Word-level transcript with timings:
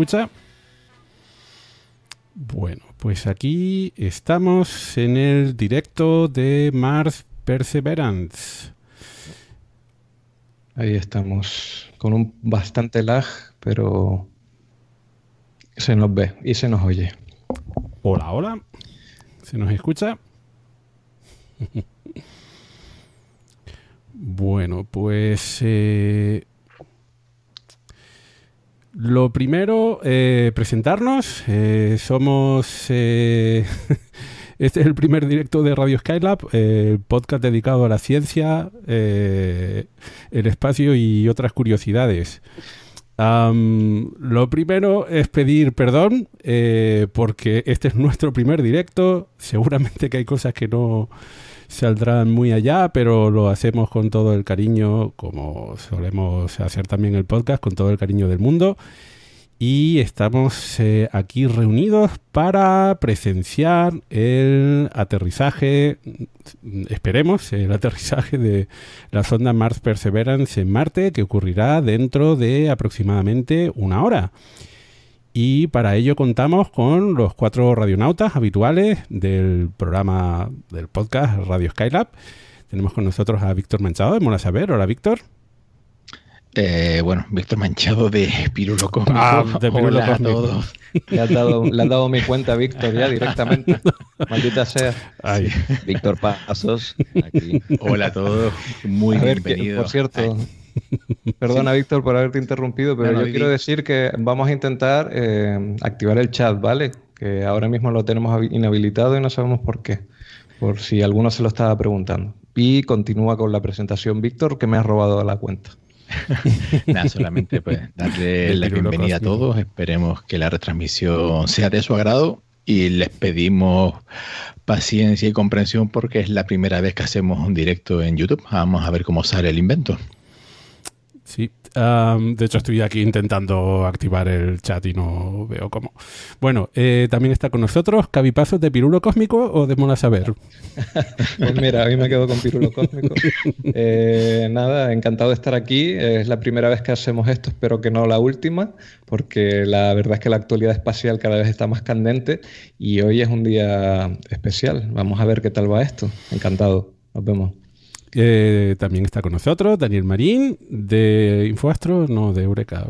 Escucha? 0.00 0.30
Bueno, 2.34 2.82
pues 2.96 3.26
aquí 3.26 3.92
estamos 3.96 4.96
en 4.96 5.18
el 5.18 5.58
directo 5.58 6.26
de 6.26 6.70
Mars 6.72 7.26
Perseverance. 7.44 8.72
Ahí 10.74 10.94
estamos, 10.94 11.92
con 11.98 12.14
un 12.14 12.32
bastante 12.40 13.02
lag, 13.02 13.26
pero 13.58 14.26
se 15.76 15.94
nos 15.96 16.14
ve 16.14 16.32
y 16.44 16.54
se 16.54 16.70
nos 16.70 16.82
oye. 16.82 17.12
Hola, 18.00 18.32
hola. 18.32 18.62
¿Se 19.42 19.58
nos 19.58 19.70
escucha? 19.70 20.18
bueno, 24.14 24.86
pues 24.90 25.58
eh, 25.60 26.46
lo 29.00 29.32
primero, 29.32 30.00
eh, 30.04 30.52
presentarnos. 30.54 31.44
Eh, 31.48 31.96
somos. 31.98 32.86
eh, 32.90 33.64
este 34.58 34.80
es 34.80 34.86
el 34.86 34.94
primer 34.94 35.26
directo 35.26 35.62
de 35.62 35.74
Radio 35.74 35.98
Skylab, 35.98 36.48
el 36.52 37.00
podcast 37.00 37.42
dedicado 37.42 37.86
a 37.86 37.88
la 37.88 37.98
ciencia, 37.98 38.70
el 38.86 39.86
espacio 40.30 40.94
y 40.94 41.28
otras 41.28 41.52
curiosidades. 41.52 42.42
Lo 43.16 44.50
primero 44.50 45.06
es 45.08 45.28
pedir 45.28 45.72
perdón 45.72 46.28
porque 47.12 47.62
este 47.66 47.88
es 47.88 47.94
nuestro 47.94 48.32
primer 48.32 48.62
directo. 48.62 49.30
Seguramente 49.38 50.10
que 50.10 50.18
hay 50.18 50.24
cosas 50.24 50.52
que 50.52 50.68
no 50.68 51.08
saldrán 51.70 52.30
muy 52.30 52.52
allá, 52.52 52.90
pero 52.92 53.30
lo 53.30 53.48
hacemos 53.48 53.88
con 53.88 54.10
todo 54.10 54.34
el 54.34 54.44
cariño, 54.44 55.12
como 55.16 55.76
solemos 55.78 56.60
hacer 56.60 56.86
también 56.86 57.14
el 57.14 57.24
podcast, 57.24 57.62
con 57.62 57.74
todo 57.74 57.90
el 57.90 57.98
cariño 57.98 58.28
del 58.28 58.40
mundo. 58.40 58.76
Y 59.58 59.98
estamos 59.98 60.80
eh, 60.80 61.08
aquí 61.12 61.46
reunidos 61.46 62.12
para 62.32 62.98
presenciar 63.00 63.92
el 64.08 64.88
aterrizaje, 64.94 65.98
esperemos, 66.88 67.52
el 67.52 67.70
aterrizaje 67.70 68.38
de 68.38 68.68
la 69.10 69.22
sonda 69.22 69.52
Mars 69.52 69.80
Perseverance 69.80 70.60
en 70.60 70.72
Marte, 70.72 71.12
que 71.12 71.22
ocurrirá 71.22 71.82
dentro 71.82 72.36
de 72.36 72.70
aproximadamente 72.70 73.70
una 73.74 74.02
hora. 74.02 74.32
Y 75.32 75.68
para 75.68 75.94
ello 75.94 76.16
contamos 76.16 76.70
con 76.70 77.14
los 77.14 77.34
cuatro 77.34 77.74
radionautas 77.74 78.34
habituales 78.34 78.98
del 79.08 79.70
programa 79.76 80.50
del 80.70 80.88
podcast 80.88 81.46
Radio 81.46 81.70
Skylab. 81.70 82.08
Tenemos 82.68 82.92
con 82.92 83.04
nosotros 83.04 83.42
a 83.42 83.54
Víctor 83.54 83.80
Manchado 83.80 84.14
de 84.14 84.20
Mola 84.20 84.38
Saber. 84.38 84.72
Hola, 84.72 84.86
Víctor. 84.86 85.20
Eh, 86.54 87.00
bueno, 87.04 87.26
Víctor 87.30 87.58
Manchado 87.58 88.10
de 88.10 88.28
Pirulo 88.52 88.88
Cósmico. 88.88 89.20
Ah, 89.20 89.44
de 89.60 89.70
Pirulo 89.70 89.98
Hola 89.98 90.14
a 90.14 90.18
todos. 90.18 90.72
Le 91.08 91.20
has 91.20 91.30
dado, 91.30 91.64
le 91.64 91.80
has 91.80 91.88
dado 91.88 92.08
mi 92.08 92.20
cuenta 92.22 92.54
a 92.54 92.56
Víctor 92.56 92.92
ya 92.92 93.08
directamente. 93.08 93.80
Maldita 94.28 94.66
sea. 94.66 94.92
Ay, 95.22 95.48
Víctor 95.86 96.18
Pasos, 96.18 96.96
aquí. 97.24 97.62
Hola 97.78 98.06
a 98.06 98.12
todos. 98.12 98.52
Muy 98.82 99.16
A 99.16 99.20
ver, 99.20 99.40
bienvenidos. 99.42 99.82
por 99.82 99.90
cierto, 99.90 100.36
perdona 101.38 101.72
Víctor 101.72 102.02
por 102.02 102.16
haberte 102.16 102.38
interrumpido, 102.38 102.96
pero 102.96 103.12
No, 103.12 103.20
no, 103.20 103.26
yo 103.26 103.32
quiero 103.32 103.48
decir 103.48 103.84
que 103.84 104.10
vamos 104.18 104.48
a 104.48 104.52
intentar 104.52 105.10
eh, 105.12 105.76
activar 105.82 106.18
el 106.18 106.30
chat, 106.30 106.60
¿vale? 106.60 106.92
Que 107.14 107.44
ahora 107.44 107.68
mismo 107.68 107.90
lo 107.90 108.04
tenemos 108.04 108.32
habi- 108.34 108.48
inhabilitado 108.50 109.16
y 109.16 109.20
no 109.20 109.30
sabemos 109.30 109.60
por 109.60 109.82
qué. 109.82 110.00
Por 110.58 110.78
si 110.78 111.02
alguno 111.02 111.30
se 111.30 111.42
lo 111.42 111.48
estaba 111.48 111.76
preguntando. 111.76 112.34
Y 112.54 112.82
continúa 112.82 113.36
con 113.36 113.52
la 113.52 113.62
presentación, 113.62 114.20
Víctor, 114.20 114.58
que 114.58 114.66
me 114.66 114.76
ha 114.76 114.82
robado 114.82 115.22
la 115.24 115.36
cuenta. 115.36 115.70
Nada, 116.86 117.08
solamente 117.08 117.62
pues 117.62 117.78
darle 117.94 118.54
la 118.56 118.68
bienvenida 118.68 119.16
a 119.16 119.20
todos. 119.20 119.56
Esperemos 119.58 120.22
que 120.22 120.38
la 120.38 120.50
retransmisión 120.50 121.46
sea 121.48 121.70
de 121.70 121.82
su 121.82 121.94
agrado 121.94 122.42
y 122.66 122.88
les 122.90 123.08
pedimos 123.08 123.94
paciencia 124.64 125.28
y 125.28 125.32
comprensión 125.32 125.88
porque 125.88 126.20
es 126.20 126.28
la 126.28 126.46
primera 126.46 126.80
vez 126.80 126.94
que 126.94 127.02
hacemos 127.04 127.38
un 127.46 127.54
directo 127.54 128.02
en 128.02 128.16
YouTube. 128.16 128.42
Vamos 128.50 128.84
a 128.84 128.90
ver 128.90 129.04
cómo 129.04 129.24
sale 129.24 129.48
el 129.50 129.58
invento. 129.58 129.96
Sí. 131.30 131.50
Am, 131.74 132.34
de 132.34 132.44
hecho, 132.46 132.58
estoy 132.58 132.80
aquí 132.80 133.00
intentando 133.00 133.86
activar 133.86 134.26
el 134.28 134.60
chat 134.60 134.84
y 134.86 134.92
no 134.92 135.46
veo 135.46 135.70
cómo. 135.70 135.92
Bueno, 136.40 136.68
eh, 136.74 137.06
también 137.10 137.32
está 137.32 137.48
con 137.48 137.60
nosotros 137.60 138.08
Cavipasos 138.08 138.60
de 138.60 138.70
Pirulo 138.70 139.00
Cósmico 139.00 139.52
o 139.52 139.66
de 139.66 139.76
Mola 139.76 139.96
Saber. 139.96 140.34
Pues 141.38 141.54
mira, 141.54 141.84
a 141.84 141.86
mí 141.86 141.96
me 141.96 142.08
quedo 142.08 142.26
con 142.26 142.38
Pirulo 142.40 142.72
Cósmico. 142.72 143.14
Eh, 143.72 144.48
nada, 144.50 144.92
encantado 144.92 145.30
de 145.30 145.34
estar 145.34 145.54
aquí. 145.54 145.92
Es 145.92 146.28
la 146.28 146.40
primera 146.40 146.68
vez 146.68 146.82
que 146.82 146.92
hacemos 146.92 147.28
esto, 147.28 147.50
espero 147.50 147.80
que 147.80 147.90
no 147.90 148.06
la 148.06 148.18
última, 148.18 148.74
porque 149.06 149.64
la 149.64 149.94
verdad 149.94 150.14
es 150.14 150.20
que 150.20 150.28
la 150.28 150.36
actualidad 150.36 150.72
espacial 150.72 151.18
cada 151.18 151.36
vez 151.36 151.48
está 151.48 151.66
más 151.66 151.82
candente 151.82 152.40
y 152.78 153.00
hoy 153.00 153.22
es 153.22 153.28
un 153.28 153.44
día 153.44 154.18
especial. 154.28 154.88
Vamos 154.92 155.20
a 155.20 155.24
ver 155.24 155.40
qué 155.40 155.50
tal 155.50 155.70
va 155.70 155.82
esto. 155.82 156.10
Encantado. 156.30 156.94
Nos 157.14 157.24
vemos. 157.24 157.52
Eh, 158.12 158.76
también 158.78 159.04
está 159.04 159.22
con 159.22 159.32
nosotros 159.32 159.78
Daniel 159.78 160.04
Marín 160.04 160.58
de 160.68 161.46
Infoastro, 161.48 162.06
no, 162.08 162.32
de 162.32 162.42
Eureka. 162.42 162.88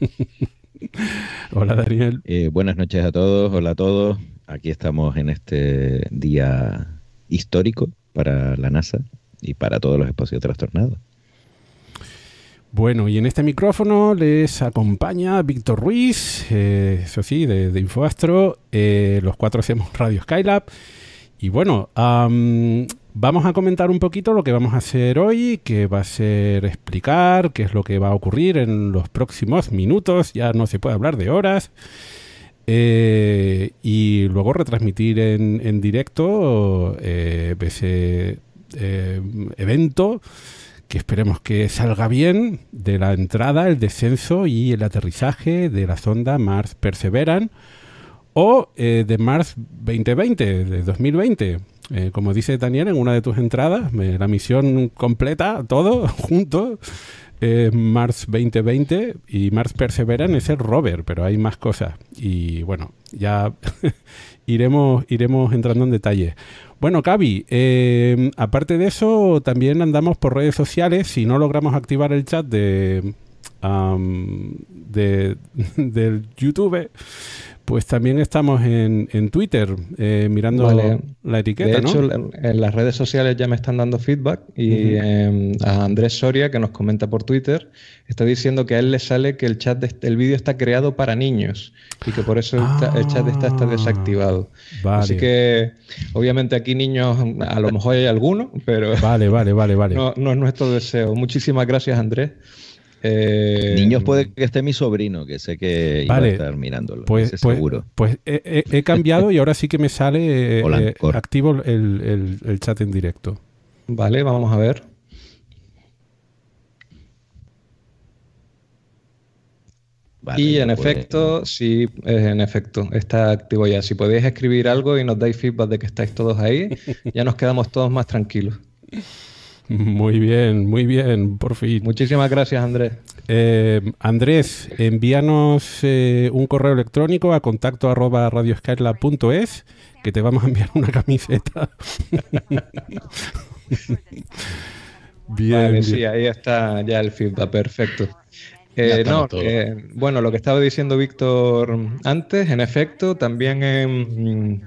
Hola 1.52 1.74
Daniel. 1.74 2.20
Eh, 2.24 2.48
buenas 2.52 2.76
noches 2.76 3.04
a 3.04 3.12
todos, 3.12 3.52
hola 3.52 3.70
a 3.70 3.74
todos. 3.74 4.18
Aquí 4.46 4.70
estamos 4.70 5.16
en 5.16 5.30
este 5.30 6.06
día 6.10 7.00
histórico 7.28 7.90
para 8.12 8.56
la 8.56 8.70
NASA 8.70 8.98
y 9.40 9.54
para 9.54 9.80
todos 9.80 9.98
los 9.98 10.08
espacios 10.08 10.40
trastornados. 10.40 10.98
Bueno, 12.70 13.08
y 13.08 13.16
en 13.16 13.24
este 13.24 13.42
micrófono 13.42 14.14
les 14.14 14.60
acompaña 14.60 15.40
Víctor 15.42 15.80
Ruiz, 15.80 16.46
eh, 16.50 17.00
eso 17.02 17.22
sí, 17.22 17.46
de, 17.46 17.72
de 17.72 17.80
Infoastro. 17.80 18.58
Eh, 18.72 19.20
los 19.22 19.36
cuatro 19.36 19.60
hacemos 19.60 19.90
Radio 19.94 20.20
Skylab. 20.22 20.64
Y 21.40 21.48
bueno, 21.48 21.88
vamos 23.20 23.46
a 23.46 23.52
comentar 23.52 23.90
un 23.90 23.98
poquito 23.98 24.32
lo 24.32 24.44
que 24.44 24.52
vamos 24.52 24.74
a 24.74 24.76
hacer 24.76 25.18
hoy, 25.18 25.60
que 25.64 25.88
va 25.88 26.00
a 26.00 26.04
ser 26.04 26.64
explicar 26.64 27.52
qué 27.52 27.64
es 27.64 27.74
lo 27.74 27.82
que 27.82 27.98
va 27.98 28.08
a 28.08 28.14
ocurrir 28.14 28.58
en 28.58 28.92
los 28.92 29.08
próximos 29.08 29.72
minutos. 29.72 30.32
Ya 30.34 30.52
no 30.52 30.68
se 30.68 30.78
puede 30.78 30.94
hablar 30.94 31.16
de 31.16 31.30
horas. 31.30 31.72
Eh, 32.68 33.72
y 33.82 34.28
luego 34.28 34.52
retransmitir 34.52 35.18
en, 35.18 35.60
en 35.64 35.80
directo 35.80 36.96
eh, 37.00 37.56
ese 37.60 38.38
eh, 38.76 39.22
evento 39.56 40.20
que 40.86 40.98
esperemos 40.98 41.40
que 41.40 41.68
salga 41.68 42.08
bien 42.08 42.60
de 42.72 42.98
la 42.98 43.14
entrada, 43.14 43.68
el 43.68 43.80
descenso 43.80 44.46
y 44.46 44.72
el 44.72 44.82
aterrizaje 44.82 45.70
de 45.70 45.86
la 45.86 45.96
sonda 45.96 46.38
Mars 46.38 46.74
Perseverance 46.74 47.50
o 48.34 48.70
eh, 48.76 49.04
de 49.04 49.18
Mars 49.18 49.54
2020, 49.56 50.64
de 50.64 50.82
2020. 50.82 51.58
Eh, 51.90 52.10
como 52.12 52.34
dice 52.34 52.58
Daniel 52.58 52.88
en 52.88 52.96
una 52.98 53.12
de 53.14 53.22
tus 53.22 53.38
entradas, 53.38 53.92
me- 53.92 54.18
la 54.18 54.28
misión 54.28 54.88
completa, 54.90 55.64
todo 55.66 56.06
junto, 56.28 56.78
eh, 57.40 57.70
Mars 57.72 58.26
2020 58.28 59.14
y 59.28 59.50
Mars 59.52 59.72
Perseverance 59.72 60.36
es 60.36 60.48
el 60.50 60.58
rover, 60.58 61.04
pero 61.04 61.24
hay 61.24 61.38
más 61.38 61.56
cosas. 61.56 61.94
Y 62.16 62.62
bueno, 62.62 62.92
ya 63.12 63.52
iremos, 64.46 65.04
iremos 65.08 65.52
entrando 65.52 65.84
en 65.84 65.90
detalle. 65.90 66.34
Bueno, 66.80 67.02
Cavi, 67.02 67.44
eh, 67.48 68.30
aparte 68.36 68.78
de 68.78 68.86
eso, 68.86 69.40
también 69.44 69.82
andamos 69.82 70.16
por 70.16 70.34
redes 70.34 70.54
sociales. 70.54 71.08
Si 71.08 71.26
no 71.26 71.38
logramos 71.38 71.74
activar 71.74 72.12
el 72.12 72.24
chat 72.24 72.46
de, 72.46 73.14
de 73.60 75.36
del 75.76 76.28
YouTube, 76.36 76.90
pues 77.68 77.84
también 77.84 78.18
estamos 78.18 78.62
en, 78.62 79.10
en 79.12 79.28
Twitter 79.28 79.76
eh, 79.98 80.28
mirando 80.30 81.00
la 81.22 81.38
etiqueta. 81.38 81.72
De 81.72 81.78
hecho, 81.78 82.08
en, 82.10 82.60
las 82.60 82.74
redes 82.74 82.96
sociales 82.96 83.36
ya 83.36 83.46
me 83.46 83.56
están 83.56 83.76
dando 83.76 83.98
feedback 83.98 84.40
y 84.56 84.94
em, 84.94 85.52
a 85.62 85.84
Andrés 85.84 86.18
Soria, 86.18 86.50
que 86.50 86.58
nos 86.58 86.70
comenta 86.70 87.10
por 87.10 87.24
Twitter, 87.24 87.70
está 88.06 88.24
diciendo 88.24 88.64
que 88.64 88.76
a 88.76 88.78
él 88.78 88.90
le 88.90 88.98
sale 88.98 89.36
que 89.36 89.44
el 89.44 89.58
chat 89.58 89.78
del 89.78 90.16
vídeo 90.16 90.34
está 90.34 90.56
creado 90.56 90.96
para 90.96 91.14
niños 91.14 91.74
y 92.06 92.12
que 92.12 92.22
por 92.22 92.38
eso 92.38 92.56
el 92.56 93.06
chat 93.08 93.28
está, 93.28 93.48
está 93.48 93.66
desactivado. 93.66 94.50
Ah, 94.84 95.00
Así 95.00 95.18
que, 95.18 95.72
obviamente, 96.14 96.56
aquí 96.56 96.74
niños, 96.74 97.18
a 97.46 97.60
lo 97.60 97.70
mejor 97.70 97.96
hay 97.96 98.06
alguno, 98.06 98.50
pero. 98.64 98.94
Vale, 98.98 99.28
vale, 99.28 99.52
vale, 99.52 99.74
vale. 99.74 99.94
No, 99.98 100.14
no 100.16 100.30
es 100.30 100.38
nuestro 100.38 100.70
deseo. 100.70 101.14
Muchísimas 101.14 101.66
gracias, 101.66 101.98
Andrés. 101.98 102.30
Eh, 103.02 103.74
Niños 103.76 104.02
puede 104.02 104.32
que 104.32 104.44
esté 104.44 104.62
mi 104.62 104.72
sobrino, 104.72 105.24
que 105.24 105.38
sé 105.38 105.56
que 105.56 106.02
iba 106.04 106.16
a 106.16 106.28
estar 106.28 106.56
mirándolo. 106.56 107.04
Pues, 107.04 107.30
pues, 107.30 107.56
seguro. 107.56 107.84
pues 107.94 108.18
he, 108.24 108.82
cambiado 108.82 109.30
y 109.30 109.38
ahora 109.38 109.54
sí 109.54 109.68
que 109.68 109.78
me 109.78 109.88
sale 109.88 110.60
eh, 110.60 110.94
activo 111.12 111.62
el, 111.64 112.58
chat 112.60 112.80
en 112.80 112.90
directo. 112.90 113.40
Vale, 113.86 114.22
vamos 114.22 114.52
a 114.52 114.56
ver. 114.56 114.82
y 120.36 120.58
en 120.58 120.68
efecto, 120.68 121.46
sí, 121.46 121.88
en 122.04 122.42
efecto, 122.42 122.86
está 122.92 123.30
activo 123.30 123.66
ya. 123.66 123.80
Si 123.80 123.94
podéis 123.94 124.24
escribir 124.24 124.68
algo 124.68 124.98
y 124.98 125.04
nos 125.04 125.18
dais 125.18 125.36
feedback 125.36 125.70
de 125.70 125.78
que 125.78 125.86
estáis 125.86 126.14
todos 126.14 126.38
ahí, 126.38 126.68
ya 127.14 127.24
nos 127.24 127.36
quedamos 127.36 127.70
todos 127.70 127.90
más 127.90 128.06
tranquilos. 128.06 128.58
Muy 129.68 130.18
bien, 130.18 130.66
muy 130.66 130.86
bien, 130.86 131.36
por 131.36 131.54
fin. 131.54 131.82
Muchísimas 131.84 132.30
gracias, 132.30 132.64
Andrés. 132.64 132.92
Eh, 133.28 133.82
Andrés, 134.00 134.70
envíanos 134.78 135.80
eh, 135.82 136.30
un 136.32 136.46
correo 136.46 136.72
electrónico 136.72 137.34
a 137.34 137.40
contacto 137.40 137.90
arroba 137.90 138.30
que 140.02 140.12
te 140.12 140.22
vamos 140.22 140.44
a 140.44 140.46
enviar 140.46 140.70
una 140.72 140.88
camiseta. 140.88 141.68
bien, 145.28 145.82
sí, 145.82 146.04
ahí 146.06 146.26
está 146.26 146.80
ya 146.80 147.00
el 147.00 147.10
feedback, 147.10 147.50
perfecto. 147.50 148.08
Eh, 148.74 149.04
no, 149.04 149.28
bueno, 149.94 150.22
lo 150.22 150.30
que 150.30 150.36
estaba 150.38 150.60
diciendo 150.60 150.96
Víctor 150.96 151.78
antes, 152.04 152.48
en 152.48 152.60
efecto, 152.60 153.16
también 153.16 154.62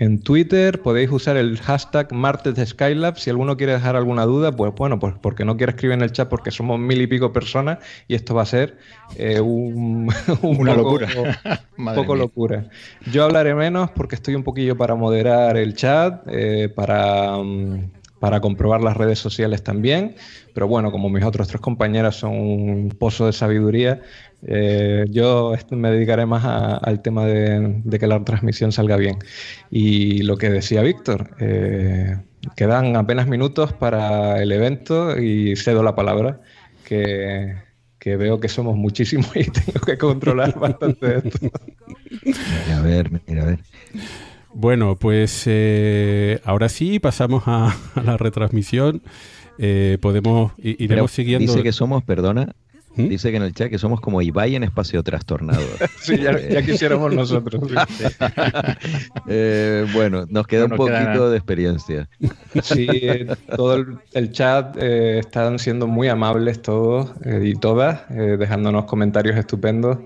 en 0.00 0.18
Twitter 0.18 0.80
podéis 0.80 1.10
usar 1.10 1.36
el 1.36 1.58
hashtag 1.58 2.10
martes 2.12 2.54
de 2.54 2.64
Skylab. 2.64 3.18
Si 3.18 3.28
alguno 3.28 3.58
quiere 3.58 3.74
dejar 3.74 3.96
alguna 3.96 4.24
duda, 4.24 4.50
pues 4.50 4.72
bueno, 4.74 4.98
pues 4.98 5.14
porque 5.20 5.44
no 5.44 5.58
quiere 5.58 5.72
escribir 5.72 5.94
en 5.94 6.02
el 6.02 6.10
chat 6.10 6.26
porque 6.26 6.50
somos 6.50 6.80
mil 6.80 7.02
y 7.02 7.06
pico 7.06 7.34
personas 7.34 7.80
y 8.08 8.14
esto 8.14 8.34
va 8.34 8.42
a 8.42 8.46
ser 8.46 8.78
eh, 9.16 9.40
un, 9.40 10.10
una 10.42 10.74
locura. 10.74 11.06
un 11.76 11.94
poco 11.94 12.16
locura. 12.16 12.64
Yo 13.12 13.24
hablaré 13.24 13.54
menos 13.54 13.90
porque 13.90 14.14
estoy 14.14 14.34
un 14.34 14.42
poquillo 14.42 14.74
para 14.74 14.94
moderar 14.94 15.58
el 15.58 15.74
chat, 15.74 16.22
eh, 16.28 16.70
para, 16.74 17.36
mm, 17.36 17.90
para 18.20 18.40
comprobar 18.40 18.82
las 18.82 18.96
redes 18.96 19.18
sociales 19.18 19.64
también. 19.64 20.14
Pero 20.54 20.68
bueno, 20.68 20.92
como 20.92 21.08
mis 21.08 21.24
otros 21.24 21.48
tres 21.48 21.60
compañeras 21.60 22.16
son 22.16 22.32
un 22.32 22.90
pozo 22.90 23.26
de 23.26 23.32
sabiduría, 23.32 24.02
eh, 24.46 25.06
yo 25.08 25.54
me 25.70 25.90
dedicaré 25.90 26.26
más 26.26 26.44
al 26.44 27.02
tema 27.02 27.26
de, 27.26 27.98
que 27.98 28.06
la 28.06 28.22
transmisión 28.22 28.70
salga 28.70 28.96
bien. 28.96 29.18
Y 29.70 30.22
lo 30.22 30.36
que 30.36 30.50
decía 30.50 30.82
Víctor, 30.82 31.30
eh, 31.40 32.18
quedan 32.56 32.96
apenas 32.96 33.26
minutos 33.26 33.72
para 33.72 34.40
el 34.42 34.52
evento 34.52 35.18
y 35.18 35.56
cedo 35.56 35.82
la 35.82 35.94
palabra, 35.94 36.40
que, 36.84 37.56
veo 38.04 38.38
que 38.38 38.48
somos 38.48 38.76
muchísimos 38.76 39.30
y 39.34 39.44
tengo 39.44 39.80
que 39.86 39.96
controlar 39.96 40.58
bastante 40.58 41.18
esto. 41.18 41.50
a 42.76 42.82
ver, 42.82 43.10
mira, 43.26 43.42
a 43.42 43.46
ver. 43.46 43.60
Bueno, 44.54 44.96
pues 44.96 45.44
eh, 45.46 46.40
ahora 46.44 46.68
sí 46.68 46.98
pasamos 46.98 47.44
a, 47.46 47.76
la 48.02 48.16
retransmisión. 48.16 49.02
podemos 50.00 50.52
iremos 50.58 51.10
siguiendo. 51.10 51.52
Dice 51.52 51.62
que 51.62 51.72
somos, 51.72 52.02
perdona, 52.02 52.54
¿Mm? 52.96 53.08
Dice 53.08 53.30
que 53.30 53.36
en 53.36 53.44
el 53.44 53.54
chat 53.54 53.70
que 53.70 53.78
somos 53.78 54.00
como 54.00 54.20
Ibai 54.20 54.56
en 54.56 54.64
espacio 54.64 55.02
trastornado. 55.02 55.62
sí, 56.00 56.18
ya, 56.18 56.62
quisiéramos 56.62 57.14
nosotros. 57.14 57.62
Eh, 59.28 59.86
bueno, 59.94 60.26
nos 60.28 60.46
queda 60.46 60.64
un 60.64 60.72
poquito 60.72 61.30
de 61.30 61.36
experiencia. 61.36 62.08
Sí, 62.62 62.88
todo 63.54 63.84
el, 64.14 64.32
chat 64.32 64.76
eh, 64.78 65.18
están 65.20 65.58
siendo 65.58 65.86
muy 65.86 66.08
amables 66.08 66.62
todos 66.62 67.12
eh, 67.24 67.42
y 67.44 67.54
todas, 67.54 68.02
dejándonos 68.08 68.86
comentarios 68.86 69.36
estupendos. 69.36 69.98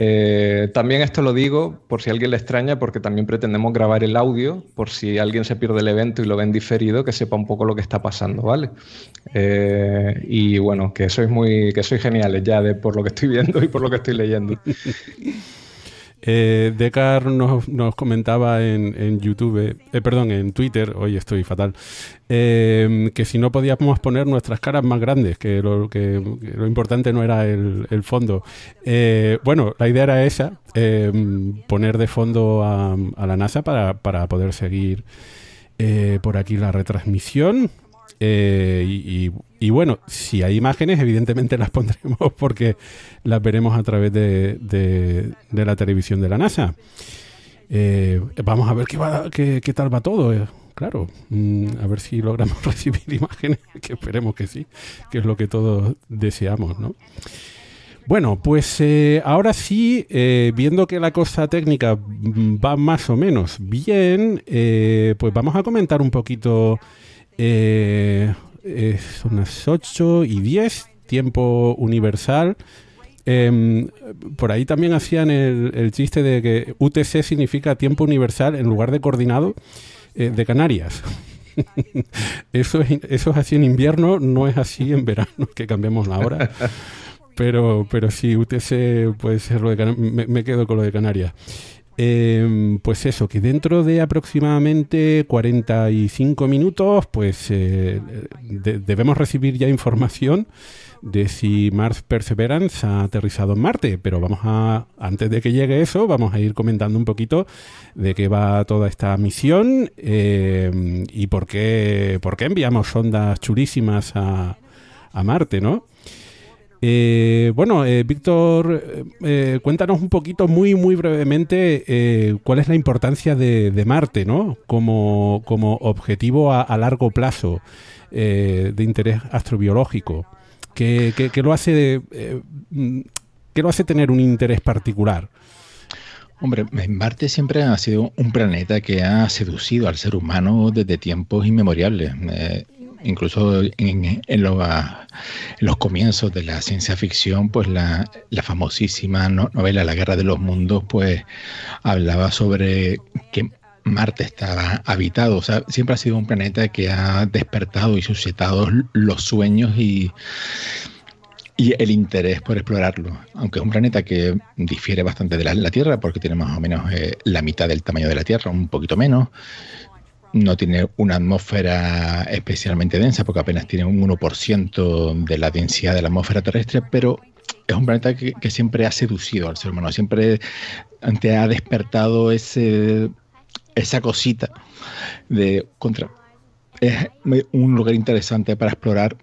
Eh, 0.00 0.70
también 0.72 1.02
esto 1.02 1.22
lo 1.22 1.32
digo 1.32 1.80
por 1.88 2.02
si 2.02 2.10
alguien 2.10 2.30
le 2.30 2.36
extraña, 2.36 2.78
porque 2.78 3.00
también 3.00 3.26
pretendemos 3.26 3.72
grabar 3.72 4.04
el 4.04 4.16
audio, 4.16 4.62
por 4.76 4.90
si 4.90 5.18
alguien 5.18 5.44
se 5.44 5.56
pierde 5.56 5.80
el 5.80 5.88
evento 5.88 6.22
y 6.22 6.24
lo 6.24 6.36
ven 6.36 6.52
diferido, 6.52 7.04
que 7.04 7.10
sepa 7.10 7.34
un 7.34 7.48
poco 7.48 7.64
lo 7.64 7.74
que 7.74 7.80
está 7.80 8.00
pasando, 8.00 8.42
¿vale? 8.42 8.70
Eh, 9.34 10.24
y 10.28 10.58
bueno, 10.58 10.94
que 10.94 11.08
sois 11.08 11.28
muy, 11.28 11.72
que 11.72 11.82
sois 11.82 12.00
geniales 12.00 12.44
ya 12.44 12.62
de, 12.62 12.76
por 12.76 12.94
lo 12.94 13.02
que 13.02 13.08
estoy 13.08 13.28
viendo 13.30 13.60
y 13.60 13.66
por 13.66 13.82
lo 13.82 13.90
que 13.90 13.96
estoy 13.96 14.14
leyendo. 14.14 14.56
Eh, 16.22 16.72
Decar 16.76 17.26
nos, 17.26 17.94
comentaba 17.94 18.62
en, 18.64 19.20
YouTube, 19.20 19.76
eh, 19.92 20.00
perdón, 20.00 20.30
en 20.32 20.52
Twitter, 20.52 20.94
hoy 20.96 21.16
estoy 21.16 21.44
fatal, 21.44 21.74
eh, 22.28 23.10
que 23.14 23.24
si 23.24 23.38
no 23.38 23.52
podíamos 23.52 24.00
poner 24.00 24.26
nuestras 24.26 24.60
caras 24.60 24.82
más 24.82 25.00
grandes, 25.00 25.38
que 25.38 25.62
lo, 25.62 25.88
que, 25.88 26.20
lo 26.54 26.66
importante 26.66 27.12
no 27.12 27.22
era 27.22 27.46
el, 27.46 28.02
fondo. 28.02 28.42
bueno, 29.44 29.74
la 29.78 29.88
idea 29.88 30.02
era 30.04 30.24
esa, 30.24 30.60
poner 31.66 31.98
de 31.98 32.06
fondo 32.06 32.62
a, 32.64 33.26
la 33.26 33.36
NASA 33.36 33.62
para, 33.62 33.94
para 33.98 34.26
poder 34.26 34.52
seguir 34.52 35.04
por 36.22 36.36
aquí 36.36 36.56
la 36.56 36.72
retransmisión. 36.72 37.70
Y, 38.20 39.30
y 39.60 39.70
bueno, 39.70 39.98
si 40.06 40.42
hay 40.42 40.56
imágenes, 40.56 41.00
evidentemente 41.00 41.58
las 41.58 41.70
pondremos 41.78 42.32
porque 42.36 42.76
las 43.24 43.42
veremos 43.42 43.76
a 43.76 43.82
través 43.82 44.12
de, 44.12 45.34
la 45.52 45.76
televisión 45.76 46.20
de 46.20 46.28
la 46.28 46.38
NASA. 46.38 46.74
Eh, 47.70 48.20
vamos 48.44 48.68
a 48.68 48.74
ver 48.74 48.86
qué, 48.86 49.72
tal 49.74 49.92
va 49.92 50.00
todo. 50.00 50.32
Eh, 50.32 50.46
claro, 50.74 51.08
mm, 51.30 51.66
a 51.82 51.86
ver 51.86 52.00
si 52.00 52.22
logramos 52.22 52.62
recibir 52.64 53.02
imágenes, 53.08 53.58
que 53.82 53.94
esperemos 53.94 54.34
que 54.34 54.46
sí, 54.46 54.66
que 55.10 55.18
es 55.18 55.24
lo 55.24 55.36
que 55.36 55.48
todos 55.48 55.96
deseamos, 56.08 56.78
¿no? 56.78 56.94
Bueno, 58.06 58.40
pues 58.42 58.80
eh, 58.80 59.20
ahora 59.22 59.52
sí, 59.52 60.06
viendo 60.08 60.86
que 60.86 60.98
la 60.98 61.12
cosa 61.12 61.46
técnica 61.46 61.94
va 61.94 62.74
más 62.74 63.10
o 63.10 63.16
menos 63.16 63.58
bien, 63.60 64.42
pues 64.46 65.34
vamos 65.34 65.54
a 65.54 65.62
comentar 65.62 66.00
un 66.00 66.10
poquito 66.10 66.80
son 67.38 69.36
las 69.36 69.68
8 69.68 70.24
y 70.24 70.40
10, 70.40 70.86
tiempo 71.06 71.74
universal. 71.78 72.56
Em, 73.30 73.88
por 74.36 74.52
ahí 74.52 74.64
también 74.64 74.94
hacían 74.94 75.30
el, 75.30 75.90
chiste 75.92 76.22
de 76.22 76.40
que 76.40 76.74
UTC 76.78 77.22
significa 77.22 77.74
tiempo 77.74 78.04
universal 78.04 78.54
en 78.54 78.64
lugar 78.64 78.90
de 78.90 79.00
coordinado 79.00 79.54
eh, 80.14 80.32
de 80.34 80.46
Canarias. 80.46 81.02
eso, 82.54 82.80
es, 82.80 83.00
eso 83.10 83.30
es 83.32 83.36
así 83.36 83.56
en 83.56 83.64
invierno, 83.64 84.18
no 84.18 84.48
es 84.48 84.56
así 84.56 84.94
en 84.94 85.04
verano, 85.04 85.28
que 85.54 85.66
cambiamos 85.66 86.08
la 86.08 86.18
hora. 86.20 86.50
Pero, 87.36 87.86
pero 87.88 88.10
sí, 88.10 88.34
UTC 88.34 89.16
puede 89.16 89.38
ser 89.38 89.60
lo 89.60 89.70
de 89.70 89.86
me, 89.94 90.26
me, 90.26 90.42
quedo 90.42 90.66
con 90.66 90.76
lo 90.76 90.82
de 90.82 90.90
Canarias. 90.90 91.32
Em, 92.00 92.78
pues 92.78 93.06
eso, 93.06 93.26
que 93.26 93.40
dentro 93.40 93.82
de 93.82 94.00
aproximadamente 94.00 95.24
45 95.26 96.46
minutos, 96.46 97.06
pues 97.10 97.48
eh, 97.50 98.00
debemos 98.40 99.18
recibir 99.18 99.58
ya 99.58 99.68
información 99.68 100.46
de 101.02 101.26
si 101.26 101.70
Mars 101.72 102.02
Perseverance 102.02 102.86
ha 102.86 103.02
aterrizado 103.02 103.54
en 103.54 103.58
Marte, 103.58 103.98
pero 103.98 104.20
vamos 104.20 104.38
a, 104.44 104.86
antes 104.96 105.28
de 105.28 105.40
que 105.40 105.50
llegue 105.50 105.80
eso, 105.80 106.06
vamos 106.06 106.32
a 106.34 106.38
ir 106.38 106.54
comentando 106.54 106.96
un 106.96 107.04
poquito 107.04 107.48
de 107.96 108.14
qué 108.14 108.28
va 108.28 108.64
toda 108.64 108.86
esta 108.86 109.16
misión 109.16 109.90
em, 109.96 111.04
y 111.12 111.26
por 111.26 111.48
qué, 111.48 112.20
por 112.22 112.36
qué 112.36 112.44
enviamos 112.44 112.86
sondas 112.86 113.40
chulísimas 113.40 114.14
a, 114.14 114.56
a 115.12 115.24
Marte, 115.24 115.60
¿no? 115.60 115.87
Eh, 116.80 117.52
bueno, 117.56 117.84
eh, 117.84 118.04
Víctor, 118.04 119.06
eh, 119.22 119.58
cuéntanos 119.62 120.00
un 120.00 120.08
poquito, 120.08 120.46
muy, 120.46 120.74
muy 120.74 120.94
brevemente, 120.94 122.38
cuál 122.44 122.60
es 122.60 122.68
la 122.68 122.74
importancia 122.74 123.34
de, 123.34 123.84
Marte, 123.84 124.24
¿no? 124.24 124.56
Como, 124.66 125.42
objetivo 125.80 126.52
a, 126.52 126.76
largo 126.76 127.10
plazo 127.10 127.60
de 128.10 128.74
interés 128.78 129.20
astrobiológico. 129.32 130.26
¿Qué, 130.74 131.12
lo 131.42 131.52
hace, 131.52 132.00
¿Qué 133.52 133.62
lo 133.62 133.68
hace 133.68 133.84
tener 133.84 134.10
un 134.10 134.20
interés 134.20 134.60
particular? 134.60 135.28
Hombre, 136.40 136.66
Marte 136.88 137.28
siempre 137.28 137.64
ha 137.64 137.76
sido 137.78 138.12
un 138.16 138.30
planeta 138.30 138.80
que 138.80 139.02
ha 139.02 139.28
seducido 139.28 139.88
al 139.88 139.96
ser 139.96 140.14
humano 140.14 140.70
desde 140.70 140.96
tiempos 140.96 141.44
inmemoriales. 141.44 142.12
Incluso 143.02 143.62
en, 143.76 144.22
los 145.60 145.76
comienzos 145.76 146.32
de 146.32 146.42
la 146.42 146.60
ciencia 146.62 146.96
ficción, 146.96 147.48
pues 147.50 147.68
la, 147.68 148.04
famosísima 148.42 149.28
novela 149.28 149.84
La 149.84 149.94
Guerra 149.94 150.16
de 150.16 150.24
los 150.24 150.38
Mundos, 150.38 150.84
pues 150.88 151.22
hablaba 151.82 152.30
sobre 152.30 152.96
que 153.32 153.50
Marte 153.84 154.24
estaba 154.24 154.82
habitado. 154.84 155.36
O 155.36 155.42
sea, 155.42 155.62
siempre 155.68 155.94
ha 155.94 155.98
sido 155.98 156.16
un 156.16 156.26
planeta 156.26 156.68
que 156.68 156.90
ha 156.90 157.26
despertado 157.26 157.96
y 157.98 158.02
suscitado 158.02 158.68
los 158.92 159.24
sueños 159.24 159.72
y 159.76 160.12
y 161.60 161.74
el 161.82 161.90
interés 161.90 162.40
por 162.40 162.56
explorarlo, 162.56 163.18
aunque 163.34 163.58
es 163.58 163.64
un 163.64 163.70
planeta 163.70 164.04
que 164.04 164.38
difiere 164.56 165.02
bastante 165.02 165.36
de 165.36 165.42
la, 165.42 165.70
Tierra, 165.72 165.98
porque 165.98 166.20
tiene 166.20 166.36
más 166.36 166.56
o 166.56 166.60
menos 166.60 166.90
eh, 166.92 167.18
la 167.24 167.42
mitad 167.42 167.66
del 167.66 167.82
tamaño 167.82 168.08
de 168.08 168.14
la 168.14 168.22
Tierra, 168.22 168.48
un 168.48 168.68
poquito 168.68 168.96
menos. 168.96 169.26
No 170.44 170.56
tiene 170.56 170.88
una 170.96 171.16
atmósfera 171.16 172.22
especialmente 172.24 172.98
densa, 172.98 173.24
porque 173.24 173.40
apenas 173.40 173.66
tiene 173.66 173.84
un 173.84 174.00
1% 174.00 175.24
de 175.24 175.38
la 175.38 175.50
densidad 175.50 175.94
de 175.94 176.02
la 176.02 176.08
atmósfera 176.08 176.42
terrestre, 176.42 176.82
pero 176.90 177.18
es 177.66 177.76
un 177.76 177.84
planeta 177.84 178.14
que, 178.14 178.50
siempre 178.50 178.86
ha 178.86 178.92
seducido 178.92 179.48
al 179.48 179.56
ser 179.56 179.72
humano, 179.72 179.92
siempre 179.92 180.40
ha 181.02 181.48
despertado 181.48 182.32
ese, 182.32 183.10
esa 183.74 184.00
cosita 184.00 184.50
de 185.28 185.68
contra. 185.78 186.10
Es 186.80 187.08
un 187.52 187.74
lugar 187.74 187.94
interesante 187.94 188.56
para 188.56 188.72
explorar 188.72 189.16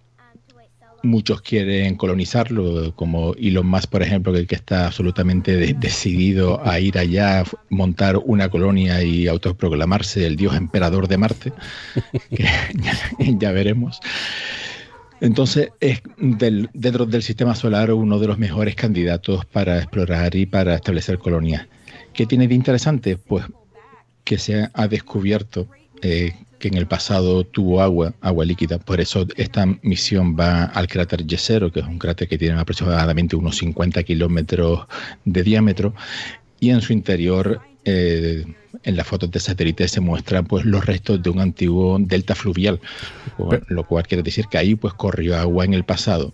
Muchos 1.06 1.42
quieren 1.42 1.96
colonizarlo, 1.96 2.96
como 2.96 3.34
Elon 3.36 3.68
Musk, 3.68 3.90
por 3.90 4.02
ejemplo, 4.02 4.34
que, 4.34 4.48
que 4.48 4.56
está 4.56 4.88
absolutamente 4.88 5.74
decidido 5.76 6.66
a 6.68 6.80
ir 6.80 6.98
allá, 6.98 7.44
montar 7.70 8.18
una 8.18 8.50
colonia 8.50 9.04
y 9.04 9.28
autoproclamarse 9.28 10.26
el 10.26 10.36
dios 10.36 10.56
emperador 10.56 11.08
de 11.08 11.18
Marte, 11.18 11.54
que 12.36 12.48
ya, 13.40 13.52
veremos. 13.52 14.00
Entonces, 15.22 15.70
es 15.80 16.02
dentro 16.18 17.06
del 17.06 17.24
sistema 17.24 17.56
solar 17.56 17.92
uno 17.92 18.20
de 18.20 18.28
los 18.28 18.38
mejores 18.38 18.76
candidatos 18.76 19.46
para 19.46 19.78
explorar 19.78 20.36
y 20.36 20.46
para 20.46 20.76
establecer 20.76 21.20
colonias. 21.20 21.68
¿Qué 22.14 22.26
tiene 22.26 22.48
de 22.48 22.56
interesante? 22.56 23.18
Pues 23.18 23.46
que 24.24 24.38
se 24.38 24.68
ha 24.74 24.88
descubierto 24.88 25.68
eh, 26.02 26.34
que 26.66 26.70
en 26.70 26.78
el 26.78 26.88
pasado 26.88 27.44
tuvo 27.44 27.80
agua, 27.80 28.16
agua 28.22 28.44
líquida. 28.44 28.80
Por 28.80 29.00
eso 29.00 29.28
esta 29.38 29.68
misión 29.84 30.36
va 30.36 30.64
al 30.64 30.88
cráter 30.88 31.24
Yesero, 31.24 31.72
que 31.72 31.82
es 31.82 31.86
un 31.86 32.00
cráter 32.00 32.28
que 32.28 32.40
tiene 32.40 32.60
aproximadamente 32.60 33.36
unos 33.36 33.58
50 33.58 34.02
kilómetros 34.02 34.88
de 35.26 35.44
diámetro, 35.44 35.94
y 36.60 36.72
en 36.72 36.82
su 36.82 36.92
interior, 36.92 37.62
eh, 37.84 38.46
en 38.82 38.98
las 38.98 39.06
fotos 39.06 39.30
de 39.30 39.40
satélite, 39.40 39.88
se 39.88 40.02
muestran 40.02 40.46
pues, 40.46 40.66
los 40.66 40.84
restos 40.84 41.22
de 41.22 41.30
un 41.30 41.40
antiguo 41.40 42.00
delta 42.00 42.34
fluvial, 42.34 42.80
lo 43.68 43.84
cual 43.84 44.08
quiere 44.08 44.24
decir 44.24 44.46
que 44.50 44.58
ahí 44.58 44.74
pues, 44.74 44.96
corrió 44.96 45.38
agua 45.38 45.66
en 45.66 45.76
el 45.76 45.84
pasado. 45.84 46.34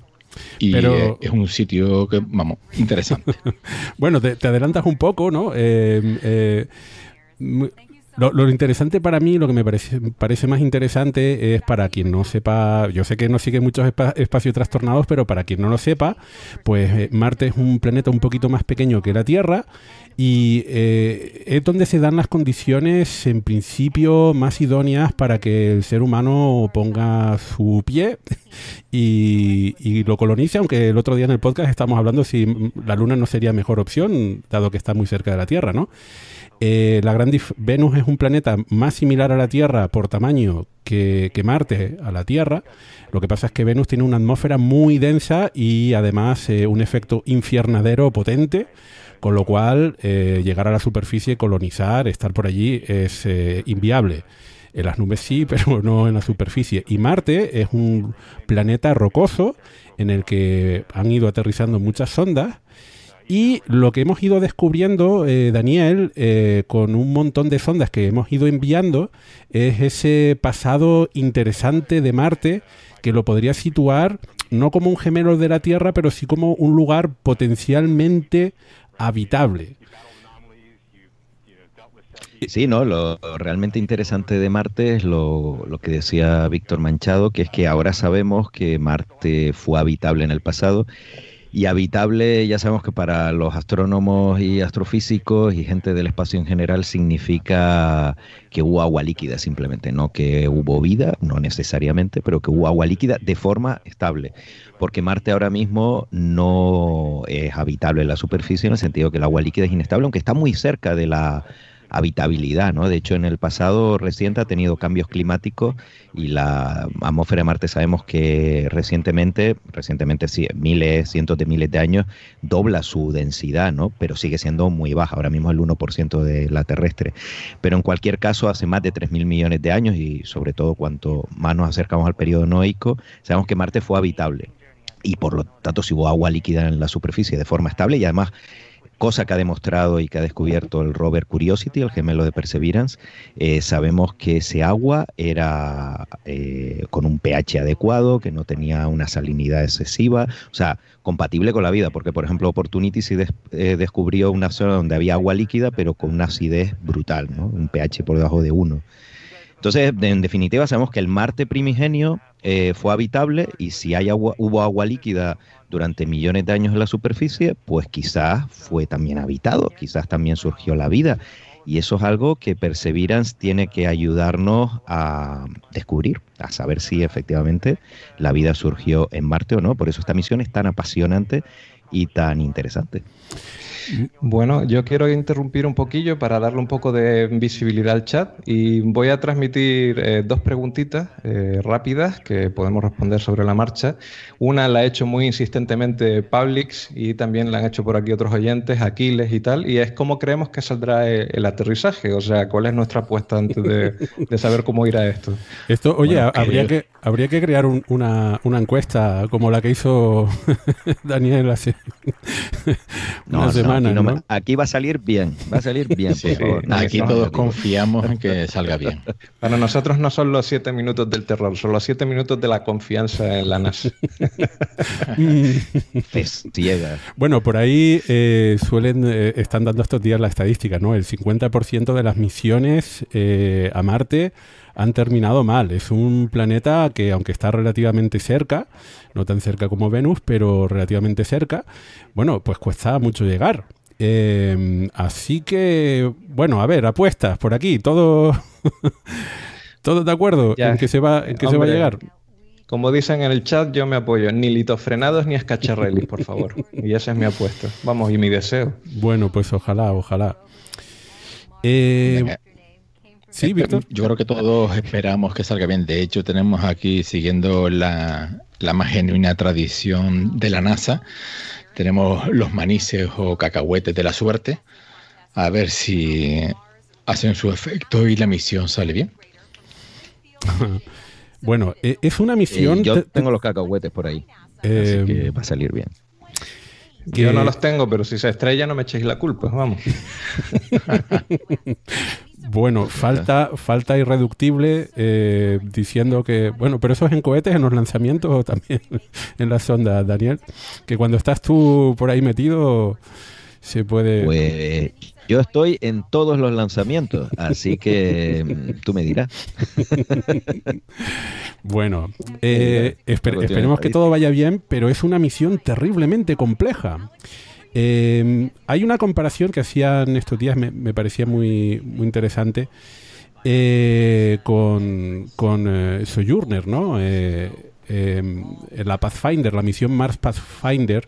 Y 0.60 0.74
eh, 0.78 1.14
es 1.20 1.30
un 1.30 1.50
sitio 1.50 2.08
que, 2.08 2.22
vamos, 2.26 2.58
interesante. 2.78 3.34
bueno, 3.98 4.22
te, 4.22 4.48
adelantas 4.48 4.86
un 4.86 4.98
poco, 4.98 5.30
¿no? 5.30 5.52
Eh, 5.54 6.68
lo, 8.30 8.50
interesante 8.50 9.02
para 9.02 9.20
mí, 9.20 9.38
lo 9.38 9.48
que 9.48 9.54
me 9.54 9.64
parece, 9.64 10.00
parece 10.18 10.46
más 10.46 10.60
interesante 10.60 11.56
es 11.56 11.62
para 11.64 11.90
quien 11.90 12.12
no 12.12 12.24
sepa, 12.24 12.88
yo 12.90 13.04
sé 13.04 13.18
que 13.18 13.30
no 13.30 13.40
sigue 13.40 13.60
muchos 13.60 13.92
espacios 14.16 14.54
trastornados, 14.54 15.08
pero 15.08 15.26
para 15.26 15.44
quien 15.44 15.62
no 15.62 15.70
lo 15.70 15.78
sepa, 15.78 16.18
pues 16.64 16.92
eh, 16.92 17.10
Marte 17.12 17.48
es 17.48 17.58
un 17.58 17.80
planeta 17.80 18.12
un 18.12 18.20
poquito 18.20 18.48
más 18.50 18.64
pequeño 18.64 19.02
que 19.02 19.14
la 19.14 19.24
Tierra 19.24 19.66
y 20.18 20.64
eh, 20.68 21.44
es 21.48 21.64
donde 21.64 21.86
se 21.86 22.00
dan 22.00 22.16
las 22.16 22.28
condiciones 22.28 23.26
en 23.26 23.42
principio 23.42 24.34
más 24.36 24.62
idóneas 24.62 25.14
para 25.14 25.40
que 25.40 25.72
el 25.72 25.84
ser 25.84 26.02
humano 26.02 26.70
ponga 26.74 27.38
su 27.40 27.82
pie 27.86 28.20
y, 28.92 29.76
y, 29.80 30.04
lo 30.04 30.18
colonice, 30.18 30.60
aunque 30.60 30.90
el 30.90 30.98
otro 30.98 31.16
día 31.16 31.26
en 31.26 31.32
el 31.32 31.40
podcast 31.40 31.70
estamos 31.70 31.98
hablando 31.98 32.24
si 32.24 32.72
la 32.86 32.96
Luna 32.96 33.16
no 33.16 33.26
sería 33.26 33.54
mejor 33.54 33.80
opción, 33.80 34.44
dado 34.50 34.70
que 34.70 34.78
está 34.78 34.94
muy 34.94 35.08
cerca 35.08 35.32
de 35.32 35.38
la 35.38 35.46
Tierra, 35.46 35.74
¿no? 35.74 35.90
Eh, 36.64 37.02
la 37.04 37.14
gran 37.14 37.32
Venus 37.58 37.98
es 37.98 38.04
un 38.06 38.18
planeta 38.18 38.56
más 38.70 38.94
similar 38.94 39.32
a 39.32 39.36
la 39.36 39.48
Tierra 39.48 39.88
por 39.88 40.08
tamaño 40.08 40.68
que, 40.84 41.32
Marte 41.44 41.98
a 42.04 42.12
la 42.12 42.24
Tierra. 42.24 42.64
Lo 43.12 43.20
que 43.20 43.28
pasa 43.28 43.48
es 43.48 43.52
que 43.52 43.64
Venus 43.64 43.88
tiene 43.88 44.04
una 44.04 44.18
atmósfera 44.18 44.60
muy 44.60 45.00
densa 45.00 45.52
y 45.56 45.96
además 45.96 46.48
eh, 46.52 46.68
un 46.68 46.80
efecto 46.80 47.24
infiernadero 47.26 48.12
potente, 48.12 48.68
con 49.20 49.34
lo 49.34 49.44
cual 49.44 49.98
eh, 50.04 50.42
llegar 50.44 50.68
a 50.68 50.72
la 50.72 50.78
superficie, 50.78 51.36
colonizar, 51.36 52.08
estar 52.08 52.32
por 52.32 52.46
allí 52.46 52.84
es 52.88 53.28
inviable. 53.66 54.24
En 54.74 54.86
las 54.86 55.00
nubes 55.00 55.20
sí, 55.20 55.46
pero 55.50 55.82
no 55.82 56.08
en 56.08 56.14
la 56.14 56.22
superficie. 56.22 56.84
Y 56.88 57.00
Marte 57.00 57.62
es 57.62 57.70
un 57.72 58.14
planeta 58.46 58.94
rocoso 58.94 59.56
en 59.98 60.12
el 60.12 60.26
que 60.26 60.86
han 60.94 61.12
ido 61.12 61.28
aterrizando 61.28 61.80
muchas 61.80 62.12
sondas 62.12 62.60
y 63.32 63.64
lo 63.66 63.94
que 63.94 64.02
hemos 64.02 64.22
ido 64.22 64.42
descubriendo, 64.42 65.26
eh, 65.26 65.54
Daniel, 65.54 66.12
eh, 66.16 66.66
con 66.68 66.96
un 66.96 67.14
montón 67.14 67.48
de 67.48 67.60
sondas 67.60 67.90
que 67.90 68.08
hemos 68.08 68.30
ido 68.30 68.46
enviando, 68.46 69.10
es 69.52 69.80
ese 69.80 70.38
pasado 70.42 71.10
interesante 71.14 72.02
de 72.02 72.12
Marte 72.12 72.62
que 73.02 73.14
lo 73.14 73.24
podría 73.24 73.54
situar 73.54 74.20
no 74.50 74.70
como 74.70 74.90
un 74.90 74.98
gemelo 74.98 75.38
de 75.38 75.48
la 75.48 75.62
Tierra, 75.62 75.94
pero 75.94 76.12
sí 76.12 76.26
como 76.26 76.56
un 76.56 76.76
lugar 76.76 77.12
potencialmente 77.24 78.54
habitable. 78.98 79.78
Sí, 82.50 82.68
no, 82.68 82.84
lo 82.84 83.18
realmente 83.38 83.80
interesante 83.80 84.40
de 84.40 84.50
Marte 84.50 84.96
es 84.96 85.06
lo, 85.06 85.66
lo, 85.70 85.78
que 85.78 85.92
decía 85.92 86.50
Víctor 86.50 86.80
Manchado, 86.80 87.32
que 87.32 87.44
es 87.44 87.50
que 87.50 87.66
ahora 87.66 87.94
sabemos 87.94 88.52
que 88.52 88.78
Marte 88.78 89.54
fue 89.54 89.80
habitable 89.80 90.26
en 90.26 90.32
el 90.32 90.42
pasado 90.42 90.86
y 91.52 91.66
habitable, 91.66 92.48
ya 92.48 92.58
sabemos 92.60 92.82
que 92.82 92.94
para 92.94 93.32
los 93.34 93.56
astrónomos 93.56 94.40
y 94.40 94.62
astrofísicos 94.62 95.54
y 95.54 95.66
gente 95.66 95.94
del 95.94 96.08
espacio 96.08 96.40
en 96.40 96.46
general 96.46 96.86
significa 96.86 98.16
que 98.50 98.62
hubo 98.62 98.82
agua 98.82 99.04
líquida 99.04 99.38
simplemente, 99.38 99.92
no 99.92 100.14
que 100.14 100.48
hubo 100.48 100.80
vida, 100.80 101.14
no 101.20 101.40
necesariamente, 101.42 102.22
pero 102.22 102.40
que 102.40 102.52
hubo 102.52 102.68
agua 102.68 102.86
líquida 102.86 103.18
de 103.22 103.36
forma 103.36 103.82
estable. 103.84 104.34
Porque 104.80 105.02
Marte 105.02 105.32
ahora 105.32 105.50
mismo 105.50 106.08
no 106.12 107.24
es 107.28 107.54
habitable 107.54 108.04
en 108.04 108.08
la 108.08 108.16
superficie 108.16 108.68
en 108.68 108.74
el 108.74 108.80
sentido 108.80 109.12
que 109.12 109.18
el 109.18 109.24
agua 109.24 109.42
líquida 109.42 109.66
es 109.66 109.72
inestable, 109.74 110.06
aunque 110.06 110.20
está 110.20 110.34
muy 110.34 110.54
cerca 110.54 110.96
de 110.96 111.08
la 111.08 111.46
habitabilidad, 111.92 112.74
¿no? 112.74 112.88
De 112.88 112.96
hecho, 112.96 113.16
en 113.16 113.26
el 113.26 113.38
pasado 113.38 113.98
reciente 113.98 114.40
ha 114.40 114.46
tenido 114.46 114.78
cambios 114.78 115.10
climáticos 115.10 115.76
y 116.14 116.30
la 116.30 116.88
atmósfera 117.02 117.42
de 117.42 117.44
Marte 117.44 117.68
sabemos 117.68 118.06
que 118.06 118.68
recientemente, 118.72 119.58
recientemente 119.74 120.30
sí, 120.30 120.48
miles, 120.56 121.10
cientos 121.12 121.38
de 121.38 121.46
miles 121.46 121.70
de 121.70 121.80
años, 121.80 122.06
dobla 122.42 122.82
su 122.82 123.12
densidad, 123.12 123.74
¿no? 123.74 123.90
Pero 123.90 124.16
sigue 124.16 124.38
siendo 124.38 124.70
muy 124.70 124.94
baja, 124.94 125.18
ahora 125.18 125.30
mismo 125.30 125.52
el 125.52 125.60
1% 125.60 126.24
de 126.24 126.50
la 126.50 126.64
terrestre. 126.64 127.14
Pero 127.60 127.76
en 127.76 127.84
cualquier 127.84 128.20
caso, 128.20 128.48
hace 128.48 128.66
más 128.66 128.82
de 128.82 128.94
3.000 128.94 129.26
millones 129.26 129.62
de 129.62 129.72
años 129.74 129.98
y 129.98 130.24
sobre 130.24 130.54
todo 130.54 130.76
cuanto 130.76 131.28
más 131.36 131.58
nos 131.58 131.68
acercamos 131.68 132.08
al 132.08 132.16
periodo 132.16 132.46
noico, 132.46 132.98
sabemos 133.22 133.48
que 133.48 133.56
Marte 133.56 133.82
fue 133.82 133.98
habitable 133.98 134.50
y 135.04 135.16
por 135.16 135.34
lo 135.34 135.44
tanto 135.44 135.84
si 135.84 135.94
hubo 135.94 136.08
agua 136.08 136.30
líquida 136.30 136.68
en 136.68 136.80
la 136.80 136.88
superficie 136.88 137.38
de 137.38 137.44
forma 137.44 137.70
estable 137.70 137.98
y 137.98 138.06
además 138.06 138.32
cosa 139.02 139.26
que 139.26 139.34
ha 139.34 139.38
demostrado 139.38 140.00
y 140.00 140.08
que 140.08 140.20
ha 140.20 140.22
descubierto 140.22 140.84
el 140.84 140.94
rover 140.94 141.26
Curiosity, 141.26 141.82
el 141.82 141.90
gemelo 141.90 142.24
de 142.24 142.32
Perseverance, 142.32 143.00
eh, 143.36 143.60
sabemos 143.64 144.14
que 144.14 144.38
ese 144.38 144.62
agua 144.62 145.08
era 145.18 146.08
eh, 146.26 146.86
con 146.92 147.08
un 147.08 147.18
pH 147.18 147.62
adecuado, 147.62 148.20
que 148.20 148.32
no 148.32 148.44
tenía 148.44 148.88
una 148.88 149.08
salinidad 149.08 149.64
excesiva, 149.64 150.28
o 150.52 150.54
sea, 150.54 150.78
compatible 151.02 151.52
con 151.52 151.64
la 151.64 151.72
vida, 151.72 151.90
porque 151.90 152.14
por 152.14 152.26
ejemplo 152.26 152.50
Opportunity 152.50 153.02
sí 153.02 153.18
eh, 153.50 153.76
descubrió 153.76 154.32
una 154.32 154.52
zona 154.52 154.76
donde 154.76 154.94
había 154.94 155.16
agua 155.16 155.34
líquida, 155.34 155.72
pero 155.72 155.96
con 155.96 156.12
una 156.12 156.26
acidez 156.26 156.76
brutal, 156.84 157.28
¿no? 157.36 157.48
un 157.48 157.70
pH 157.70 158.04
por 158.04 158.18
debajo 158.18 158.44
de 158.44 158.52
1. 158.52 158.84
Entonces, 159.62 159.94
en 160.02 160.22
definitiva, 160.22 160.66
sabemos 160.66 160.90
que 160.90 161.00
el 161.00 161.08
Marte 161.08 161.46
primigenio 161.46 162.20
fue 162.74 162.92
habitable 162.92 163.48
y 163.60 163.70
si 163.70 163.94
hay 163.94 164.10
agua, 164.10 164.34
hubo 164.40 164.64
agua 164.64 164.88
líquida 164.88 165.38
durante 165.70 166.08
millones 166.08 166.48
de 166.48 166.54
años 166.54 166.74
en 166.74 166.80
la 166.80 166.88
superficie, 166.88 167.54
pues 167.54 167.88
quizás 167.88 168.46
fue 168.50 168.88
también 168.88 169.20
habitado, 169.20 169.70
quizás 169.70 170.08
también 170.08 170.36
surgió 170.36 170.74
la 170.74 170.88
vida. 170.88 171.20
Y 171.64 171.78
eso 171.78 171.98
es 171.98 172.02
algo 172.02 172.38
que 172.38 172.56
Perseverance 172.56 173.36
tiene 173.38 173.68
que 173.68 173.86
ayudarnos 173.86 174.82
a 174.88 175.46
descubrir, 175.72 176.22
a 176.40 176.52
saber 176.52 176.82
si 176.82 177.04
efectivamente 177.04 177.78
la 178.18 178.32
vida 178.32 178.56
surgió 178.56 179.10
en 179.12 179.26
Marte 179.26 179.58
o 179.58 179.62
no. 179.62 179.76
Por 179.76 179.90
eso 179.90 180.00
esta 180.00 180.16
misión 180.16 180.42
es 180.42 180.52
tan 180.52 180.66
apasionante 180.66 181.44
y 181.92 182.08
tan 182.08 182.42
interesante. 182.42 183.04
Bueno, 184.22 184.64
yo 184.64 184.84
quiero 184.84 185.10
interrumpir 185.10 185.66
un 185.66 185.74
poquillo 185.74 186.20
para 186.20 186.40
darle 186.40 186.60
un 186.60 186.68
poco 186.68 186.92
de 186.92 187.28
visibilidad 187.28 187.96
al 187.96 188.06
chat 188.06 188.40
y 188.46 188.82
voy 188.82 189.10
a 189.10 189.20
transmitir 189.20 190.00
eh, 190.00 190.24
dos 190.26 190.42
preguntitas 190.42 191.10
eh, 191.24 191.60
rápidas 191.64 192.20
que 192.20 192.50
podemos 192.50 192.84
responder 192.84 193.20
sobre 193.20 193.44
la 193.44 193.54
marcha. 193.54 193.96
Una 194.40 194.68
la 194.68 194.80
ha 194.80 194.86
hecho 194.86 195.06
muy 195.06 195.26
insistentemente 195.26 196.24
Publix 196.24 196.90
y 196.96 197.14
también 197.14 197.52
la 197.52 197.60
han 197.60 197.66
hecho 197.66 197.84
por 197.84 197.96
aquí 197.96 198.12
otros 198.12 198.34
oyentes, 198.34 198.82
Aquiles 198.82 199.32
y 199.32 199.40
tal, 199.40 199.70
y 199.70 199.78
es 199.78 199.92
cómo 199.92 200.20
creemos 200.20 200.50
que 200.50 200.62
saldrá 200.62 201.10
eh, 201.10 201.28
el, 201.32 201.46
aterrizaje, 201.46 202.14
o 202.14 202.22
sea, 202.22 202.48
cuál 202.48 202.68
es 202.68 202.74
nuestra 202.74 203.02
apuesta 203.02 203.38
antes 203.38 203.64
de, 203.64 204.38
saber 204.38 204.64
cómo 204.64 204.88
irá 204.88 205.08
esto. 205.08 205.34
Esto, 205.68 205.96
oye, 205.98 206.20
habría, 206.20 206.66
que, 206.68 206.86
habría 207.02 207.28
que 207.28 207.42
crear 207.42 207.66
una, 207.66 208.40
encuesta 208.44 209.26
como 209.30 209.50
la 209.50 209.62
que 209.62 209.70
hizo 209.70 210.28
Daniel 211.04 211.50
hace 211.50 211.76
una 213.28 213.52
semana 213.52 213.71
aquí, 214.28 214.56
va 214.56 214.64
a 214.66 214.68
salir 214.68 215.00
bien, 215.00 215.36
va 215.52 215.58
a 215.58 215.62
salir 215.62 215.88
bien. 215.96 216.14
aquí 216.72 217.00
todos 217.00 217.32
confiamos 217.32 218.06
en 218.06 218.18
que 218.18 218.48
salga 218.48 218.78
bien. 218.78 219.02
Para 219.40 219.58
nosotros 219.58 219.98
no 219.98 220.10
son 220.10 220.32
los 220.32 220.46
siete 220.46 220.72
minutos 220.72 221.10
del 221.10 221.26
terror, 221.26 221.58
son 221.58 221.72
los 221.72 221.84
siete 221.84 222.06
minutos 222.06 222.40
de 222.40 222.48
la 222.48 222.64
confianza 222.64 223.40
en 223.40 223.50
la 223.50 223.60
NASA. 223.60 223.90
bueno, 227.16 227.42
por 227.42 227.58
ahí 227.58 228.02
eh, 228.08 228.58
suelen, 228.68 229.04
eh, 229.06 229.34
están 229.38 229.64
dando 229.64 229.82
estos 229.82 230.02
días 230.02 230.20
la 230.20 230.28
estadística, 230.28 230.80
¿no? 230.80 230.96
El 230.96 231.06
50% 231.06 231.94
de 231.94 232.04
las 232.04 232.18
misiones 232.18 233.06
eh, 233.14 233.72
a 233.74 233.84
Marte 233.84 234.34
han 234.82 234.94
terminado 234.94 235.44
mal. 235.44 235.72
Es 235.72 235.92
un 235.92 236.30
planeta 236.32 236.92
que, 236.94 237.12
aunque 237.12 237.32
está 237.32 237.52
relativamente 237.52 238.20
cerca, 238.20 238.68
no 239.14 239.26
tan 239.26 239.42
cerca 239.42 239.70
como 239.70 239.90
Venus, 239.90 240.20
pero 240.24 240.68
relativamente 240.68 241.24
cerca, 241.24 241.66
bueno, 242.14 242.42
pues 242.44 242.58
cuesta 242.58 243.00
mucho 243.00 243.26
llegar. 243.26 243.66
Em, 244.00 244.90
así 244.94 245.42
que, 245.42 246.12
bueno, 246.28 246.62
a 246.62 246.66
ver, 246.66 246.86
apuestas 246.86 247.38
por 247.38 247.54
aquí, 247.54 247.78
todo, 247.78 248.34
todo 249.84 250.04
de 250.04 250.12
acuerdo 250.12 250.56
en 250.58 250.78
que 250.78 250.88
se 250.88 251.00
va, 251.00 251.24
en 251.28 251.38
que 251.38 251.48
se 251.48 251.58
va 251.58 251.66
a 251.66 251.68
llegar. 251.68 252.00
Como 252.66 252.92
dicen 252.92 253.22
en 253.22 253.32
el 253.32 253.44
chat, 253.44 253.74
yo 253.74 253.86
me 253.86 253.98
apoyo. 253.98 254.32
Ni 254.32 254.50
litofrenados 254.50 255.28
ni 255.28 255.36
escacharrelis, 255.36 256.06
por 256.06 256.24
favor. 256.24 256.56
Y 256.72 256.94
esa 256.94 257.12
es 257.12 257.18
mi 257.18 257.26
apuesta. 257.26 257.68
Vamos, 257.84 258.12
y 258.12 258.18
mi 258.18 258.30
deseo. 258.30 258.74
Bueno, 258.86 259.30
pues 259.30 259.52
ojalá, 259.52 259.92
ojalá. 259.92 260.38
Eh, 261.64 262.38
Sí, 263.32 263.54
Víctor. 263.54 263.84
Yo 263.90 264.04
creo 264.04 264.18
que 264.18 264.26
todos 264.26 264.76
esperamos 264.76 265.34
que 265.34 265.44
salga 265.44 265.66
bien. 265.66 265.86
De 265.86 266.02
hecho, 266.02 266.24
tenemos 266.24 266.64
aquí, 266.64 267.04
siguiendo 267.04 267.70
la, 267.70 268.44
más 268.74 268.90
genuina 268.90 269.36
tradición 269.36 270.38
de 270.38 270.50
la 270.50 270.62
NASA, 270.62 271.02
tenemos 271.74 272.28
los 272.28 272.54
manices 272.54 273.10
o 273.18 273.38
cacahuetes 273.38 273.96
de 273.96 274.04
la 274.04 274.14
suerte. 274.14 274.60
A 275.34 275.50
ver 275.50 275.70
si 275.70 276.42
hacen 277.06 277.34
su 277.36 277.52
efecto 277.52 278.08
y 278.08 278.18
la 278.18 278.28
misión 278.28 278.68
sale 278.68 278.92
bien. 278.92 279.12
bueno, 281.42 281.74
e, 281.82 281.98
es 282.02 282.20
una 282.20 282.36
misión. 282.36 282.80
Eh, 282.80 282.84
yo 282.84 283.04
tengo 283.06 283.32
los 283.32 283.42
cacahuetes 283.42 283.92
por 283.92 284.08
ahí. 284.08 284.26
así 284.60 284.70
eh, 284.70 285.04
que 285.08 285.32
va 285.32 285.42
a 285.42 285.46
salir 285.46 285.72
bien. 285.72 285.88
Yo 287.06 287.32
no 287.34 287.44
los 287.44 287.60
tengo, 287.60 287.90
pero 287.90 288.04
si 288.04 288.20
se 288.20 288.30
estrella 288.30 288.68
no 288.68 288.76
me 288.76 288.84
echéis 288.84 289.06
la 289.06 289.18
culpa, 289.18 289.48
vamos. 289.48 289.80
Bueno, 292.52 292.88
falta, 292.88 293.52
falta 293.56 293.98
irreductible 293.98 294.90
eh, 294.98 295.60
diciendo 295.64 296.24
que, 296.24 296.50
bueno, 296.50 296.80
pero 296.82 296.94
eso 296.94 297.06
es 297.06 297.14
en 297.14 297.22
cohetes, 297.22 297.56
en 297.56 297.62
los 297.62 297.72
lanzamientos 297.72 298.30
o 298.30 298.44
también 298.44 298.82
en 299.38 299.50
las 299.50 299.64
sondas, 299.64 300.06
Daniel, 300.06 300.40
que 300.86 300.98
cuando 300.98 301.16
estás 301.16 301.42
tú 301.42 301.96
por 301.98 302.10
ahí 302.10 302.22
metido 302.22 302.98
se 303.62 303.86
puede... 303.86 304.26
Pues 304.26 304.92
yo 305.30 305.40
estoy 305.40 305.78
en 305.80 306.04
todos 306.10 306.38
los 306.38 306.52
lanzamientos, 306.52 307.30
así 307.38 307.78
que 307.78 308.44
mm, 308.44 308.82
tú 308.82 308.94
me 308.94 309.02
dirás. 309.02 309.30
bueno, 311.64 312.12
eh, 312.42 312.98
esperemos 313.06 313.80
que 313.80 313.90
todo 313.90 314.10
vaya 314.10 314.30
bien, 314.30 314.62
pero 314.68 314.90
es 314.90 315.04
una 315.06 315.20
misión 315.20 315.58
terriblemente 315.58 316.36
compleja. 316.36 317.12
Em, 317.74 318.50
hay 318.68 318.84
una 318.84 318.98
comparación 318.98 319.52
que 319.52 319.62
hacían 319.62 320.18
estos 320.18 320.38
días, 320.38 320.58
me, 320.58 320.94
parecía 320.94 321.26
muy, 321.26 321.82
muy 321.84 322.06
interesante, 322.06 322.68
eh, 323.44 324.40
con, 324.44 325.28
con 325.36 325.66
eh, 325.68 326.06
Sojourner, 326.06 326.68
¿no? 326.68 326.98
Eh, 327.00 327.50
em, 327.88 328.44
la 328.84 329.00
Pathfinder, 329.00 329.54
la 329.54 329.62
misión 329.62 329.92
Mars 329.92 330.18
Pathfinder. 330.18 331.08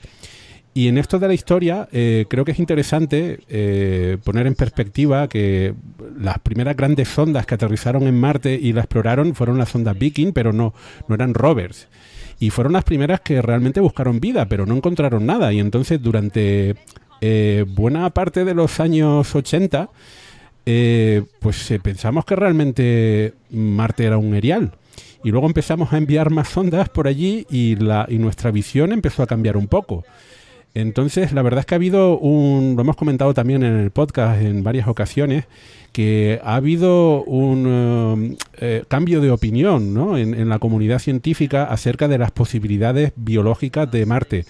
Y 0.75 0.87
en 0.87 0.97
esto 0.97 1.19
de 1.19 1.27
la 1.27 1.35
historia, 1.35 1.87
creo 1.91 2.43
que 2.45 2.51
es 2.51 2.57
interesante 2.57 4.17
poner 4.23 4.47
en 4.47 4.55
perspectiva 4.55 5.27
que 5.27 5.75
las 6.19 6.39
primeras 6.39 6.75
grandes 6.75 7.09
sondas 7.09 7.45
que 7.45 7.53
aterrizaron 7.53 8.07
en 8.07 8.19
Marte 8.19 8.57
y 8.59 8.73
la 8.73 8.81
exploraron 8.81 9.35
fueron 9.35 9.59
las 9.59 9.69
sondas 9.69 9.99
Viking, 9.99 10.33
pero 10.33 10.51
no, 10.51 10.73
no 11.07 11.13
eran 11.13 11.35
rovers 11.35 11.87
y 12.43 12.49
fueron 12.49 12.73
las 12.73 12.83
primeras 12.83 13.21
que 13.21 13.41
realmente 13.41 13.79
buscaron 13.79 14.19
vida, 14.19 14.49
pero 14.49 14.65
no 14.65 14.75
encontraron 14.75 15.25
nada. 15.25 15.53
Y 15.53 15.61
entonces 15.61 16.01
durante 16.01 16.75
eh, 17.21 17.63
buena 17.65 18.09
parte 18.09 18.43
de 18.43 18.53
los 18.53 18.81
años 18.81 19.33
80, 19.33 19.89
eh, 20.65 21.23
pues 21.39 21.71
eh, 21.71 21.79
pensamos 21.79 22.25
que 22.25 22.35
realmente 22.35 23.33
Marte 23.49 24.03
era 24.03 24.17
un 24.17 24.35
erial. 24.35 24.73
Y 25.23 25.31
luego 25.31 25.47
empezamos 25.47 25.93
a 25.93 25.97
enviar 25.97 26.31
más 26.31 26.49
sondas 26.49 26.89
por 26.89 27.07
allí 27.07 27.47
y, 27.49 27.77
la, 27.77 28.07
y 28.09 28.17
nuestra 28.17 28.51
visión 28.51 28.91
empezó 28.91 29.23
a 29.23 29.27
cambiar 29.27 29.55
un 29.55 29.69
poco. 29.69 30.03
Entonces, 30.75 31.33
la 31.33 31.43
verdad 31.43 31.59
es 31.59 31.65
que 31.67 31.75
ha 31.75 31.77
habido 31.77 32.17
un, 32.17 32.75
lo 32.75 32.81
hemos 32.81 32.95
comentado 32.95 33.33
también 33.33 33.63
en 33.63 33.77
el 33.77 33.91
podcast 33.91 34.41
en 34.41 34.63
varias 34.63 34.87
ocasiones, 34.87 35.45
que 35.91 36.41
ha 36.43 36.55
habido 36.55 37.23
un 37.23 37.65
eh, 37.67 38.37
eh, 38.57 38.83
cambio 38.87 39.21
de 39.21 39.29
opinión 39.29 39.93
¿no? 39.93 40.17
en, 40.17 40.49
la 40.49 40.57
comunidad 40.57 40.97
científica 40.97 41.65
acerca 41.65 42.07
de 42.07 42.17
las 42.17 42.31
posibilidades 42.31 43.13
biológicas 43.15 43.89
de 43.91 44.05
Marte. 44.07 44.45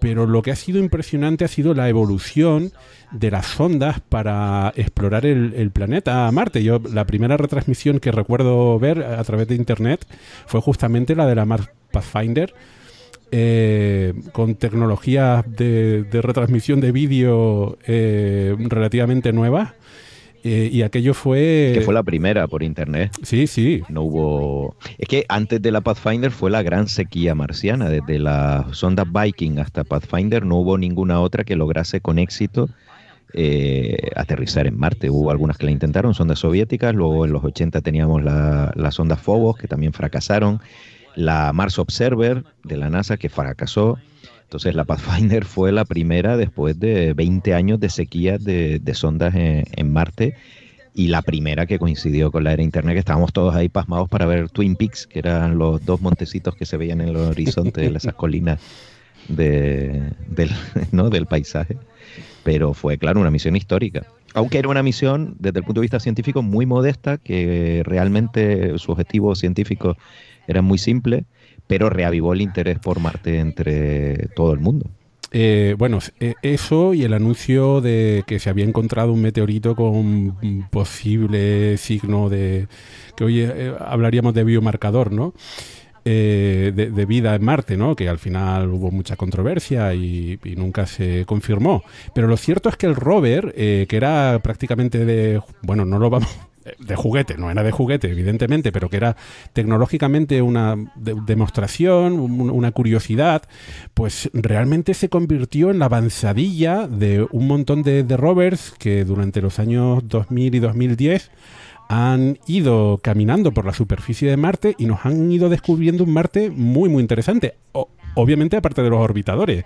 Pero 0.00 0.26
lo 0.26 0.40
que 0.40 0.50
ha 0.50 0.56
sido 0.56 0.78
impresionante 0.78 1.44
ha 1.44 1.48
sido 1.48 1.74
la 1.74 1.90
evolución 1.90 2.72
de 3.12 3.30
las 3.30 3.46
sondas 3.46 4.00
para 4.00 4.72
explorar 4.76 5.26
el, 5.26 5.70
planeta 5.70 6.30
Marte. 6.32 6.62
Yo 6.62 6.80
la 6.90 7.06
primera 7.06 7.36
retransmisión 7.36 8.00
que 8.00 8.10
recuerdo 8.10 8.78
ver 8.78 9.02
a 9.02 9.22
través 9.24 9.48
de 9.48 9.54
internet 9.54 10.06
fue 10.46 10.62
justamente 10.62 11.14
la 11.14 11.26
de 11.26 11.34
la 11.34 11.44
Mars 11.44 11.68
Pathfinder. 11.92 12.54
Eh, 13.32 14.14
con 14.32 14.54
tecnologías 14.54 15.44
de, 15.56 16.06
retransmisión 16.12 16.80
de 16.80 16.92
vídeo 16.92 17.76
relativamente 17.86 19.32
nuevas 19.32 19.74
eh, 20.48 20.70
y 20.72 20.82
aquello 20.82 21.12
fue... 21.12 21.72
Que 21.74 21.80
fue 21.80 21.92
la 21.92 22.04
primera 22.04 22.46
por 22.46 22.62
internet. 22.62 23.10
Sí, 23.24 23.48
sí. 23.48 23.82
No 23.88 24.02
hubo... 24.02 24.76
Es 24.96 25.08
que 25.08 25.24
antes 25.28 25.60
de 25.60 25.72
la 25.72 25.80
Pathfinder 25.80 26.30
fue 26.30 26.52
la 26.52 26.62
gran 26.62 26.86
sequía 26.86 27.34
marciana. 27.34 27.88
Desde 27.88 28.20
la 28.20 28.68
sonda 28.70 29.02
Viking 29.04 29.58
hasta 29.58 29.82
Pathfinder 29.82 30.46
no 30.46 30.58
hubo 30.58 30.78
ninguna 30.78 31.20
otra 31.20 31.42
que 31.42 31.56
lograse 31.56 32.00
con 32.00 32.20
éxito 32.20 32.68
eh, 33.32 33.96
aterrizar 34.14 34.68
en 34.68 34.78
Marte. 34.78 35.10
Hubo 35.10 35.32
algunas 35.32 35.58
que 35.58 35.66
la 35.66 35.72
intentaron, 35.72 36.14
sondas 36.14 36.38
soviéticas. 36.38 36.94
Luego 36.94 37.24
en 37.24 37.32
los 37.32 37.42
80 37.42 37.80
teníamos 37.80 38.22
la, 38.22 38.72
la 38.76 38.92
sonda 38.92 39.16
Phobos, 39.16 39.56
que 39.56 39.66
también 39.66 39.92
fracasaron. 39.92 40.60
La 41.16 41.52
Mars 41.52 41.78
Observer 41.78 42.44
de 42.62 42.76
la 42.76 42.90
NASA, 42.90 43.16
que 43.16 43.28
fracasó. 43.28 43.98
Entonces 44.42 44.74
la 44.76 44.84
Pathfinder 44.84 45.44
fue 45.46 45.72
la 45.72 45.84
primera 45.84 46.36
después 46.36 46.78
de 46.78 47.14
20 47.14 47.54
años 47.54 47.80
de 47.80 47.88
sequía 47.88 48.38
de, 48.38 48.80
sondas 48.94 49.34
en, 49.34 49.92
Marte 49.92 50.36
y 50.94 51.08
la 51.08 51.22
primera 51.22 51.66
que 51.66 51.78
coincidió 51.78 52.30
con 52.30 52.44
la 52.44 52.52
era 52.52 52.62
Internet, 52.62 52.94
que 52.94 53.00
estábamos 53.00 53.32
todos 53.32 53.54
ahí 53.54 53.68
pasmados 53.68 54.08
para 54.08 54.24
ver 54.24 54.48
Twin 54.50 54.76
Peaks, 54.76 55.06
que 55.06 55.18
eran 55.18 55.58
los 55.58 55.84
dos 55.84 56.00
montecitos 56.00 56.54
que 56.54 56.64
se 56.64 56.76
veían 56.76 57.00
en 57.00 57.08
el 57.08 57.16
horizonte 57.16 57.82
de 57.82 57.96
esas 57.96 58.14
colinas 58.14 58.60
del, 59.28 60.12
¿no? 60.92 61.10
del 61.10 61.26
paisaje. 61.26 61.76
Pero 62.44 62.74
fue, 62.74 62.96
claro, 62.96 63.20
una 63.20 63.30
misión 63.30 63.56
histórica. 63.56 64.06
Aunque 64.32 64.58
era 64.58 64.68
una 64.68 64.82
misión, 64.82 65.34
desde 65.38 65.58
el 65.58 65.64
punto 65.64 65.80
de 65.80 65.86
vista 65.86 65.98
científico, 65.98 66.42
muy 66.42 66.66
modesta, 66.66 67.18
que 67.18 67.82
realmente 67.84 68.78
su 68.78 68.92
objetivo 68.92 69.34
científico 69.34 69.96
era 70.46 70.62
muy 70.62 70.78
simple 70.78 71.24
pero 71.66 71.90
reavivó 71.90 72.32
el 72.32 72.42
interés 72.42 72.78
por 72.78 73.00
Marte 73.00 73.38
entre 73.38 74.28
todo 74.34 74.52
el 74.52 74.60
mundo. 74.60 74.88
Eh, 75.32 75.74
bueno, 75.76 75.98
eh, 76.20 76.34
eso 76.42 76.94
y 76.94 77.02
el 77.02 77.12
anuncio 77.12 77.80
de 77.80 78.22
que 78.26 78.38
se 78.38 78.48
había 78.48 78.64
encontrado 78.64 79.12
un 79.12 79.20
meteorito 79.20 79.74
con 79.74 80.36
posible 80.70 81.76
signo 81.78 82.28
de 82.28 82.68
que 83.16 83.24
hoy 83.24 83.40
eh, 83.40 83.74
hablaríamos 83.80 84.34
de 84.34 84.44
biomarcador, 84.44 85.12
¿no? 85.12 85.34
de, 86.04 87.06
vida 87.08 87.34
en 87.34 87.44
Marte, 87.44 87.76
¿no? 87.76 87.96
Que 87.96 88.08
al 88.08 88.18
final 88.18 88.68
hubo 88.68 88.92
mucha 88.92 89.16
controversia 89.16 89.92
y, 89.92 90.38
nunca 90.56 90.86
se 90.86 91.24
confirmó. 91.26 91.82
Pero 92.14 92.28
lo 92.28 92.36
cierto 92.36 92.68
es 92.68 92.76
que 92.76 92.86
el 92.86 92.94
rover, 92.94 93.52
que 93.56 93.88
era 93.90 94.38
prácticamente 94.40 95.04
de, 95.04 95.42
bueno, 95.62 95.84
no 95.84 95.98
lo 95.98 96.08
vamos 96.08 96.28
de 96.78 96.96
juguete, 96.96 97.36
no 97.36 97.50
era 97.50 97.62
de 97.62 97.70
juguete, 97.70 98.10
evidentemente, 98.10 98.72
pero 98.72 98.88
que 98.88 98.96
era 98.96 99.16
tecnológicamente 99.52 100.42
una 100.42 100.76
demostración, 100.96 102.14
una 102.20 102.72
curiosidad, 102.72 103.42
pues 103.94 104.30
realmente 104.32 104.94
se 104.94 105.08
convirtió 105.08 105.70
en 105.70 105.78
la 105.78 105.86
avanzadilla 105.86 106.86
de 106.86 107.26
un 107.30 107.46
montón 107.46 107.82
de, 107.82 108.04
rovers 108.16 108.72
que 108.78 109.04
durante 109.04 109.42
los 109.42 109.58
años 109.58 110.02
2000 110.08 110.54
y 110.54 110.58
2010 110.58 111.30
han 111.88 112.38
ido 112.46 112.98
caminando 112.98 113.52
por 113.52 113.64
la 113.64 113.72
superficie 113.72 114.28
de 114.28 114.36
Marte 114.36 114.74
y 114.78 114.86
nos 114.86 115.04
han 115.04 115.30
ido 115.30 115.48
descubriendo 115.48 116.02
un 116.04 116.12
Marte 116.12 116.50
muy, 116.50 116.88
muy 116.88 117.02
interesante. 117.02 117.54
obviamente, 118.14 118.56
aparte 118.56 118.82
de 118.82 118.90
los 118.90 119.00
orbitadores, 119.00 119.64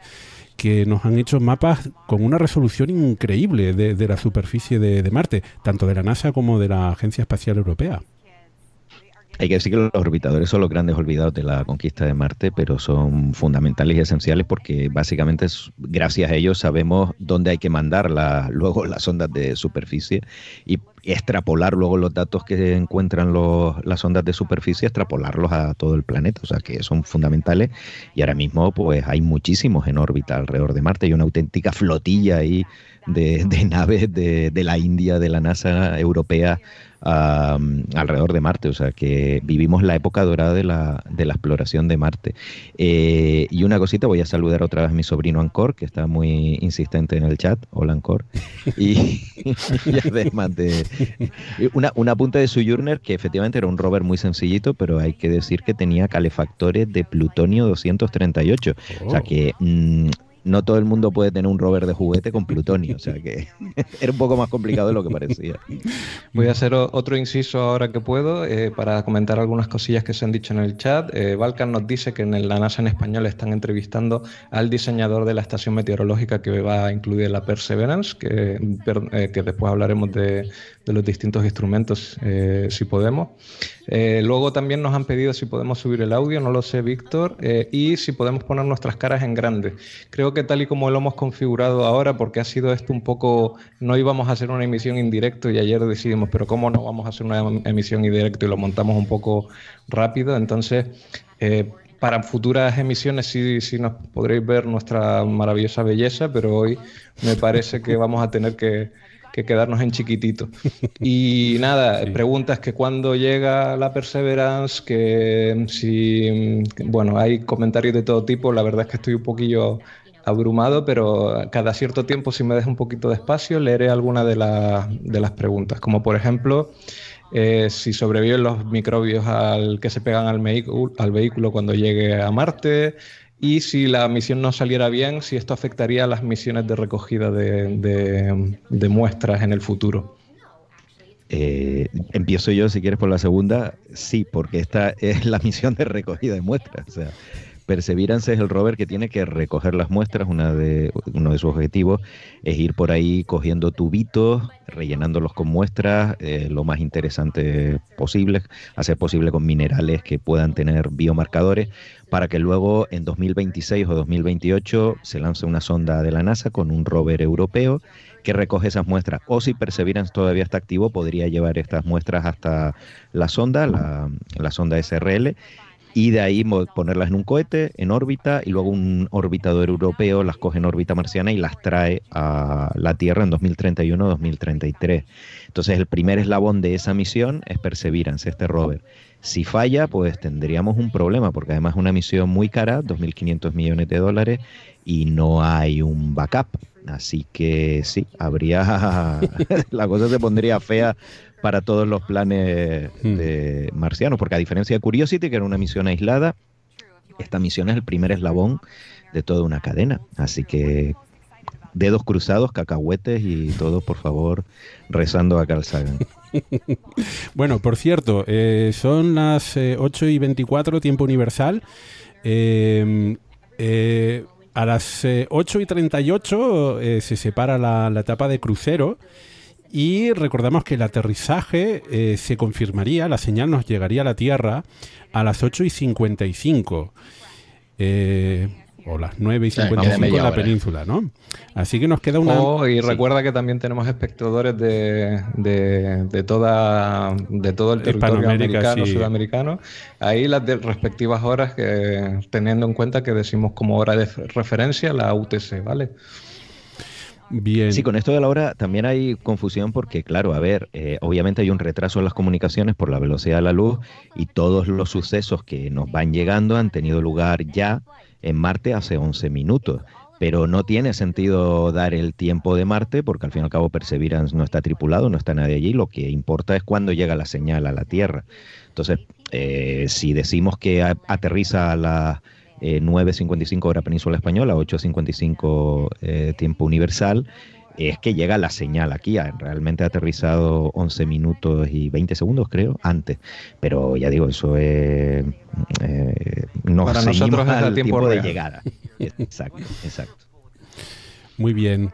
que 0.60 0.84
nos 0.84 1.06
han 1.06 1.18
hecho 1.18 1.40
mapas 1.40 1.88
con 2.06 2.22
una 2.22 2.36
resolución 2.36 2.90
increíble 2.90 3.72
de, 3.72 4.06
la 4.06 4.18
superficie 4.18 4.78
de 4.78 5.10
Marte, 5.10 5.42
tanto 5.64 5.86
de 5.86 5.94
la 5.94 6.02
NASA 6.02 6.32
como 6.32 6.58
de 6.58 6.68
la 6.68 6.90
Agencia 6.90 7.22
Espacial 7.22 7.56
Europea. 7.56 8.02
Hay 9.40 9.48
que 9.48 9.54
decir 9.54 9.72
que 9.72 9.78
los 9.78 9.90
orbitadores 9.94 10.50
son 10.50 10.60
los 10.60 10.68
grandes 10.68 10.96
olvidados 10.96 11.32
de 11.32 11.42
la 11.42 11.64
conquista 11.64 12.04
de 12.04 12.12
Marte, 12.12 12.52
pero 12.52 12.78
son 12.78 13.32
fundamentales 13.32 13.96
y 13.96 14.00
esenciales 14.00 14.44
porque 14.46 14.90
básicamente 14.92 15.46
gracias 15.78 16.30
a 16.30 16.34
ellos 16.34 16.58
sabemos 16.58 17.12
dónde 17.18 17.52
hay 17.52 17.56
que 17.56 17.70
mandar 17.70 18.10
luego 18.50 18.84
las 18.84 19.08
ondas 19.08 19.32
de 19.32 19.56
superficie 19.56 20.20
y 20.66 20.76
extrapolar 21.02 21.74
luego 21.74 21.96
los 21.96 22.12
datos 22.14 22.44
que 22.44 22.76
encuentran 22.76 23.32
las 23.84 24.04
ondas 24.04 24.24
de 24.24 24.32
superficie, 24.32 24.86
extrapolarlos 24.86 25.52
a 25.52 25.74
todo 25.74 25.94
el 25.94 26.02
planeta, 26.02 26.40
o 26.42 26.46
sea 26.46 26.58
que 26.58 26.82
son 26.82 27.04
fundamentales. 27.04 27.70
Y 28.14 28.22
ahora 28.22 28.34
mismo 28.34 28.72
pues 28.72 29.06
hay 29.06 29.20
muchísimos 29.20 29.86
en 29.86 29.98
órbita 29.98 30.36
alrededor 30.36 30.72
de 30.72 30.82
Marte, 30.82 31.06
hay 31.06 31.12
una 31.12 31.24
auténtica 31.24 31.72
flotilla 31.72 32.38
ahí 32.38 32.64
de, 33.06 33.44
naves 33.68 34.12
de, 34.12 34.50
de 34.50 34.64
la 34.64 34.78
India, 34.78 35.18
de 35.18 35.28
la 35.28 35.40
NASA 35.40 35.98
europea 35.98 36.60
alrededor 37.00 38.32
de 38.32 38.40
Marte, 38.40 38.68
o 38.68 38.72
sea 38.72 38.92
que 38.92 39.40
vivimos 39.42 39.82
la 39.82 39.94
época 39.94 40.24
dorada 40.24 40.54
de 40.54 40.64
la, 40.64 41.02
de 41.08 41.24
la 41.24 41.34
exploración 41.34 41.88
de 41.88 41.96
Marte. 41.96 42.34
Eh, 42.78 43.46
y 43.50 43.64
una 43.64 43.78
cosita, 43.78 44.06
voy 44.06 44.20
a 44.20 44.26
saludar 44.26 44.62
otra 44.62 44.82
vez 44.82 44.90
a 44.90 44.94
mi 44.94 45.02
sobrino 45.02 45.40
Ancor, 45.40 45.74
que 45.74 45.84
está 45.84 46.06
muy 46.06 46.58
insistente 46.60 47.16
en 47.16 47.24
el 47.24 47.38
chat. 47.38 47.58
Hola 47.70 47.92
Ancor. 47.92 48.24
Y, 48.76 49.22
además 50.10 50.54
de 50.54 50.84
una, 51.72 51.92
una 51.94 52.14
punta 52.16 52.38
de 52.38 52.48
su 52.48 52.62
Journer, 52.64 53.00
que 53.00 53.14
efectivamente 53.14 53.58
era 53.58 53.66
un 53.66 53.78
rover 53.78 54.02
muy 54.02 54.18
sencillito, 54.18 54.74
pero 54.74 54.98
hay 54.98 55.14
que 55.14 55.28
decir 55.28 55.62
que 55.62 55.74
tenía 55.74 56.08
calefactores 56.08 56.92
de 56.92 57.04
plutonio 57.04 57.66
238. 57.66 58.74
O 59.06 59.10
sea 59.10 59.20
que 59.22 59.54
mm, 59.58 60.10
no 60.44 60.64
todo 60.64 60.78
el 60.78 60.84
mundo 60.84 61.10
puede 61.10 61.30
tener 61.30 61.50
un 61.50 61.58
rover 61.58 61.86
de 61.86 61.92
juguete 61.92 62.32
con 62.32 62.46
plutonio, 62.46 62.96
o 62.96 62.98
sea 62.98 63.14
que 63.14 63.48
era 64.00 64.12
un 64.12 64.18
poco 64.18 64.36
más 64.36 64.48
complicado 64.48 64.88
de 64.88 64.94
lo 64.94 65.02
que 65.02 65.10
parecía. 65.10 65.58
Voy 66.32 66.48
a 66.48 66.52
hacer 66.52 66.74
otro 66.74 67.16
inciso 67.16 67.60
ahora 67.60 67.92
que 67.92 68.00
puedo 68.00 68.44
eh, 68.44 68.70
para 68.70 69.04
comentar 69.04 69.38
algunas 69.38 69.68
cosillas 69.68 70.04
que 70.04 70.14
se 70.14 70.24
han 70.24 70.32
dicho 70.32 70.54
en 70.54 70.60
el 70.60 70.76
chat. 70.76 71.10
Eh, 71.14 71.36
nos 71.66 71.86
dice 71.86 72.12
que 72.12 72.22
en 72.22 72.48
la 72.48 72.58
NASA 72.58 72.80
en 72.82 72.88
español 72.88 73.26
están 73.26 73.52
entrevistando 73.52 74.22
al 74.50 74.70
diseñador 74.70 75.24
de 75.24 75.34
la 75.34 75.42
estación 75.42 75.74
meteorológica 75.74 76.40
que 76.42 76.60
va 76.60 76.86
a 76.86 76.92
incluir 76.92 77.30
la 77.30 77.44
Perseverance, 77.44 78.16
que, 78.18 78.58
eh, 79.12 79.42
después 79.44 79.70
hablaremos 79.70 80.10
de, 80.12 80.48
de 80.86 80.92
los 80.92 81.04
distintos 81.04 81.44
instrumentos, 81.44 82.16
eh, 82.22 82.68
si 82.70 82.84
podemos. 82.84 83.28
Eh, 83.92 84.22
luego 84.24 84.52
también 84.52 84.82
nos 84.82 84.94
han 84.94 85.04
pedido 85.04 85.32
si 85.32 85.46
podemos 85.46 85.80
subir 85.80 86.00
el 86.00 86.12
audio, 86.12 86.40
no 86.40 86.52
lo 86.52 86.62
sé, 86.62 86.80
Víctor, 86.80 87.36
eh, 87.40 87.68
y 87.72 87.96
si 87.96 88.12
podemos 88.12 88.44
poner 88.44 88.64
nuestras 88.64 88.94
caras 88.94 89.24
en 89.24 89.34
grande. 89.34 89.74
Creo 90.10 90.32
que 90.32 90.44
tal 90.44 90.62
y 90.62 90.66
como 90.66 90.90
lo 90.90 90.98
hemos 90.98 91.14
configurado 91.14 91.84
ahora, 91.84 92.16
porque 92.16 92.38
ha 92.38 92.44
sido 92.44 92.72
esto 92.72 92.92
un 92.92 93.02
poco, 93.02 93.56
no 93.80 93.96
íbamos 93.96 94.28
a 94.28 94.32
hacer 94.32 94.52
una 94.52 94.62
emisión 94.62 94.96
en 94.96 95.10
directo 95.10 95.50
y 95.50 95.58
ayer 95.58 95.80
decidimos, 95.80 96.28
pero 96.30 96.46
¿cómo 96.46 96.70
no 96.70 96.84
vamos 96.84 97.04
a 97.06 97.08
hacer 97.08 97.26
una 97.26 97.40
emisión 97.68 98.04
en 98.04 98.12
directo 98.12 98.46
y 98.46 98.48
lo 98.48 98.56
montamos 98.56 98.96
un 98.96 99.06
poco 99.06 99.48
rápido? 99.88 100.36
Entonces, 100.36 100.86
para 101.98 102.22
futuras 102.22 102.78
emisiones 102.78 103.26
sí, 103.26 103.60
sí 103.60 103.78
nos 103.78 103.92
podréis 104.12 104.44
ver 104.46 104.66
nuestra 104.66 105.24
maravillosa 105.24 105.82
belleza, 105.82 106.32
pero 106.32 106.56
hoy 106.56 106.78
me 107.22 107.34
parece 107.34 107.82
que 107.82 107.96
vamos 107.96 108.22
a 108.22 108.30
tener 108.30 108.54
que 108.54 108.90
que 109.32 109.44
quedarnos 109.44 109.80
en 109.80 109.90
chiquitito. 109.90 110.48
Y 111.00 111.56
nada, 111.60 112.04
preguntas 112.12 112.58
que 112.60 112.72
cuando 112.72 113.14
llega 113.14 113.76
la 113.76 113.92
Perseverance, 113.92 114.82
que 114.84 115.66
si, 115.68 116.62
bueno, 116.84 117.18
hay 117.18 117.40
comentarios 117.40 117.94
de 117.94 118.02
todo 118.02 118.24
tipo, 118.24 118.52
la 118.52 118.62
verdad 118.62 118.82
es 118.82 118.88
que 118.88 118.96
estoy 118.96 119.14
un 119.14 119.22
poquillo 119.22 119.78
abrumado, 120.24 120.84
pero 120.84 121.48
cada 121.50 121.72
cierto 121.72 122.04
tiempo 122.04 122.30
si 122.30 122.44
me 122.44 122.54
deja 122.54 122.68
un 122.68 122.76
poquito 122.76 123.08
de 123.08 123.14
espacio 123.14 123.58
leeré 123.58 123.88
alguna 123.88 124.24
de, 124.24 124.34
de 124.34 125.20
las 125.20 125.30
preguntas, 125.32 125.80
como 125.80 126.02
por 126.02 126.16
ejemplo... 126.16 126.70
Eh, 127.32 127.70
si 127.70 127.92
sobreviven 127.92 128.42
los 128.42 128.64
microbios 128.64 129.24
al 129.24 129.78
que 129.78 129.88
se 129.88 130.00
pegan 130.00 130.26
al, 130.26 130.42
al 130.98 131.12
vehículo 131.12 131.52
cuando 131.52 131.74
llegue 131.74 132.20
a 132.20 132.28
Marte, 132.32 132.96
y 133.40 133.60
si 133.60 133.86
la 133.86 134.06
misión 134.08 134.42
no 134.42 134.52
saliera 134.52 134.88
bien, 134.90 135.22
si 135.22 135.36
esto 135.36 135.54
afectaría 135.54 136.04
a 136.04 136.06
las 136.06 136.22
misiones 136.22 136.66
de 136.66 136.76
recogida 136.76 137.30
de, 137.30 138.88
muestras 138.88 139.42
en 139.42 139.52
el 139.52 139.62
futuro. 139.62 140.16
Eh, 141.30 141.88
empiezo 142.12 142.50
yo, 142.50 142.68
si 142.68 142.80
quieres, 142.80 142.98
por 142.98 143.08
la 143.08 143.18
segunda. 143.18 143.74
Sí, 143.94 144.26
porque 144.30 144.58
esta 144.58 144.94
es 144.98 145.24
la 145.24 145.38
misión 145.38 145.74
de 145.74 145.84
recogida 145.86 146.34
de 146.34 146.42
muestras. 146.42 146.86
O 146.88 146.90
sea, 146.90 147.12
Perseverance 147.70 148.32
es 148.32 148.40
el 148.40 148.48
rover 148.48 148.76
que 148.76 148.84
tiene 148.84 149.08
que 149.08 149.24
recoger 149.24 149.76
las 149.76 149.90
muestras. 149.90 150.28
De, 150.28 150.90
uno 151.14 151.30
de 151.30 151.38
sus 151.38 151.50
objetivos 151.50 152.00
es 152.42 152.58
ir 152.58 152.74
por 152.74 152.90
ahí 152.90 153.22
cogiendo 153.22 153.70
tubitos, 153.70 154.42
rellenándolos 154.66 155.34
con 155.34 155.46
muestras, 155.46 156.16
eh, 156.18 156.48
lo 156.50 156.64
más 156.64 156.80
interesante 156.80 157.78
posible, 157.96 158.42
hacer 158.74 158.96
posible 158.96 159.30
con 159.30 159.46
minerales 159.46 160.02
que 160.02 160.18
puedan 160.18 160.52
tener 160.52 160.88
biomarcadores, 160.90 161.68
para 162.08 162.26
que 162.26 162.40
luego 162.40 162.88
en 162.90 163.04
2026 163.04 163.86
o 163.86 163.94
2028 163.94 164.96
se 165.02 165.20
lance 165.20 165.46
una 165.46 165.60
sonda 165.60 166.02
de 166.02 166.10
la 166.10 166.24
NASA 166.24 166.50
con 166.50 166.72
un 166.72 166.84
rover 166.84 167.22
europeo 167.22 167.80
que 168.24 168.32
recoge 168.32 168.66
esas 168.66 168.88
muestras. 168.88 169.20
O 169.28 169.40
si 169.40 169.54
Perseverance 169.54 170.10
todavía 170.12 170.42
está 170.42 170.58
activo, 170.58 170.90
podría 170.90 171.28
llevar 171.28 171.56
estas 171.56 171.84
muestras 171.84 172.26
hasta 172.26 172.74
la 173.12 173.28
sonda, 173.28 173.68
la, 173.68 174.10
la 174.34 174.50
sonda 174.50 174.76
SRL 174.76 175.36
y 175.94 176.10
de 176.10 176.20
ahí 176.20 176.44
ponerlas 176.74 177.08
en 177.08 177.14
un 177.14 177.24
cohete, 177.24 177.72
en 177.76 177.90
órbita, 177.90 178.42
y 178.44 178.50
luego 178.50 178.68
un 178.68 179.08
orbitador 179.10 179.68
europeo 179.68 180.22
las 180.22 180.36
coge 180.36 180.58
en 180.58 180.64
órbita 180.64 180.94
marciana 180.94 181.32
y 181.32 181.36
las 181.36 181.60
trae 181.60 182.02
a 182.10 182.70
la 182.74 182.94
Tierra 182.94 183.24
en 183.24 183.32
2031-2033. 183.32 185.04
Entonces 185.46 185.78
el 185.78 185.86
primer 185.86 186.18
eslabón 186.18 186.60
de 186.60 186.74
esa 186.74 186.94
misión 186.94 187.42
es 187.46 187.58
Perseverance, 187.58 188.28
este 188.28 188.46
rover. 188.46 188.82
Si 189.20 189.44
falla, 189.44 189.86
pues 189.86 190.18
tendríamos 190.18 190.78
un 190.78 190.90
problema, 190.90 191.30
porque 191.30 191.52
además 191.52 191.74
es 191.74 191.78
una 191.78 191.92
misión 191.92 192.30
muy 192.30 192.48
cara, 192.48 192.82
2.500 192.82 193.52
millones 193.52 193.88
de 193.88 193.98
dólares, 193.98 194.40
y 194.84 195.04
no 195.04 195.44
hay 195.44 195.82
un 195.82 196.14
backup. 196.14 196.48
Así 196.86 197.26
que 197.32 197.82
sí, 197.84 198.06
habría. 198.18 199.20
la 199.70 199.88
cosa 199.88 200.08
se 200.08 200.18
pondría 200.18 200.60
fea 200.60 200.96
para 201.42 201.60
todos 201.60 201.86
los 201.86 202.02
planes 202.02 202.90
hmm. 203.02 203.14
de 203.14 203.70
marcianos, 203.74 204.18
porque 204.18 204.34
a 204.34 204.38
diferencia 204.38 204.76
de 204.76 204.80
Curiosity, 204.80 205.30
que 205.30 205.36
era 205.36 205.44
una 205.44 205.58
misión 205.58 205.86
aislada, 205.86 206.34
esta 207.18 207.38
misión 207.38 207.68
es 207.68 207.76
el 207.76 207.82
primer 207.82 208.12
eslabón 208.12 208.60
de 209.12 209.22
toda 209.22 209.42
una 209.42 209.60
cadena. 209.60 210.00
Así 210.16 210.44
que 210.44 210.94
dedos 211.74 212.02
cruzados, 212.02 212.52
cacahuetes 212.52 213.22
y 213.22 213.48
todos, 213.52 213.82
por 213.84 213.96
favor, 213.96 214.44
rezando 214.88 215.38
a 215.38 215.46
Carl 215.46 215.64
Sagan. 215.64 215.98
bueno, 217.34 217.58
por 217.58 217.76
cierto, 217.76 218.24
eh, 218.26 218.72
son 218.74 219.14
las 219.14 219.56
8 219.56 220.06
eh, 220.06 220.10
y 220.10 220.18
24, 220.18 220.80
tiempo 220.80 221.04
universal. 221.04 221.62
Eh, 222.24 223.16
a 224.52 224.66
las 224.66 225.06
8 225.28 225.60
y 225.60 225.66
38 225.66 226.78
se 227.00 227.16
separa 227.16 227.56
la, 227.56 227.88
la 227.88 228.00
etapa 228.00 228.26
de 228.26 228.40
crucero 228.40 228.98
y 229.72 230.12
recordamos 230.12 230.64
que 230.64 230.74
el 230.74 230.82
aterrizaje 230.82 231.82
eh, 231.90 232.16
se 232.16 232.36
confirmaría, 232.36 233.08
la 233.08 233.18
señal 233.18 233.50
nos 233.50 233.66
llegaría 233.66 234.02
a 234.02 234.04
la 234.04 234.14
Tierra 234.14 234.64
a 235.12 235.24
las 235.24 235.42
8 235.42 235.64
y 235.64 235.70
55. 235.70 236.92
Eh, 237.78 238.48
o 238.86 238.98
las 238.98 239.18
9 239.18 239.46
y 239.46 239.50
55 239.50 240.16
en 240.16 240.22
la 240.24 240.34
península, 240.34 240.84
¿no? 240.84 241.10
Así 241.54 241.78
que 241.78 241.88
nos 241.88 242.00
queda 242.00 242.18
una... 242.18 242.40
Oh, 242.40 242.66
y 242.66 242.80
recuerda 242.80 243.22
que 243.22 243.32
también 243.32 243.58
tenemos 243.58 243.86
espectadores 243.86 244.56
de, 244.56 245.22
de, 245.34 246.22
toda, 246.22 247.14
de 247.28 247.52
todo 247.52 247.74
el 247.74 247.82
territorio 247.82 248.30
americano, 248.30 248.86
sudamericano. 248.86 249.60
Ahí 249.98 250.26
las 250.26 250.44
respectivas 250.46 251.22
horas, 251.22 251.54
que, 251.54 252.20
teniendo 252.30 252.66
en 252.66 252.74
cuenta 252.74 253.02
que 253.02 253.12
decimos 253.12 253.52
como 253.52 253.76
hora 253.76 253.96
de 253.96 254.06
referencia 254.06 254.92
la 254.92 255.12
UTC, 255.14 255.62
¿vale? 255.62 255.90
Bien. 257.32 257.72
Sí, 257.72 257.84
con 257.84 257.94
esto 257.94 258.12
de 258.12 258.20
la 258.20 258.28
hora 258.28 258.54
también 258.54 258.86
hay 258.86 259.14
confusión 259.14 259.72
porque, 259.72 260.02
claro, 260.02 260.34
a 260.34 260.40
ver, 260.40 260.68
eh, 260.72 260.98
obviamente 261.00 261.42
hay 261.42 261.50
un 261.50 261.60
retraso 261.60 262.00
en 262.00 262.04
las 262.04 262.12
comunicaciones 262.14 262.74
por 262.74 262.90
la 262.90 262.98
velocidad 262.98 263.36
de 263.36 263.42
la 263.42 263.52
luz 263.52 263.78
y 264.16 264.26
todos 264.26 264.66
los 264.66 264.90
sucesos 264.90 265.44
que 265.44 265.70
nos 265.70 265.88
van 265.92 266.12
llegando 266.12 266.56
han 266.56 266.70
tenido 266.70 267.00
lugar 267.00 267.44
ya 267.46 267.84
en 268.22 268.36
Marte 268.36 268.74
hace 268.74 268.96
11 268.96 269.30
minutos. 269.30 269.82
pero 270.18 270.46
no 270.46 270.64
tiene 270.64 270.92
sentido 270.92 271.72
dar 271.72 271.94
el 271.94 272.14
tiempo 272.14 272.54
de 272.54 272.66
Marte 272.66 273.02
porque 273.02 273.24
al 273.26 273.32
fin 273.32 273.40
y 273.40 273.44
al 273.44 273.50
cabo 273.50 273.70
Perseverance 273.70 274.36
no 274.36 274.44
está 274.44 274.60
tripulado, 274.60 275.08
no 275.08 275.16
está 275.16 275.32
nadie 275.32 275.54
allí, 275.56 275.72
lo 275.72 275.86
que 275.86 276.10
importa 276.10 276.54
es 276.56 276.62
cuando 276.62 276.92
llega 276.92 277.14
la 277.14 277.24
señal 277.24 277.66
a 277.66 277.72
la 277.72 277.86
Tierra. 277.86 278.26
Entonces, 278.68 278.98
eh, 279.30 279.86
si 279.88 280.12
decimos 280.12 280.58
que 280.58 280.82
aterriza 280.82 281.72
a 281.72 281.76
las 282.60 282.82
9.55 282.82 283.64
hora 283.64 283.82
península 283.82 284.16
española, 284.16 284.54
8.55 284.54 285.88
eh, 286.02 286.34
tiempo 286.36 286.64
universal, 286.64 287.26
es 287.76 287.98
que 287.98 288.14
llega 288.14 288.38
la 288.38 288.50
señal 288.50 288.92
aquí. 288.92 289.18
Realmente 289.38 289.84
ha 289.84 289.86
aterrizado 289.86 290.70
11 290.74 291.06
minutos 291.06 291.68
y 291.70 291.88
20 291.88 292.14
segundos, 292.14 292.48
creo, 292.48 292.78
antes. 292.82 293.18
Pero 293.60 293.96
ya 293.96 294.10
digo, 294.10 294.28
eso 294.28 294.56
es. 294.56 295.24
Eh, 295.80 296.46
Para 296.64 297.02
nosotros 297.02 297.48
es 297.48 297.62
el 297.62 297.74
tiempo, 297.74 298.06
de 298.08 298.20
llegada. 298.20 298.62
Exacto, 298.98 299.62
exacto. 299.84 300.26
Muy 301.38 301.54
bien. 301.54 301.90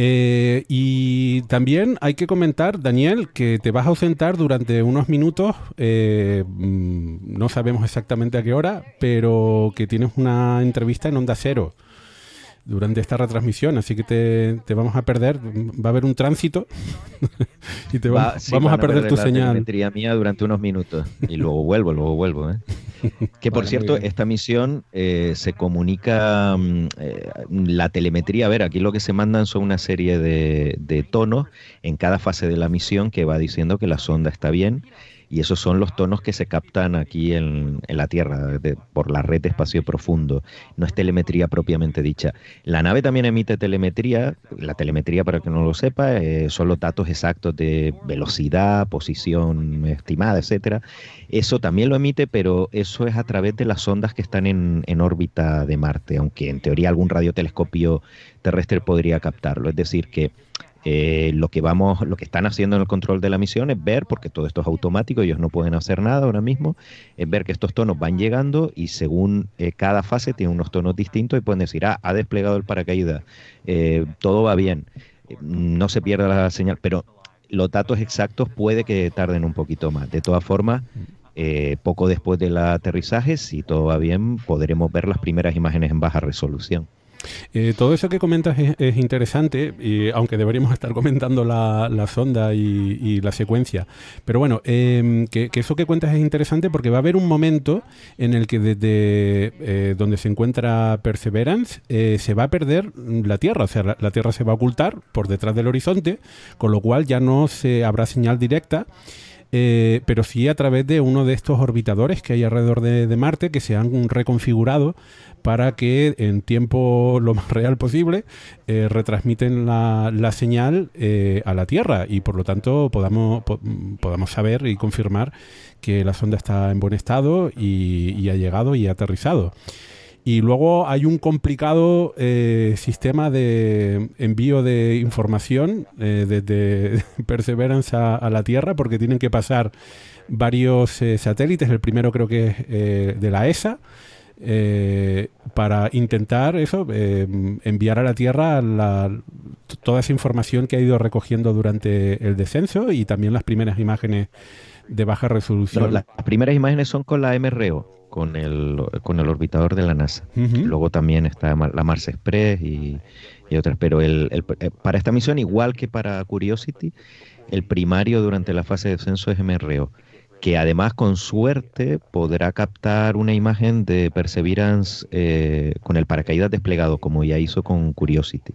Eh, 0.00 0.64
y 0.68 1.42
también 1.48 1.98
hay 2.00 2.14
que 2.14 2.28
comentar, 2.28 2.80
Daniel, 2.80 3.30
que 3.30 3.58
te 3.60 3.72
vas 3.72 3.84
a 3.84 3.88
ausentar 3.88 4.36
durante 4.36 4.84
unos 4.84 5.08
minutos, 5.08 5.56
eh, 5.76 6.44
mm, 6.46 7.36
no 7.36 7.48
sabemos 7.48 7.82
exactamente 7.82 8.38
a 8.38 8.44
qué 8.44 8.54
hora, 8.54 8.84
pero 9.00 9.72
que 9.74 9.88
tienes 9.88 10.12
una 10.14 10.62
entrevista 10.62 11.08
en 11.08 11.16
Onda 11.16 11.34
Cero 11.34 11.74
durante 12.68 13.00
esta 13.00 13.16
retransmisión, 13.16 13.78
así 13.78 13.96
que 13.96 14.04
te, 14.04 14.74
vamos 14.74 14.94
a 14.94 15.02
perder, 15.02 15.38
va 15.38 15.88
a 15.88 15.88
haber 15.88 16.04
un 16.04 16.14
tránsito 16.14 16.66
y 17.92 17.98
te 17.98 18.10
vamos 18.10 18.72
a 18.72 18.76
perder 18.76 19.08
tu 19.08 19.16
la 19.16 19.22
señal. 19.22 19.64
mía 19.94 20.14
durante 20.14 20.44
unos 20.44 20.60
minutos 20.60 21.08
y 21.26 21.36
luego 21.36 21.64
vuelvo, 21.64 21.94
luego 21.94 22.14
vuelvo. 22.14 22.50
¿eh? 22.50 22.58
Que 23.40 23.50
por 23.50 23.66
cierto, 23.66 23.96
esta 23.96 24.26
misión 24.26 24.84
eh, 24.92 25.32
se 25.34 25.54
comunica 25.54 26.56
mm, 26.58 26.88
eh, 26.98 27.30
la 27.48 27.88
telemetría. 27.88 28.46
A 28.46 28.48
ver, 28.50 28.62
aquí 28.62 28.80
lo 28.80 28.92
que 28.92 29.00
se 29.00 29.14
mandan 29.14 29.46
son 29.46 29.62
una 29.62 29.78
serie 29.78 30.18
de, 30.18 30.76
de 30.78 31.02
tonos 31.04 31.46
en 31.82 31.96
cada 31.96 32.18
fase 32.18 32.48
de 32.48 32.56
la 32.58 32.68
misión 32.68 33.10
que 33.10 33.24
va 33.24 33.38
diciendo 33.38 33.78
que 33.78 33.86
la 33.86 33.98
sonda 33.98 34.28
está 34.28 34.50
bien 34.50 34.84
y 35.30 35.40
esos 35.40 35.60
son 35.60 35.78
los 35.80 35.94
tonos 35.94 36.20
que 36.20 36.32
se 36.32 36.46
captan 36.46 36.94
aquí 36.94 37.34
en, 37.34 37.80
la 37.88 38.06
Tierra 38.06 38.58
por 38.92 39.10
la 39.10 39.22
red 39.22 39.40
de 39.40 39.50
espacio 39.50 39.82
profundo. 39.82 40.42
No 40.76 40.86
es 40.86 40.94
telemetría 40.94 41.48
propiamente 41.48 42.02
dicha. 42.02 42.32
La 42.64 42.82
nave 42.82 43.02
también 43.02 43.26
emite 43.26 43.56
telemetría. 43.56 44.36
La 44.56 44.74
telemetría, 44.74 45.24
para 45.24 45.40
que 45.40 45.50
no 45.50 45.64
lo 45.64 45.74
sepa, 45.74 46.16
eh, 46.16 46.48
son 46.48 46.68
los 46.68 46.80
datos 46.80 47.08
exactos 47.08 47.54
de 47.56 47.94
velocidad, 48.04 48.88
posición 48.88 49.84
estimada, 49.86 50.38
etcétera. 50.38 50.82
Eso 51.28 51.58
también 51.58 51.90
lo 51.90 51.96
emite, 51.96 52.26
pero 52.26 52.68
eso 52.72 53.06
es 53.06 53.16
a 53.16 53.24
través 53.24 53.56
de 53.56 53.64
las 53.64 53.86
ondas 53.86 54.14
que 54.14 54.22
están 54.22 54.46
en, 54.46 54.82
en 54.86 55.00
órbita 55.00 55.66
de 55.66 55.76
Marte, 55.76 56.16
aunque 56.16 56.48
en 56.48 56.60
teoría 56.60 56.88
algún 56.88 57.08
radiotelescopio 57.08 58.02
terrestre 58.42 58.80
podría 58.80 59.20
captarlo. 59.20 59.68
Es 59.68 59.76
decir, 59.76 60.08
que 60.08 60.30
eh, 60.84 61.32
lo 61.34 61.48
que 61.48 61.60
vamos, 61.60 62.00
lo 62.02 62.16
que 62.16 62.24
están 62.24 62.46
haciendo 62.46 62.76
en 62.76 62.82
el 62.82 62.88
control 62.88 63.20
de 63.20 63.30
la 63.30 63.38
misión 63.38 63.70
es 63.70 63.82
ver, 63.82 64.06
porque 64.06 64.30
todo 64.30 64.46
esto 64.46 64.60
es 64.60 64.66
automático, 64.66 65.22
ellos 65.22 65.38
no 65.38 65.48
pueden 65.48 65.74
hacer 65.74 66.00
nada 66.00 66.24
ahora 66.24 66.40
mismo, 66.40 66.76
es 67.16 67.28
ver 67.28 67.44
que 67.44 67.52
estos 67.52 67.74
tonos 67.74 67.98
van 67.98 68.16
llegando 68.16 68.70
y 68.74 68.88
según 68.88 69.48
eh, 69.58 69.72
cada 69.72 70.02
fase 70.02 70.32
tiene 70.34 70.52
unos 70.52 70.70
tonos 70.70 70.94
distintos 70.94 71.38
y 71.38 71.42
pueden 71.42 71.58
decir, 71.58 71.84
ah, 71.84 71.98
ha 72.02 72.14
desplegado 72.14 72.56
el 72.56 72.64
paracaídas, 72.64 73.24
eh, 73.66 74.06
todo 74.20 74.44
va 74.44 74.54
bien, 74.54 74.86
no 75.40 75.88
se 75.88 76.00
pierda 76.00 76.28
la 76.28 76.50
señal, 76.50 76.78
pero 76.80 77.04
los 77.48 77.70
datos 77.70 77.98
exactos 77.98 78.48
puede 78.48 78.84
que 78.84 79.10
tarden 79.10 79.44
un 79.44 79.54
poquito 79.54 79.90
más. 79.90 80.10
De 80.10 80.20
todas 80.20 80.44
formas, 80.44 80.82
poco 81.82 82.08
después 82.08 82.38
del 82.38 82.56
aterrizaje, 82.56 83.36
si 83.36 83.62
todo 83.62 83.84
va 83.84 83.98
bien, 83.98 84.36
podremos 84.36 84.90
ver 84.92 85.08
las 85.08 85.18
primeras 85.18 85.56
imágenes 85.56 85.90
en 85.90 86.00
baja 86.00 86.20
resolución. 86.20 86.88
Eh, 87.52 87.74
todo 87.76 87.94
eso 87.94 88.08
que 88.08 88.18
comentas 88.18 88.56
es, 88.58 88.96
interesante, 88.96 89.74
y, 89.78 90.10
aunque 90.10 90.36
deberíamos 90.36 90.72
estar 90.74 90.92
comentando 90.92 91.44
la, 91.44 92.06
sonda 92.06 92.54
y, 92.54 93.20
la 93.20 93.32
secuencia. 93.32 93.86
Pero 94.24 94.38
bueno, 94.38 94.60
em, 94.64 95.26
que, 95.26 95.50
eso 95.54 95.74
que 95.74 95.86
cuentas 95.86 96.14
es 96.14 96.20
interesante 96.20 96.70
porque 96.70 96.90
va 96.90 96.98
a 96.98 97.00
haber 97.00 97.16
un 97.16 97.26
momento 97.26 97.82
en 98.16 98.34
el 98.34 98.46
que 98.46 98.58
desde 98.58 99.52
eh, 99.60 99.94
donde 99.96 100.16
se 100.16 100.28
encuentra 100.28 101.00
Perseverance 101.02 101.80
eh, 101.88 102.18
se 102.20 102.34
va 102.34 102.44
a 102.44 102.48
perder 102.48 102.92
la 102.96 103.38
Tierra, 103.38 103.64
o 103.64 103.68
sea, 103.68 103.96
la, 103.98 104.10
Tierra 104.10 104.32
se 104.32 104.44
va 104.44 104.52
a 104.52 104.54
ocultar 104.54 105.00
por 105.12 105.28
detrás 105.28 105.54
del 105.54 105.66
horizonte, 105.66 106.20
con 106.58 106.70
lo 106.70 106.80
cual 106.80 107.06
ya 107.06 107.20
no 107.20 107.48
se 107.48 107.84
habrá 107.84 108.06
señal 108.06 108.38
directa. 108.38 108.86
Pero 109.50 110.24
sí 110.24 110.48
a 110.48 110.54
través 110.54 110.86
de 110.86 111.00
uno 111.00 111.24
de 111.24 111.34
estos 111.34 111.58
orbitadores 111.60 112.22
que 112.22 112.34
hay 112.34 112.44
alrededor 112.44 112.80
de 112.80 113.16
Marte 113.16 113.50
que 113.50 113.60
se 113.60 113.76
han 113.76 114.08
reconfigurado 114.08 114.94
para 115.42 115.72
que 115.72 116.14
en 116.18 116.42
tiempo 116.42 117.20
lo 117.22 117.34
más 117.34 117.50
real 117.50 117.76
posible 117.76 118.24
eh, 118.66 118.86
retransmiten 118.88 119.66
la, 119.66 120.32
señal 120.32 120.90
eh, 120.94 121.42
a 121.44 121.54
la 121.54 121.66
Tierra 121.66 122.06
y 122.08 122.20
por 122.20 122.34
lo 122.36 122.44
tanto 122.44 122.90
podamos, 122.90 123.44
podamos 124.00 124.30
saber 124.30 124.66
y 124.66 124.76
confirmar 124.76 125.32
que 125.80 126.04
la 126.04 126.12
sonda 126.12 126.36
está 126.36 126.70
en 126.70 126.80
buen 126.80 126.92
estado 126.92 127.50
y, 127.56 128.28
ha 128.28 128.34
llegado 128.34 128.74
y 128.74 128.88
ha 128.88 128.92
aterrizado. 128.92 129.52
Y 130.24 130.42
luego 130.42 130.88
hay 130.88 131.06
un 131.06 131.18
complicado 131.18 132.14
eh, 132.18 132.74
sistema 132.76 133.30
de 133.30 134.10
envío 134.18 134.62
de 134.62 134.96
información 134.96 135.86
desde 135.96 137.02
Perseverance 137.26 137.96
a, 137.96 138.28
la 138.28 138.42
Tierra 138.42 138.76
porque 138.76 138.98
tienen 138.98 139.18
que 139.18 139.30
pasar 139.30 139.72
varios 140.28 141.00
satélites. 141.16 141.70
El 141.70 141.80
primero 141.80 142.12
creo 142.12 142.28
que 142.28 142.48
es 142.48 143.20
de 143.20 143.30
la 143.30 143.48
ESA, 143.48 143.78
eh, 144.40 145.30
para 145.54 145.90
intentar 145.92 146.54
eso, 146.54 146.86
eh, 146.92 147.26
enviar 147.64 147.98
a 147.98 148.04
la 148.04 148.14
Tierra 148.14 148.62
toda 149.82 150.00
esa 150.00 150.12
información 150.12 150.68
que 150.68 150.76
ha 150.76 150.80
ido 150.80 150.96
recogiendo 150.96 151.52
durante 151.52 152.24
el 152.24 152.36
descenso 152.36 152.92
y 152.92 153.04
también 153.04 153.32
las 153.32 153.42
primeras 153.42 153.80
imágenes 153.80 154.28
de 154.86 155.04
baja 155.04 155.26
resolución. 155.26 155.92
las 155.92 156.04
primeras 156.24 156.54
imágenes 156.54 156.88
son 156.88 157.02
con 157.02 157.20
la 157.20 157.36
MRO, 157.38 157.97
con 158.18 158.34
el, 158.34 158.82
con 159.04 159.20
el 159.20 159.28
orbitador 159.28 159.76
de 159.76 159.82
la 159.82 159.94
NASA. 159.94 160.24
Luego 160.34 160.90
también 160.90 161.24
está 161.24 161.54
la 161.54 161.84
Mars 161.84 162.08
Express 162.08 162.60
y, 162.60 162.98
otras. 163.56 163.76
Pero 163.78 164.00
el, 164.00 164.28
eh, 164.32 164.70
para 164.82 164.98
esta 164.98 165.12
misión, 165.12 165.38
igual 165.38 165.74
que 165.74 165.86
para 165.86 166.24
Curiosity, 166.24 166.92
el 167.48 167.62
primario 167.62 168.20
durante 168.20 168.52
la 168.52 168.64
fase 168.64 168.88
de 168.88 168.96
descenso 168.96 169.30
es 169.30 169.38
MRO 169.38 169.92
que 170.40 170.56
además 170.56 170.94
con 170.94 171.16
suerte 171.16 172.00
podrá 172.10 172.50
captar 172.52 173.16
una 173.16 173.34
imagen 173.34 173.84
de 173.84 174.10
Perseverance 174.10 175.06
eh, 175.12 175.74
con 175.80 175.96
el 175.96 176.06
paracaídas 176.06 176.50
desplegado, 176.50 176.98
como 176.98 177.22
ya 177.22 177.38
hizo 177.38 177.62
con 177.62 177.92
Curiosity. 177.92 178.54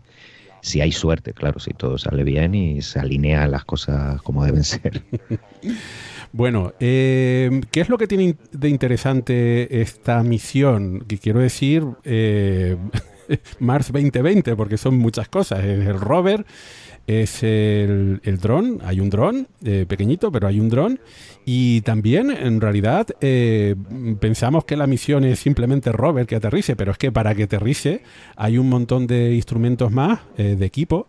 Si 0.61 0.81
hay 0.81 0.91
suerte, 0.91 1.33
claro, 1.33 1.59
si 1.59 1.71
todo 1.71 1.97
sale 1.97 2.23
bien 2.23 2.53
y 2.53 2.81
se 2.81 2.99
alinea 2.99 3.47
las 3.47 3.63
cosas 3.63 4.21
como 4.21 4.43
deben 4.43 4.63
ser. 4.65 5.03
Bueno, 6.33 6.73
eh, 6.79 7.61
¿qué 7.71 7.79
es 7.81 7.89
lo 7.89 7.97
que 7.97 8.07
tiene 8.07 8.35
de 8.51 8.67
interesante 8.67 9.81
esta 9.81 10.23
misión? 10.23 11.05
Que 11.07 11.17
quiero 11.19 11.39
decir, 11.39 11.85
eh, 12.03 12.75
Mars 13.59 13.91
2020, 13.91 14.55
porque 14.55 14.77
son 14.77 14.97
muchas 14.97 15.29
cosas. 15.29 15.63
Es 15.63 15.87
el 15.87 15.99
rover, 15.99 16.45
es 17.07 17.43
el, 17.43 18.19
dron, 18.41 18.79
hay 18.83 18.99
un 18.99 19.09
dron 19.09 19.47
pequeñito, 19.87 20.31
pero 20.31 20.47
hay 20.47 20.59
un 20.59 20.69
dron 20.69 20.99
y 21.45 21.81
también, 21.81 22.31
en 22.31 22.61
realidad, 22.61 23.07
eh, 23.19 23.75
pensamos 24.19 24.63
que 24.63 24.77
la 24.77 24.87
misión 24.87 25.25
es 25.25 25.39
simplemente 25.39 25.91
rover 25.91 26.25
que 26.25 26.35
aterrice, 26.35 26.75
pero 26.75 26.93
es 26.93 26.97
que 26.97 27.11
para 27.11 27.35
que 27.35 27.43
aterrice 27.43 28.01
hay 28.37 28.57
un 28.57 28.69
montón 28.69 29.07
de 29.07 29.35
instrumentos 29.35 29.91
más, 29.91 30.21
eh, 30.37 30.55
de 30.57 30.65
equipo, 30.65 31.07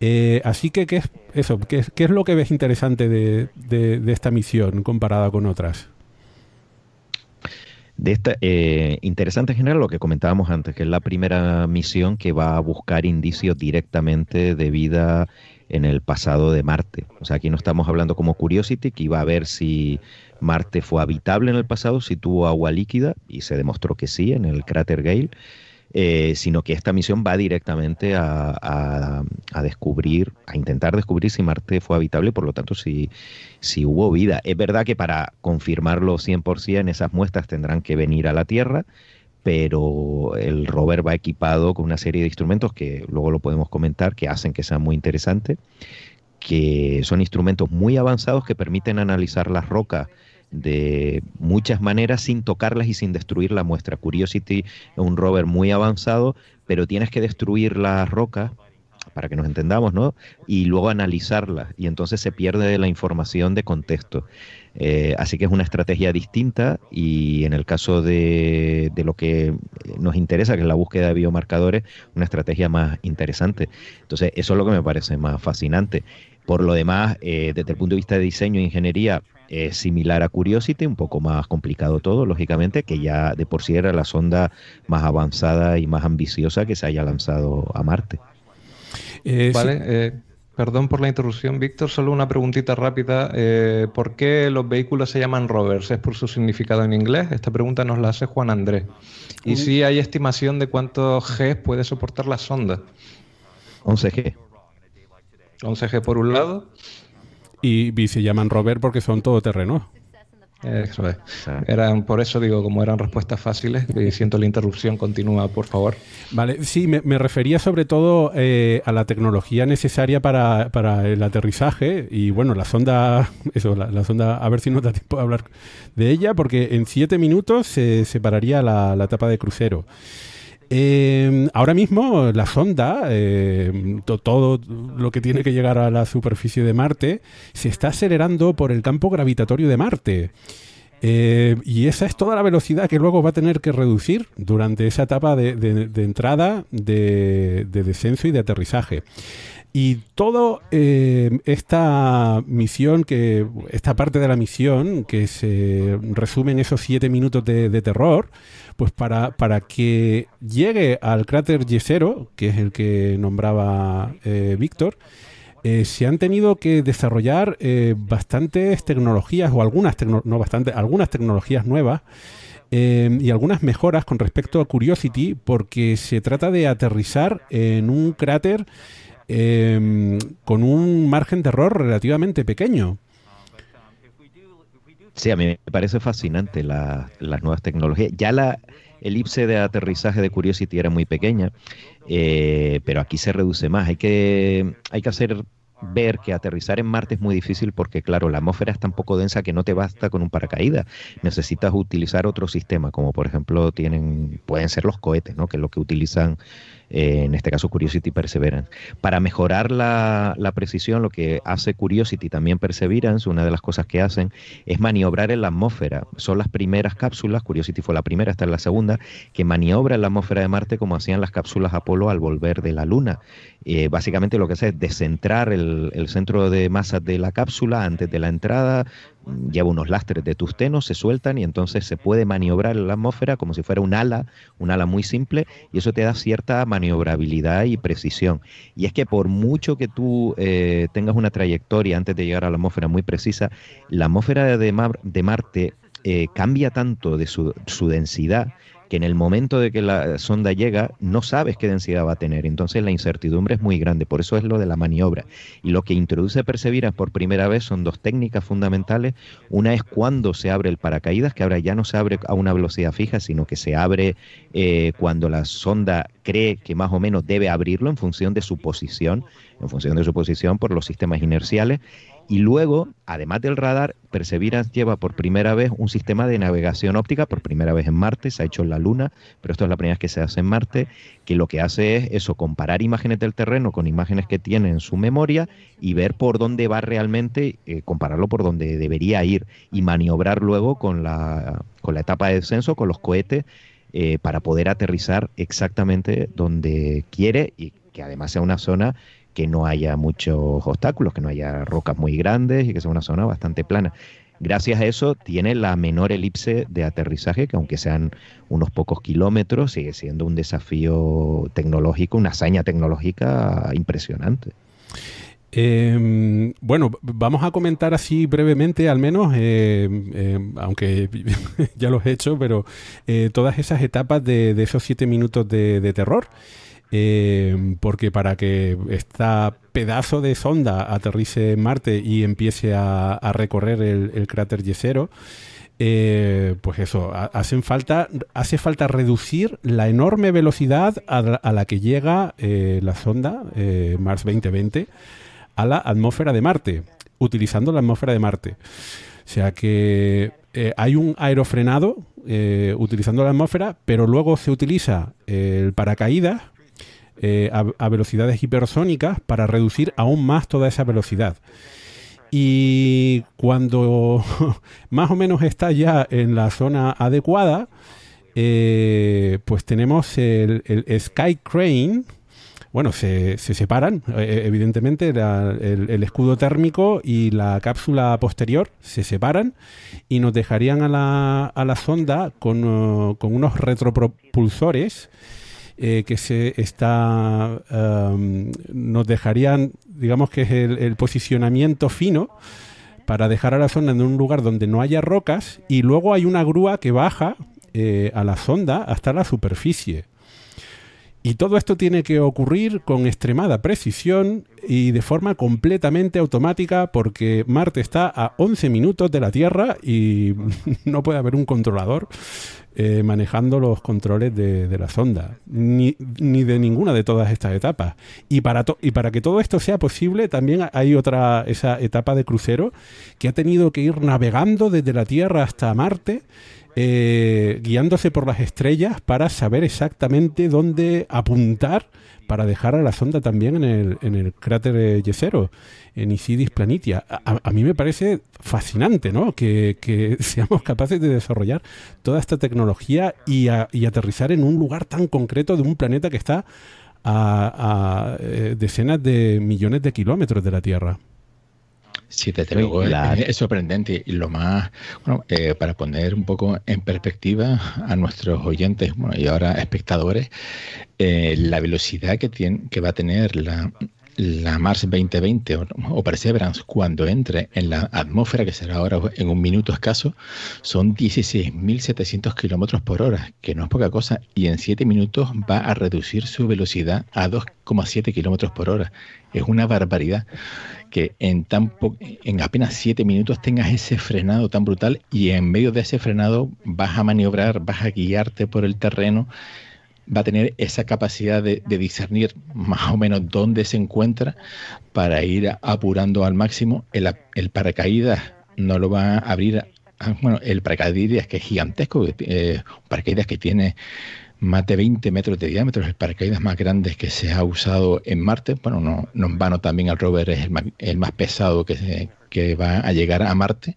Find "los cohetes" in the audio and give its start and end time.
204.84-205.36, 292.88-293.46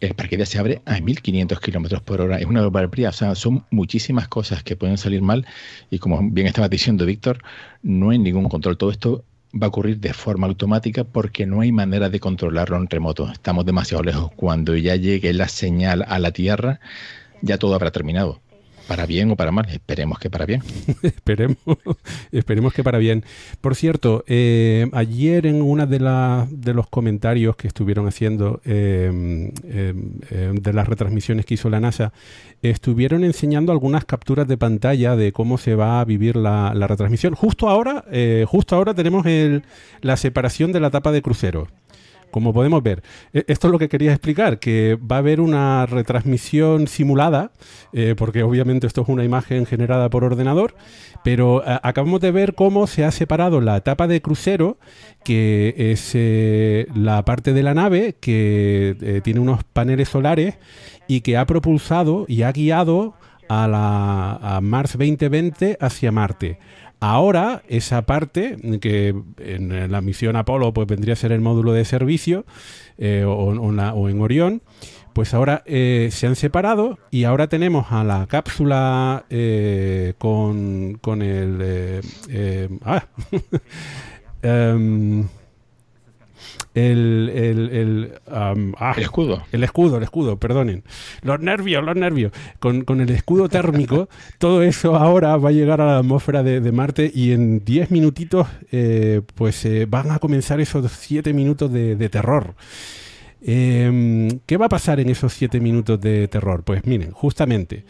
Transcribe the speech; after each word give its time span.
El 0.00 0.14
paracaídas 0.14 0.50
se 0.50 0.58
abre 0.58 0.82
a 0.84 1.00
1500 1.00 1.58
kilómetros 1.60 2.02
por 2.02 2.20
hora. 2.20 2.38
Es 2.38 2.46
una 2.46 2.68
barbaridad. 2.68 3.10
O 3.10 3.14
sea, 3.14 3.34
son 3.34 3.64
muchísimas 3.70 4.28
cosas 4.28 4.62
que 4.62 4.76
pueden 4.76 4.98
salir 4.98 5.22
mal. 5.22 5.46
Y 5.90 5.98
como 5.98 6.20
bien 6.30 6.46
estaba 6.46 6.68
diciendo 6.68 7.06
Víctor, 7.06 7.42
no 7.82 8.10
hay 8.10 8.18
ningún 8.18 8.48
control. 8.50 8.76
Todo 8.76 8.90
esto 8.90 9.24
va 9.54 9.66
a 9.66 9.68
ocurrir 9.68 10.00
de 10.00 10.12
forma 10.12 10.46
automática 10.46 11.04
porque 11.04 11.46
no 11.46 11.60
hay 11.60 11.72
manera 11.72 12.10
de 12.10 12.20
controlarlo 12.20 12.76
en 12.76 12.90
remoto. 12.90 13.30
Estamos 13.30 13.64
demasiado 13.64 14.02
lejos. 14.02 14.30
Cuando 14.36 14.76
ya 14.76 14.96
llegue 14.96 15.32
la 15.32 15.48
señal 15.48 16.04
a 16.06 16.18
la 16.18 16.32
Tierra, 16.32 16.80
ya 17.40 17.56
todo 17.58 17.74
habrá 17.74 17.90
terminado. 17.90 18.40
Para 18.88 19.06
bien 19.06 19.30
o 19.30 19.36
para 19.36 19.50
mal, 19.50 19.66
esperemos 19.70 20.18
que 20.18 20.28
para 20.28 20.44
bien. 20.44 20.62
esperemos, 21.02 21.56
esperemos 22.32 22.72
que 22.74 22.84
para 22.84 22.98
bien. 22.98 23.24
Por 23.60 23.74
cierto, 23.74 24.24
eh, 24.26 24.88
ayer 24.92 25.46
en 25.46 25.62
una 25.62 25.86
de, 25.86 25.98
de 26.50 26.74
los 26.74 26.88
comentarios 26.88 27.56
que 27.56 27.66
estuvieron 27.66 28.06
haciendo 28.06 28.60
em, 28.64 29.52
em, 29.64 30.18
em, 30.30 30.54
de 30.56 30.72
las 30.72 30.86
retransmisiones 30.86 31.46
que 31.46 31.54
hizo 31.54 31.70
la 31.70 31.80
NASA, 31.80 32.12
estuvieron 32.62 33.24
enseñando 33.24 33.72
algunas 33.72 34.04
capturas 34.04 34.46
de 34.46 34.58
pantalla 34.58 35.16
de 35.16 35.32
cómo 35.32 35.56
se 35.56 35.74
va 35.74 36.00
a 36.00 36.04
vivir 36.04 36.36
la, 36.36 36.72
retransmisión. 36.86 37.34
Justo 37.34 37.68
ahora, 37.68 38.04
eh, 38.10 38.44
justo 38.46 38.76
ahora 38.76 38.94
tenemos 38.94 39.24
el, 39.24 39.62
la 40.02 40.16
separación 40.16 40.72
de 40.72 40.80
la 40.80 40.90
tapa 40.90 41.10
de 41.10 41.22
crucero 41.22 41.68
como 42.34 42.52
podemos 42.52 42.82
ver. 42.82 43.04
E, 43.32 43.44
esto 43.46 43.68
es 43.68 43.72
lo 43.72 43.78
que 43.78 43.88
quería 43.88 44.10
explicar, 44.10 44.58
que 44.58 44.98
va 45.00 45.16
a 45.16 45.18
haber 45.20 45.40
una 45.40 45.86
retransmisión 45.86 46.88
simulada, 46.88 47.52
eh, 47.92 48.16
porque 48.16 48.42
obviamente 48.42 48.88
esto 48.88 49.02
es 49.02 49.08
una 49.08 49.22
imagen 49.22 49.66
generada 49.66 50.10
por 50.10 50.24
ordenador, 50.24 50.74
pero 51.22 51.62
acabamos 51.64 52.20
de 52.20 52.32
ver 52.32 52.56
cómo 52.56 52.88
se 52.88 53.04
ha 53.04 53.12
separado 53.12 53.60
la 53.60 53.76
etapa 53.76 54.08
de 54.08 54.20
crucero, 54.20 54.78
que 55.22 55.76
es 55.78 56.10
eh, 56.14 56.88
la 56.92 57.24
parte 57.24 57.52
de 57.52 57.62
la 57.62 57.72
nave 57.72 58.16
que 58.20 58.96
eh, 59.00 59.20
tiene 59.22 59.38
unos 59.38 59.62
paneles 59.62 60.08
solares 60.08 60.56
y 61.06 61.20
que 61.20 61.36
ha 61.36 61.46
propulsado 61.46 62.24
y 62.26 62.42
ha 62.42 62.50
guiado 62.50 63.14
a 63.48 63.68
la 63.68 64.56
a 64.56 64.60
Mars 64.60 64.98
2020 64.98 65.78
hacia 65.80 66.10
Marte. 66.10 66.58
Ahora, 67.06 67.62
esa 67.68 68.06
parte, 68.06 68.56
que 68.80 69.14
en 69.36 69.92
la 69.92 70.00
misión 70.00 70.36
Apolo 70.36 70.72
pues 70.72 70.88
vendría 70.88 71.12
a 71.12 71.16
ser 71.16 71.32
el 71.32 71.42
módulo 71.42 71.74
de 71.74 71.84
servicio 71.84 72.46
eh, 72.96 73.26
o, 73.26 74.08
en 74.08 74.20
Orión, 74.22 74.62
pues 75.12 75.34
ahora 75.34 75.62
eh, 75.66 76.08
se 76.10 76.26
han 76.26 76.34
separado 76.34 76.98
y 77.10 77.24
ahora 77.24 77.46
tenemos 77.48 77.92
a 77.92 78.04
la 78.04 78.26
cápsula 78.26 79.26
eh, 79.28 80.14
con, 80.16 80.94
con, 81.02 81.20
el... 81.20 82.00
ah, 82.86 83.04
em, 84.42 85.28
el, 86.74 87.30
el, 87.32 88.12
ah, 88.30 88.94
el, 88.96 89.02
escudo. 89.02 89.42
El 89.52 89.62
escudo, 89.62 89.98
el 89.98 90.02
escudo, 90.02 90.36
perdonen. 90.38 90.82
Los 91.22 91.40
nervios, 91.40 91.84
los 91.84 91.94
nervios. 91.94 92.32
Con, 92.58 92.84
el 93.00 93.10
escudo 93.10 93.48
térmico, 93.48 94.08
todo 94.38 94.62
eso 94.62 94.96
ahora 94.96 95.36
va 95.36 95.50
a 95.50 95.52
llegar 95.52 95.80
a 95.80 95.86
la 95.86 95.98
atmósfera 95.98 96.42
de, 96.42 96.72
Marte 96.72 97.10
y 97.14 97.30
en 97.30 97.64
10 97.64 97.92
minutitos 97.92 98.48
eh, 98.72 99.20
pues 99.36 99.64
eh, 99.64 99.86
van 99.88 100.10
a 100.10 100.18
comenzar 100.18 100.60
esos 100.60 100.90
7 100.90 101.32
minutos 101.32 101.72
de, 101.72 102.08
terror. 102.08 102.54
Em, 103.40 104.40
¿Qué 104.46 104.56
va 104.56 104.66
a 104.66 104.68
pasar 104.68 104.98
en 104.98 105.10
esos 105.10 105.32
7 105.32 105.60
minutos 105.60 106.00
de 106.00 106.26
terror? 106.26 106.64
Pues 106.64 106.84
miren, 106.86 107.12
justamente 107.12 107.84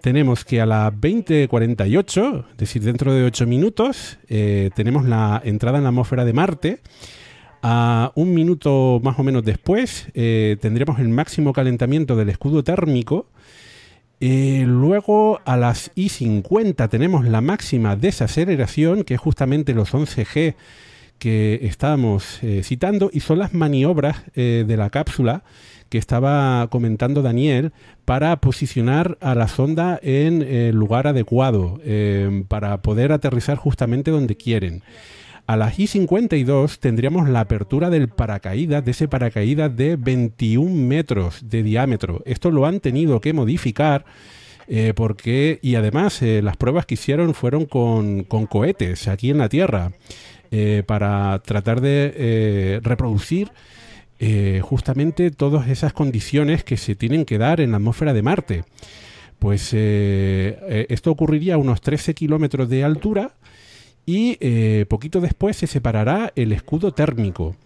tenemos 0.00 0.44
que 0.44 0.60
a 0.60 0.66
las 0.66 0.92
20.48, 0.92 2.44
es 2.52 2.56
decir, 2.56 2.82
dentro 2.82 3.12
de 3.12 3.24
8 3.24 3.46
minutos, 3.46 4.18
eh, 4.28 4.70
tenemos 4.76 5.04
la 5.04 5.42
entrada 5.44 5.78
en 5.78 5.84
la 5.84 5.88
atmósfera 5.88 6.24
de 6.24 6.32
Marte 6.32 6.80
a 7.62 8.12
un 8.14 8.34
minuto 8.34 9.00
más 9.02 9.18
o 9.18 9.22
menos 9.22 9.44
después 9.44 10.08
eh, 10.14 10.56
tendremos 10.60 10.98
el 10.98 11.08
máximo 11.08 11.52
calentamiento 11.52 12.16
del 12.16 12.28
escudo 12.28 12.62
térmico. 12.64 13.26
Eh, 14.20 14.64
luego 14.66 15.40
a 15.44 15.56
las 15.56 15.94
I50 15.94 16.88
tenemos 16.88 17.24
la 17.24 17.40
máxima 17.40 17.94
desaceleración, 17.94 19.04
que 19.04 19.14
es 19.14 19.20
justamente 19.20 19.74
los 19.74 19.94
11G 19.94 20.54
que 21.18 21.60
estábamos 21.62 22.42
eh, 22.42 22.62
citando 22.64 23.10
y 23.12 23.20
son 23.20 23.38
las 23.38 23.54
maniobras 23.54 24.22
eh, 24.34 24.64
de 24.66 24.76
la 24.76 24.90
cápsula 24.90 25.42
que 25.88 25.98
estaba 25.98 26.66
comentando 26.68 27.22
Daniel 27.22 27.72
para 28.04 28.36
posicionar 28.40 29.18
a 29.20 29.34
la 29.34 29.48
sonda 29.48 29.98
en 30.02 30.42
el 30.42 30.76
lugar 30.76 31.06
adecuado, 31.06 31.80
para 32.48 32.82
poder 32.82 33.10
aterrizar 33.10 33.56
justamente 33.56 34.10
donde 34.10 34.36
quieren. 34.36 34.82
A 35.48 35.56
las 35.56 35.78
I-52 35.78 36.78
tendríamos 36.78 37.26
la 37.26 37.40
apertura 37.40 37.88
del 37.88 38.08
paracaídas, 38.08 38.84
de 38.84 38.90
ese 38.90 39.08
paracaídas 39.08 39.74
de 39.74 39.96
21 39.96 40.70
metros 40.70 41.48
de 41.48 41.62
diámetro. 41.62 42.20
Esto 42.26 42.50
lo 42.50 42.66
han 42.66 42.80
tenido 42.80 43.22
que 43.22 43.32
modificar 43.32 44.04
eh, 44.66 44.92
porque, 44.94 45.58
y 45.62 45.76
además 45.76 46.20
eh, 46.20 46.42
las 46.42 46.58
pruebas 46.58 46.84
que 46.84 46.94
hicieron 46.94 47.32
fueron 47.32 47.64
con, 47.64 48.24
cohetes 48.24 49.08
aquí 49.08 49.30
en 49.30 49.38
la 49.38 49.48
Tierra 49.48 49.92
eh, 50.50 50.82
para 50.86 51.38
tratar 51.38 51.80
de 51.80 52.80
reproducir 52.82 53.50
justamente 54.60 55.30
todas 55.30 55.70
esas 55.70 55.94
condiciones 55.94 56.62
que 56.62 56.76
se 56.76 56.94
tienen 56.94 57.24
que 57.24 57.38
dar 57.38 57.62
en 57.62 57.70
la 57.70 57.78
atmósfera 57.78 58.12
de 58.12 58.20
Marte. 58.20 58.64
Pues 59.38 59.72
esto 59.72 61.10
ocurriría 61.10 61.54
a 61.54 61.58
unos 61.58 61.80
13 61.80 62.12
kilómetros 62.12 62.68
de 62.68 62.84
altura 62.84 63.32
y 64.08 64.38
eh, 64.40 64.86
poquito 64.88 65.20
después 65.20 65.58
se 65.58 65.66
separará 65.66 66.32
el 66.34 66.52
escudo 66.52 66.92
térmico. 66.92 67.56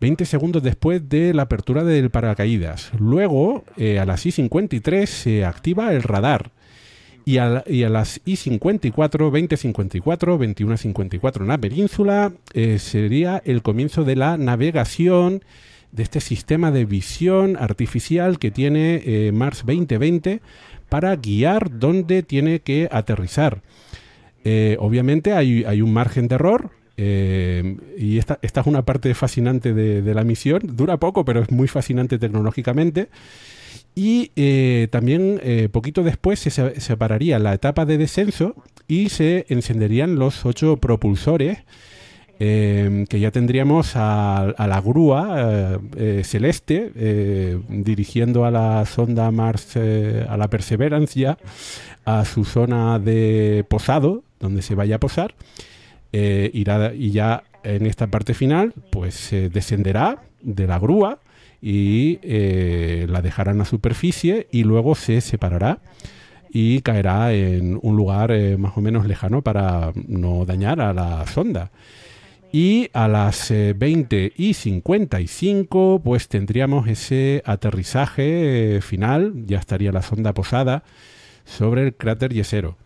20 0.00 0.24
segundos 0.24 0.60
después 0.60 1.08
de 1.08 1.32
la 1.32 1.42
apertura 1.42 1.84
del 1.84 2.10
paracaídas. 2.10 2.90
Luego, 2.98 3.64
eh, 3.76 4.00
a 4.00 4.04
las 4.04 4.26
I-53 4.26 5.06
se 5.06 5.44
activa 5.44 5.92
el 5.92 6.02
radar. 6.02 6.50
Y 7.24 7.38
a, 7.38 7.62
las 7.68 8.20
I-54, 8.24 8.90
20-54, 9.30 10.56
21-54 10.56 11.42
en 11.42 11.46
la 11.46 11.58
península, 11.58 12.32
eh, 12.54 12.80
sería 12.80 13.40
el 13.44 13.62
comienzo 13.62 14.02
de 14.02 14.16
la 14.16 14.36
navegación 14.36 15.44
de 15.92 16.02
este 16.02 16.20
sistema 16.20 16.72
de 16.72 16.86
visión 16.86 17.56
artificial 17.56 18.40
que 18.40 18.50
tiene 18.50 19.30
Mars 19.32 19.62
2020 19.64 20.40
para 20.88 21.14
guiar 21.14 21.78
dónde 21.78 22.24
tiene 22.24 22.58
que 22.58 22.88
aterrizar. 22.90 23.62
Eh, 24.44 24.76
obviamente 24.80 25.32
hay, 25.32 25.82
un 25.82 25.92
margen 25.92 26.28
de 26.28 26.34
error. 26.36 26.70
Eh, 26.96 27.76
y 27.96 28.18
esta, 28.18 28.38
esta, 28.42 28.62
es 28.62 28.66
una 28.66 28.82
parte 28.82 29.14
fascinante 29.14 29.72
de, 29.72 30.14
la 30.14 30.24
misión. 30.24 30.60
Dura 30.64 30.96
poco, 30.98 31.24
pero 31.24 31.42
es 31.42 31.50
muy 31.50 31.68
fascinante 31.68 32.18
tecnológicamente. 32.18 33.08
Y 33.94 34.30
eh, 34.36 34.88
también 34.90 35.40
poquito 35.72 36.02
después 36.02 36.38
se 36.38 36.50
separaría 36.80 37.38
la 37.38 37.54
etapa 37.54 37.84
de 37.84 37.98
descenso 37.98 38.54
y 38.86 39.08
se 39.08 39.44
encenderían 39.48 40.16
los 40.16 40.46
ocho 40.46 40.76
propulsores 40.76 41.58
que 42.38 43.18
ya 43.18 43.32
tendríamos 43.32 43.94
a, 43.96 44.54
la 44.56 44.80
grúa 44.80 45.80
celeste 46.22 46.92
dirigiendo 47.68 48.44
a 48.44 48.52
la 48.52 48.86
sonda 48.86 49.32
Mars, 49.32 49.76
a 49.76 50.36
la 50.36 50.48
Perseverance 50.48 51.18
ya, 51.18 51.36
a 52.04 52.24
su 52.24 52.44
zona 52.44 53.00
de 53.00 53.64
posado 53.68 54.22
donde 54.40 54.62
se 54.62 54.74
vaya 54.74 54.96
a 54.96 55.00
posar, 55.00 55.34
eh, 56.12 56.50
irá 56.54 56.94
y 56.94 57.10
ya 57.10 57.44
en 57.62 57.86
esta 57.86 58.06
parte 58.06 58.34
final, 58.34 58.72
pues 58.90 59.14
se 59.14 59.50
descenderá 59.50 60.22
de 60.40 60.66
la 60.66 60.78
grúa 60.78 61.18
y 61.60 62.18
eh, 62.22 63.06
la 63.08 63.20
dejará 63.20 63.52
en 63.52 63.58
la 63.58 63.64
superficie 63.64 64.46
y 64.50 64.64
luego 64.64 64.94
se 64.94 65.20
separará 65.20 65.80
y 66.50 66.80
caerá 66.80 67.34
en 67.34 67.78
un 67.82 67.96
lugar 67.96 68.30
eh, 68.30 68.56
más 68.56 68.76
o 68.76 68.80
menos 68.80 69.06
lejano 69.06 69.42
para 69.42 69.92
no 70.06 70.46
dañar 70.46 70.80
a 70.80 70.92
la 70.94 71.26
sonda. 71.26 71.70
Y 72.50 72.88
a 72.94 73.08
las 73.08 73.50
20 73.50 74.32
y 74.34 74.54
55 74.54 76.00
pues 76.02 76.28
tendríamos 76.28 76.88
ese 76.88 77.42
aterrizaje 77.44 78.78
final, 78.80 79.44
ya 79.44 79.58
estaría 79.58 79.92
la 79.92 80.00
sonda 80.00 80.32
posada 80.32 80.84
sobre 81.44 81.82
el 81.82 81.94
cráter 81.94 82.32
Yesero. 82.32 82.78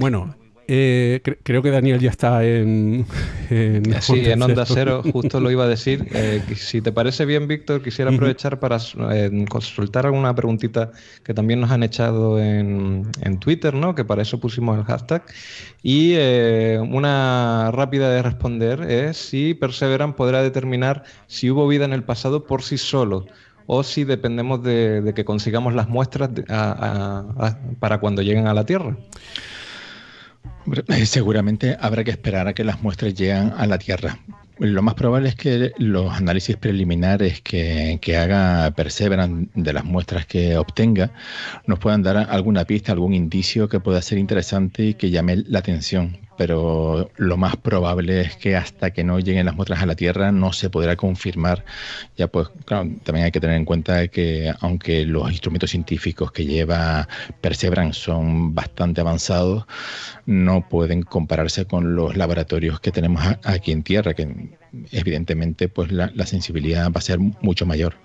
Bueno, 0.00 0.34
eh, 0.66 1.20
creo 1.42 1.60
que 1.60 1.70
Daniel 1.70 2.00
ya 2.00 2.08
está 2.08 2.42
en, 2.42 3.04
en 3.50 4.00
sí, 4.00 4.22
en 4.24 4.42
Onda 4.42 4.64
Cero, 4.64 5.02
justo 5.12 5.40
lo 5.40 5.50
iba 5.50 5.64
a 5.64 5.68
decir. 5.68 6.08
Eh, 6.14 6.40
si 6.56 6.80
te 6.80 6.90
parece 6.90 7.26
bien, 7.26 7.46
Víctor, 7.46 7.82
quisiera 7.82 8.10
aprovechar 8.10 8.58
para 8.60 8.78
eh, 9.12 9.44
consultar 9.46 10.06
alguna 10.06 10.34
preguntita 10.34 10.90
que 11.22 11.34
también 11.34 11.60
nos 11.60 11.70
han 11.70 11.82
echado 11.82 12.40
en, 12.40 13.10
Twitter, 13.40 13.74
¿no? 13.74 13.94
Que 13.94 14.06
para 14.06 14.22
eso 14.22 14.40
pusimos 14.40 14.78
el 14.78 14.84
hashtag. 14.84 15.22
Y 15.82 16.14
una 16.16 17.70
rápida 17.70 18.08
de 18.08 18.22
responder 18.22 18.80
es 18.90 19.18
si 19.18 19.52
Perseveran 19.52 20.14
podrá 20.14 20.42
determinar 20.42 21.04
si 21.26 21.50
hubo 21.50 21.68
vida 21.68 21.84
en 21.84 21.92
el 21.92 22.04
pasado 22.04 22.46
por 22.46 22.62
sí 22.62 22.78
solo 22.78 23.26
o 23.66 23.82
si 23.82 24.04
dependemos 24.04 24.62
de, 24.62 25.12
que 25.14 25.26
consigamos 25.26 25.74
las 25.74 25.90
muestras 25.90 26.30
para 27.78 27.98
cuando 28.00 28.22
lleguen 28.22 28.46
a 28.46 28.54
la 28.54 28.64
Tierra. 28.64 28.96
Eh, 30.88 31.06
seguramente 31.06 31.76
habrá 31.80 32.04
que 32.04 32.10
esperar 32.10 32.48
a 32.48 32.52
que 32.52 32.64
las 32.64 32.82
muestras 32.82 33.14
lleguen 33.14 33.52
a 33.56 33.66
la 33.66 33.78
Tierra. 33.78 34.18
Lo 34.58 34.82
más 34.82 34.94
probable 34.94 35.30
es 35.30 35.36
que 35.36 35.72
los 35.78 36.12
análisis 36.12 36.56
preliminares 36.56 37.40
que, 37.40 37.98
haga 38.14 38.70
Perseverance 38.72 39.48
de 39.54 39.72
las 39.72 39.84
muestras 39.84 40.26
que 40.26 40.58
obtenga 40.58 41.12
nos 41.66 41.78
puedan 41.78 42.02
dar 42.02 42.18
alguna 42.18 42.66
pista, 42.66 42.92
algún 42.92 43.14
indicio 43.14 43.70
que 43.70 43.80
pueda 43.80 44.02
ser 44.02 44.18
interesante 44.18 44.84
y 44.84 44.94
que 44.94 45.10
llame 45.10 45.36
la 45.46 45.60
atención 45.60 46.18
pero 46.40 47.10
lo 47.18 47.36
más 47.36 47.54
probable 47.56 48.22
es 48.22 48.34
que 48.34 48.56
hasta 48.56 48.92
que 48.92 49.04
no 49.04 49.18
lleguen 49.20 49.44
las 49.44 49.54
muestras 49.54 49.82
a 49.82 49.84
la 49.84 49.94
Tierra 49.94 50.32
no 50.32 50.54
se 50.54 50.70
podrá 50.70 50.96
confirmar. 50.96 51.66
Ya 52.16 52.28
pues, 52.28 52.48
claro, 52.64 52.88
también 53.02 53.26
hay 53.26 53.30
que 53.30 53.40
tener 53.40 53.56
en 53.56 53.66
cuenta 53.66 54.08
que 54.08 54.50
aunque 54.60 55.04
los 55.04 55.30
instrumentos 55.30 55.70
científicos 55.70 56.32
que 56.32 56.46
lleva 56.46 57.06
Perseverance 57.42 58.00
son 58.00 58.54
bastante 58.54 59.02
avanzados, 59.02 59.66
no 60.24 60.66
pueden 60.66 61.02
compararse 61.02 61.66
con 61.66 61.94
los 61.94 62.16
laboratorios 62.16 62.80
que 62.80 62.90
tenemos 62.90 63.22
aquí 63.44 63.70
en 63.72 63.82
Tierra, 63.82 64.14
que 64.14 64.56
evidentemente 64.92 65.68
pues 65.68 65.92
la, 65.92 66.10
sensibilidad 66.24 66.90
va 66.90 67.00
a 67.00 67.02
ser 67.02 67.18
mucho 67.18 67.66
mayor. 67.66 67.96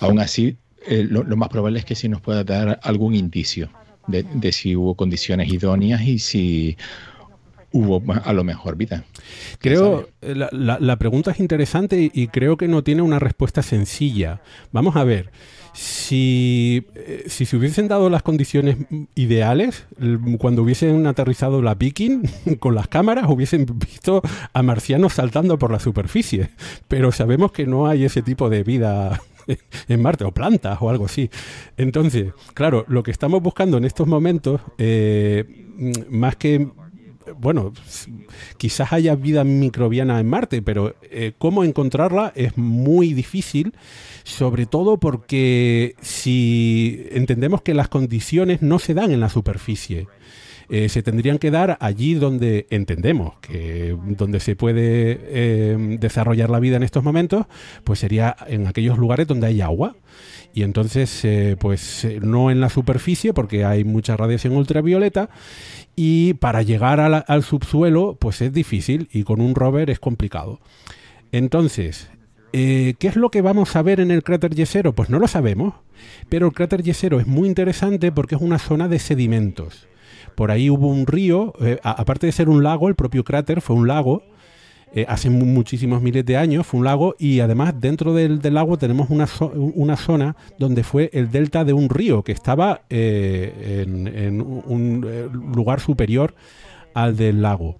Aún 0.00 0.18
así, 0.20 0.58
eh, 0.86 1.06
lo, 1.08 1.24
más 1.38 1.48
probable 1.48 1.78
es 1.78 1.86
que 1.86 1.94
sí 1.94 2.10
nos 2.10 2.20
pueda 2.20 2.44
dar 2.44 2.80
algún 2.82 3.14
indicio 3.14 3.70
de, 4.08 4.24
de 4.24 4.52
si 4.52 4.76
hubo 4.76 4.94
condiciones 4.94 5.50
idóneas 5.50 6.02
y 6.02 6.18
si 6.18 6.76
hubo 7.72 8.02
a 8.12 8.32
lo 8.32 8.44
mejor 8.44 8.76
vida. 8.76 9.04
Creo, 9.58 10.08
eh, 10.22 10.34
la, 10.34 10.78
la, 10.80 10.96
pregunta 10.96 11.30
es 11.30 11.40
interesante 11.40 12.10
y 12.12 12.28
creo 12.28 12.56
que 12.56 12.68
no 12.68 12.82
tiene 12.82 13.02
una 13.02 13.18
respuesta 13.18 13.62
sencilla. 13.62 14.40
Vamos 14.72 14.96
a 14.96 15.04
ver, 15.04 15.30
si, 15.78 16.86
eh, 16.96 17.24
si 17.28 17.46
se 17.46 17.56
hubiesen 17.56 17.86
dado 17.86 18.10
las 18.10 18.24
condiciones 18.24 18.78
ideales, 19.14 19.86
cuando 20.38 20.62
hubiesen 20.62 21.06
aterrizado 21.06 21.62
la 21.62 21.76
Viking 21.76 22.22
con 22.58 22.74
las 22.74 22.88
cámaras, 22.88 23.26
hubiesen 23.28 23.64
visto 23.78 24.20
a 24.52 24.62
marcianos 24.62 25.14
saltando 25.14 25.56
por 25.56 25.70
la 25.70 25.78
superficie. 25.78 26.50
Pero 26.88 27.12
sabemos 27.12 27.52
que 27.52 27.66
no 27.66 27.86
hay 27.86 28.04
ese 28.04 28.22
tipo 28.22 28.50
de 28.50 28.64
vida 28.64 29.22
en 29.88 30.02
Marte, 30.02 30.24
o 30.24 30.32
plantas 30.32 30.78
o 30.80 30.90
algo 30.90 31.04
así. 31.04 31.30
Entonces, 31.76 32.32
claro, 32.54 32.84
lo 32.88 33.04
que 33.04 33.12
estamos 33.12 33.40
buscando 33.40 33.76
en 33.78 33.84
estos 33.84 34.08
momentos, 34.08 34.60
eh, 34.78 35.44
más 36.10 36.34
que 36.34 36.68
bueno, 37.38 37.72
quizás 38.56 38.92
haya 38.92 39.14
vida 39.14 39.44
microbiana 39.44 40.20
en 40.20 40.28
Marte, 40.28 40.62
pero 40.62 40.94
eh, 41.02 41.32
cómo 41.38 41.64
encontrarla 41.64 42.32
es 42.34 42.56
muy 42.56 43.14
difícil, 43.14 43.74
sobre 44.24 44.66
todo 44.66 44.98
porque 44.98 45.94
si 46.00 47.06
entendemos 47.10 47.62
que 47.62 47.74
las 47.74 47.88
condiciones 47.88 48.62
no 48.62 48.78
se 48.78 48.94
dan 48.94 49.12
en 49.12 49.20
la 49.20 49.28
superficie, 49.28 50.06
eh, 50.70 50.90
se 50.90 51.02
tendrían 51.02 51.38
que 51.38 51.50
dar 51.50 51.78
allí 51.80 52.14
donde 52.14 52.66
entendemos 52.68 53.38
que 53.40 53.96
donde 54.04 54.38
se 54.38 54.54
puede 54.54 55.18
eh, 55.22 55.96
desarrollar 55.98 56.50
la 56.50 56.60
vida 56.60 56.76
en 56.76 56.82
estos 56.82 57.02
momentos, 57.02 57.46
pues 57.84 58.00
sería 58.00 58.36
en 58.46 58.66
aquellos 58.66 58.98
lugares 58.98 59.26
donde 59.26 59.46
hay 59.46 59.60
agua. 59.60 59.96
Y 60.54 60.62
entonces, 60.62 61.56
pues 61.60 62.06
no 62.22 62.50
en 62.50 62.60
la 62.60 62.70
superficie 62.70 63.32
porque 63.32 63.64
hay 63.64 63.84
mucha 63.84 64.16
radiación 64.16 64.56
ultravioleta 64.56 65.28
y 66.00 66.34
para 66.34 66.62
llegar 66.62 67.00
al 67.00 67.42
subsuelo 67.42 68.16
pues 68.20 68.40
es 68.40 68.52
difícil 68.52 69.08
y 69.12 69.24
con 69.24 69.40
un 69.40 69.56
rover 69.56 69.90
es 69.90 69.98
complicado. 69.98 70.60
Entonces, 71.32 72.08
eh, 72.52 72.94
¿qué 73.00 73.08
es 73.08 73.16
lo 73.16 73.30
que 73.30 73.42
vamos 73.42 73.74
a 73.74 73.82
ver 73.82 73.98
en 73.98 74.12
el 74.12 74.22
cráter 74.22 74.54
Yesero? 74.54 74.94
Pues 74.94 75.10
no 75.10 75.18
lo 75.18 75.26
sabemos, 75.26 75.74
pero 76.28 76.46
el 76.46 76.52
cráter 76.52 76.84
Yesero 76.84 77.18
es 77.18 77.26
muy 77.26 77.48
interesante 77.48 78.12
porque 78.12 78.36
es 78.36 78.40
una 78.40 78.60
zona 78.60 78.86
de 78.86 79.00
sedimentos. 79.00 79.88
Por 80.36 80.52
ahí 80.52 80.70
hubo 80.70 80.86
un 80.86 81.04
río, 81.04 81.52
eh, 81.60 81.80
aparte 81.82 82.26
de 82.26 82.32
ser 82.32 82.48
un 82.48 82.62
lago, 82.62 82.88
el 82.88 82.94
propio 82.94 83.24
cráter 83.24 83.60
fue 83.60 83.74
un 83.74 83.88
lago, 83.88 84.22
eh, 84.94 85.04
hace 85.06 85.28
muchísimos 85.28 86.00
miles 86.00 86.24
de 86.24 86.36
años, 86.36 86.66
fue 86.66 86.78
un 86.78 86.84
lago 86.84 87.14
y 87.18 87.40
además 87.40 87.74
dentro 87.78 88.14
del, 88.14 88.40
lago 88.42 88.78
tenemos 88.78 89.10
una, 89.10 89.28
una, 89.74 89.96
zona 89.96 90.34
donde 90.58 90.82
fue 90.82 91.10
el 91.12 91.30
delta 91.30 91.64
de 91.64 91.74
un 91.74 91.90
río 91.90 92.22
que 92.22 92.32
estaba 92.32 92.82
eh, 92.88 93.84
en, 93.86 94.40
un 94.40 95.06
eh, 95.06 95.28
lugar 95.32 95.80
superior 95.80 96.34
al 96.94 97.16
del 97.16 97.42
lago. 97.42 97.76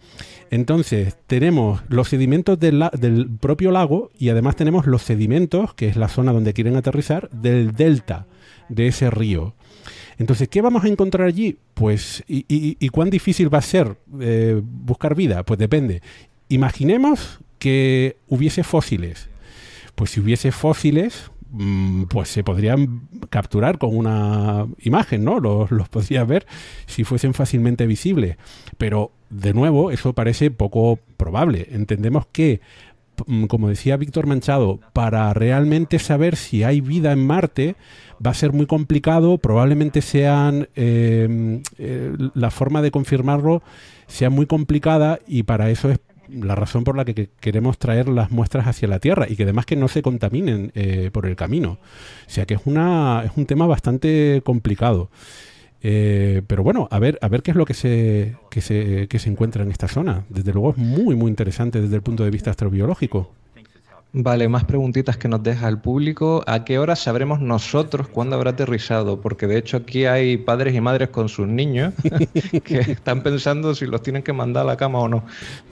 Entonces, 0.51 1.17
tenemos 1.27 1.81
los 1.89 2.09
sedimentos 2.09 2.61
del, 2.61 2.85
del, 2.99 3.29
propio 3.41 3.71
lago 3.71 4.11
y 4.19 4.29
además 4.29 4.57
tenemos 4.57 4.87
los 4.87 5.03
sedimentos, 5.03 5.75
que 5.75 5.89
es 5.89 5.97
la 5.97 6.09
zona 6.09 6.33
donde 6.33 6.53
quieren 6.53 6.77
aterrizar, 6.77 7.31
del 7.31 7.73
delta 7.73 8.27
de 8.69 8.89
ese 8.89 9.11
río. 9.11 9.55
Entonces, 10.19 10.49
¿qué 10.49 10.61
vamos 10.61 10.85
a 10.85 10.89
encontrar 10.89 11.27
allí? 11.27 11.59
Pues, 11.75 12.25
¿y, 12.27 12.89
cuán 12.89 13.09
difícil 13.09 13.53
va 13.53 13.59
a 13.59 13.63
ser 13.63 13.97
buscar 14.63 15.15
vida? 15.15 15.45
Pues 15.45 15.59
depende. 15.59 16.03
Imaginemos 16.49 17.41
que 17.59 18.17
hubiese 18.29 18.63
fósiles. 18.63 19.29
Pues 19.95 20.11
si 20.11 20.21
hubiese 20.21 20.53
fósiles, 20.53 21.31
mm, 21.51 22.05
pues 22.05 22.29
se 22.29 22.45
podrían 22.45 23.09
capturar 23.31 23.79
con 23.79 23.97
una 23.97 24.67
imagen, 24.81 25.25
¿no? 25.25 25.41
Los, 25.41 25.71
los 25.71 25.89
ver 26.27 26.47
si 26.87 27.05
fuesen 27.05 27.35
fácilmente 27.35 27.87
visibles. 27.87 28.37
Pero, 28.77 29.13
de 29.31 29.53
nuevo, 29.53 29.91
eso 29.91 30.13
parece 30.13 30.51
poco 30.51 30.99
probable. 31.17 31.69
Entendemos 31.73 32.27
que 32.33 32.61
Mm, 33.27 33.45
como 33.47 33.69
decía 33.69 33.97
Víctor 33.97 34.27
Manchado, 34.27 34.81
para 34.93 35.33
realmente 35.35 35.99
saber 35.99 36.37
si 36.37 36.63
hay 36.65 36.81
vida 36.81 37.13
en 37.13 37.27
Marte 37.27 37.77
va 38.25 38.31
a 38.33 38.35
ser 38.35 38.53
muy 38.53 38.67
complicado, 38.67 39.39
probablemente 39.39 40.03
sean 40.03 40.69
em, 40.75 41.63
eh, 41.79 42.13
la 42.35 42.51
forma 42.51 42.83
de 42.83 42.91
confirmarlo 42.91 43.63
sea 44.07 44.31
muy 44.31 44.47
complicada 44.47 45.21
y 45.27 45.45
para 45.45 45.71
eso 45.71 45.91
es 45.91 45.99
la 46.31 46.55
razón 46.55 46.85
por 46.85 46.97
la 46.97 47.05
que 47.05 47.31
queremos 47.41 47.79
traer 47.79 48.09
las 48.09 48.31
muestras 48.31 48.67
hacia 48.67 48.89
la 48.89 48.99
Tierra 48.99 49.27
y 49.29 49.37
que 49.37 49.45
además 49.45 49.67
que 49.67 49.77
no 49.77 49.89
se 49.89 50.03
contaminen 50.03 50.73
eh, 50.75 51.11
por 51.13 51.27
el 51.27 51.37
camino. 51.37 51.79
O 52.27 52.31
sea 52.31 52.47
que 52.47 52.55
es, 52.55 52.61
una, 52.65 53.23
es 53.25 53.33
un 53.37 53.47
tema 53.47 53.67
bastante 53.67 54.43
complicado. 54.45 55.11
Eh, 55.81 56.43
pero 56.47 56.63
bueno, 56.63 56.89
a 56.91 56.99
ver, 56.99 57.19
a 57.23 57.29
ver 57.29 57.43
qué 57.43 57.53
es 57.53 57.57
lo 57.57 57.65
que 57.65 57.75
se, 57.75 58.37
que 58.51 58.61
se, 58.61 59.07
que 59.09 59.19
se 59.19 59.31
encuentra 59.31 59.63
en 59.63 59.71
esta 59.71 59.89
zona. 59.89 60.25
Desde 60.29 60.53
luego 60.53 60.71
es 60.71 60.77
muy, 60.77 61.15
muy 61.15 61.31
interesante 61.31 61.81
desde 61.81 61.97
el 61.97 62.03
punto 62.03 62.25
de 62.25 62.31
vista 62.31 62.51
astrobiológico. 62.51 63.33
Vale, 64.21 64.49
más 64.49 64.65
preguntitas 64.65 65.17
que 65.17 65.29
nos 65.29 65.45
deja 65.45 65.69
el 65.69 65.79
público. 65.79 66.43
¿A 66.49 66.65
qué 66.65 66.81
hora 66.81 66.97
sabremos 66.97 67.41
nosotros 67.41 68.09
cuándo 68.09 68.35
habrá 68.35 68.51
aterrizado? 68.51 69.21
Porque 69.21 69.47
de 69.47 69.59
hecho 69.59 69.77
aquí 69.77 70.07
hay 70.07 70.39
padres 70.39 70.75
y 70.75 70.81
madres 70.81 71.11
con 71.11 71.29
sus 71.29 71.47
niños 71.47 71.95
que 72.65 72.81
están 72.81 73.23
pensando 73.23 73.77
si 73.77 73.87
los 73.87 74.03
tienen 74.03 74.25
que 74.25 74.33
mandar 74.33 74.65
a 74.65 74.67
la 74.67 74.77
cama 74.77 74.99
o 74.99 75.09
no. 75.09 75.23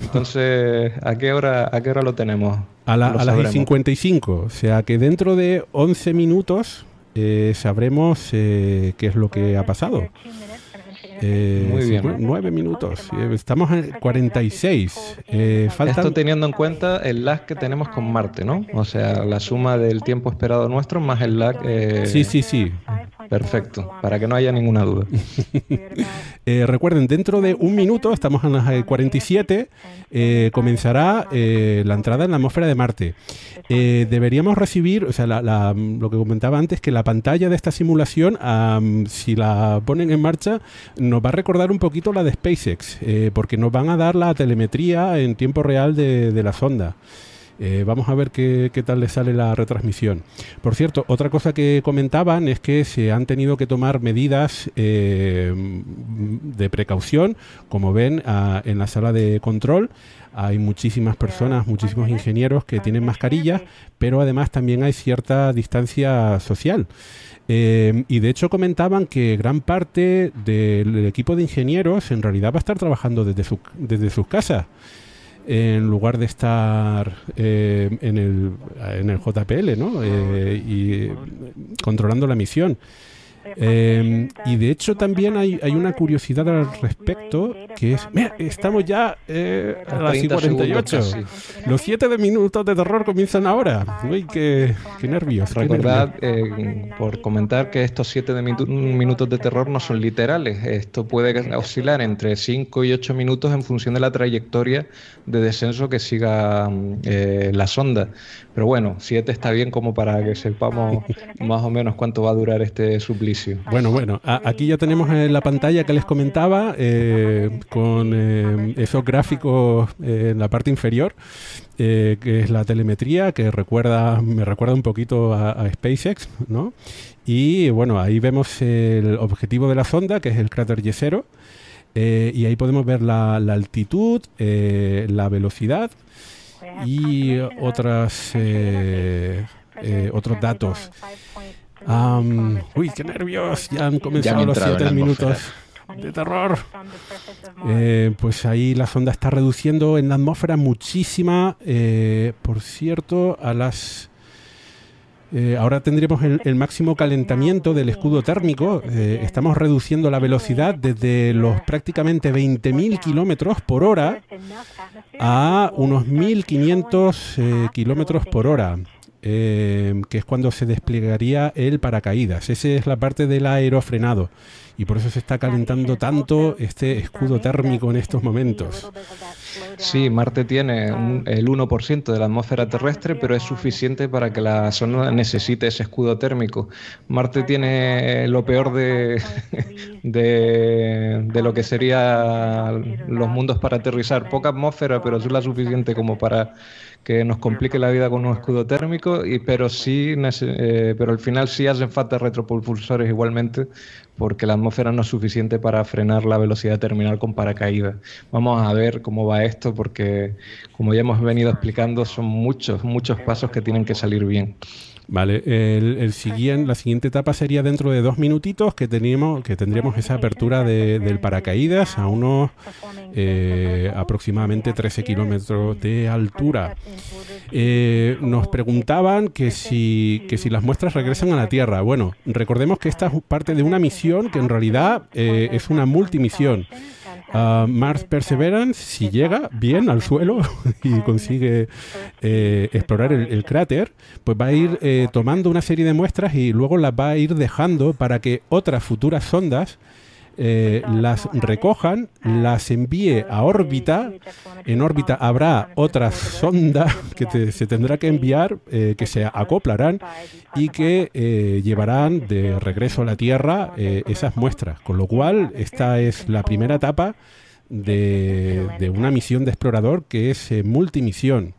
Entonces, 0.00 0.92
¿a 1.02 1.18
qué 1.18 1.32
hora, 1.32 1.68
a 1.72 1.80
qué 1.80 1.90
hora 1.90 2.02
lo 2.02 2.14
tenemos? 2.14 2.56
A, 2.84 2.96
la, 2.96 3.08
a 3.08 3.24
las 3.24 3.50
55, 3.50 4.44
o 4.46 4.50
sea 4.50 4.84
que 4.84 4.96
dentro 4.96 5.34
de 5.34 5.64
11 5.72 6.14
minutos 6.14 6.86
eh, 7.16 7.52
sabremos 7.56 8.28
eh, 8.30 8.94
qué 8.96 9.08
es 9.08 9.16
lo 9.16 9.28
que 9.28 9.56
ha 9.56 9.66
pasado. 9.66 10.08
Eh, 11.22 11.68
Muy 11.70 11.88
bien. 11.88 12.16
Nueve 12.18 12.50
minutos. 12.50 13.10
Estamos 13.32 13.70
en 13.70 13.92
46. 14.00 15.18
Eh, 15.28 15.68
Esto 15.86 16.12
teniendo 16.12 16.46
en 16.46 16.52
cuenta 16.52 16.98
el 16.98 17.24
lag 17.24 17.46
que 17.46 17.54
tenemos 17.54 17.88
con 17.88 18.10
Marte, 18.12 18.44
¿no? 18.44 18.64
O 18.72 18.84
sea, 18.84 19.24
la 19.24 19.40
suma 19.40 19.78
del 19.78 20.02
tiempo 20.02 20.30
esperado 20.30 20.68
nuestro 20.68 21.00
más 21.00 21.20
el 21.20 21.38
lag. 21.38 21.58
Sí, 22.06 22.24
sí, 22.24 22.42
sí. 22.42 22.72
Perfecto, 23.28 23.90
para 24.02 24.18
que 24.18 24.26
no 24.26 24.34
haya 24.34 24.52
ninguna 24.52 24.82
duda. 24.84 25.06
Eh, 26.48 26.64
recuerden, 26.64 27.08
dentro 27.08 27.40
de 27.40 27.54
un 27.54 27.74
minuto, 27.74 28.12
estamos 28.12 28.44
en 28.44 28.52
las 28.52 28.84
47, 28.84 29.68
eh, 30.12 30.50
comenzará 30.52 31.26
eh, 31.32 31.82
la 31.84 31.94
entrada 31.94 32.24
en 32.24 32.30
la 32.30 32.36
atmósfera 32.36 32.68
de 32.68 32.76
Marte. 32.76 33.14
deberíamos 33.68 34.56
recibir, 34.56 35.06
o 35.06 35.12
sea, 35.12 35.26
lo 35.26 36.08
que 36.08 36.16
comentaba 36.16 36.58
antes, 36.58 36.80
que 36.80 36.92
la 36.92 37.02
pantalla 37.02 37.48
de 37.48 37.56
esta 37.56 37.72
simulación, 37.72 38.38
si 39.08 39.34
la 39.34 39.80
ponen 39.84 40.12
en 40.12 40.22
marcha, 40.22 40.60
nos 40.96 41.20
va 41.20 41.30
a 41.30 41.32
recordar 41.32 41.72
un 41.72 41.80
poquito 41.80 42.12
la 42.12 42.22
de 42.22 42.32
SpaceX, 42.32 43.00
porque 43.32 43.56
nos 43.56 43.72
van 43.72 43.88
a 43.88 43.96
dar 43.96 44.14
la 44.14 44.32
telemetría 44.32 45.18
en 45.18 45.34
tiempo 45.34 45.64
real 45.64 45.96
de 45.96 46.42
la 46.44 46.52
sonda. 46.52 46.94
Eh, 47.58 47.84
vamos 47.86 48.08
a 48.08 48.14
ver 48.14 48.30
qué, 48.30 48.70
tal 48.84 49.00
le 49.00 49.08
sale 49.08 49.32
la 49.32 49.54
retransmisión. 49.54 50.22
Por 50.62 50.74
cierto, 50.74 51.04
otra 51.08 51.30
cosa 51.30 51.52
que 51.52 51.80
comentaban 51.84 52.48
es 52.48 52.60
que 52.60 52.84
se 52.84 53.12
han 53.12 53.26
tenido 53.26 53.56
que 53.56 53.66
tomar 53.66 54.00
medidas 54.00 54.70
eh, 54.76 55.52
de 55.54 56.70
precaución, 56.70 57.36
como 57.68 57.92
ven 57.92 58.22
en 58.64 58.78
la 58.78 58.86
sala 58.86 59.12
de 59.12 59.40
control. 59.40 59.90
Hay 60.34 60.58
muchísimas 60.58 61.16
personas, 61.16 61.66
muchísimos 61.66 62.10
ingenieros 62.10 62.64
que 62.66 62.78
tienen 62.80 63.04
mascarillas, 63.04 63.62
pero 63.96 64.20
además 64.20 64.50
también 64.50 64.82
hay 64.82 64.92
cierta 64.92 65.52
distancia 65.54 66.38
social. 66.40 66.86
Eh, 67.48 68.04
y 68.08 68.18
de 68.18 68.28
hecho 68.28 68.50
comentaban 68.50 69.06
que 69.06 69.36
gran 69.36 69.60
parte 69.60 70.32
del 70.44 71.06
equipo 71.06 71.36
de 71.36 71.42
ingenieros 71.42 72.10
en 72.10 72.20
realidad 72.20 72.52
va 72.52 72.56
a 72.56 72.58
estar 72.58 72.76
trabajando 72.76 73.24
desde, 73.24 73.56
desde 73.78 74.10
sus 74.10 74.26
casas 74.26 74.66
en 75.46 75.88
lugar 75.88 76.18
de 76.18 76.26
estar 76.26 77.16
eh, 77.36 77.96
en, 78.00 78.18
el, 78.18 78.52
en 78.98 79.10
el 79.10 79.18
JPL 79.18 79.78
¿no? 79.78 80.02
Eh, 80.02 80.62
y 80.66 81.10
controlando 81.82 82.26
la 82.26 82.34
misión. 82.34 82.76
Em, 83.54 84.28
y 84.44 84.56
de 84.56 84.70
hecho 84.70 84.96
también 84.96 85.36
hay, 85.36 85.58
hay, 85.62 85.72
una 85.72 85.92
curiosidad 85.92 86.48
al 86.48 86.68
respecto 86.80 87.54
que 87.76 87.94
es, 87.94 88.08
mira, 88.12 88.34
estamos 88.38 88.84
ya 88.84 89.16
eh, 89.28 89.84
a 89.86 90.00
las 90.00 90.18
48. 90.18 91.00
Los 91.66 91.82
7 91.82 92.08
de 92.08 92.18
minutos 92.18 92.64
de 92.64 92.74
terror 92.74 93.04
comienzan 93.04 93.46
ahora. 93.46 94.00
Uy, 94.08 94.24
qué, 94.24 94.74
qué 95.00 95.08
nervios. 95.08 95.54
Recordad, 95.54 96.14
eh, 96.20 96.90
por 96.98 97.20
comentar 97.20 97.70
que 97.70 97.84
estos 97.84 98.08
7 98.08 98.34
de 98.34 98.42
minutos 98.42 99.28
de 99.28 99.38
terror 99.38 99.68
no 99.68 99.80
son 99.80 100.00
literales. 100.00 100.64
Esto 100.64 101.06
puede 101.06 101.54
oscilar 101.54 102.00
entre 102.00 102.36
5 102.36 102.84
y 102.84 102.92
8 102.92 103.14
minutos 103.14 103.52
en 103.52 103.62
función 103.62 103.94
de 103.94 104.00
la 104.00 104.10
trayectoria 104.10 104.86
de 105.26 105.40
descenso 105.40 105.88
que 105.88 105.98
siga 105.98 106.70
eh, 107.04 107.50
la 107.54 107.66
sonda. 107.66 108.08
Pero 108.56 108.64
bueno, 108.64 108.96
7 108.98 109.30
está 109.32 109.50
bien 109.50 109.70
como 109.70 109.92
para 109.92 110.24
que 110.24 110.34
sepamos 110.34 111.04
más 111.40 111.62
o 111.62 111.68
menos 111.68 111.94
cuánto 111.94 112.22
va 112.22 112.30
a 112.30 112.32
durar 112.32 112.62
este 112.62 112.98
suplicio. 113.00 113.58
Bueno, 113.70 113.90
bueno, 113.90 114.18
aquí 114.24 114.66
ya 114.66 114.78
tenemos 114.78 115.10
en 115.10 115.30
la 115.34 115.42
pantalla 115.42 115.84
que 115.84 115.92
les 115.92 116.06
comentaba 116.06 116.74
eh, 116.78 117.60
con 117.68 118.12
eh, 118.14 118.72
esos 118.78 119.04
gráficos 119.04 119.90
eh, 120.02 120.30
en 120.30 120.38
la 120.38 120.48
parte 120.48 120.70
inferior, 120.70 121.14
que 121.76 122.16
es 122.22 122.48
la 122.48 122.64
telemetría, 122.64 123.32
que 123.32 123.50
recuerda, 123.50 124.22
me 124.22 124.42
recuerda 124.46 124.72
un 124.72 124.82
poquito 124.82 125.34
a, 125.34 125.70
SpaceX, 125.74 126.26
¿no? 126.48 126.72
Y 127.26 127.68
bueno, 127.68 128.00
ahí 128.00 128.20
vemos 128.20 128.62
el 128.62 129.18
objetivo 129.18 129.68
de 129.68 129.74
la 129.74 129.84
sonda, 129.84 130.20
que 130.20 130.30
es 130.30 130.38
el 130.38 130.48
cráter 130.48 130.82
Y0, 130.82 131.24
y 131.94 132.46
ahí 132.46 132.56
podemos 132.56 132.86
ver 132.86 133.02
la, 133.02 133.38
la 133.38 133.52
altitud, 133.52 134.22
la 134.38 135.28
velocidad 135.28 135.90
y 136.84 137.38
otras, 137.38 138.32
otros 140.12 140.40
datos 140.40 140.90
uy, 142.74 142.90
qué 142.94 143.04
nervios. 143.04 143.68
Ya 143.70 143.86
han 143.86 143.98
comenzado 143.98 144.44
los 144.44 144.58
siete 144.58 144.90
minutos 144.90 145.52
de 145.96 146.12
terror. 146.12 146.58
Eh, 147.68 148.12
pues 148.18 148.44
ahí 148.44 148.74
la 148.74 148.86
sonda 148.86 149.12
está 149.12 149.30
reduciendo 149.30 149.98
en 149.98 150.08
la 150.08 150.16
atmósfera 150.16 150.56
muchísima. 150.56 151.56
Eh, 151.60 152.32
por 152.42 152.60
cierto, 152.60 153.38
a 153.40 153.54
las... 153.54 154.10
Eh, 155.32 155.56
ahora 155.58 155.80
tendremos 155.80 156.22
el, 156.22 156.54
máximo 156.54 156.94
calentamiento 156.94 157.74
del 157.74 157.88
escudo 157.88 158.22
térmico. 158.22 158.82
estamos 158.86 159.56
reduciendo 159.56 160.10
la 160.10 160.18
velocidad 160.18 160.74
desde 160.74 161.34
los 161.34 161.60
prácticamente 161.62 162.32
20.000 162.32 163.00
kilómetros 163.00 163.60
por 163.60 163.82
hora 163.82 164.22
a 165.18 165.72
unos 165.76 166.06
1.500 166.06 167.70
kilómetros 167.72 168.26
por 168.26 168.46
hora. 168.46 168.78
Em, 169.28 170.02
que 170.02 170.18
es 170.18 170.24
cuando 170.24 170.52
se 170.52 170.66
desplegaría 170.66 171.52
el 171.56 171.80
paracaídas. 171.80 172.48
Esa 172.48 172.68
es 172.68 172.86
la 172.86 172.94
parte 172.94 173.26
del 173.26 173.46
aerofrenado 173.46 174.30
y 174.78 174.84
por 174.84 174.98
eso 174.98 175.10
se 175.10 175.18
está 175.18 175.38
calentando 175.38 175.96
tanto 175.96 176.54
este 176.60 176.98
escudo 176.98 177.40
térmico 177.40 177.90
en 177.90 177.96
estos 177.96 178.22
momentos. 178.22 178.88
Sí, 179.78 180.10
Marte 180.10 180.44
tiene 180.44 180.86
el 180.86 181.46
1% 181.46 182.12
de 182.12 182.18
la 182.18 182.24
atmósfera 182.26 182.68
terrestre, 182.68 183.14
pero 183.14 183.34
es 183.34 183.42
suficiente 183.42 184.08
para 184.08 184.32
que 184.32 184.40
la 184.40 184.72
zona 184.72 185.10
necesite 185.10 185.66
ese 185.66 185.82
escudo 185.82 186.18
térmico. 186.18 186.68
Marte 187.08 187.42
tiene 187.42 188.26
lo 188.28 188.44
peor 188.44 188.72
de, 188.72 189.22
de, 190.02 191.22
de 191.24 191.42
lo 191.42 191.54
que 191.54 191.62
serían 191.62 192.96
los 193.08 193.28
mundos 193.28 193.58
para 193.58 193.76
aterrizar. 193.78 194.28
Poca 194.28 194.50
atmósfera, 194.50 195.02
pero 195.02 195.18
es 195.18 195.30
la 195.30 195.42
suficiente 195.42 195.94
como 195.94 196.18
para 196.18 196.54
que 197.06 197.24
nos 197.24 197.36
complique 197.36 197.78
la 197.78 197.90
vida 197.90 198.10
con 198.10 198.26
un 198.26 198.32
escudo 198.32 198.66
térmico, 198.66 199.24
y, 199.24 199.38
pero 199.38 199.68
sí, 199.68 200.16
eh, 200.16 200.94
pero 200.98 201.12
al 201.12 201.20
final 201.20 201.46
sí 201.46 201.68
hacen 201.68 201.88
falta 201.88 202.18
retropulsores 202.18 203.08
igualmente, 203.08 203.68
porque 204.16 204.46
la 204.46 204.54
atmósfera 204.54 204.92
no 204.92 205.02
es 205.02 205.08
suficiente 205.08 205.58
para 205.58 205.84
frenar 205.84 206.24
la 206.24 206.38
velocidad 206.38 206.78
terminal 206.78 207.18
con 207.18 207.34
paracaídas. 207.34 207.96
Vamos 208.30 208.66
a 208.66 208.72
ver 208.72 209.02
cómo 209.02 209.26
va 209.26 209.44
esto, 209.44 209.74
porque 209.74 210.36
como 210.72 210.94
ya 210.94 211.00
hemos 211.00 211.20
venido 211.20 211.50
explicando, 211.50 212.04
son 212.04 212.24
muchos, 212.26 212.84
muchos 212.84 213.20
pasos 213.20 213.50
que 213.50 213.62
tienen 213.62 213.84
que 213.84 213.94
salir 213.94 214.24
bien. 214.24 214.56
Vale, 215.08 215.42
el, 215.46 216.12
siguiente, 216.12 216.66
la 216.66 216.74
siguiente 216.74 217.08
etapa 217.08 217.32
sería 217.32 217.62
dentro 217.62 217.90
de 217.92 218.02
dos 218.02 218.18
minutitos 218.18 218.74
que, 218.74 218.88
teníamos, 218.88 219.44
que 219.44 219.56
tendríamos 219.56 219.96
esa 219.98 220.14
apertura 220.14 220.64
del 220.64 221.20
paracaídas 221.20 221.96
a 221.98 222.08
unos 222.08 222.50
eh, 223.14 223.92
aproximadamente 223.94 224.72
13 224.72 225.04
kilómetros 225.04 225.80
de 225.80 226.08
altura. 226.08 226.74
Eh, 227.52 228.18
nos 228.20 228.48
preguntaban 228.48 229.28
que 229.28 229.52
si, 229.52 230.24
que 230.28 230.38
si 230.38 230.50
las 230.50 230.64
muestras 230.64 230.94
regresan 230.94 231.32
a 231.32 231.36
la 231.36 231.48
Tierra. 231.48 231.82
Bueno, 231.82 232.14
recordemos 232.26 232.78
que 232.78 232.88
esta 232.88 233.06
es 233.06 233.12
parte 233.28 233.54
de 233.54 233.62
una 233.62 233.78
misión 233.78 234.30
que 234.30 234.40
en 234.40 234.48
realidad 234.48 235.04
eh, 235.14 235.50
es 235.52 235.70
una 235.70 235.86
multimisión. 235.86 236.66
Mars 237.68 238.04
Perseverance, 238.04 238.80
si 238.82 239.10
llega 239.10 239.48
bien 239.52 239.88
al 239.90 240.02
suelo 240.02 240.40
y 240.82 241.00
consigue 241.00 241.68
eh, 242.22 242.68
explorar 242.72 243.12
el, 243.12 243.44
cráter, 243.44 243.92
pues 244.24 244.36
va 244.40 244.46
a 244.46 244.52
ir 244.52 244.78
eh, 244.82 245.08
tomando 245.12 245.50
una 245.50 245.62
serie 245.62 245.84
de 245.84 245.92
muestras 245.92 246.34
y 246.34 246.52
luego 246.52 246.76
las 246.76 246.92
va 246.92 247.10
a 247.10 247.16
ir 247.16 247.34
dejando 247.34 247.92
para 247.92 248.20
que 248.20 248.42
otras 248.48 248.82
futuras 248.82 249.24
sondas 249.24 249.78
eh, 250.36 250.82
las 250.88 251.28
recojan, 251.32 252.08
las 252.22 252.70
envíe 252.70 253.24
a 253.28 253.42
órbita. 253.42 254.12
En 254.64 254.82
órbita 254.82 255.14
habrá 255.14 255.70
otra 255.74 256.10
sonda 256.12 256.86
que 257.14 257.52
se 257.52 257.66
tendrá 257.66 257.98
que 257.98 258.08
enviar, 258.08 258.58
que 258.68 259.06
se 259.06 259.24
acoplarán 259.24 260.00
y 260.54 260.68
que 260.68 261.10
llevarán 261.64 262.26
de 262.26 262.58
regreso 262.60 263.02
a 263.02 263.04
la 263.04 263.16
Tierra 263.16 263.72
esas 263.76 264.36
muestras. 264.36 264.80
Con 264.80 264.98
lo 264.98 265.06
cual, 265.06 265.52
esta 265.54 266.00
es 266.00 266.28
la 266.28 266.42
primera 266.42 266.76
etapa 266.76 267.14
de, 267.68 268.68
de 268.78 268.90
una 268.90 269.10
misión 269.10 269.44
de 269.44 269.50
explorador 269.50 270.04
que 270.04 270.30
es 270.30 270.52
multimisión 270.64 271.54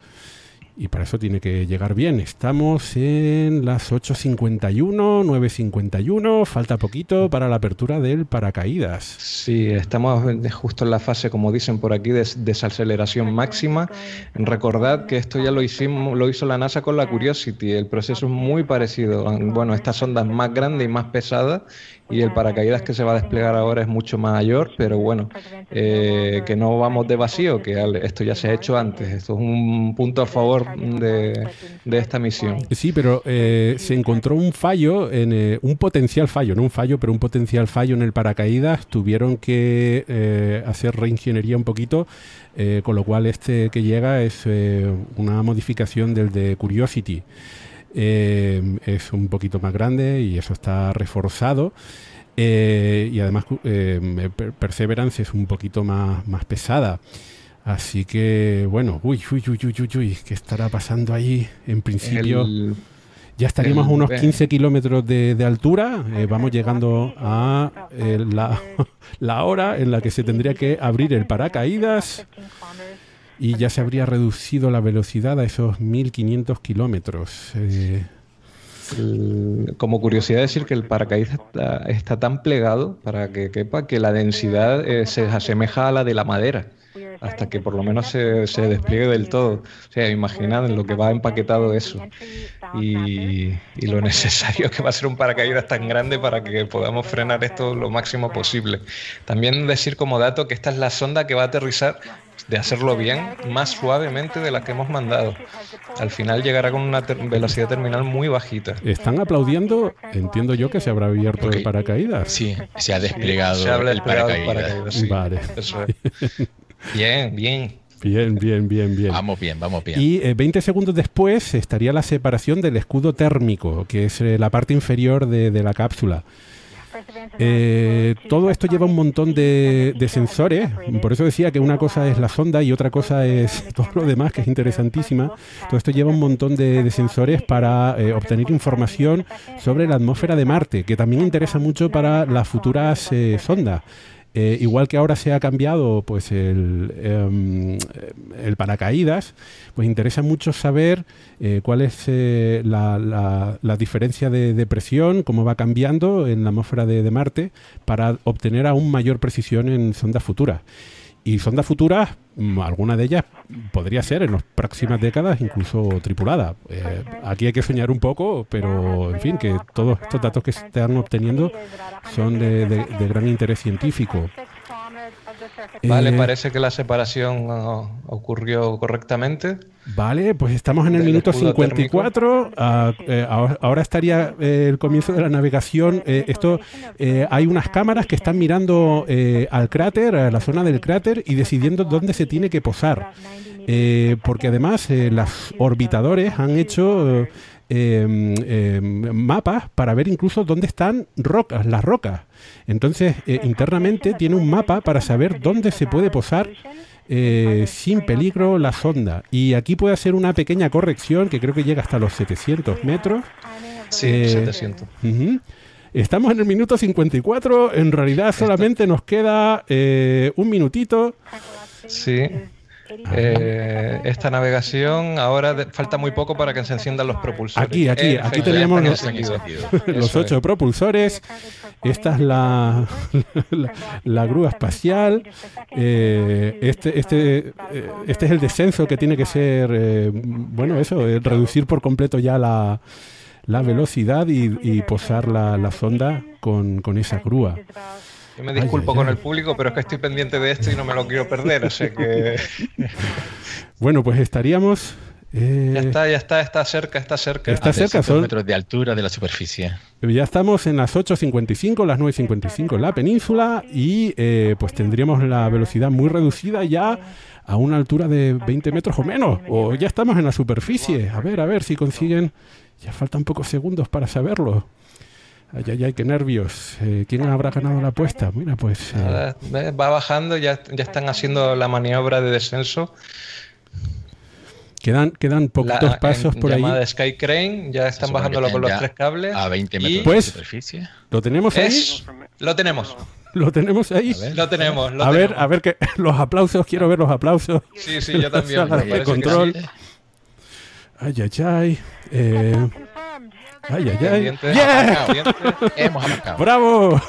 y 0.77 0.87
para 0.89 1.03
eso 1.05 1.17
tiene 1.17 1.39
que 1.39 1.65
llegar 1.65 1.95
bien. 1.95 2.19
Estamos 2.19 2.95
en 2.95 3.65
las 3.65 3.91
8.51, 3.91 4.71
9.51, 5.25 6.45
falta 6.45 6.77
poquito 6.77 7.29
para 7.29 7.49
la 7.49 7.55
apertura 7.55 7.99
del 7.99 8.25
paracaídas. 8.25 9.03
Sí, 9.03 9.67
estamos 9.67 10.23
justo 10.53 10.85
en 10.85 10.91
la 10.91 10.99
fase, 10.99 11.29
como 11.29 11.51
dicen 11.51 11.79
por 11.79 11.93
aquí, 11.93 12.11
de 12.11 12.27
desaceleración 12.37 13.33
máxima. 13.33 13.89
Recordad 14.35 15.07
que 15.07 15.17
esto 15.17 15.43
ya 15.43 15.51
lo, 15.51 15.61
hicimos, 15.61 16.17
lo 16.17 16.29
hizo 16.29 16.45
la 16.45 16.57
NASA 16.57 16.81
con 16.81 16.95
la 16.95 17.09
Curiosity, 17.09 17.71
el 17.71 17.87
proceso 17.87 18.27
es 18.27 18.31
muy 18.31 18.63
parecido. 18.63 19.25
Bueno, 19.39 19.73
esta 19.73 19.93
sonda 19.93 20.21
es 20.21 20.27
más 20.27 20.53
grande 20.53 20.83
y 20.83 20.87
más 20.87 21.05
pesada 21.05 21.65
y 22.09 22.21
el 22.21 22.31
paracaídas 22.31 22.81
que 22.81 22.93
se 22.93 23.03
va 23.03 23.11
a 23.11 23.15
desplegar 23.15 23.55
ahora 23.55 23.81
es 23.81 23.87
mucho 23.87 24.17
mayor, 24.17 24.71
pero 24.77 24.97
bueno, 24.97 25.29
eh, 25.71 26.41
que 26.45 26.55
no 26.55 26.79
vamos 26.79 27.07
de 27.07 27.15
vacío, 27.15 27.61
que 27.61 27.75
esto 28.03 28.23
ya 28.23 28.35
se 28.35 28.49
ha 28.49 28.53
hecho 28.53 28.77
antes, 28.77 29.09
esto 29.09 29.33
es 29.33 29.39
un 29.39 29.93
punto 29.95 30.21
a 30.21 30.25
favor 30.25 30.65
de, 30.77 31.47
esta 31.91 32.19
misión. 32.19 32.59
Sí, 32.71 32.91
pero 32.91 33.21
eh, 33.25 33.75
se 33.77 33.93
encontró 33.93 34.35
un 34.35 34.53
fallo, 34.53 35.09
eh, 35.11 35.59
un 35.61 35.77
potencial 35.77 36.27
fallo, 36.27 36.55
no 36.55 36.63
un 36.63 36.69
fallo, 36.69 36.97
pero 36.97 37.11
un 37.11 37.19
potencial 37.19 37.67
fallo 37.67 37.95
en 37.95 38.01
el 38.01 38.13
paracaídas, 38.13 38.87
tuvieron 38.87 39.37
que 39.37 40.63
hacer 40.65 40.95
reingeniería 40.95 41.57
un 41.57 41.63
poquito, 41.63 42.07
con 42.83 42.95
lo 42.95 43.03
cual 43.03 43.25
este 43.25 43.69
que 43.69 43.83
llega 43.83 44.21
es 44.21 44.45
una 45.17 45.43
modificación 45.43 46.13
del 46.13 46.31
de 46.31 46.55
Curiosity. 46.55 47.23
Eh, 47.99 48.77
es 48.85 49.11
un 49.11 49.27
poquito 49.27 49.59
más 49.59 49.73
grande 49.73 50.21
y 50.21 50.37
eso 50.37 50.53
está 50.53 50.93
reforzado. 50.93 51.73
Eh, 52.39 53.09
y 53.11 53.19
además 53.19 53.45
eh, 53.63 54.29
Perseverance 54.59 55.23
es 55.23 55.33
un 55.33 55.47
poquito 55.47 55.83
más, 55.83 56.27
más 56.27 56.45
pesada. 56.45 56.99
Así 57.65 58.05
que, 58.05 58.67
bueno, 58.69 58.99
uy, 59.01 59.19
uy, 59.31 59.43
uy, 59.47 59.59
uy, 59.63 59.89
uy, 59.95 60.17
¿qué 60.23 60.35
estará 60.35 60.69
pasando 60.69 61.11
ahí? 61.11 61.49
En 61.65 61.81
principio, 61.81 62.45
ya 63.35 63.47
estaríamos 63.47 63.87
a 63.87 63.89
unos 63.89 64.11
15 64.11 64.47
kilómetros 64.47 65.03
de, 65.05 65.35
altura. 65.43 66.05
vamos 66.29 66.51
llegando 66.51 67.15
a 67.17 67.89
la, 67.97 68.61
la 69.19 69.43
hora 69.43 69.77
en 69.79 69.89
la 69.89 70.01
que 70.01 70.11
se 70.11 70.23
tendría 70.23 70.53
que 70.53 70.77
abrir 70.79 71.13
el 71.13 71.25
paracaídas 71.25 72.27
y 73.39 73.55
ya 73.57 73.69
se 73.69 73.81
habría 73.81 74.05
reducido 74.05 74.71
la 74.71 74.79
velocidad 74.79 75.39
a 75.39 75.43
esos 75.43 75.79
1500 75.79 76.59
kilómetros. 76.59 77.51
Eh. 77.55 78.05
Como 79.77 79.99
curiosidad 79.99 80.39
decir 80.39 80.65
que 80.65 80.73
el 80.73 80.85
paracaídas 80.85 81.39
está, 81.87 82.19
tan 82.19 82.41
plegado 82.41 82.97
para 83.03 83.33
que 83.33 83.51
quepa 83.51 83.85
que 83.85 83.99
la 83.99 84.13
densidad 84.13 84.87
eh, 84.87 85.05
se 85.05 85.25
asemeja 85.25 85.89
a 85.89 85.91
la 85.91 86.03
de 86.05 86.13
la 86.13 86.23
madera 86.23 86.67
hasta 87.21 87.49
que 87.49 87.59
por 87.59 87.73
lo 87.73 87.83
menos 87.83 88.07
se, 88.07 88.47
se 88.47 88.61
despliegue 88.63 89.07
del 89.07 89.29
todo. 89.29 89.63
O 89.89 89.91
sea, 89.91 90.09
imaginad 90.09 90.65
en 90.65 90.75
lo 90.75 90.85
que 90.85 90.95
va 90.95 91.11
empaquetado 91.11 91.73
eso 91.73 92.01
y, 92.75 93.53
y, 93.75 93.87
lo 93.87 94.01
necesario 94.01 94.69
que 94.69 94.83
va 94.83 94.89
a 94.89 94.93
ser 94.93 95.07
un 95.07 95.17
paracaídas 95.17 95.67
tan 95.67 95.87
grande 95.87 96.19
para 96.19 96.43
que 96.43 96.65
podamos 96.65 97.07
frenar 97.07 97.43
esto 97.43 97.75
lo 97.75 97.89
máximo 97.89 98.31
posible. 98.31 98.79
También 99.25 99.67
decir 99.67 99.95
como 99.95 100.19
dato 100.19 100.47
que 100.47 100.53
esta 100.53 100.69
es 100.69 100.77
la 100.77 100.89
sonda 100.89 101.27
que 101.27 101.33
va 101.33 101.43
a 101.43 101.45
aterrizar 101.45 101.99
de 102.47 102.57
hacerlo 102.57 102.95
bien 102.95 103.35
más 103.49 103.71
suavemente 103.71 104.39
de 104.39 104.51
la 104.51 104.63
que 104.63 104.71
hemos 104.71 104.89
mandado. 104.89 105.33
Al 105.99 106.11
final 106.11 106.43
llegará 106.43 106.71
con 106.71 106.81
una 106.81 107.01
velocidad 107.01 107.67
terminal 107.67 108.03
muy 108.03 108.27
bajita. 108.27 108.75
Están 108.85 109.19
aplaudiendo, 109.19 109.93
entiendo 110.13 110.53
yo 110.53 110.69
que 110.69 110.79
se 110.79 110.89
habrá 110.89 111.07
abierto 111.07 111.49
el 111.49 111.63
paracaídas. 111.63 112.31
Sí, 112.31 112.55
se 112.77 112.93
ha 112.93 112.99
desplegado, 112.99 113.89
el 113.89 114.01
paracaídas. 114.01 115.07
Vale. 115.07 115.39
bien, 116.93 117.35
bien. 117.35 117.79
Bien, 118.01 118.35
bien, 118.35 118.67
bien, 118.67 118.95
bien. 118.95 119.11
Vamos 119.11 119.39
bien, 119.39 119.59
vamos 119.59 119.83
bien. 119.83 119.99
Y 119.99 120.19
20 120.19 120.59
eh, 120.59 120.61
segundos 120.61 120.93
después 120.93 121.55
estaría 121.55 121.91
la 121.91 122.03
separación 122.03 122.61
del 122.61 122.77
escudo 122.77 123.13
térmico, 123.13 123.85
que 123.87 124.05
es 124.05 124.21
eh, 124.21 124.37
la 124.37 124.51
parte 124.51 124.73
inferior 124.73 125.25
de, 125.27 125.49
de 125.49 125.63
la 125.63 125.73
cápsula. 125.73 126.23
Eh, 127.39 128.15
todo 128.29 128.49
esto 128.49 128.67
lleva 128.67 128.85
un 128.85 128.95
montón 128.95 129.33
de, 129.33 130.07
sensores, 130.09 130.69
por 131.01 131.13
eso 131.13 131.25
decía 131.25 131.51
que 131.51 131.59
una 131.59 131.77
cosa 131.77 132.07
es 132.07 132.17
la 132.17 132.29
sonda 132.29 132.63
y 132.63 132.71
otra 132.71 132.89
cosa 132.89 133.25
es 133.25 133.63
todo 133.75 133.87
lo 133.95 134.03
demás, 134.03 134.31
que 134.31 134.41
es 134.41 134.47
interesantísima. 134.47 135.33
Todo 135.67 135.77
esto 135.77 135.91
lleva 135.91 136.11
un 136.11 136.19
montón 136.19 136.55
de, 136.55 136.89
sensores 136.91 137.41
para 137.41 137.95
eh, 137.99 138.13
obtener 138.13 138.49
información 138.49 139.25
sobre 139.59 139.87
la 139.87 139.95
atmósfera 139.95 140.35
de 140.35 140.45
Marte, 140.45 140.83
que 140.83 140.95
también 140.95 141.21
interesa 141.21 141.59
mucho 141.59 141.89
para 141.89 142.25
las 142.25 142.47
futuras 142.47 143.11
eh, 143.11 143.37
sondas. 143.39 143.81
Eh, 144.39 144.55
igual 144.61 144.87
que 144.87 144.97
ahora 144.97 145.15
se 145.15 145.33
ha 145.33 145.39
cambiado 145.39 146.03
pues 146.03 146.31
el, 146.31 146.93
em, 147.01 147.79
paracaídas, 148.55 149.33
pues 149.73 149.87
interesa 149.87 150.21
mucho 150.21 150.53
saber 150.53 151.05
eh, 151.39 151.61
cuál 151.63 151.81
es 151.81 152.03
eh, 152.05 152.61
la, 152.63 153.57
diferencia 153.79 154.29
de, 154.29 154.65
presión, 154.67 155.23
cómo 155.23 155.43
va 155.43 155.55
cambiando 155.55 156.27
en 156.27 156.43
la 156.43 156.51
atmósfera 156.51 156.85
de 156.85 157.09
Marte, 157.09 157.51
para 157.85 158.19
obtener 158.25 158.67
aún 158.67 158.91
mayor 158.91 159.17
precisión 159.17 159.69
en 159.69 159.95
sondas 159.95 160.21
futuras. 160.21 160.61
Y 161.27 161.39
sondas 161.39 161.65
futuras, 161.65 162.11
mm, 162.37 162.57
alguna 162.61 162.95
de 162.95 163.03
ellas 163.03 163.25
podría 163.73 164.01
ser 164.01 164.23
en 164.23 164.31
las 164.31 164.43
próximas 164.43 165.01
décadas 165.01 165.41
incluso 165.41 165.89
tripulada. 166.01 166.55
Eh, 166.69 167.03
aquí 167.21 167.47
hay 167.47 167.51
que 167.51 167.61
soñar 167.61 167.91
un 167.91 167.99
poco, 167.99 168.47
pero 168.49 169.13
en 169.13 169.19
fin, 169.19 169.37
que 169.37 169.53
todos 169.73 169.99
estos 170.01 170.21
datos 170.21 170.41
que 170.41 170.53
se 170.53 170.67
están 170.67 170.95
obteniendo 170.95 171.51
son 172.15 172.39
de 172.39 173.07
gran 173.09 173.27
interés 173.27 173.59
científico. 173.59 174.29
Vale, 175.83 176.09
eh, 176.09 176.13
parece 176.13 176.51
que 176.51 176.59
la 176.59 176.71
separación 176.71 177.49
uh, 177.49 177.89
ocurrió 178.07 178.77
correctamente. 178.77 179.57
Vale, 179.95 180.35
pues 180.35 180.53
estamos 180.53 180.85
en 180.87 180.95
el 180.95 181.03
minuto 181.03 181.31
54. 181.31 182.51
Ah, 182.57 182.93
eh, 183.07 183.25
ahora, 183.29 183.81
estaría 183.81 184.35
eh, 184.39 184.67
el 184.69 184.77
comienzo 184.77 185.13
de 185.13 185.21
la 185.21 185.29
navegación. 185.29 186.03
esto 186.05 186.59
hay 187.29 187.47
unas 187.47 187.69
cámaras 187.69 188.05
que 188.05 188.15
están 188.15 188.37
mirando 188.37 189.05
al 189.49 189.69
cráter, 189.69 190.15
a 190.15 190.31
la 190.31 190.41
zona 190.41 190.63
del 190.63 190.81
cráter 190.81 191.23
y 191.25 191.35
decidiendo 191.35 191.85
dónde 191.85 192.13
se 192.13 192.25
tiene 192.25 192.49
que 192.49 192.59
posar. 192.61 193.13
porque 194.23 194.47
además 194.47 194.89
los 194.89 195.53
orbitadores 195.57 196.37
han 196.37 196.57
hecho 196.57 197.27
mapas 197.69 199.69
para 199.75 199.93
ver 199.93 200.07
incluso 200.07 200.43
dónde 200.43 200.67
están 200.67 201.07
rocas, 201.17 201.65
las 201.65 201.83
rocas. 201.83 202.21
Entonces, 202.65 203.15
eh, 203.25 203.39
internamente 203.43 204.13
tiene 204.13 204.35
un 204.35 204.49
mapa 204.49 204.81
para 204.81 205.01
saber 205.01 205.39
dónde 205.39 205.71
se 205.71 205.87
puede 205.87 206.09
posar 206.09 206.49
eh, 207.09 207.65
sin 207.67 208.01
peligro 208.01 208.57
la 208.57 208.71
sonda. 208.71 209.23
Y 209.31 209.53
aquí 209.53 209.75
puede 209.75 209.93
hacer 209.93 210.15
una 210.15 210.33
pequeña 210.33 210.69
corrección 210.69 211.29
que 211.29 211.39
creo 211.39 211.53
que 211.53 211.63
llega 211.63 211.81
hasta 211.81 211.99
los 211.99 212.13
700 212.13 212.83
metros. 212.83 213.23
Sí, 213.89 214.27
700. 214.27 214.87
Eh, 215.03 215.39
estamos 215.93 216.31
en 216.31 216.39
el 216.39 216.45
minuto 216.45 216.77
54, 216.77 217.73
en 217.73 217.91
realidad 217.91 218.33
solamente 218.33 218.85
nos 218.85 219.03
queda 219.03 219.63
un 220.35 220.49
minutito. 220.49 221.15
Sí. 221.87 222.27
Eh, 223.13 224.01
esta 224.03 224.29
navegación 224.29 225.19
ahora 225.19 225.55
falta 225.71 225.97
muy 225.97 226.11
poco 226.11 226.35
para 226.35 226.53
que 226.53 226.63
se 226.63 226.73
enciendan 226.73 227.07
los 227.07 227.17
propulsores. 227.17 227.67
Aquí, 227.67 227.87
aquí, 227.87 228.17
aquí 228.17 228.41
teníamos 228.41 228.83
los, 228.83 230.15
ocho 230.15 230.41
propulsores. 230.41 231.21
Esta 231.83 232.15
es 232.15 232.19
la, 232.19 232.87
la, 234.03 234.25
grúa 234.25 234.49
espacial. 234.49 235.23
Eh, 235.71 236.59
este, 236.61 236.99
este, 236.99 237.37
eh, 237.71 237.91
este 238.07 238.25
es 238.25 238.31
el 238.31 238.39
descenso 238.39 238.87
que 238.87 238.97
tiene 238.97 239.15
que 239.17 239.25
ser, 239.25 240.11
bueno, 240.11 240.79
eso, 240.79 241.01
reducir 241.19 241.65
por 241.65 241.81
completo 241.81 242.19
ya 242.19 242.37
la, 242.37 242.79
la 243.47 243.61
velocidad 243.61 244.27
y, 244.27 244.81
posar 244.81 245.27
la, 245.27 245.71
sonda 245.71 246.23
con, 246.39 246.97
esa 246.97 247.19
grúa. 247.19 247.55
Yo 248.37 248.43
me 248.43 248.53
disculpo 248.53 248.93
con 248.93 249.09
el 249.09 249.17
público, 249.17 249.57
pero 249.57 249.69
es 249.69 249.73
que 249.73 249.81
estoy 249.81 249.97
pendiente 249.97 250.39
de 250.39 250.51
esto 250.51 250.71
y 250.71 250.75
no 250.75 250.85
me 250.85 250.93
lo 250.93 251.07
quiero 251.07 251.27
perder, 251.27 251.65
o 251.65 251.69
sea 251.69 251.89
que... 251.91 252.39
bueno, 253.79 254.03
pues 254.03 254.19
estaríamos 254.19 254.95
eh, 255.33 255.71
ya 255.73 255.81
está, 255.81 256.09
ya 256.09 256.17
está, 256.17 256.39
está 256.39 256.63
cerca, 256.63 256.99
está 256.99 257.17
cerca. 257.17 257.51
Está 257.51 257.73
cerca, 257.73 258.01
son 258.01 258.21
metros 258.21 258.45
de 258.45 258.53
altura 258.53 258.95
de 258.95 259.01
la 259.01 259.09
superficie. 259.09 259.73
Ya 260.01 260.23
estamos 260.23 260.67
en 260.67 260.77
las 260.77 260.95
8.55, 260.95 261.85
las 261.85 261.99
9.55 261.99 262.75
en 262.75 262.81
la 262.81 262.93
península 262.93 263.63
y 263.71 264.13
eh, 264.15 264.55
pues 264.57 264.73
tendríamos 264.73 265.21
la 265.23 265.49
velocidad 265.49 265.91
muy 265.91 266.07
reducida 266.07 266.63
ya 266.63 266.97
a 267.45 267.55
una 267.57 267.75
altura 267.75 268.07
de 268.07 268.33
20 268.33 268.71
metros 268.71 268.97
o 268.99 269.03
menos. 269.03 269.39
O 269.49 269.75
ya 269.75 269.87
estamos 269.87 270.17
en 270.17 270.23
la 270.23 270.31
superficie. 270.31 271.09
A 271.09 271.19
ver, 271.19 271.41
a 271.41 271.45
ver 271.45 271.63
si 271.63 271.75
consiguen. 271.75 272.31
Ya 272.83 272.93
faltan 272.93 273.23
pocos 273.23 273.47
segundos 273.47 273.89
para 273.89 274.07
saberlo. 274.07 274.65
Ay, 275.53 275.63
ay, 275.67 275.83
ay, 275.85 275.93
qué 275.93 276.03
nervios. 276.03 276.77
Eh, 276.81 277.05
¿Quién 277.07 277.25
habrá 277.25 277.51
ganado 277.51 277.81
la 277.81 277.89
apuesta? 277.89 278.31
Mira, 278.33 278.55
pues. 278.55 278.93
Va 278.95 279.89
bajando, 279.89 280.37
ya, 280.37 280.61
ya 280.71 280.83
están 280.83 281.07
haciendo 281.09 281.55
la 281.55 281.67
maniobra 281.67 282.21
de 282.21 282.31
descenso. 282.31 282.93
Quedan, 284.81 285.11
quedan 285.11 285.49
poquitos 285.49 285.97
pasos 285.97 286.35
por 286.35 286.51
ahí. 286.51 286.61
Llamada 286.61 286.85
Sky 286.85 287.17
Crane, 287.17 287.71
ya 287.71 287.87
están 287.87 288.13
bajándolo 288.13 288.51
con 288.51 288.61
los 288.61 288.77
tres 288.77 288.91
cables. 288.91 289.35
A 289.35 289.49
20 289.49 289.79
metros 289.79 290.03
pues, 290.03 290.25
de 290.25 290.31
superficie. 290.31 290.89
¿Lo 291.09 291.21
tenemos 291.21 291.57
ahí? 291.57 292.03
Lo 292.39 292.55
tenemos. 292.55 292.95
¿Lo 293.33 293.51
tenemos 293.51 293.91
ahí? 293.91 294.15
Lo 294.33 294.47
tenemos. 294.49 294.91
a 294.99 295.11
ver, 295.11 295.35
a 295.37 295.47
ver 295.47 295.61
que 295.61 295.77
los 295.97 296.19
aplausos, 296.19 296.65
quiero 296.65 296.87
ver 296.87 296.99
los 296.99 297.11
aplausos. 297.11 297.61
Sí, 297.75 298.01
sí, 298.01 298.19
yo 298.19 298.31
también. 298.31 298.69
de 298.89 299.03
control. 299.03 299.53
Ay, 300.99 301.13
ay, 301.17 301.43
ay. 301.45 301.79
Eh, 302.11 302.69
Ay, 303.69 303.97
ay, 303.99 304.07
ay. 304.07 304.37
Yeah. 304.53 305.23
Hemos 305.75 306.07
marcado. 306.07 306.37
¡Bravo! 306.37 307.01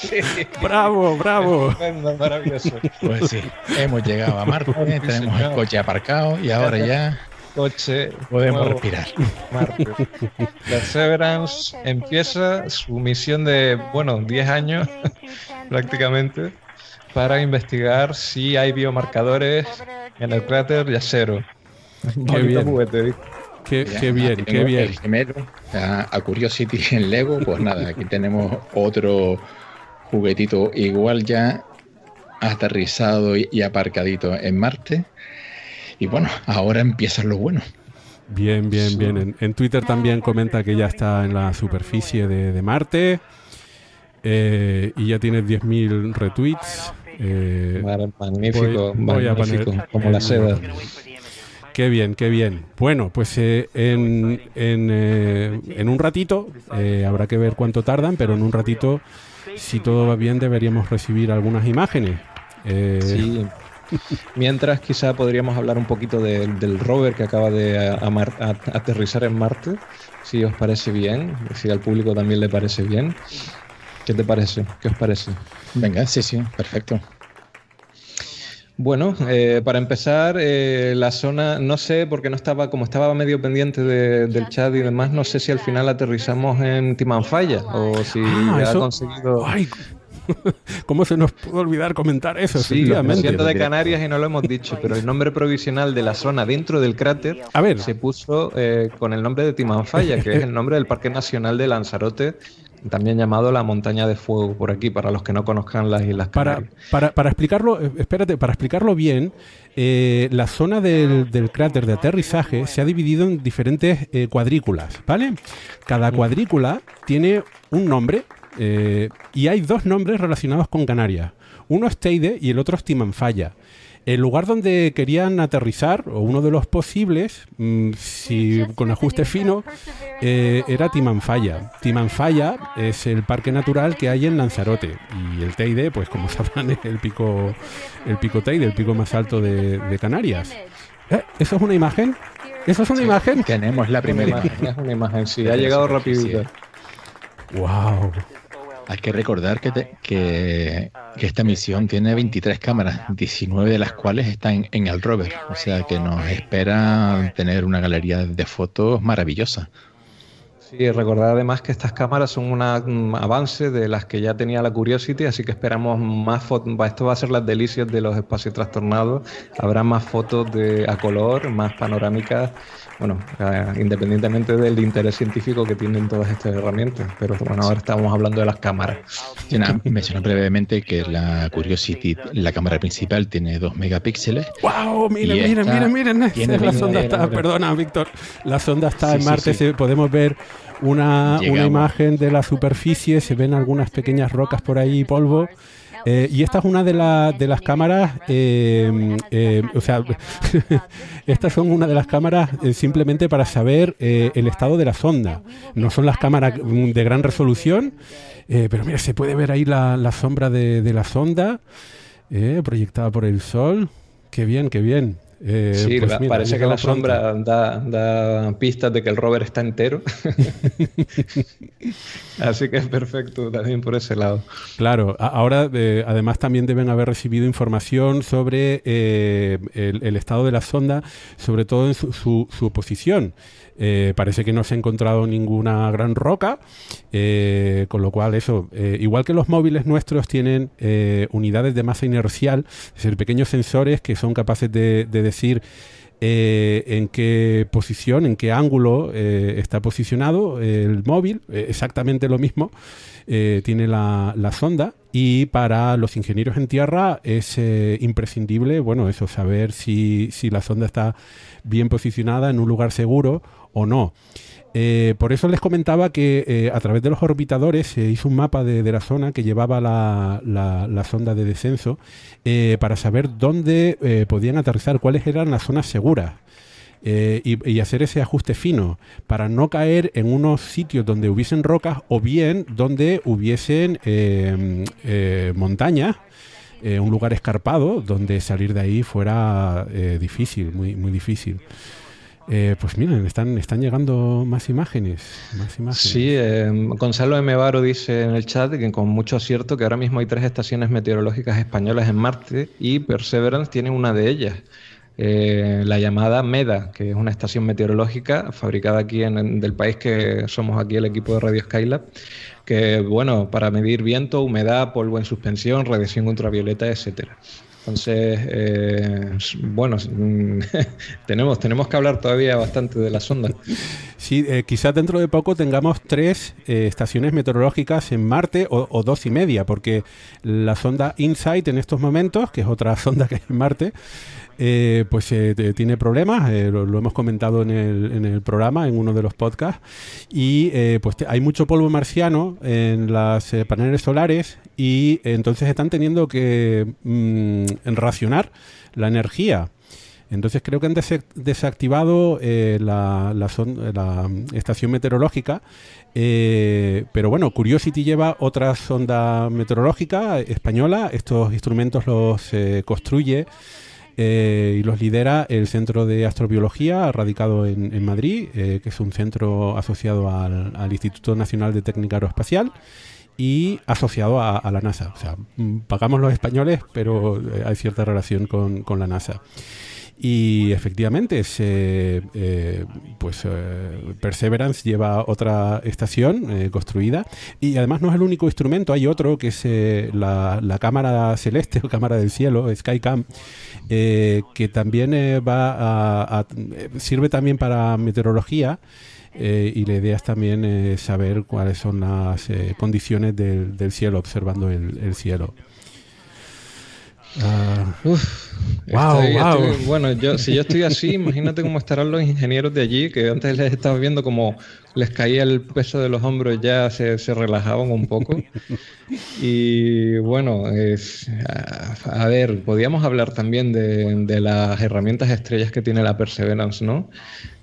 Sí. 0.00 0.20
¡Bravo, 0.62 1.16
bravo! 1.16 1.74
Maravilloso. 2.18 2.78
Pues 3.00 3.30
sí, 3.30 3.42
hemos 3.76 4.02
llegado 4.02 4.38
a 4.38 4.44
Marte, 4.44 4.72
tenemos 5.00 5.40
el 5.40 5.52
coche 5.52 5.78
aparcado 5.78 6.38
y 6.40 6.50
ahora 6.50 6.78
ya 6.78 7.18
coche 7.56 8.10
podemos 8.30 8.68
respirar. 8.68 9.06
Marte. 9.50 9.86
Perseverance 10.68 11.76
empieza 11.84 12.68
su 12.68 12.98
misión 12.98 13.44
de, 13.44 13.80
bueno, 13.92 14.18
10 14.18 14.48
años 14.48 14.88
prácticamente 15.68 16.52
para 17.14 17.40
investigar 17.40 18.14
si 18.14 18.56
hay 18.56 18.72
biomarcadores 18.72 19.66
en 20.20 20.32
el 20.32 20.44
cráter 20.44 20.84
de 20.84 20.98
acero. 20.98 21.42
Qué 22.30 22.42
bien. 22.42 22.64
Juguete, 22.64 23.14
Qué, 23.68 24.12
bien, 24.12 24.44
qué 24.44 24.64
bien. 24.64 24.94
primero, 25.00 25.34
a, 25.72 26.20
Curiosity 26.20 26.78
en 26.94 27.10
Lego, 27.10 27.40
pues 27.40 27.60
nada, 27.60 27.88
aquí 27.88 28.04
tenemos 28.04 28.56
otro 28.74 29.40
juguetito 30.10 30.70
igual 30.74 31.24
ya 31.24 31.64
aterrizado 32.40 33.36
y, 33.36 33.62
aparcadito 33.62 34.34
en 34.34 34.58
Marte. 34.58 35.04
Y 35.98 36.06
bueno, 36.06 36.28
ahora 36.46 36.80
empieza 36.80 37.24
lo 37.24 37.38
bueno. 37.38 37.60
Bien, 38.28 38.70
bien, 38.70 38.98
bien. 38.98 39.36
En, 39.40 39.54
Twitter 39.54 39.84
también 39.84 40.20
comenta 40.20 40.62
que 40.62 40.76
ya 40.76 40.86
está 40.86 41.24
en 41.24 41.34
la 41.34 41.52
superficie 41.54 42.28
de, 42.28 42.62
Marte 42.62 43.20
eh, 44.22 44.92
y 44.96 45.08
ya 45.08 45.18
tiene 45.18 45.42
10.000 45.42 46.12
retweets. 46.14 46.92
Eh, 47.18 47.82
magnífico, 48.18 48.94
magnífico, 48.94 49.72
como 49.90 50.10
la 50.10 50.20
seda. 50.20 50.58
Qué 51.76 51.90
bien, 51.90 52.14
qué 52.14 52.30
bien. 52.30 52.64
Bueno, 52.78 53.10
pues 53.12 53.36
eh, 53.36 53.68
en, 53.74 54.40
eh, 54.54 55.60
en, 55.76 55.88
un 55.90 55.98
ratito, 55.98 56.48
eh, 56.74 57.04
habrá 57.06 57.26
que 57.26 57.36
ver 57.36 57.54
cuánto 57.54 57.82
tardan, 57.82 58.16
pero 58.16 58.32
en 58.32 58.40
un 58.40 58.50
ratito, 58.50 59.02
si 59.58 59.80
todo 59.80 60.06
va 60.06 60.16
bien, 60.16 60.38
deberíamos 60.38 60.88
recibir 60.88 61.30
algunas 61.30 61.66
imágenes. 61.66 62.18
Sí. 62.64 63.46
Mientras 64.36 64.80
quizá 64.80 65.12
podríamos 65.12 65.58
hablar 65.58 65.76
un 65.76 65.84
poquito 65.84 66.22
del 66.22 66.80
rover 66.80 67.14
que 67.14 67.24
acaba 67.24 67.50
de 67.50 67.76
aterrizar 68.72 69.24
en 69.24 69.34
Marte, 69.34 69.76
si 70.22 70.44
os 70.44 70.54
parece 70.54 70.92
bien, 70.92 71.36
si 71.52 71.68
al 71.68 71.80
público 71.80 72.14
también 72.14 72.40
le 72.40 72.48
parece 72.48 72.84
bien. 72.84 73.14
¿Qué 74.06 74.14
te 74.14 74.24
parece? 74.24 74.64
¿Qué 74.80 74.88
os 74.88 74.94
parece? 74.94 75.30
Venga, 75.74 76.06
sí, 76.06 76.22
sí, 76.22 76.42
perfecto. 76.56 76.98
Bueno, 78.78 79.14
eh, 79.28 79.62
para 79.64 79.78
empezar, 79.78 80.36
eh, 80.38 80.92
la 80.96 81.10
zona, 81.10 81.58
no 81.58 81.78
sé, 81.78 82.06
porque 82.06 82.28
no 82.28 82.36
estaba, 82.36 82.68
como 82.68 82.84
estaba 82.84 83.14
medio 83.14 83.40
pendiente 83.40 83.82
del 83.82 84.48
chat 84.48 84.74
y 84.74 84.80
demás, 84.80 85.10
no 85.10 85.24
sé 85.24 85.40
si 85.40 85.50
al 85.50 85.58
final 85.58 85.88
aterrizamos 85.88 86.60
en 86.60 86.94
Timanfaya 86.94 87.64
o 87.64 88.04
si 88.04 88.20
ah, 88.22 88.64
ha 88.66 88.72
conseguido. 88.74 89.46
Ay, 89.46 89.66
¿Cómo 90.86 91.04
se 91.04 91.16
nos 91.16 91.32
puede 91.32 91.58
olvidar 91.58 91.94
comentar 91.94 92.38
eso? 92.38 92.58
Sí, 92.58 92.86
siendo 93.14 93.44
de 93.44 93.54
Canarias 93.54 94.02
y 94.02 94.08
no 94.08 94.18
lo 94.18 94.26
hemos 94.26 94.42
dicho, 94.42 94.78
pero 94.80 94.96
el 94.96 95.06
nombre 95.06 95.30
provisional 95.30 95.94
de 95.94 96.02
la 96.02 96.14
zona 96.14 96.46
dentro 96.46 96.80
del 96.80 96.96
cráter 96.96 97.42
se 97.76 97.94
puso 97.94 98.52
eh, 98.56 98.90
con 98.98 99.12
el 99.12 99.22
nombre 99.22 99.44
de 99.44 99.52
Timanfaya, 99.52 100.20
que 100.20 100.34
es 100.34 100.42
el 100.42 100.52
nombre 100.52 100.76
del 100.76 100.86
Parque 100.86 101.10
Nacional 101.10 101.58
de 101.58 101.68
Lanzarote, 101.68 102.34
también 102.90 103.18
llamado 103.18 103.52
la 103.52 103.62
montaña 103.62 104.06
de 104.06 104.16
fuego 104.16 104.54
por 104.54 104.70
aquí, 104.70 104.90
para 104.90 105.10
los 105.10 105.22
que 105.22 105.32
no 105.32 105.44
conozcan 105.44 105.90
las 105.90 106.02
Islas 106.02 106.28
Canarias. 106.28 106.70
Para, 106.90 107.12
para, 107.12 107.30
explicarlo, 107.30 107.80
eh, 107.80 107.90
espérate, 107.98 108.36
para 108.36 108.52
explicarlo 108.52 108.94
bien, 108.94 109.32
eh, 109.76 110.28
la 110.32 110.46
zona 110.46 110.80
del, 110.80 111.50
cráter 111.52 111.86
de 111.86 111.94
aterrizaje 111.94 112.66
se 112.66 112.80
ha 112.80 112.84
dividido 112.84 113.24
en 113.24 113.42
diferentes 113.42 114.08
eh, 114.12 114.28
cuadrículas, 114.28 115.00
¿vale? 115.06 115.34
Cada 115.86 116.12
cuadrícula 116.12 116.80
tiene 117.06 117.42
un 117.70 117.86
nombre 117.86 118.24
y 118.58 119.48
hay 119.48 119.60
dos 119.60 119.84
nombres 119.84 120.18
relacionados 120.18 120.66
con 120.68 120.86
Canarias. 120.86 121.32
Uno 121.68 121.86
es 121.86 121.98
Teide 121.98 122.38
y 122.40 122.48
el 122.50 122.58
otro 122.58 122.76
es 122.76 122.84
Timanfaya. 122.84 123.52
El 124.06 124.20
lugar 124.20 124.46
donde 124.46 124.92
querían 124.94 125.40
aterrizar, 125.40 126.04
o 126.08 126.20
uno 126.20 126.40
de 126.40 126.52
los 126.52 126.68
posibles, 126.68 127.48
mm, 127.58 127.90
si 127.94 128.64
con 128.76 128.92
ajuste 128.92 129.24
fino, 129.24 129.64
eh, 130.22 130.62
era 130.68 130.90
Timanfaya. 130.90 131.72
Timanfaya 131.80 132.56
es 132.76 133.08
el 133.08 133.24
parque 133.24 133.50
natural 133.50 133.96
que 133.96 134.08
hay 134.08 134.26
en 134.26 134.38
Lanzarote. 134.38 134.96
Y 135.36 135.42
el 135.42 135.56
Teide, 135.56 135.90
pues 135.90 136.08
como 136.08 136.28
sabrán, 136.28 136.70
es 136.70 136.78
el 136.84 137.00
pico, 137.00 137.52
el 138.06 138.16
pico 138.18 138.42
Teide, 138.42 138.66
el 138.66 138.74
pico 138.74 138.94
más 138.94 139.12
alto 139.12 139.40
de, 139.40 139.98
Canarias. 140.00 140.52
Eh, 141.10 141.22
¿Eso 141.40 141.56
es 141.56 141.62
una 141.62 141.74
imagen? 141.74 142.14
¿Eso 142.64 142.84
es 142.84 142.90
una 142.90 143.02
imagen? 143.02 143.42
Tenemos 143.42 143.90
la 143.90 144.02
primera 144.02 144.30
imagen. 144.30 144.66
Es 144.68 144.76
una 144.76 144.92
imagen, 144.92 145.26
sí. 145.26 145.48
Ha 145.48 145.56
llegado 145.56 145.88
rapidito. 145.88 146.44
Wow. 147.54 148.12
Hay 148.88 148.98
que 148.98 149.12
recordar 149.12 149.60
que, 149.60 149.96
que, 150.00 150.92
esta 151.16 151.42
misión 151.42 151.88
tiene 151.88 152.14
23 152.14 152.58
cámaras, 152.58 153.00
19 153.08 153.70
de 153.70 153.78
las 153.78 153.92
cuales 153.92 154.28
están 154.28 154.68
en 154.70 154.86
el 154.86 155.02
rover, 155.02 155.32
o 155.50 155.56
sea 155.56 155.82
que 155.82 155.98
nos 155.98 156.24
espera 156.26 157.32
tener 157.34 157.64
una 157.64 157.80
galería 157.80 158.24
de 158.24 158.46
fotos 158.46 159.02
maravillosa. 159.02 159.70
Sí, 160.70 160.90
recordar 160.90 161.30
además 161.30 161.62
que 161.62 161.70
estas 161.70 161.92
cámaras 161.92 162.32
son 162.32 162.50
un 162.50 162.60
avance 163.14 163.70
de 163.70 163.86
las 163.86 164.04
que 164.04 164.20
ya 164.20 164.36
tenía 164.36 164.62
la 164.62 164.72
Curiosity, 164.72 165.24
así 165.24 165.44
que 165.44 165.52
esperamos 165.52 165.96
más 166.00 166.42
fotos. 166.42 166.74
Esto 166.84 167.04
va 167.04 167.12
a 167.12 167.16
ser 167.16 167.30
las 167.30 167.46
delicias 167.46 167.86
de 167.86 168.00
los 168.00 168.16
espacios 168.16 168.52
trastornados. 168.52 169.22
Habrá 169.58 169.84
más 169.84 170.02
fotos 170.04 170.50
de, 170.50 170.84
a 170.88 170.96
color, 170.96 171.50
más 171.50 171.72
panorámicas 171.74 172.50
bueno, 172.98 173.18
eh, 173.38 173.72
independientemente 173.78 174.56
del 174.56 174.78
interés 174.78 175.16
científico 175.16 175.64
que 175.64 175.74
tienen 175.74 176.08
todas 176.08 176.30
estas 176.30 176.54
herramientas. 176.54 177.06
Pero 177.18 177.36
bueno, 177.38 177.62
ahora 177.62 177.78
estamos 177.78 178.12
hablando 178.12 178.40
de 178.40 178.46
las 178.46 178.56
cámaras. 178.56 178.98
menciono 179.84 180.22
brevemente 180.22 180.82
que 180.82 181.02
la 181.02 181.50
Curiosity, 181.50 182.16
la 182.32 182.52
cámara 182.52 182.78
principal, 182.78 183.28
tiene 183.28 183.58
2 183.58 183.76
megapíxeles. 183.76 184.46
¡Wow! 184.62 185.10
Miren, 185.10 185.42
miren, 185.48 185.92
miren, 185.92 185.92
miren. 185.92 186.64
La 186.64 186.72
sonda 186.72 187.00
está, 187.00 187.28
perdona, 187.28 187.72
Víctor. 187.74 188.08
La 188.44 188.58
sonda 188.58 188.88
está 188.88 189.14
en 189.14 189.24
Marte, 189.24 189.74
podemos 189.74 190.10
ver 190.10 190.36
una, 190.82 191.38
una 191.48 191.66
imagen 191.66 192.16
de 192.16 192.30
la 192.30 192.42
superficie, 192.42 193.20
se 193.20 193.34
ven 193.34 193.54
algunas 193.54 193.90
pequeñas 193.90 194.32
rocas 194.32 194.62
por 194.62 194.78
ahí, 194.78 195.04
polvo. 195.04 195.48
Eh, 196.08 196.28
y 196.30 196.44
esta 196.44 196.60
es 196.60 196.64
una 196.64 196.84
de, 196.84 196.92
de 197.36 197.48
las 197.48 197.60
cámaras, 197.60 198.12
eh, 198.28 199.16
eh, 199.32 199.62
o 199.74 199.80
sea, 199.80 200.04
estas 201.26 201.52
son 201.52 201.72
una 201.72 201.88
de 201.88 201.94
las 201.94 202.06
cámaras 202.06 202.48
simplemente 202.74 203.28
para 203.28 203.44
saber 203.44 203.96
el 203.98 204.46
estado 204.46 204.76
de 204.76 204.84
la 204.84 204.94
sonda. 204.94 205.42
No 205.74 205.90
son 205.90 206.06
las 206.06 206.16
cámaras 206.16 206.54
de 206.56 207.04
gran 207.04 207.24
resolución, 207.24 207.94
pero 208.46 208.84
mira, 208.84 208.98
se 208.98 209.14
puede 209.14 209.34
ver 209.34 209.50
ahí 209.50 209.64
la, 209.64 210.12
sombra 210.12 210.48
de, 210.48 210.92
la 210.92 211.02
sonda 211.02 211.58
proyectada 212.62 213.10
por 213.10 213.24
el 213.24 213.40
sol. 213.40 213.88
Qué 214.30 214.44
bien, 214.44 214.70
qué 214.70 214.80
bien. 214.80 215.18
Eh, 215.44 215.72
sí, 215.74 216.00
pues 216.00 216.12
parece 216.28 216.58
que 216.58 216.66
la 216.66 216.78
sombra 216.78 217.34
da, 217.34 218.54
pistas 218.58 218.92
de 218.92 219.02
que 219.02 219.10
el 219.10 219.16
rover 219.16 219.42
está 219.42 219.60
entero. 219.60 220.02
Así 222.40 222.68
que 222.68 222.78
es 222.78 222.88
perfecto 222.88 223.50
también 223.50 223.80
por 223.80 223.94
ese 223.94 224.16
lado. 224.16 224.42
Claro, 224.76 225.16
ahora 225.18 225.68
eh, 225.72 226.04
además 226.06 226.38
también 226.38 226.66
deben 226.66 226.88
haber 226.88 227.08
recibido 227.08 227.46
información 227.46 228.22
sobre 228.22 228.82
eh, 228.84 229.58
el, 229.74 230.16
estado 230.16 230.44
de 230.44 230.52
la 230.52 230.60
sonda, 230.60 231.02
sobre 231.36 231.64
todo 231.64 231.88
en 231.88 231.94
su, 231.94 232.12
su 232.12 232.70
posición. 232.72 233.34
Eh, 233.78 234.14
parece 234.16 234.44
que 234.44 234.52
no 234.52 234.64
se 234.64 234.74
ha 234.74 234.78
encontrado 234.78 235.26
ninguna 235.26 235.90
gran 235.90 236.14
roca, 236.14 236.58
eh, 237.12 237.86
con 237.88 238.02
lo 238.02 238.10
cual 238.10 238.34
eso, 238.34 238.68
eh, 238.72 238.96
igual 239.00 239.24
que 239.24 239.34
los 239.34 239.48
móviles 239.48 239.86
nuestros 239.86 240.28
tienen 240.28 240.70
unidades 241.30 241.74
de 241.74 241.82
masa 241.82 242.06
inercial, 242.06 242.64
es 242.68 242.94
decir, 242.94 243.16
pequeños 243.16 243.48
sensores 243.48 244.00
que 244.00 244.16
son 244.16 244.34
capaces 244.34 244.70
de, 244.70 245.06
decir 245.06 245.62
en 246.20 247.08
qué 247.08 247.66
posición, 247.70 248.24
en 248.26 248.36
qué 248.36 248.52
ángulo 248.52 249.12
está 249.12 249.80
posicionado 249.80 250.60
el 250.60 251.02
móvil, 251.04 251.42
exactamente 251.52 252.28
lo 252.28 252.38
mismo 252.38 252.70
tiene 253.26 253.86
la, 253.86 254.50
sonda. 254.52 254.94
Y 255.12 255.46
para 255.46 255.96
los 255.96 256.16
ingenieros 256.16 256.56
en 256.56 256.68
tierra 256.68 257.20
es 257.24 257.58
imprescindible, 258.00 258.80
bueno, 258.80 259.08
eso, 259.08 259.26
saber 259.26 259.72
si, 259.72 260.30
si 260.30 260.50
la 260.50 260.62
sonda 260.62 260.86
está 260.86 261.16
bien 261.64 261.88
posicionada 261.88 262.50
en 262.50 262.60
un 262.60 262.68
lugar 262.68 262.92
seguro 262.92 263.42
o 263.76 263.84
no. 263.84 264.14
Eh, 264.72 265.14
por 265.18 265.32
eso 265.32 265.48
les 265.48 265.60
comentaba 265.60 266.10
que 266.10 266.44
eh, 266.46 266.70
a 266.72 266.80
través 266.80 267.02
de 267.02 267.10
los 267.10 267.22
orbitadores 267.22 267.86
se 267.86 268.10
hizo 268.10 268.28
un 268.28 268.36
mapa 268.36 268.64
de, 268.64 268.90
la 268.90 269.00
zona 269.00 269.32
que 269.32 269.42
llevaba 269.42 269.80
la, 269.80 271.04
sonda 271.08 271.34
de 271.34 271.44
descenso 271.44 271.98
eh, 272.44 272.76
para 272.80 272.96
saber 272.96 273.38
dónde 273.38 274.26
podían 274.28 274.56
aterrizar, 274.56 274.98
cuáles 274.98 275.26
eran 275.26 275.50
las 275.50 275.62
zonas 275.62 275.86
seguras. 275.86 276.34
Y, 277.04 277.80
hacer 277.80 278.02
ese 278.02 278.20
ajuste 278.20 278.54
fino 278.54 278.98
para 279.26 279.48
no 279.48 279.70
caer 279.70 280.10
en 280.14 280.32
unos 280.32 280.62
sitios 280.62 281.06
donde 281.06 281.28
hubiesen 281.28 281.62
rocas 281.62 281.98
o 282.08 282.20
bien 282.20 282.66
donde 282.68 283.20
hubiesen 283.24 283.98
montañas, 285.54 286.16
un 286.82 287.10
lugar 287.10 287.32
escarpado 287.32 288.00
donde 288.00 288.40
salir 288.40 288.74
de 288.74 288.80
ahí 288.80 289.02
fuera 289.02 289.86
difícil, 290.18 290.72
muy, 290.72 290.96
muy 290.96 291.12
difícil. 291.12 291.60
Eh, 292.48 292.76
pues 292.80 292.96
miren, 292.96 293.26
están, 293.26 293.58
están 293.58 293.80
llegando 293.80 294.44
más 294.46 294.68
imágenes. 294.68 295.22
Sí, 295.92 296.28
eh, 296.30 296.70
Gonzalo 296.70 297.36
M. 297.36 297.54
Baro 297.56 297.82
dice 297.82 298.22
en 298.22 298.36
el 298.36 298.46
chat 298.46 298.72
que 298.72 298.92
con 298.92 299.08
mucho 299.08 299.36
acierto 299.36 299.76
que 299.76 299.84
ahora 299.84 299.96
mismo 299.96 300.20
hay 300.20 300.26
tres 300.26 300.44
estaciones 300.44 300.90
meteorológicas 300.90 301.58
españolas 301.58 302.08
en 302.08 302.16
Marte 302.16 302.68
y 302.78 303.00
Perseverance 303.00 303.70
tiene 303.70 303.90
una 303.90 304.12
de 304.12 304.28
ellas. 304.28 304.54
Eh, 305.18 305.82
la 305.86 305.98
llamada 305.98 306.42
MEDA, 306.42 306.92
que 306.92 307.10
es 307.10 307.16
una 307.16 307.30
estación 307.30 307.64
meteorológica 307.64 308.52
fabricada 308.52 308.98
aquí 308.98 309.22
en, 309.22 309.60
del 309.60 309.72
país 309.72 309.96
que 309.96 310.44
somos 310.46 310.78
aquí 310.78 310.96
el 310.96 311.06
equipo 311.06 311.32
de 311.34 311.40
Radio 311.40 311.62
Skylab, 311.62 312.02
que 312.66 313.00
bueno, 313.00 313.50
para 313.50 313.70
medir 313.70 314.02
viento, 314.02 314.42
humedad, 314.42 314.92
polvo 314.92 315.18
en 315.18 315.24
suspensión, 315.24 315.86
radiación 315.86 316.28
ultravioleta, 316.28 316.86
etcétera. 316.86 317.38
Entonces, 317.86 318.40
eh, 318.50 319.38
bueno, 319.62 319.96
tenemos, 321.26 321.60
tenemos 321.60 321.86
que 321.86 321.96
hablar 321.96 322.20
todavía 322.20 322.56
bastante 322.56 322.98
de 322.98 323.10
la 323.10 323.20
sonda. 323.20 323.50
Sí, 324.16 324.44
eh, 324.48 324.64
quizás 324.66 324.92
dentro 324.92 325.20
de 325.20 325.28
poco 325.28 325.54
tengamos 325.54 326.00
tres 326.00 326.56
eh, 326.66 326.88
estaciones 326.88 327.32
meteorológicas 327.32 328.10
en 328.10 328.26
Marte 328.26 328.66
o, 328.70 329.04
dos 329.04 329.24
y 329.24 329.30
media, 329.30 329.64
porque 329.66 330.02
la 330.42 330.74
sonda 330.74 331.14
InSight 331.16 331.68
en 331.68 331.78
estos 331.78 332.00
momentos, 332.00 332.50
que 332.50 332.62
es 332.62 332.66
otra 332.66 332.96
sonda 332.96 333.28
que 333.28 333.36
hay 333.36 333.42
en 333.48 333.56
Marte, 333.56 333.92
eh, 334.58 335.04
pues 335.10 335.30
eh, 335.32 335.54
tiene 335.74 335.98
problemas, 335.98 336.50
eh, 336.50 336.70
lo, 336.70 336.98
hemos 336.98 337.12
comentado 337.12 337.60
en 337.62 337.70
el, 337.70 338.40
programa, 338.42 338.88
en 338.88 338.96
uno 338.96 339.12
de 339.12 339.22
los 339.22 339.34
podcasts, 339.34 339.80
y 340.30 340.98
pues 340.98 341.16
hay 341.28 341.40
mucho 341.40 341.66
polvo 341.66 341.90
marciano 341.90 342.56
en 342.62 343.12
las 343.12 343.54
paneles 343.68 344.02
solares 344.02 344.58
y 344.76 345.20
entonces 345.24 345.68
están 345.68 345.90
teniendo 345.90 346.26
que 346.28 346.94
mm, 347.02 347.64
racionar 347.94 348.50
la 348.94 349.08
energía. 349.08 349.68
Entonces 350.30 350.60
creo 350.64 350.80
que 350.80 350.86
han 350.86 350.94
desactivado 351.34 352.40
la, 352.40 353.48
estación 354.54 354.90
meteorológica, 354.90 355.62
pero 356.14 357.30
bueno, 357.30 357.50
Curiosity 357.50 358.04
lleva 358.04 358.36
otra 358.40 358.74
sonda 358.74 359.50
meteorológica 359.50 360.40
española, 360.40 361.10
estos 361.12 361.52
instrumentos 361.52 362.06
los 362.06 362.50
construye 362.84 363.46
eh, 364.16 364.76
y 364.78 364.82
los 364.82 365.00
lidera 365.00 365.46
el 365.48 365.66
Centro 365.66 366.06
de 366.06 366.24
Astrobiología, 366.24 367.12
radicado 367.12 367.66
en, 367.66 368.04
Madrid, 368.04 368.48
eh, 368.54 368.80
que 368.82 368.88
es 368.88 369.00
un 369.00 369.12
centro 369.12 369.76
asociado 369.76 370.30
al, 370.30 370.90
Instituto 370.90 371.36
Nacional 371.36 371.74
de 371.74 371.82
Técnica 371.82 372.16
Aeroespacial 372.16 372.72
y 373.36 373.80
asociado 373.86 374.40
a, 374.40 374.70
la 374.70 374.80
NASA. 374.80 375.12
O 375.14 375.18
sea, 375.18 375.36
mm, 375.56 375.80
pagamos 375.80 376.20
los 376.20 376.32
españoles, 376.32 376.80
pero 376.94 377.36
eh, 377.36 377.64
hay 377.66 377.76
cierta 377.76 378.04
relación 378.04 378.46
con, 378.46 378.82
con 378.82 378.98
la 378.98 379.06
NASA. 379.06 379.42
Y 380.18 380.72
efectivamente, 380.72 381.44
se, 381.44 382.22
eh, 382.32 382.84
pues 383.18 383.42
eh, 383.44 384.14
Perseverance 384.18 384.88
lleva 384.88 385.22
otra 385.26 385.82
estación 385.84 386.50
eh, 386.50 386.70
construida 386.70 387.26
y 387.60 387.76
además 387.76 388.00
no 388.00 388.08
es 388.08 388.14
el 388.14 388.22
único 388.22 388.46
instrumento, 388.46 388.94
hay 388.94 389.06
otro 389.06 389.36
que 389.36 389.48
es 389.48 389.64
la, 390.14 390.78
cámara 390.80 391.36
celeste 391.36 391.80
o 391.84 391.88
cámara 391.88 392.16
del 392.16 392.30
cielo, 392.30 392.74
Skycam, 392.74 393.24
que 393.88 394.70
también 394.72 395.12
va 395.46 396.22
a, 396.22 396.46
sirve 396.96 397.28
también 397.28 397.58
para 397.58 397.96
meteorología. 397.98 398.78
y 399.38 399.84
la 399.84 399.94
idea 399.94 400.16
es 400.16 400.22
también 400.22 400.96
saber 400.96 401.44
cuáles 401.44 401.76
son 401.78 402.00
las 402.00 402.48
condiciones 402.78 403.36
del, 403.36 403.92
cielo, 403.92 404.18
observando 404.18 404.70
el 404.70 405.14
cielo. 405.14 405.54
Ah, 407.42 407.94
bueno, 409.86 410.12
yo, 410.12 410.38
si 410.38 410.54
yo 410.54 410.62
estoy 410.62 410.82
así, 410.82 411.14
imagínate 411.14 411.62
cómo 411.62 411.78
estarán 411.78 412.10
los 412.10 412.22
ingenieros 412.22 412.72
de 412.72 412.82
allí, 412.82 413.10
que 413.10 413.28
antes 413.28 413.56
les 413.56 413.72
estaba 413.72 413.98
viendo 413.98 414.22
como 414.22 414.56
les 414.94 415.10
caía 415.10 415.42
el 415.42 415.60
peso 415.60 416.00
de 416.00 416.08
los 416.08 416.22
hombros, 416.22 416.60
ya 416.60 416.88
se, 416.90 417.16
relajaban 417.34 417.90
un 417.90 418.06
poco. 418.06 418.42
Y 419.40 420.18
bueno, 420.18 420.68
es, 420.68 421.28
a, 422.04 422.26
ver, 422.28 422.62
podíamos 422.62 423.04
hablar 423.04 423.34
también 423.34 423.72
de, 423.72 424.40
las 424.40 424.80
herramientas 424.80 425.30
estrellas 425.30 425.72
que 425.72 425.82
tiene 425.82 426.02
la 426.02 426.16
Perseverance, 426.16 426.84
¿no? 426.84 427.10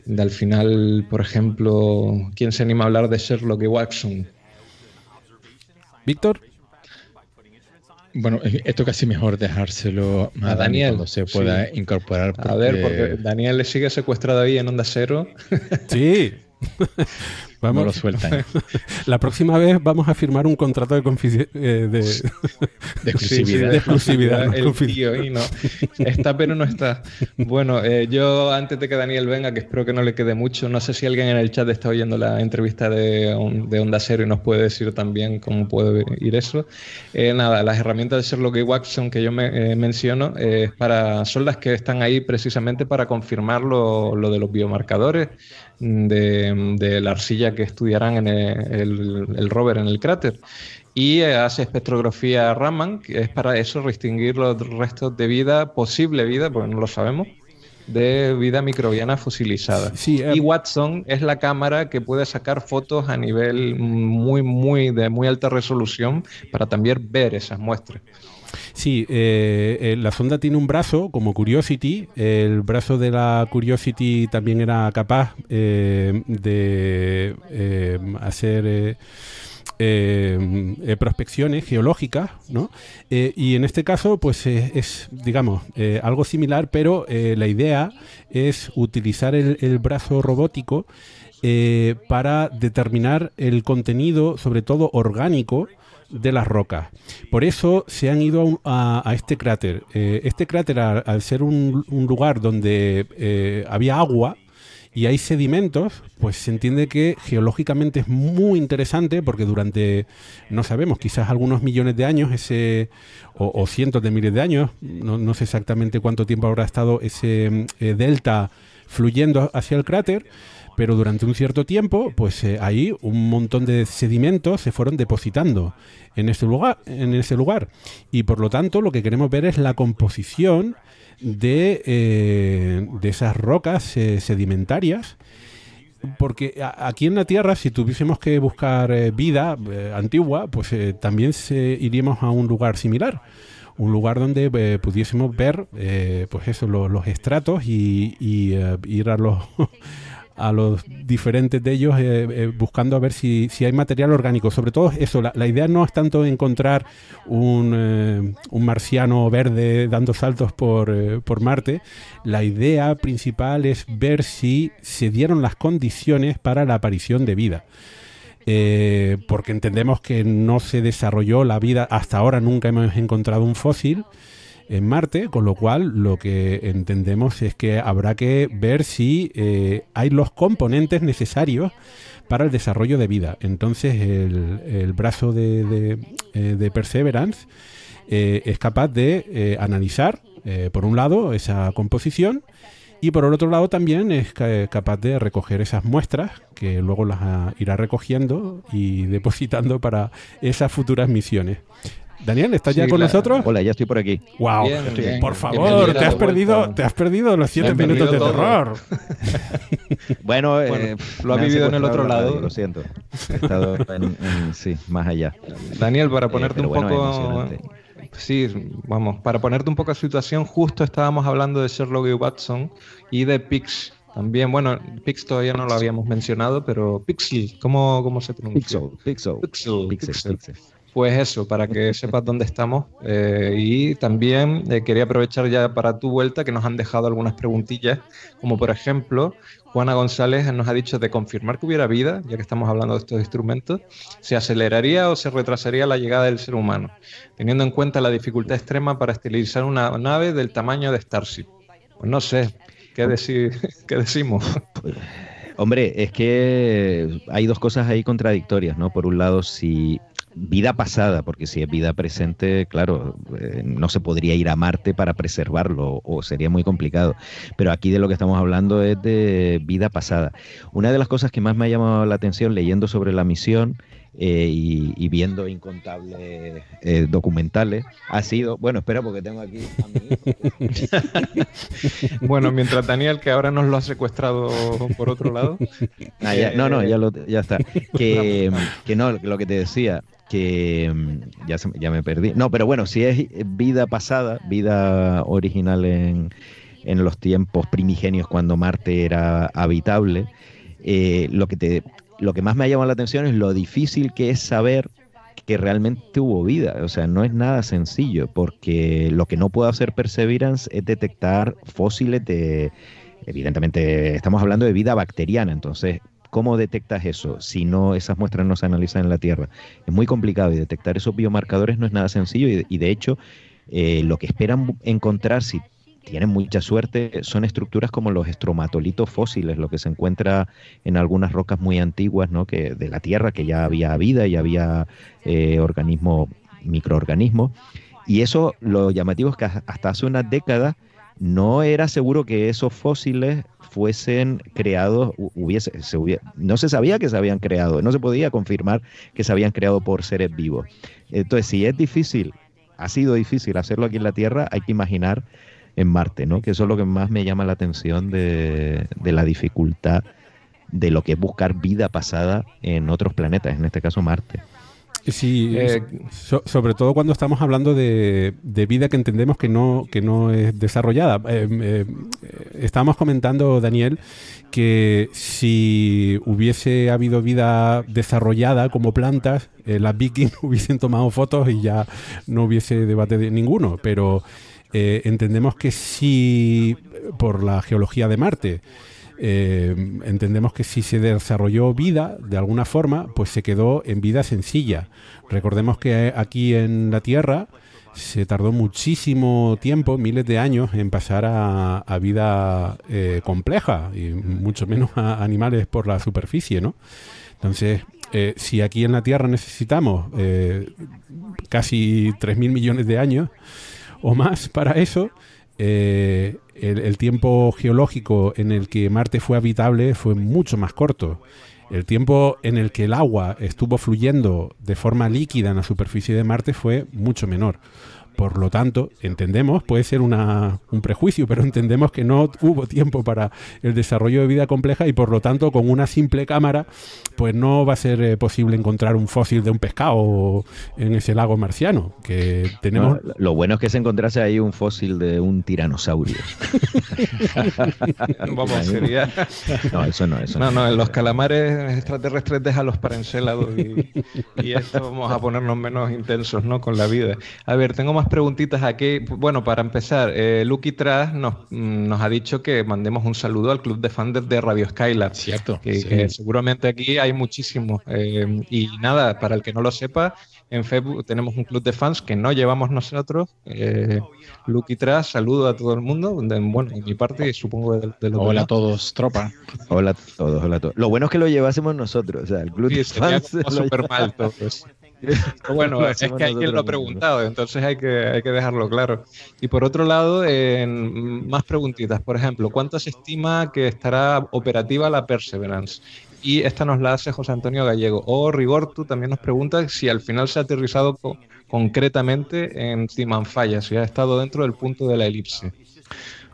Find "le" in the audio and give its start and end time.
13.58-13.64, 30.04-30.14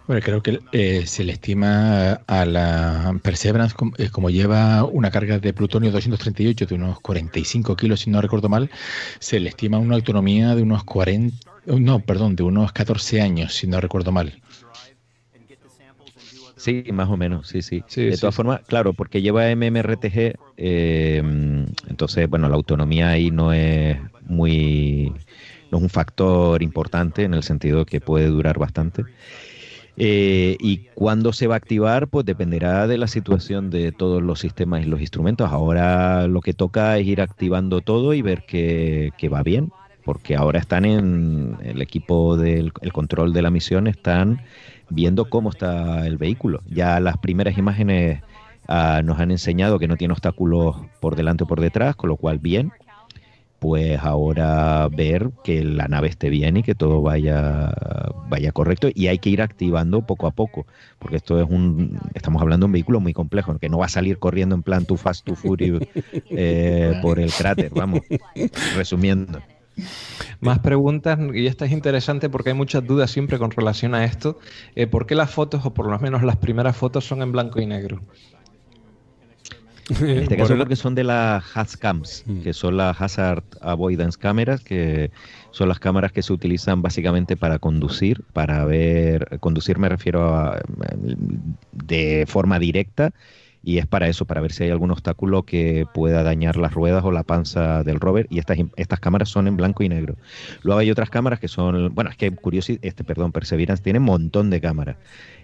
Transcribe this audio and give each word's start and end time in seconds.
Bueno, 0.09 0.23
creo 0.23 0.41
que 0.41 0.59
eh, 0.71 1.05
se 1.05 1.23
le 1.23 1.33
estima 1.33 2.13
a 2.25 2.43
la 2.43 3.15
Perseverance 3.21 3.75
eh, 3.99 4.09
como, 4.09 4.31
lleva 4.31 4.83
una 4.83 5.11
carga 5.11 5.37
de 5.37 5.53
plutonio 5.53 5.91
238 5.91 6.65
de 6.65 6.73
unos 6.73 6.99
45 6.99 7.75
kilos, 7.75 7.99
si 7.99 8.09
no 8.09 8.19
recuerdo 8.19 8.49
mal, 8.49 8.71
se 9.19 9.39
le 9.39 9.49
estima 9.49 9.77
una 9.77 9.93
autonomía 9.93 10.55
de 10.55 10.63
unos 10.63 10.83
40, 10.83 11.37
no, 11.67 11.99
perdón, 11.99 12.35
de 12.35 12.41
unos 12.41 12.71
14 12.71 13.21
años, 13.21 13.53
si 13.53 13.67
no 13.67 13.79
recuerdo 13.79 14.11
mal. 14.11 14.33
Sí, 16.57 16.85
más 16.91 17.09
o 17.09 17.15
menos, 17.15 17.47
sí, 17.47 17.61
sí. 17.61 17.83
de 17.95 18.17
todas 18.17 18.33
formas, 18.33 18.61
claro, 18.65 18.93
porque 18.93 19.21
lleva 19.21 19.51
MMRTG, 19.55 20.33
eh, 20.57 21.21
entonces, 21.87 22.27
bueno, 22.27 22.49
la 22.49 22.55
autonomía 22.55 23.09
ahí 23.09 23.29
no 23.29 23.53
es 23.53 23.95
muy, 24.23 25.13
no 25.71 25.77
es 25.77 25.83
un 25.83 25.89
factor 25.91 26.63
importante 26.63 27.25
en 27.25 27.35
el 27.35 27.43
sentido 27.43 27.85
que 27.85 28.01
puede 28.01 28.25
durar 28.25 28.57
bastante. 28.57 29.05
Eh, 30.01 30.55
y 30.61 30.85
cuándo 30.95 31.33
se 31.33 31.47
va 31.47 31.55
a 31.55 31.57
activar, 31.57 32.07
pues 32.07 32.25
dependerá 32.25 32.87
de 32.87 32.97
la 32.97 33.07
situación 33.07 33.69
de 33.69 33.91
todos 33.91 34.23
los 34.23 34.39
sistemas 34.39 34.81
y 34.81 34.85
los 34.85 35.01
instrumentos. 35.01 35.51
Ahora 35.51 36.25
lo 36.27 36.39
que 36.39 36.53
toca 36.53 36.97
es 36.97 37.05
ir 37.05 37.19
activando 37.19 37.81
todo 37.81 38.13
y 38.13 38.21
ver 38.21 38.45
que, 38.45 39.11
va 39.31 39.43
bien, 39.43 39.73
porque 40.05 40.37
ahora 40.37 40.57
están 40.57 40.85
en 40.85 41.57
el 41.61 41.81
equipo 41.81 42.37
del 42.37 42.71
control 42.93 43.33
de 43.33 43.41
la 43.41 43.51
misión, 43.51 43.87
están 43.87 44.41
viendo 44.89 45.25
cómo 45.25 45.49
está 45.49 46.07
el 46.07 46.17
vehículo. 46.17 46.61
Ya 46.69 47.01
las 47.01 47.17
primeras 47.17 47.57
imágenes 47.57 48.21
ah, 48.69 49.01
nos 49.03 49.19
han 49.19 49.31
enseñado 49.31 49.79
que 49.79 49.89
no 49.89 49.97
tiene 49.97 50.13
obstáculos 50.13 50.77
por 51.01 51.17
delante 51.17 51.43
o 51.43 51.47
por 51.47 51.59
detrás, 51.59 51.97
con 51.97 52.07
lo 52.07 52.15
cual 52.15 52.39
bien 52.39 52.71
pues 53.59 53.99
ahora 53.99 54.87
ver 54.89 55.31
que 55.43 55.63
la 55.63 55.87
nave 55.87 56.07
esté 56.07 56.29
bien 56.29 56.57
y 56.57 56.63
que 56.63 56.75
todo 56.75 57.01
vaya, 57.01 57.73
vaya 58.29 58.51
correcto 58.51 58.89
y 58.93 59.07
hay 59.07 59.19
que 59.19 59.29
ir 59.29 59.41
activando 59.41 60.01
poco 60.05 60.27
a 60.27 60.31
poco, 60.31 60.65
porque 60.97 61.17
esto 61.17 61.39
es 61.41 61.47
un, 61.49 61.99
estamos 62.13 62.41
hablando 62.41 62.65
de 62.65 62.67
un 62.67 62.73
vehículo 62.73 62.99
muy 62.99 63.13
complejo, 63.13 63.57
que 63.59 63.69
no 63.69 63.77
va 63.77 63.85
a 63.85 63.89
salir 63.89 64.17
corriendo 64.17 64.55
en 64.55 64.63
plan 64.63 64.85
too 64.85 64.97
fast, 64.97 65.25
too 65.25 65.35
furious 65.35 65.83
eh, 66.29 66.97
por 67.01 67.19
el 67.19 67.31
cráter, 67.31 67.71
vamos, 67.73 68.01
resumiendo. 68.75 69.39
Más 70.41 70.59
preguntas, 70.59 71.19
y 71.33 71.47
esta 71.47 71.65
es 71.65 71.71
interesante 71.71 72.29
porque 72.29 72.49
hay 72.49 72.55
muchas 72.55 72.85
dudas 72.85 73.11
siempre 73.11 73.37
con 73.37 73.51
relación 73.51 73.95
a 73.95 74.05
esto. 74.05 74.39
Eh, 74.75 74.87
¿Por 74.87 75.05
qué 75.05 75.15
las 75.15 75.31
fotos, 75.31 75.65
o 75.65 75.73
por 75.73 75.87
lo 75.87 75.97
menos 75.99 76.23
las 76.23 76.37
primeras 76.37 76.75
fotos, 76.75 77.05
son 77.05 77.21
en 77.21 77.31
blanco 77.31 77.61
y 77.61 77.65
negro? 77.65 78.01
En 80.01 80.19
este 80.19 80.37
caso 80.37 80.55
porque 80.57 80.75
son 80.75 80.95
de 80.95 81.03
las 81.03 81.43
HAZCAMs, 81.55 82.23
mm. 82.25 82.41
que 82.41 82.53
son 82.53 82.77
las 82.77 83.01
Hazard 83.01 83.43
Avoidance 83.61 84.17
Cameras, 84.17 84.61
que 84.61 85.11
son 85.51 85.67
las 85.67 85.79
cámaras 85.79 86.11
que 86.11 86.21
se 86.21 86.31
utilizan 86.31 86.81
básicamente 86.81 87.35
para 87.35 87.59
conducir, 87.59 88.23
para 88.33 88.63
ver, 88.65 89.39
conducir 89.39 89.79
me 89.79 89.89
refiero 89.89 90.35
a 90.35 90.61
de 91.71 92.25
forma 92.27 92.59
directa 92.59 93.11
y 93.63 93.77
es 93.77 93.87
para 93.87 94.07
eso, 94.07 94.25
para 94.25 94.41
ver 94.41 94.51
si 94.51 94.63
hay 94.63 94.69
algún 94.69 94.91
obstáculo 94.91 95.43
que 95.43 95.85
pueda 95.93 96.23
dañar 96.23 96.55
las 96.55 96.73
ruedas 96.73 97.03
o 97.03 97.11
la 97.11 97.23
panza 97.23 97.83
del 97.83 97.99
rover 97.99 98.27
y 98.29 98.39
estas, 98.39 98.57
estas 98.77 98.99
cámaras 98.99 99.29
son 99.29 99.47
en 99.47 99.57
blanco 99.57 99.83
y 99.83 99.89
negro. 99.89 100.15
Luego 100.63 100.79
hay 100.79 100.91
otras 100.91 101.09
cámaras 101.09 101.39
que 101.39 101.47
son, 101.47 101.93
bueno, 101.93 102.09
es 102.09 102.15
que 102.15 102.31
curioso, 102.31 102.73
este, 102.81 103.03
perdón, 103.03 103.31
Perseverance 103.31 103.83
tiene 103.83 103.99
un 103.99 104.05
montón 104.05 104.49
de 104.49 104.61
cámaras 104.61 104.97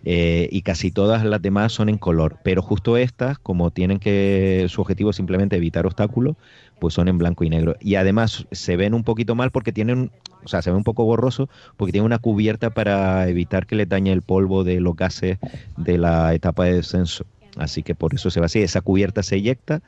eh, 0.08 0.48
y 0.52 0.62
casi 0.62 0.92
todas 0.92 1.26
las 1.26 1.42
demás 1.42 1.74
son 1.74 1.90
en 1.90 1.98
color, 1.98 2.38
pero 2.44 2.62
justo 2.62 2.96
estas, 2.96 3.40
como 3.40 3.72
tienen 3.72 3.98
que, 3.98 4.68
su 4.70 4.82
objetivo 4.82 5.10
es 5.10 5.16
simplemente 5.16 5.56
evitar 5.56 5.88
obstáculos, 5.88 6.36
pues 6.80 6.94
son 6.94 7.08
en 7.08 7.18
blanco 7.18 7.44
y 7.44 7.50
negro. 7.50 7.76
Y 7.82 7.96
además 7.96 8.46
se 8.52 8.76
ven 8.78 8.94
un 8.94 9.04
poquito 9.04 9.34
mal 9.34 9.50
porque 9.50 9.72
tienen, 9.72 10.12
o 10.44 10.48
sea, 10.48 10.62
se 10.62 10.70
ve 10.70 10.78
un 10.78 10.84
poco 10.84 11.06
borroso 11.06 11.50
porque 11.76 11.92
tiene 11.92 12.06
una 12.06 12.20
cubierta 12.20 12.70
para 12.70 13.28
evitar 13.28 13.66
que 13.66 13.76
le 13.76 13.88
dañe 13.88 14.12
el 14.12 14.22
polvo 14.22 14.64
de 14.64 14.80
los 14.80 14.96
gases 14.96 15.40
de 15.76 15.98
la 15.98 16.36
etapa 16.36 16.66
de 16.66 16.74
descenso. 16.74 17.26
Así 17.58 17.82
que 17.82 17.96
por 17.96 18.14
eso 18.14 18.30
se 18.30 18.40
va 18.40 18.46
así. 18.46 18.62
Esa 18.62 18.82
cubierta 18.82 19.24
se 19.24 19.38
eyecta 19.38 19.82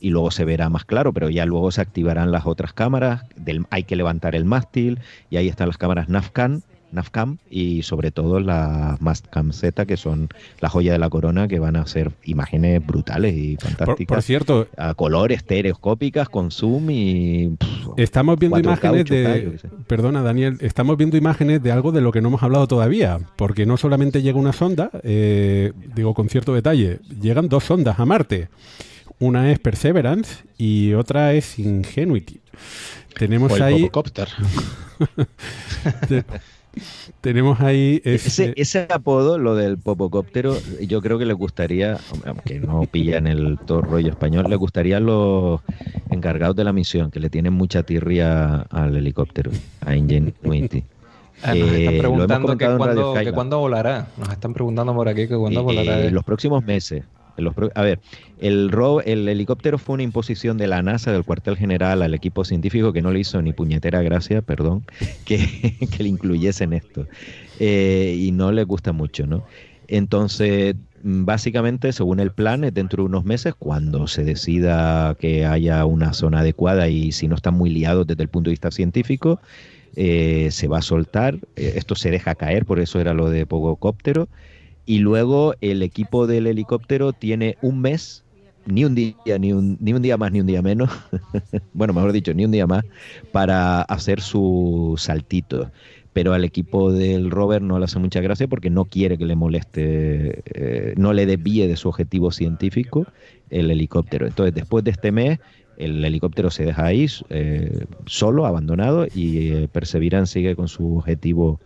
y 0.00 0.10
luego 0.10 0.30
se 0.30 0.44
verá 0.44 0.68
más 0.68 0.84
claro, 0.84 1.14
pero 1.14 1.30
ya 1.30 1.46
luego 1.46 1.70
se 1.70 1.80
activarán 1.80 2.30
las 2.30 2.44
otras 2.44 2.74
cámaras. 2.74 3.24
Del, 3.36 3.64
hay 3.70 3.84
que 3.84 3.96
levantar 3.96 4.34
el 4.34 4.44
mástil 4.44 4.98
y 5.30 5.38
ahí 5.38 5.48
están 5.48 5.68
las 5.68 5.78
cámaras 5.78 6.10
NAVCAN 6.10 6.62
Navcam 6.92 7.38
y 7.50 7.82
sobre 7.82 8.10
todo 8.10 8.40
las 8.40 9.00
Mastcam 9.00 9.52
Z, 9.52 9.86
que 9.86 9.96
son 9.96 10.28
la 10.60 10.68
joya 10.68 10.92
de 10.92 10.98
la 10.98 11.10
corona, 11.10 11.48
que 11.48 11.58
van 11.58 11.76
a 11.76 11.86
ser 11.86 12.12
imágenes 12.24 12.84
brutales 12.84 13.34
y 13.34 13.56
fantásticas. 13.56 14.14
Por, 14.14 14.22
cierto, 14.22 14.68
a 14.76 14.94
colores 14.94 15.38
estereoscópicas 15.38 16.28
con 16.28 16.50
zoom 16.50 16.90
y. 16.90 17.56
estamos 17.96 18.38
viendo 18.38 18.58
imágenes 18.58 19.04
de. 19.06 19.58
Perdona, 19.86 20.22
Daniel, 20.22 20.58
estamos 20.60 20.96
viendo 20.96 21.16
imágenes 21.16 21.62
de 21.62 21.72
algo 21.72 21.92
de 21.92 22.00
lo 22.00 22.12
que 22.12 22.20
no 22.20 22.28
hemos 22.28 22.42
hablado 22.42 22.66
todavía, 22.66 23.20
porque 23.36 23.66
no 23.66 23.76
solamente 23.76 24.22
llega 24.22 24.38
una 24.38 24.52
sonda, 24.52 24.90
eh, 25.02 25.72
digo 25.94 26.14
con 26.14 26.28
cierto 26.28 26.54
detalle, 26.54 27.00
llegan 27.20 27.48
dos 27.48 27.64
sondas 27.64 27.98
a 27.98 28.06
Marte. 28.06 28.48
Una 29.18 29.52
es 29.52 29.58
Perseverance 29.60 30.44
y 30.58 30.94
otra 30.94 31.32
es 31.34 31.58
Ingenuity. 31.58 32.40
Tenemos 33.14 33.60
ahí. 33.60 33.88
tenemos 37.20 37.60
ahí 37.60 38.00
ese, 38.04 38.52
ese, 38.56 38.86
apodo, 38.90 39.38
lo 39.38 39.54
del 39.54 39.78
popocóptero, 39.78 40.56
yo 40.80 41.00
creo 41.02 41.18
que 41.18 41.26
le 41.26 41.34
gustaría, 41.34 41.98
aunque 42.24 42.60
no 42.60 42.82
pillan 42.86 43.26
el 43.26 43.58
todo 43.58 43.82
rollo 43.82 44.10
español, 44.10 44.46
le 44.48 44.56
gustaría 44.56 44.96
a 44.96 45.00
los 45.00 45.60
encargados 46.10 46.56
de 46.56 46.64
la 46.64 46.72
misión, 46.72 47.10
que 47.10 47.20
le 47.20 47.30
tienen 47.30 47.52
mucha 47.52 47.82
tirria 47.82 48.62
al 48.70 48.96
helicóptero, 48.96 49.50
a 49.80 49.94
Ingenuity. 49.94 50.84
Ah, 51.42 51.54
nos 51.54 51.70
están 51.70 51.94
eh, 51.94 51.98
preguntando 51.98 52.56
que, 52.56 53.32
cuándo, 53.32 53.58
volará. 53.58 54.06
Nos 54.16 54.28
están 54.28 54.54
preguntando 54.54 54.94
por 54.94 55.08
aquí 55.08 55.26
que 55.26 55.36
cuándo 55.36 55.60
eh, 55.60 55.64
volará. 55.64 56.10
los 56.10 56.24
próximos 56.24 56.64
meses 56.64 57.04
a 57.74 57.82
ver, 57.82 58.00
el, 58.40 58.70
el 59.04 59.28
helicóptero 59.28 59.78
fue 59.78 59.94
una 59.94 60.02
imposición 60.02 60.58
de 60.58 60.66
la 60.66 60.82
NASA, 60.82 61.12
del 61.12 61.24
cuartel 61.24 61.56
general, 61.56 62.02
al 62.02 62.14
equipo 62.14 62.44
científico 62.44 62.92
que 62.92 63.02
no 63.02 63.10
le 63.10 63.20
hizo 63.20 63.40
ni 63.42 63.52
puñetera 63.52 64.02
gracia, 64.02 64.42
perdón, 64.42 64.84
que, 65.24 65.88
le 65.98 66.08
incluyesen 66.08 66.72
esto. 66.72 67.06
Eh, 67.58 68.16
y 68.18 68.32
no 68.32 68.52
le 68.52 68.64
gusta 68.64 68.92
mucho, 68.92 69.26
¿no? 69.26 69.44
Entonces, 69.88 70.74
básicamente, 71.02 71.92
según 71.92 72.20
el 72.20 72.32
plan, 72.32 72.62
dentro 72.72 73.02
de 73.02 73.08
unos 73.08 73.24
meses, 73.24 73.54
cuando 73.58 74.06
se 74.06 74.24
decida 74.24 75.14
que 75.18 75.44
haya 75.44 75.84
una 75.84 76.12
zona 76.12 76.40
adecuada 76.40 76.88
y 76.88 77.12
si 77.12 77.28
no 77.28 77.36
están 77.36 77.54
muy 77.54 77.70
liados 77.70 78.06
desde 78.06 78.22
el 78.22 78.28
punto 78.28 78.48
de 78.48 78.52
vista 78.52 78.70
científico, 78.70 79.40
eh, 79.96 80.48
se 80.50 80.68
va 80.68 80.78
a 80.78 80.82
soltar. 80.82 81.38
Eh, 81.56 81.74
esto 81.76 81.94
se 81.94 82.10
deja 82.10 82.34
caer, 82.34 82.64
por 82.64 82.80
eso 82.80 83.00
era 83.00 83.12
lo 83.14 83.28
de 83.28 83.46
Pogocóptero 83.46 84.28
y 84.86 84.98
luego 84.98 85.54
el 85.60 85.82
equipo 85.82 86.26
del 86.26 86.46
helicóptero 86.46 87.12
tiene 87.12 87.56
un 87.62 87.80
mes, 87.80 88.24
ni 88.66 88.84
un 88.84 88.94
día, 88.94 89.16
ni 89.38 89.52
un, 89.52 89.76
ni 89.80 89.92
un 89.92 90.02
día 90.02 90.16
más, 90.16 90.32
ni 90.32 90.40
un 90.40 90.46
día 90.46 90.62
menos, 90.62 90.90
bueno, 91.72 91.92
mejor 91.92 92.12
dicho, 92.12 92.34
ni 92.34 92.44
un 92.44 92.50
día 92.50 92.66
más, 92.66 92.84
para 93.30 93.82
hacer 93.82 94.20
su 94.20 94.94
saltito. 94.98 95.70
Pero 96.12 96.34
al 96.34 96.44
equipo 96.44 96.92
del 96.92 97.30
rover 97.30 97.62
no 97.62 97.78
le 97.78 97.86
hace 97.86 97.98
mucha 97.98 98.20
gracia 98.20 98.46
porque 98.46 98.68
no 98.68 98.84
quiere 98.84 99.16
que 99.16 99.24
le 99.24 99.34
moleste, 99.34 100.42
eh, 100.44 100.94
no 100.98 101.14
le 101.14 101.24
desvíe 101.24 101.66
de 101.66 101.76
su 101.76 101.88
objetivo 101.88 102.30
científico 102.32 103.06
el 103.48 103.70
helicóptero. 103.70 104.26
Entonces, 104.26 104.54
después 104.54 104.84
de 104.84 104.90
este 104.90 105.10
mes, 105.10 105.38
el 105.78 106.04
helicóptero 106.04 106.50
se 106.50 106.64
deja 106.64 106.84
ahí 106.84 107.06
eh, 107.30 107.86
solo, 108.06 108.44
abandonado, 108.44 109.06
y 109.14 109.52
eh, 109.52 109.68
Perseverance 109.72 110.34
sigue 110.34 110.54
con 110.54 110.68
su 110.68 110.98
objetivo 110.98 111.60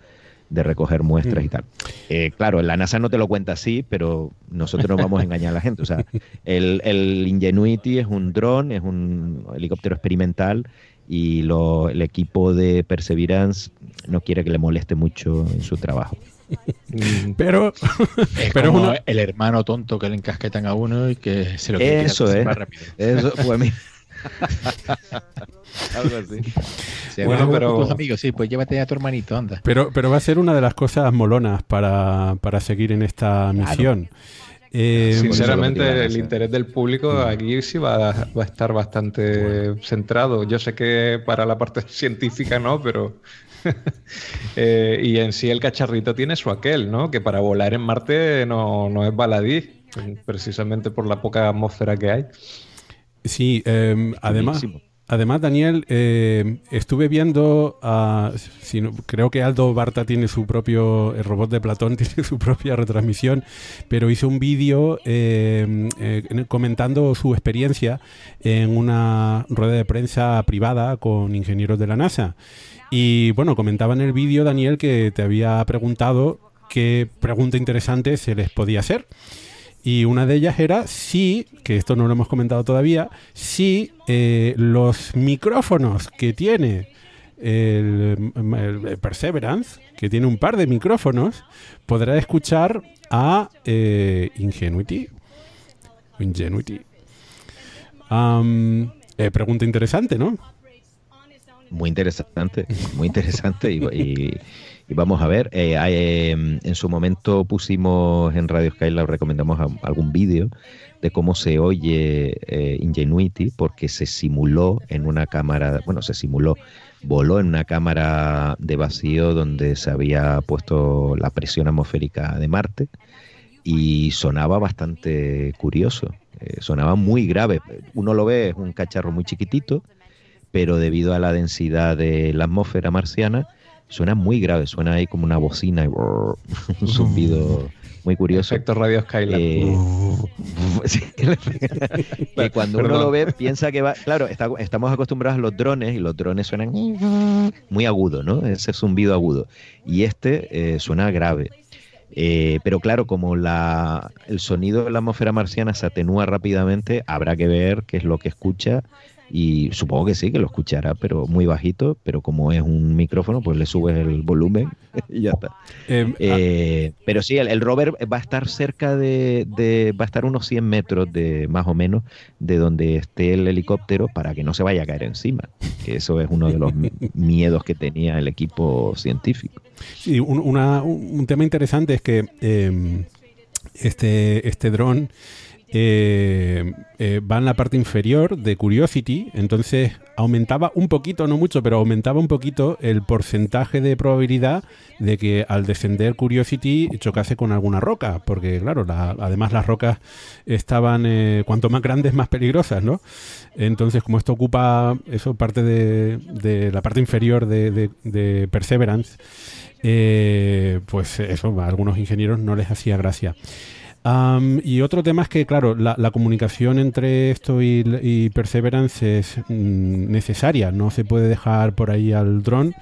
de 0.48 0.62
recoger 0.62 1.02
muestras 1.02 1.44
y 1.44 1.48
mm. 1.48 1.50
tal. 1.50 1.64
Eh, 2.08 2.30
claro, 2.36 2.62
la 2.62 2.76
NASA 2.76 2.98
no 2.98 3.10
te 3.10 3.18
lo 3.18 3.28
cuenta 3.28 3.52
así, 3.52 3.84
pero 3.88 4.32
nosotros 4.50 4.88
no 4.88 4.96
vamos 4.96 5.20
a 5.20 5.24
engañar 5.24 5.50
a 5.50 5.54
la 5.54 5.60
gente. 5.60 5.82
O 5.82 5.86
sea, 5.86 6.04
el, 6.44 6.80
el 6.84 7.26
Ingenuity 7.26 7.98
es 7.98 8.06
un 8.06 8.32
dron, 8.32 8.72
es 8.72 8.82
un 8.82 9.46
helicóptero 9.54 9.94
experimental 9.94 10.66
y 11.08 11.42
lo, 11.42 11.88
el 11.88 12.02
equipo 12.02 12.54
de 12.54 12.84
Perseverance 12.84 13.70
no 14.08 14.20
quiere 14.20 14.44
que 14.44 14.50
le 14.50 14.58
moleste 14.58 14.94
mucho 14.94 15.46
en 15.52 15.62
su 15.62 15.76
trabajo. 15.76 16.16
pero 17.36 17.72
es 17.74 18.50
pero 18.54 18.72
como 18.72 18.92
el 19.04 19.18
hermano 19.18 19.64
tonto 19.64 19.98
que 19.98 20.08
le 20.08 20.14
encasquetan 20.14 20.66
a 20.66 20.74
uno 20.74 21.10
y 21.10 21.16
que 21.16 21.58
se 21.58 21.72
lo 21.72 21.78
quiere 21.78 22.02
eso 22.02 22.32
es, 22.32 22.44
más 22.44 22.56
rápido. 22.56 22.82
Eso 22.98 23.30
fue 23.30 23.58
mi... 23.58 23.72
Algo 25.94 26.16
así. 26.16 27.24
bueno, 27.24 27.50
pero... 27.50 27.80
Tus 27.80 27.90
amigos, 27.90 28.20
sí, 28.20 28.32
pues 28.32 28.48
llévate 28.48 28.80
a 28.80 28.86
tu 28.86 28.94
hermanito, 28.94 29.36
anda. 29.36 29.60
Pero, 29.64 29.90
pero 29.92 30.10
va 30.10 30.16
a 30.16 30.20
ser 30.20 30.38
una 30.38 30.54
de 30.54 30.60
las 30.60 30.74
cosas 30.74 31.12
molonas 31.12 31.62
para, 31.62 32.60
seguir 32.60 32.92
en 32.92 33.02
esta 33.02 33.52
misión. 33.52 34.08
Eh, 34.72 35.16
Sinceramente, 35.20 36.04
el 36.04 36.16
interés 36.16 36.50
del 36.50 36.66
público 36.66 37.12
mm. 37.12 37.28
aquí 37.28 37.62
sí 37.62 37.78
va 37.78 38.10
a, 38.10 38.12
va 38.36 38.42
a 38.42 38.44
estar 38.44 38.72
bastante 38.72 39.74
centrado. 39.82 40.44
Yo 40.44 40.58
sé 40.58 40.74
que 40.74 41.20
para 41.24 41.46
la 41.46 41.56
parte 41.56 41.80
científica 41.88 42.58
no, 42.58 42.80
pero 42.82 43.16
eh, 44.56 45.00
y 45.02 45.18
en 45.18 45.32
sí 45.32 45.50
el 45.50 45.60
cacharrito 45.60 46.14
tiene 46.14 46.36
su 46.36 46.50
aquel, 46.50 46.90
¿no? 46.90 47.10
Que 47.10 47.20
para 47.20 47.40
volar 47.40 47.74
en 47.74 47.80
Marte 47.80 48.44
no, 48.46 48.88
no 48.88 49.06
es 49.06 49.14
baladí, 49.14 49.82
precisamente 50.24 50.90
por 50.90 51.06
la 51.06 51.20
poca 51.22 51.48
atmósfera 51.48 51.96
que 51.96 52.10
hay. 52.10 52.26
Sí, 53.26 53.62
em, 53.64 54.14
además, 54.20 54.64
Además, 55.08 55.40
Daniel, 55.40 55.84
eh, 55.88 56.58
estuve 56.72 57.06
viendo, 57.06 57.78
creo 59.06 59.30
que 59.30 59.42
Aldo 59.42 59.72
Barta 59.72 60.04
tiene 60.04 60.26
su 60.26 60.46
propio, 60.46 61.14
el 61.14 61.22
robot 61.22 61.48
de 61.48 61.60
Platón 61.60 61.96
tiene 61.96 62.24
su 62.24 62.38
propia 62.38 62.74
retransmisión, 62.74 63.44
pero 63.88 64.10
hizo 64.10 64.26
un 64.26 64.40
vídeo 64.40 64.98
eh, 65.04 65.88
eh, 66.00 66.44
comentando 66.48 67.14
su 67.14 67.34
experiencia 67.34 68.00
en 68.40 68.76
una 68.76 69.46
rueda 69.48 69.74
de 69.74 69.84
prensa 69.84 70.42
privada 70.44 70.96
con 70.96 71.36
ingenieros 71.36 71.78
de 71.78 71.86
la 71.86 71.96
NASA. 71.96 72.34
Y 72.90 73.30
bueno, 73.32 73.54
comentaba 73.54 73.94
en 73.94 74.00
el 74.00 74.12
vídeo, 74.12 74.42
Daniel, 74.42 74.76
que 74.76 75.12
te 75.14 75.22
había 75.22 75.64
preguntado 75.66 76.40
qué 76.68 77.08
pregunta 77.20 77.56
interesante 77.56 78.16
se 78.16 78.34
les 78.34 78.50
podía 78.50 78.80
hacer. 78.80 79.06
Y 79.86 80.04
una 80.04 80.26
de 80.26 80.34
ellas 80.34 80.58
era 80.58 80.88
si, 80.88 81.46
que 81.62 81.76
esto 81.76 81.94
no 81.94 82.08
lo 82.08 82.12
hemos 82.12 82.26
comentado 82.26 82.64
todavía, 82.64 83.08
si 83.34 83.92
eh, 84.08 84.52
los 84.56 85.14
micrófonos 85.14 86.08
que 86.08 86.32
tiene 86.32 86.88
el, 87.40 88.32
Perseverance, 89.00 89.80
que 89.96 90.10
tiene 90.10 90.26
un 90.26 90.38
par 90.38 90.56
de 90.56 90.66
micrófonos, 90.66 91.44
podrá 91.86 92.18
escuchar 92.18 92.82
a 93.12 93.48
eh, 93.64 94.30
Ingenuity. 94.38 95.08
Ingenuity. 96.18 96.80
Eh, 98.10 99.30
pregunta 99.30 99.64
interesante, 99.64 100.18
¿no? 100.18 100.36
Muy 101.70 101.88
interesante, 101.90 102.66
muy 102.96 103.06
interesante 103.06 103.70
vamos 104.94 105.20
a 105.20 105.26
ver, 105.26 105.48
eh, 105.52 105.76
em, 106.30 106.60
en 106.62 106.74
su 106.74 106.88
momento 106.88 107.44
pusimos 107.44 108.34
en 108.36 108.48
Radio 108.48 108.70
Skylab, 108.70 109.06
recomendamos 109.06 109.58
algún 109.82 110.12
vídeo 110.12 110.48
de 111.02 111.10
cómo 111.10 111.34
se 111.34 111.58
oye 111.58 112.36
eh, 112.46 112.78
Ingenuity, 112.80 113.50
porque 113.56 113.88
se 113.88 114.06
simuló 114.06 114.80
en 114.88 115.06
una 115.06 115.26
cámara, 115.26 115.80
bueno, 115.84 116.02
se 116.02 116.14
simuló, 116.14 116.56
voló 117.02 117.40
en 117.40 117.48
una 117.48 117.64
cámara 117.64 118.56
de 118.58 118.76
vacío 118.76 119.34
donde 119.34 119.76
se 119.76 119.90
había 119.90 120.40
puesto 120.40 121.16
la 121.16 121.30
presión 121.30 121.66
atmosférica 121.68 122.38
de 122.38 122.48
Marte 122.48 122.88
y 123.64 124.12
sonaba 124.12 124.58
bastante 124.60 125.52
curioso, 125.58 126.14
eh, 126.40 126.58
sonaba 126.60 126.94
muy 126.94 127.26
grave. 127.26 127.60
Uno 127.94 128.14
lo 128.14 128.24
ve, 128.24 128.50
es 128.50 128.54
un 128.54 128.72
cacharro 128.72 129.10
muy 129.10 129.24
chiquitito, 129.24 129.82
pero 130.52 130.76
debido 130.76 131.12
a 131.12 131.18
la 131.18 131.32
densidad 131.32 131.96
de 131.96 132.32
la 132.32 132.44
atmósfera 132.44 132.92
marciana, 132.92 133.48
suena 133.88 134.14
muy 134.14 134.40
grave, 134.40 134.66
suena 134.66 134.94
ahí 134.94 135.06
como 135.06 135.24
una 135.24 135.36
bocina 135.36 135.84
y 135.84 135.88
un 136.80 136.88
zumbido 136.88 137.68
muy 138.04 138.16
curioso. 138.16 138.54
Efecto 138.54 138.74
Radio 138.74 139.02
Skylab. 139.02 139.40
Eh, 139.40 139.76
que 142.36 142.50
cuando 142.50 142.78
uno 142.78 142.88
lo 142.88 143.10
ve 143.10 143.32
piensa 143.32 143.72
que 143.72 143.82
va... 143.82 143.94
Claro, 143.94 144.28
estamos 144.28 144.92
acostumbrados 144.92 145.38
a 145.38 145.42
los 145.42 145.56
drones 145.56 145.94
y 145.94 145.98
los 145.98 146.16
drones 146.16 146.46
suenan 146.46 146.70
muy 147.68 147.86
agudo, 147.86 148.22
¿no? 148.22 148.46
Ese 148.46 148.72
zumbido 148.72 149.12
agudo. 149.12 149.48
Y 149.84 150.04
este 150.04 150.74
eh, 150.74 150.78
suena 150.78 151.10
grave. 151.10 151.50
Eh, 152.12 152.60
pero 152.62 152.78
claro, 152.80 153.06
como 153.06 153.34
la, 153.34 154.12
el 154.28 154.38
sonido 154.38 154.84
de 154.84 154.90
la 154.90 155.00
atmósfera 155.00 155.32
marciana 155.32 155.74
se 155.74 155.86
atenúa 155.86 156.24
rápidamente, 156.26 157.02
habrá 157.06 157.36
que 157.36 157.48
ver 157.48 157.82
qué 157.86 157.96
es 157.96 158.04
lo 158.04 158.18
que 158.18 158.28
escucha 158.28 158.84
y 159.30 159.70
supongo 159.72 160.06
que 160.06 160.14
sí, 160.14 160.30
que 160.30 160.38
lo 160.38 160.46
escuchará, 160.46 160.94
pero 160.94 161.26
muy 161.26 161.46
bajito, 161.46 161.96
pero 162.02 162.20
como 162.20 162.52
es 162.52 162.62
un 162.62 162.94
micrófono, 162.94 163.40
pues 163.40 163.56
le 163.58 163.66
subes 163.66 163.96
el 163.96 164.22
volumen 164.22 164.70
y 165.08 165.22
ya 165.22 165.32
está. 165.32 165.48
Em, 165.88 166.14
eh, 166.18 166.92
ah. 166.92 167.02
pero 167.04 167.22
sí, 167.22 167.36
el, 167.38 167.60
rover 167.60 167.94
va 168.10 168.18
a 168.18 168.20
estar 168.20 168.48
cerca 168.48 168.96
de, 168.96 169.94
va 169.98 170.04
a 170.04 170.06
estar 170.06 170.24
unos 170.24 170.46
100 170.46 170.64
metros 170.64 171.12
de 171.12 171.48
más 171.48 171.66
o 171.66 171.74
menos 171.74 172.04
de 172.38 172.56
donde 172.56 172.96
esté 172.96 173.34
el 173.34 173.46
helicóptero 173.48 174.08
para 174.08 174.34
que 174.34 174.44
no 174.44 174.54
se 174.54 174.62
vaya 174.62 174.82
a 174.82 174.86
caer 174.86 175.02
encima. 175.02 175.48
Que 175.84 175.96
eso 175.96 176.20
es 176.20 176.28
uno 176.30 176.48
de 176.48 176.58
los 176.58 176.72
miedos 177.14 177.64
que 177.64 177.74
tenía 177.74 178.18
el 178.18 178.28
equipo 178.28 178.94
científico. 178.96 179.60
Sí, 179.96 180.20
un, 180.20 180.38
un 180.38 181.26
tema 181.26 181.44
interesante 181.44 181.94
es 181.94 182.02
que 182.02 182.24
em, 182.40 183.04
este, 183.74 184.48
este 184.48 184.70
dron 184.70 185.10
eh, 185.68 186.72
eh, 186.98 187.20
va 187.20 187.38
en 187.38 187.44
la 187.44 187.54
parte 187.54 187.76
inferior 187.76 188.38
de 188.38 188.56
Curiosity, 188.56 189.30
entonces 189.34 189.92
aumentaba 190.16 190.70
un 190.76 190.88
poquito, 190.88 191.26
no 191.26 191.36
mucho, 191.38 191.60
pero 191.60 191.78
aumentaba 191.78 192.20
un 192.20 192.28
poquito 192.28 192.78
el 192.80 193.02
porcentaje 193.02 193.80
de 193.80 193.96
probabilidad 193.96 194.62
de 195.00 195.18
que 195.18 195.44
al 195.48 195.66
descender 195.66 196.14
Curiosity 196.14 196.88
chocase 197.00 197.34
con 197.34 197.50
alguna 197.50 197.80
roca, 197.80 198.20
porque 198.24 198.60
claro, 198.60 198.86
además 198.88 199.52
las 199.52 199.66
rocas 199.66 199.98
estaban, 200.46 201.04
eh, 201.04 201.42
cuanto 201.44 201.68
más 201.68 201.82
grandes, 201.82 202.14
más 202.14 202.28
peligrosas, 202.28 202.84
¿no? 202.84 203.00
Entonces, 203.56 204.04
como 204.04 204.18
esto 204.18 204.32
ocupa 204.34 204.96
eso 205.10 205.34
parte 205.34 205.64
de, 205.64 206.70
la 206.72 206.80
parte 206.80 207.00
inferior 207.00 207.46
de, 207.46 208.48
Perseverance, 208.50 209.18
pues 210.86 211.18
eso 211.18 211.60
a 211.60 211.66
algunos 211.66 211.98
ingenieros 211.98 212.38
no 212.38 212.54
les 212.54 212.70
hacía 212.70 212.96
gracia 212.96 213.34
y 214.62 214.82
otro 214.82 215.02
tema 215.02 215.22
es 215.22 215.28
que, 215.28 215.46
claro, 215.46 215.74
la, 215.74 216.10
comunicación 216.12 216.78
entre 216.78 217.30
esto 217.30 217.60
y, 217.60 218.30
Perseverance 218.34 219.18
es 219.18 219.38
mm, 219.48 220.10
necesaria. 220.10 220.70
No 220.70 220.90
se 220.90 221.04
puede 221.04 221.28
dejar 221.28 221.74
por 221.74 221.90
ahí 221.90 222.12
al 222.12 222.42
dron 222.42 222.74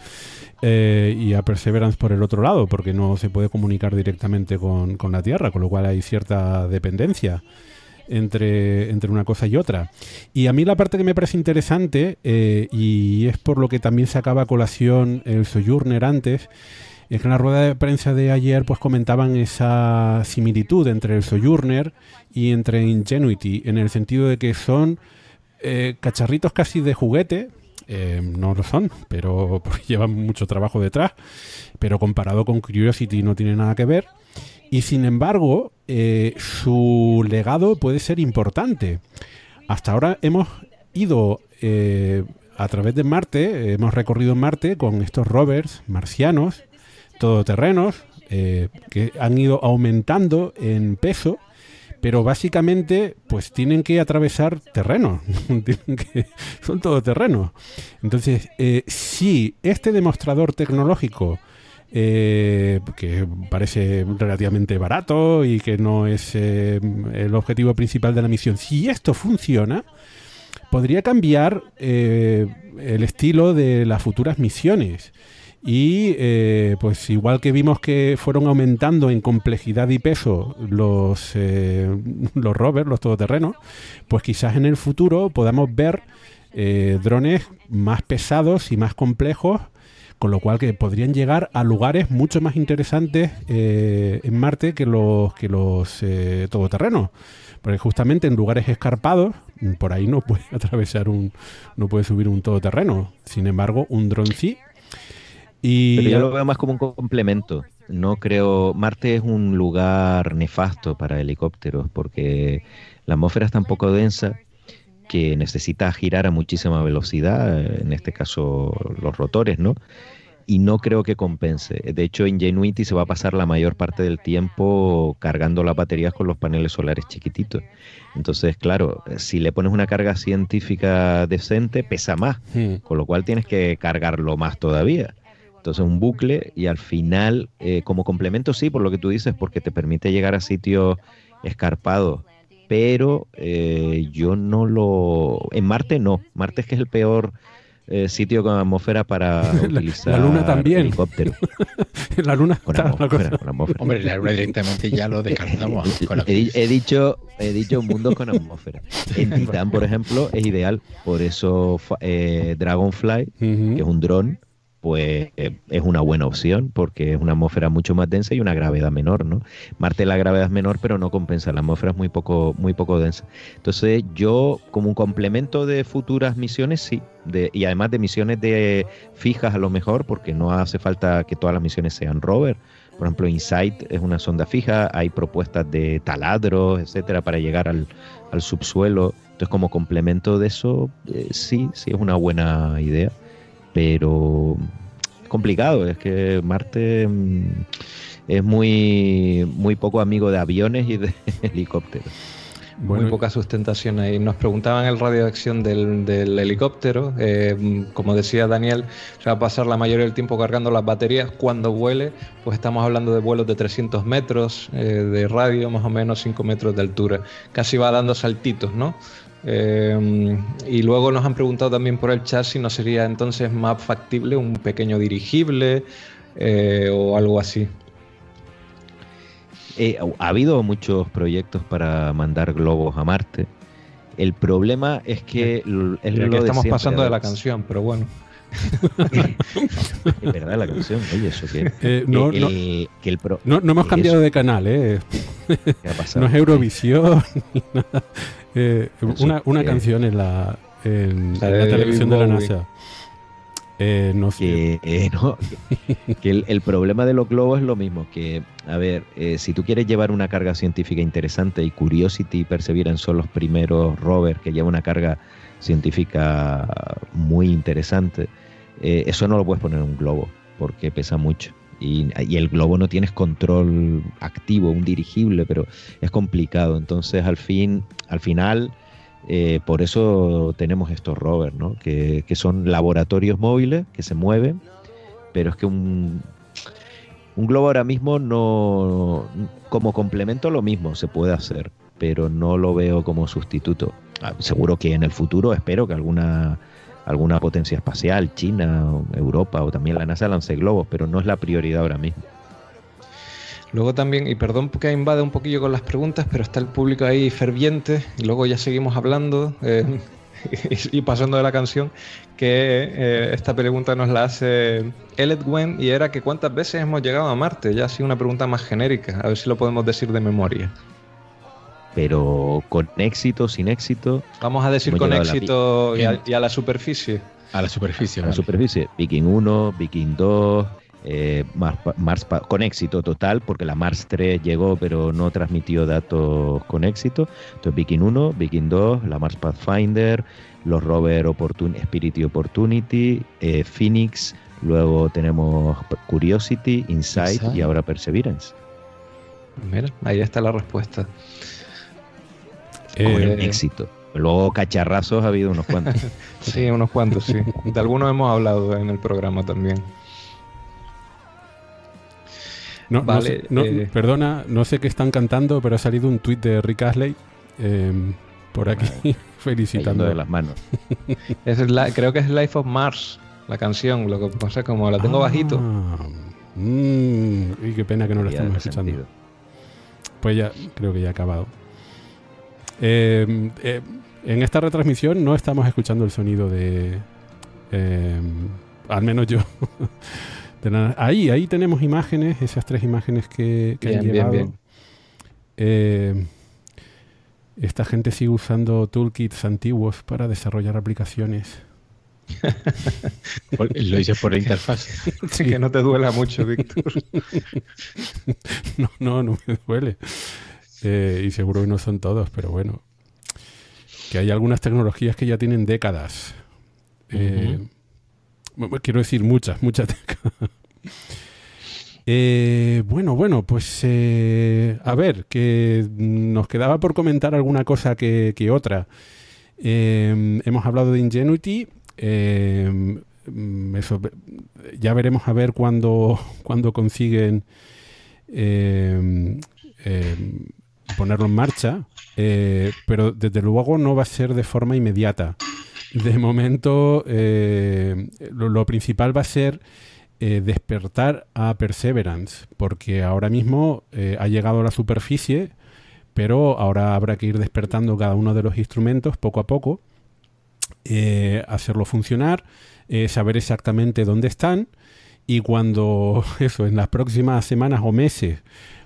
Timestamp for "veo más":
106.31-106.59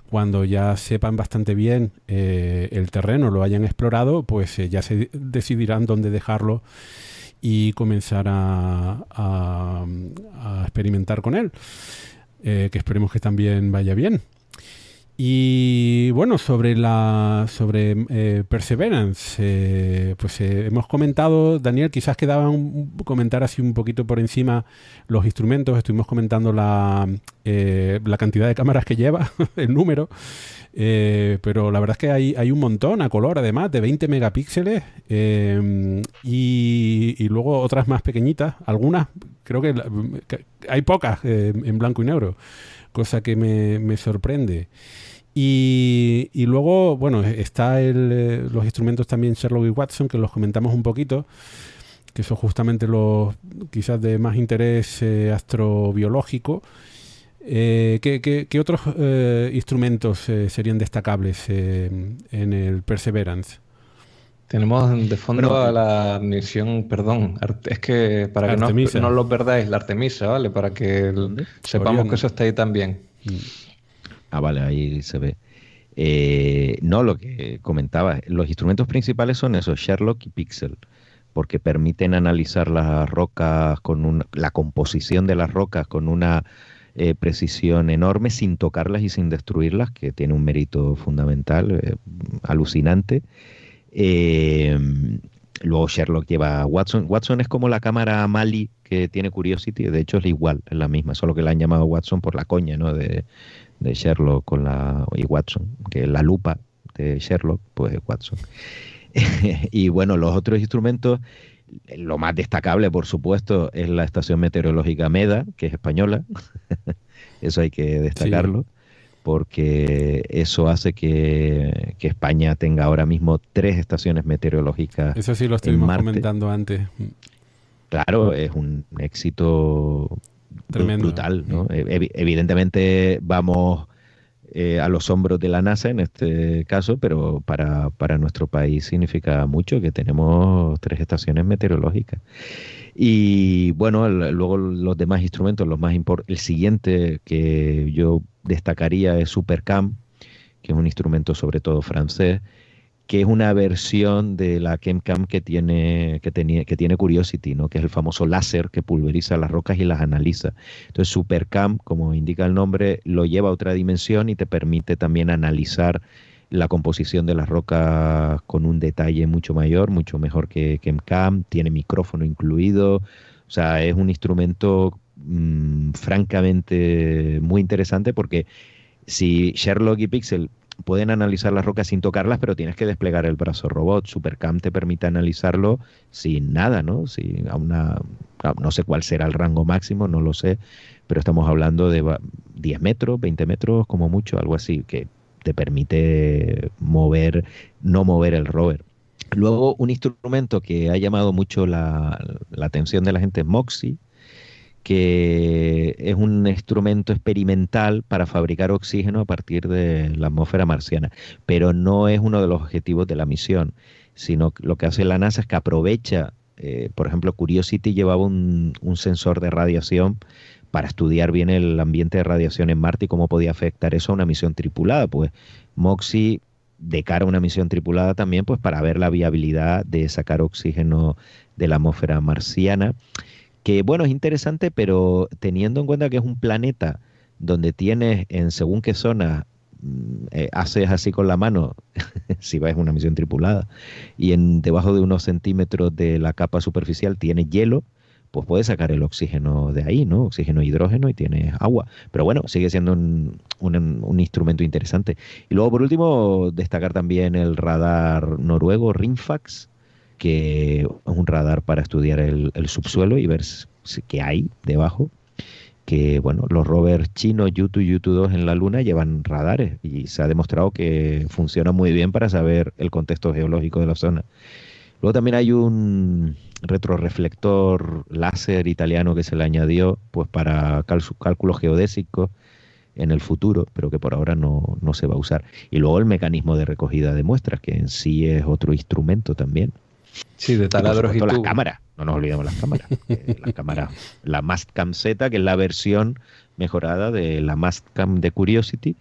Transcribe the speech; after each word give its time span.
cuando 0.08 0.44
ya 0.44 0.76
sepan 0.76 1.16
bastante 1.16 1.54
bien 1.54 1.92
eh, 2.06 2.68
el 2.72 2.90
terreno, 2.90 3.30
lo 3.30 3.42
hayan 3.42 3.64
explorado, 3.64 4.22
pues 4.22 4.58
eh, 4.58 4.68
ya 4.68 4.80
se 4.80 5.10
decidirán 5.12 5.84
dónde 5.86 6.10
dejarlo 6.10 6.62
y 7.40 7.72
comenzar 7.74 8.26
a, 8.28 9.84
experimentar 10.62 11.20
con 11.20 11.34
él. 11.34 11.52
Eh, 12.42 12.68
que 12.72 12.78
esperemos 12.78 13.12
que 13.12 13.20
también 13.20 13.70
vaya 13.70 13.94
bien. 13.94 14.22
Y 15.20 16.12
bueno, 16.12 16.38
sobre 16.38 16.76
la 16.76 17.46
sobre 17.48 18.06
eh, 18.08 18.44
Perseverance, 18.48 19.36
eh, 19.40 20.14
pues 20.16 20.40
eh, 20.40 20.66
hemos 20.66 20.86
comentado, 20.86 21.58
Daniel, 21.58 21.90
quizás 21.90 22.16
quedaba 22.16 22.48
un, 22.48 22.96
comentar 23.04 23.42
así 23.42 23.60
un 23.60 23.74
poquito 23.74 24.06
por 24.06 24.20
encima 24.20 24.64
los 25.08 25.24
instrumentos, 25.24 25.76
estuvimos 25.76 26.06
comentando 26.06 26.52
la, 26.52 27.08
la 27.44 28.16
cantidad 28.16 28.46
de 28.46 28.54
cámaras 28.54 28.84
que 28.84 28.94
lleva, 28.94 29.32
el 29.56 29.74
número, 29.74 30.08
pero 30.72 31.72
la 31.72 31.80
verdad 31.80 31.96
es 31.96 31.98
que 31.98 32.10
hay, 32.12 32.36
hay, 32.38 32.52
un 32.52 32.60
montón 32.60 33.02
a 33.02 33.08
color, 33.08 33.40
además, 33.40 33.72
de 33.72 33.80
20 33.80 34.06
megapíxeles 34.06 34.84
y, 36.22 37.26
luego 37.28 37.60
otras 37.60 37.88
más 37.88 38.02
pequeñitas, 38.02 38.54
algunas, 38.66 39.08
creo 39.42 39.62
que, 39.62 39.74
hay 40.68 40.82
pocas 40.82 41.24
en 41.24 41.76
blanco 41.76 42.04
y 42.04 42.06
negro, 42.06 42.36
cosa 42.92 43.20
que 43.20 43.34
me, 43.34 43.80
me 43.80 43.96
sorprende. 43.96 44.68
Y, 45.40 46.46
luego, 46.46 46.96
bueno, 46.96 47.22
está 47.22 47.80
el, 47.80 48.10
eh, 48.12 48.48
los 48.52 48.64
instrumentos 48.64 49.06
también 49.06 49.34
Sherlock 49.34 49.66
y 49.66 49.70
Watson, 49.70 50.08
que 50.08 50.18
los 50.18 50.32
comentamos 50.32 50.74
un 50.74 50.82
poquito, 50.82 51.26
que 52.12 52.24
son 52.24 52.36
justamente 52.36 52.88
los 52.88 53.36
quizás 53.70 54.00
de 54.00 54.18
más 54.18 54.34
interés 54.34 55.00
eh, 55.00 55.30
astrobiológico. 55.32 56.64
Eh, 57.40 58.00
¿qué, 58.02 58.60
otros 58.60 58.80
instrumentos 59.52 60.26
serían 60.48 60.76
destacables 60.76 61.48
en 61.48 62.18
el 62.52 62.82
Perseverance? 62.82 63.58
Tenemos 64.48 65.08
de 65.08 65.16
fondo 65.16 65.56
a 65.56 65.70
la 65.70 66.18
misión, 66.20 66.88
perdón, 66.88 67.38
es 67.64 67.78
que 67.78 68.28
para 68.32 68.48
que 68.48 68.56
no, 68.56 68.70
no, 69.00 69.10
lo 69.10 69.28
perdáis, 69.28 69.68
la 69.68 69.76
Artemisa, 69.76 70.26
¿vale? 70.26 70.50
Para 70.50 70.70
que 70.70 71.14
sepamos 71.62 72.08
que 72.08 72.14
eso 72.16 72.26
está 72.26 72.42
ahí 72.42 72.52
también. 72.52 72.98
Mm. 73.24 73.67
Ah, 74.30 74.40
vale, 74.40 74.60
ahí 74.60 75.02
se 75.02 75.18
ve. 75.18 75.36
Eh, 76.00 76.78
no, 76.80 77.02
lo 77.02 77.16
que 77.18 77.58
comentaba, 77.60 78.20
los 78.28 78.46
instrumentos 78.46 78.86
principales 78.86 79.38
son 79.38 79.56
esos, 79.56 79.80
Sherlock 79.80 80.26
y 80.26 80.30
Pixel, 80.30 80.78
porque 81.32 81.58
permiten 81.58 82.14
analizar 82.14 82.70
las 82.70 83.10
rocas 83.10 83.80
con 83.80 84.24
la 84.32 84.52
composición 84.52 85.26
de 85.26 85.34
las 85.34 85.52
rocas 85.52 85.88
con 85.88 86.06
una 86.06 86.44
eh, 86.94 87.16
precisión 87.16 87.90
enorme 87.90 88.30
sin 88.30 88.58
tocarlas 88.58 89.02
y 89.02 89.08
sin 89.08 89.28
destruirlas, 89.28 89.90
que 89.90 90.12
tiene 90.12 90.34
un 90.34 90.44
mérito 90.44 90.94
fundamental, 90.94 91.80
eh, 91.82 91.96
alucinante. 92.44 93.24
luego 95.62 95.88
Sherlock 95.88 96.26
lleva 96.26 96.64
Watson. 96.64 97.06
Watson 97.08 97.40
es 97.40 97.48
como 97.48 97.68
la 97.68 97.80
cámara 97.80 98.26
Mali 98.28 98.70
que 98.84 99.08
tiene 99.08 99.32
Curiosity, 99.32 99.84
de 99.84 100.00
hecho 100.00 100.18
es 100.18 100.26
igual, 100.26 100.60
es 100.70 100.78
la 100.78 100.86
misma, 100.86 101.16
solo 101.16 101.34
que 101.34 101.42
la 101.42 101.50
han 101.50 101.58
llamado 101.58 101.86
Watson 101.86 102.20
por 102.20 102.36
la 102.36 102.44
coña, 102.44 102.76
¿no? 102.76 102.92
De, 102.92 103.24
de 103.80 103.94
Sherlock 103.94 104.44
con 104.44 104.64
la, 104.64 105.06
y 105.14 105.24
Watson, 105.24 105.76
que 105.90 106.06
la 106.06 106.22
lupa 106.22 106.58
de 106.96 107.18
Sherlock, 107.18 107.60
pues 107.74 107.98
Watson. 108.06 108.38
y 109.70 109.88
bueno, 109.88 110.16
los 110.16 110.36
otros 110.36 110.58
instrumentos, 110.58 111.20
lo 111.96 112.18
más 112.18 112.34
destacable, 112.34 112.90
por 112.90 113.06
supuesto, 113.06 113.70
es 113.72 113.88
la 113.88 114.04
estación 114.04 114.40
meteorológica 114.40 115.08
MEDA, 115.08 115.44
que 115.56 115.66
es 115.66 115.72
española. 115.72 116.22
Eso 117.40 117.60
hay 117.60 117.70
que 117.70 118.00
destacarlo. 118.00 118.64
Porque 119.24 120.24
eso 120.30 120.68
hace 120.68 120.94
que, 120.94 121.96
España 122.00 122.54
tenga 122.54 122.84
ahora 122.84 123.04
mismo 123.04 123.38
tres 123.52 123.76
estaciones 123.76 124.24
meteorológicas. 124.24 125.14
Eso 125.18 125.34
sí 125.34 125.48
lo 125.48 125.56
estuvimos 125.56 125.94
comentando 125.94 126.50
antes. 126.50 126.80
Claro, 127.90 128.32
es 128.32 128.52
un 128.52 128.86
éxito 128.98 130.16
brutal. 130.68 131.44
¿no? 131.46 131.66
evidentemente 131.70 133.18
vamos 133.22 133.88
eh, 134.52 134.80
a 134.80 134.88
los 134.88 135.10
hombros 135.10 135.38
de 135.38 135.48
la 135.48 135.60
NASA 135.60 135.90
en 135.90 136.00
este 136.00 136.64
caso, 136.64 136.96
pero 136.96 137.42
para, 137.44 137.90
para, 137.90 138.16
nuestro 138.16 138.46
país 138.46 138.86
significa 138.86 139.46
mucho 139.46 139.80
que 139.80 139.92
tenemos 139.92 140.80
tres 140.80 141.00
estaciones 141.00 141.44
meteorológicas. 141.44 142.20
Y 142.94 143.72
bueno, 143.72 144.08
luego 144.08 144.56
los 144.56 144.96
demás 144.96 145.20
instrumentos, 145.20 145.68
los 145.68 145.78
más 145.78 145.94
el 146.26 146.38
siguiente 146.38 147.20
que 147.24 147.92
yo 147.92 148.22
destacaría 148.42 149.18
es 149.18 149.28
Supercam, 149.28 149.96
que 150.62 150.72
es 150.72 150.78
un 150.78 150.86
instrumento 150.86 151.34
sobre 151.34 151.60
todo 151.60 151.82
francés, 151.82 152.40
que 153.08 153.22
es 153.22 153.26
una 153.26 153.54
versión 153.54 154.36
de 154.36 154.60
la 154.60 154.76
ChemCam 154.76 155.24
que 155.24 155.40
tiene, 155.40 156.20
que, 156.22 156.30
tenía, 156.30 156.66
que 156.66 156.76
tiene 156.76 156.98
Curiosity, 156.98 157.54
¿no? 157.54 157.70
que 157.70 157.78
es 157.78 157.84
el 157.84 157.88
famoso 157.88 158.26
láser 158.26 158.68
que 158.68 158.82
pulveriza 158.82 159.38
las 159.38 159.50
rocas 159.50 159.78
y 159.78 159.84
las 159.84 160.02
analiza. 160.02 160.52
Entonces 160.88 161.10
SuperCam, 161.14 161.78
como 161.78 162.12
indica 162.12 162.44
el 162.44 162.52
nombre, 162.52 163.00
lo 163.04 163.24
lleva 163.24 163.48
a 163.48 163.52
otra 163.52 163.72
dimensión 163.72 164.28
y 164.28 164.36
te 164.36 164.44
permite 164.44 164.96
también 164.96 165.30
analizar 165.30 166.02
la 166.50 166.68
composición 166.68 167.24
de 167.24 167.34
las 167.34 167.48
rocas 167.48 168.42
con 168.42 168.66
un 168.66 168.78
detalle 168.78 169.26
mucho 169.26 169.54
mayor, 169.54 169.90
mucho 169.90 170.18
mejor 170.18 170.46
que 170.46 170.78
ChemCam, 170.78 171.44
tiene 171.48 171.70
micrófono 171.70 172.26
incluido, 172.26 172.96
o 172.96 173.50
sea, 173.50 173.82
es 173.82 173.94
un 173.94 174.10
instrumento 174.10 174.98
mm, 175.16 175.92
francamente 175.92 177.38
muy 177.40 177.62
interesante 177.62 178.12
porque 178.12 178.44
si 179.06 179.52
Sherlock 179.52 179.98
y 179.98 180.08
Pixel 180.08 180.50
pueden 180.84 181.10
analizar 181.10 181.52
las 181.52 181.64
rocas 181.64 181.88
sin 181.88 182.00
tocarlas, 182.00 182.38
pero 182.38 182.56
tienes 182.56 182.76
que 182.76 182.86
desplegar 182.86 183.26
el 183.26 183.36
brazo 183.36 183.68
robot. 183.68 184.06
Supercam 184.06 184.60
te 184.60 184.72
permite 184.72 185.06
analizarlo 185.06 185.80
sin 186.10 186.52
nada, 186.52 186.82
¿no? 186.82 187.04
a 187.50 187.56
una, 187.56 188.00
no 188.60 188.70
sé 188.70 188.84
cuál 188.84 189.02
será 189.02 189.26
el 189.26 189.32
rango 189.32 189.64
máximo, 189.64 190.08
no 190.08 190.20
lo 190.20 190.32
sé, 190.34 190.58
pero 191.06 191.18
estamos 191.18 191.48
hablando 191.48 191.90
de 191.90 192.18
10 192.54 192.80
metros, 192.80 193.20
20 193.20 193.46
metros, 193.46 193.86
como 193.86 194.08
mucho, 194.08 194.38
algo 194.38 194.54
así, 194.54 194.84
que 194.86 195.08
te 195.42 195.54
permite 195.54 196.70
mover, 196.78 197.44
no 197.80 198.04
mover 198.04 198.34
el 198.34 198.46
rover. 198.46 198.84
Luego, 199.36 199.74
un 199.76 199.90
instrumento 199.90 200.60
que 200.60 200.90
ha 200.90 200.96
llamado 200.96 201.32
mucho 201.32 201.66
la, 201.66 202.18
la 202.50 202.66
atención 202.66 203.04
de 203.04 203.12
la 203.12 203.20
gente 203.20 203.40
es 203.40 203.46
Moxie, 203.46 203.98
que 204.82 205.96
es 205.98 206.14
un 206.14 206.46
instrumento 206.46 207.12
experimental 207.12 208.02
para 208.02 208.26
fabricar 208.26 208.70
oxígeno 208.70 209.20
a 209.20 209.24
partir 209.24 209.68
de 209.68 210.10
la 210.10 210.28
atmósfera 210.28 210.66
marciana, 210.66 211.10
pero 211.46 211.72
no 211.72 212.08
es 212.08 212.20
uno 212.20 212.40
de 212.40 212.48
los 212.48 212.62
objetivos 212.62 213.06
de 213.06 213.16
la 213.16 213.26
misión, 213.26 213.74
sino 214.14 214.50
que 214.50 214.66
lo 214.66 214.76
que 214.76 214.86
hace 214.86 215.04
la 215.04 215.18
NASA 215.18 215.42
es 215.42 215.46
que 215.46 215.56
aprovecha, 215.56 216.32
eh, 216.56 216.90
por 216.94 217.06
ejemplo, 217.06 217.32
Curiosity 217.32 217.94
llevaba 217.94 218.24
un, 218.24 218.74
sensor 218.96 219.40
de 219.40 219.50
radiación 219.50 220.18
para 220.70 220.88
estudiar 220.88 221.32
bien 221.32 221.50
el 221.50 221.78
ambiente 221.80 222.18
de 222.18 222.24
radiación 222.24 222.70
en 222.70 222.78
Marte 222.78 223.06
y 223.06 223.08
cómo 223.08 223.28
podía 223.28 223.50
afectar 223.50 223.94
eso 223.94 224.12
a 224.12 224.14
una 224.14 224.26
misión 224.26 224.54
tripulada. 224.54 225.06
Pues 225.06 225.30
Moxie 225.76 226.40
de 226.78 227.02
cara 227.02 227.24
a 227.24 227.28
una 227.28 227.40
misión 227.40 227.68
tripulada 227.68 228.14
también, 228.14 228.44
pues 228.44 228.60
para 228.60 228.80
ver 228.80 228.98
la 228.98 229.10
viabilidad 229.10 229.84
de 229.84 230.08
sacar 230.08 230.42
oxígeno 230.42 231.16
de 231.56 231.68
la 231.68 231.76
atmósfera 231.76 232.20
marciana 232.20 232.94
que 233.62 233.82
bueno, 233.82 234.04
es 234.04 234.10
interesante, 234.10 234.70
pero 234.70 235.28
teniendo 235.40 235.80
en 235.80 235.86
cuenta 235.86 236.10
que 236.10 236.16
es 236.18 236.24
un 236.24 236.38
planeta 236.38 237.00
donde 237.38 237.72
tienes 237.72 238.26
en 238.28 238.50
según 238.50 238.82
qué 238.82 238.94
zona 238.94 239.46
mm, 239.80 240.26
eh, 240.32 240.48
haces 240.52 240.90
así 240.90 241.12
con 241.12 241.28
la 241.28 241.36
mano, 241.36 241.74
si 242.40 242.58
vas 242.58 242.72
en 242.72 242.80
una 242.80 242.92
misión 242.92 243.14
tripulada, 243.14 243.68
y 244.16 244.32
en 244.32 244.62
debajo 244.62 244.94
de 244.94 245.00
unos 245.00 245.24
centímetros 245.24 245.94
de 245.94 246.18
la 246.18 246.32
capa 246.32 246.60
superficial 246.60 247.18
tiene 247.18 247.44
hielo, 247.44 247.84
pues 248.30 248.46
puedes 248.46 248.66
sacar 248.66 248.92
el 248.92 249.02
oxígeno 249.02 249.72
de 249.72 249.84
ahí, 249.84 250.04
¿no? 250.04 250.24
Oxígeno 250.24 250.60
e 250.60 250.66
hidrógeno 250.66 251.08
y 251.08 251.14
tienes 251.14 251.54
agua. 251.60 251.86
Pero 252.10 252.24
bueno, 252.24 252.42
sigue 252.46 252.70
siendo 252.70 252.92
un, 252.92 253.40
un, 253.60 254.20
instrumento 254.20 254.62
interesante. 254.64 255.16
Y 255.48 255.54
luego, 255.54 255.70
por 255.70 255.82
último, 255.82 256.50
destacar 256.52 256.92
también 256.92 257.34
el 257.34 257.56
radar 257.56 258.38
noruego 258.38 258.92
Ringfax, 258.92 259.70
que 260.18 260.86
un 261.04 261.26
radar 261.26 261.62
para 261.62 261.82
estudiar 261.82 262.20
el, 262.20 262.68
subsuelo 262.68 263.18
y 263.18 263.26
ver 263.26 263.42
qué 264.06 264.20
hay 264.20 264.50
debajo. 264.64 265.10
Que 265.84 266.20
bueno, 266.20 266.44
los 266.50 266.66
rovers 266.66 267.12
chinos 267.14 267.50
Yutu 267.54 267.80
y 267.80 267.86
Yutu 267.86 268.12
2 268.12 268.32
en 268.34 268.44
la 268.44 268.54
Luna 268.54 268.82
llevan 268.82 269.24
radares 269.24 269.78
y 269.82 270.08
se 270.08 270.22
ha 270.22 270.28
demostrado 270.28 270.70
que 270.70 271.26
funciona 271.30 271.72
muy 271.72 271.92
bien 271.92 272.12
para 272.12 272.28
saber 272.28 272.74
el 272.76 272.90
contexto 272.90 273.32
geológico 273.32 273.80
de 273.80 273.86
la 273.86 273.94
zona. 273.94 274.24
Luego 275.00 275.14
también 275.14 275.36
hay 275.36 275.52
un 275.52 276.36
retroreflector 276.60 278.04
láser 278.10 278.66
italiano 278.66 279.14
que 279.14 279.22
se 279.22 279.36
le 279.36 279.44
añadió 279.44 279.98
pues 280.10 280.28
para 280.28 280.84
cálculos 280.84 281.58
geodésicos 281.58 282.30
en 282.96 283.12
el 283.12 283.20
futuro, 283.20 283.64
pero 283.72 283.90
que 283.90 283.98
por 283.98 284.12
ahora 284.12 284.34
no, 284.34 284.76
no, 284.82 284.92
se 284.92 285.06
va 285.06 285.14
a 285.14 285.18
usar. 285.18 285.44
Y 285.70 285.78
luego 285.78 285.98
el 285.98 286.04
mecanismo 286.04 286.56
de 286.56 286.64
recogida 286.64 287.14
de 287.14 287.22
muestras, 287.22 287.60
que 287.60 287.76
en 287.76 287.88
sí 287.88 288.26
es 288.26 288.44
otro 288.44 288.72
instrumento 288.72 289.34
también. 289.34 289.72
Sí, 290.36 290.56
de 290.56 290.68
taladros 290.68 291.14
y, 291.14 291.18
las 291.18 291.38
cámaras, 291.40 291.80
no 291.96 292.04
nos 292.04 292.16
olvidemos 292.16 292.44
las 292.44 292.54
cámaras. 292.54 292.88
la 293.08 293.52
cámara, 293.54 293.90
la 294.22 294.42
Mastcam 294.42 294.94
Z, 294.94 295.30
que 295.30 295.36
es 295.36 295.42
la 295.42 295.56
versión 295.56 296.18
mejorada 296.56 297.10
de 297.10 297.40
la 297.40 297.56
Mastcam 297.56 298.20
de 298.20 298.30
Curiosity, 298.30 298.96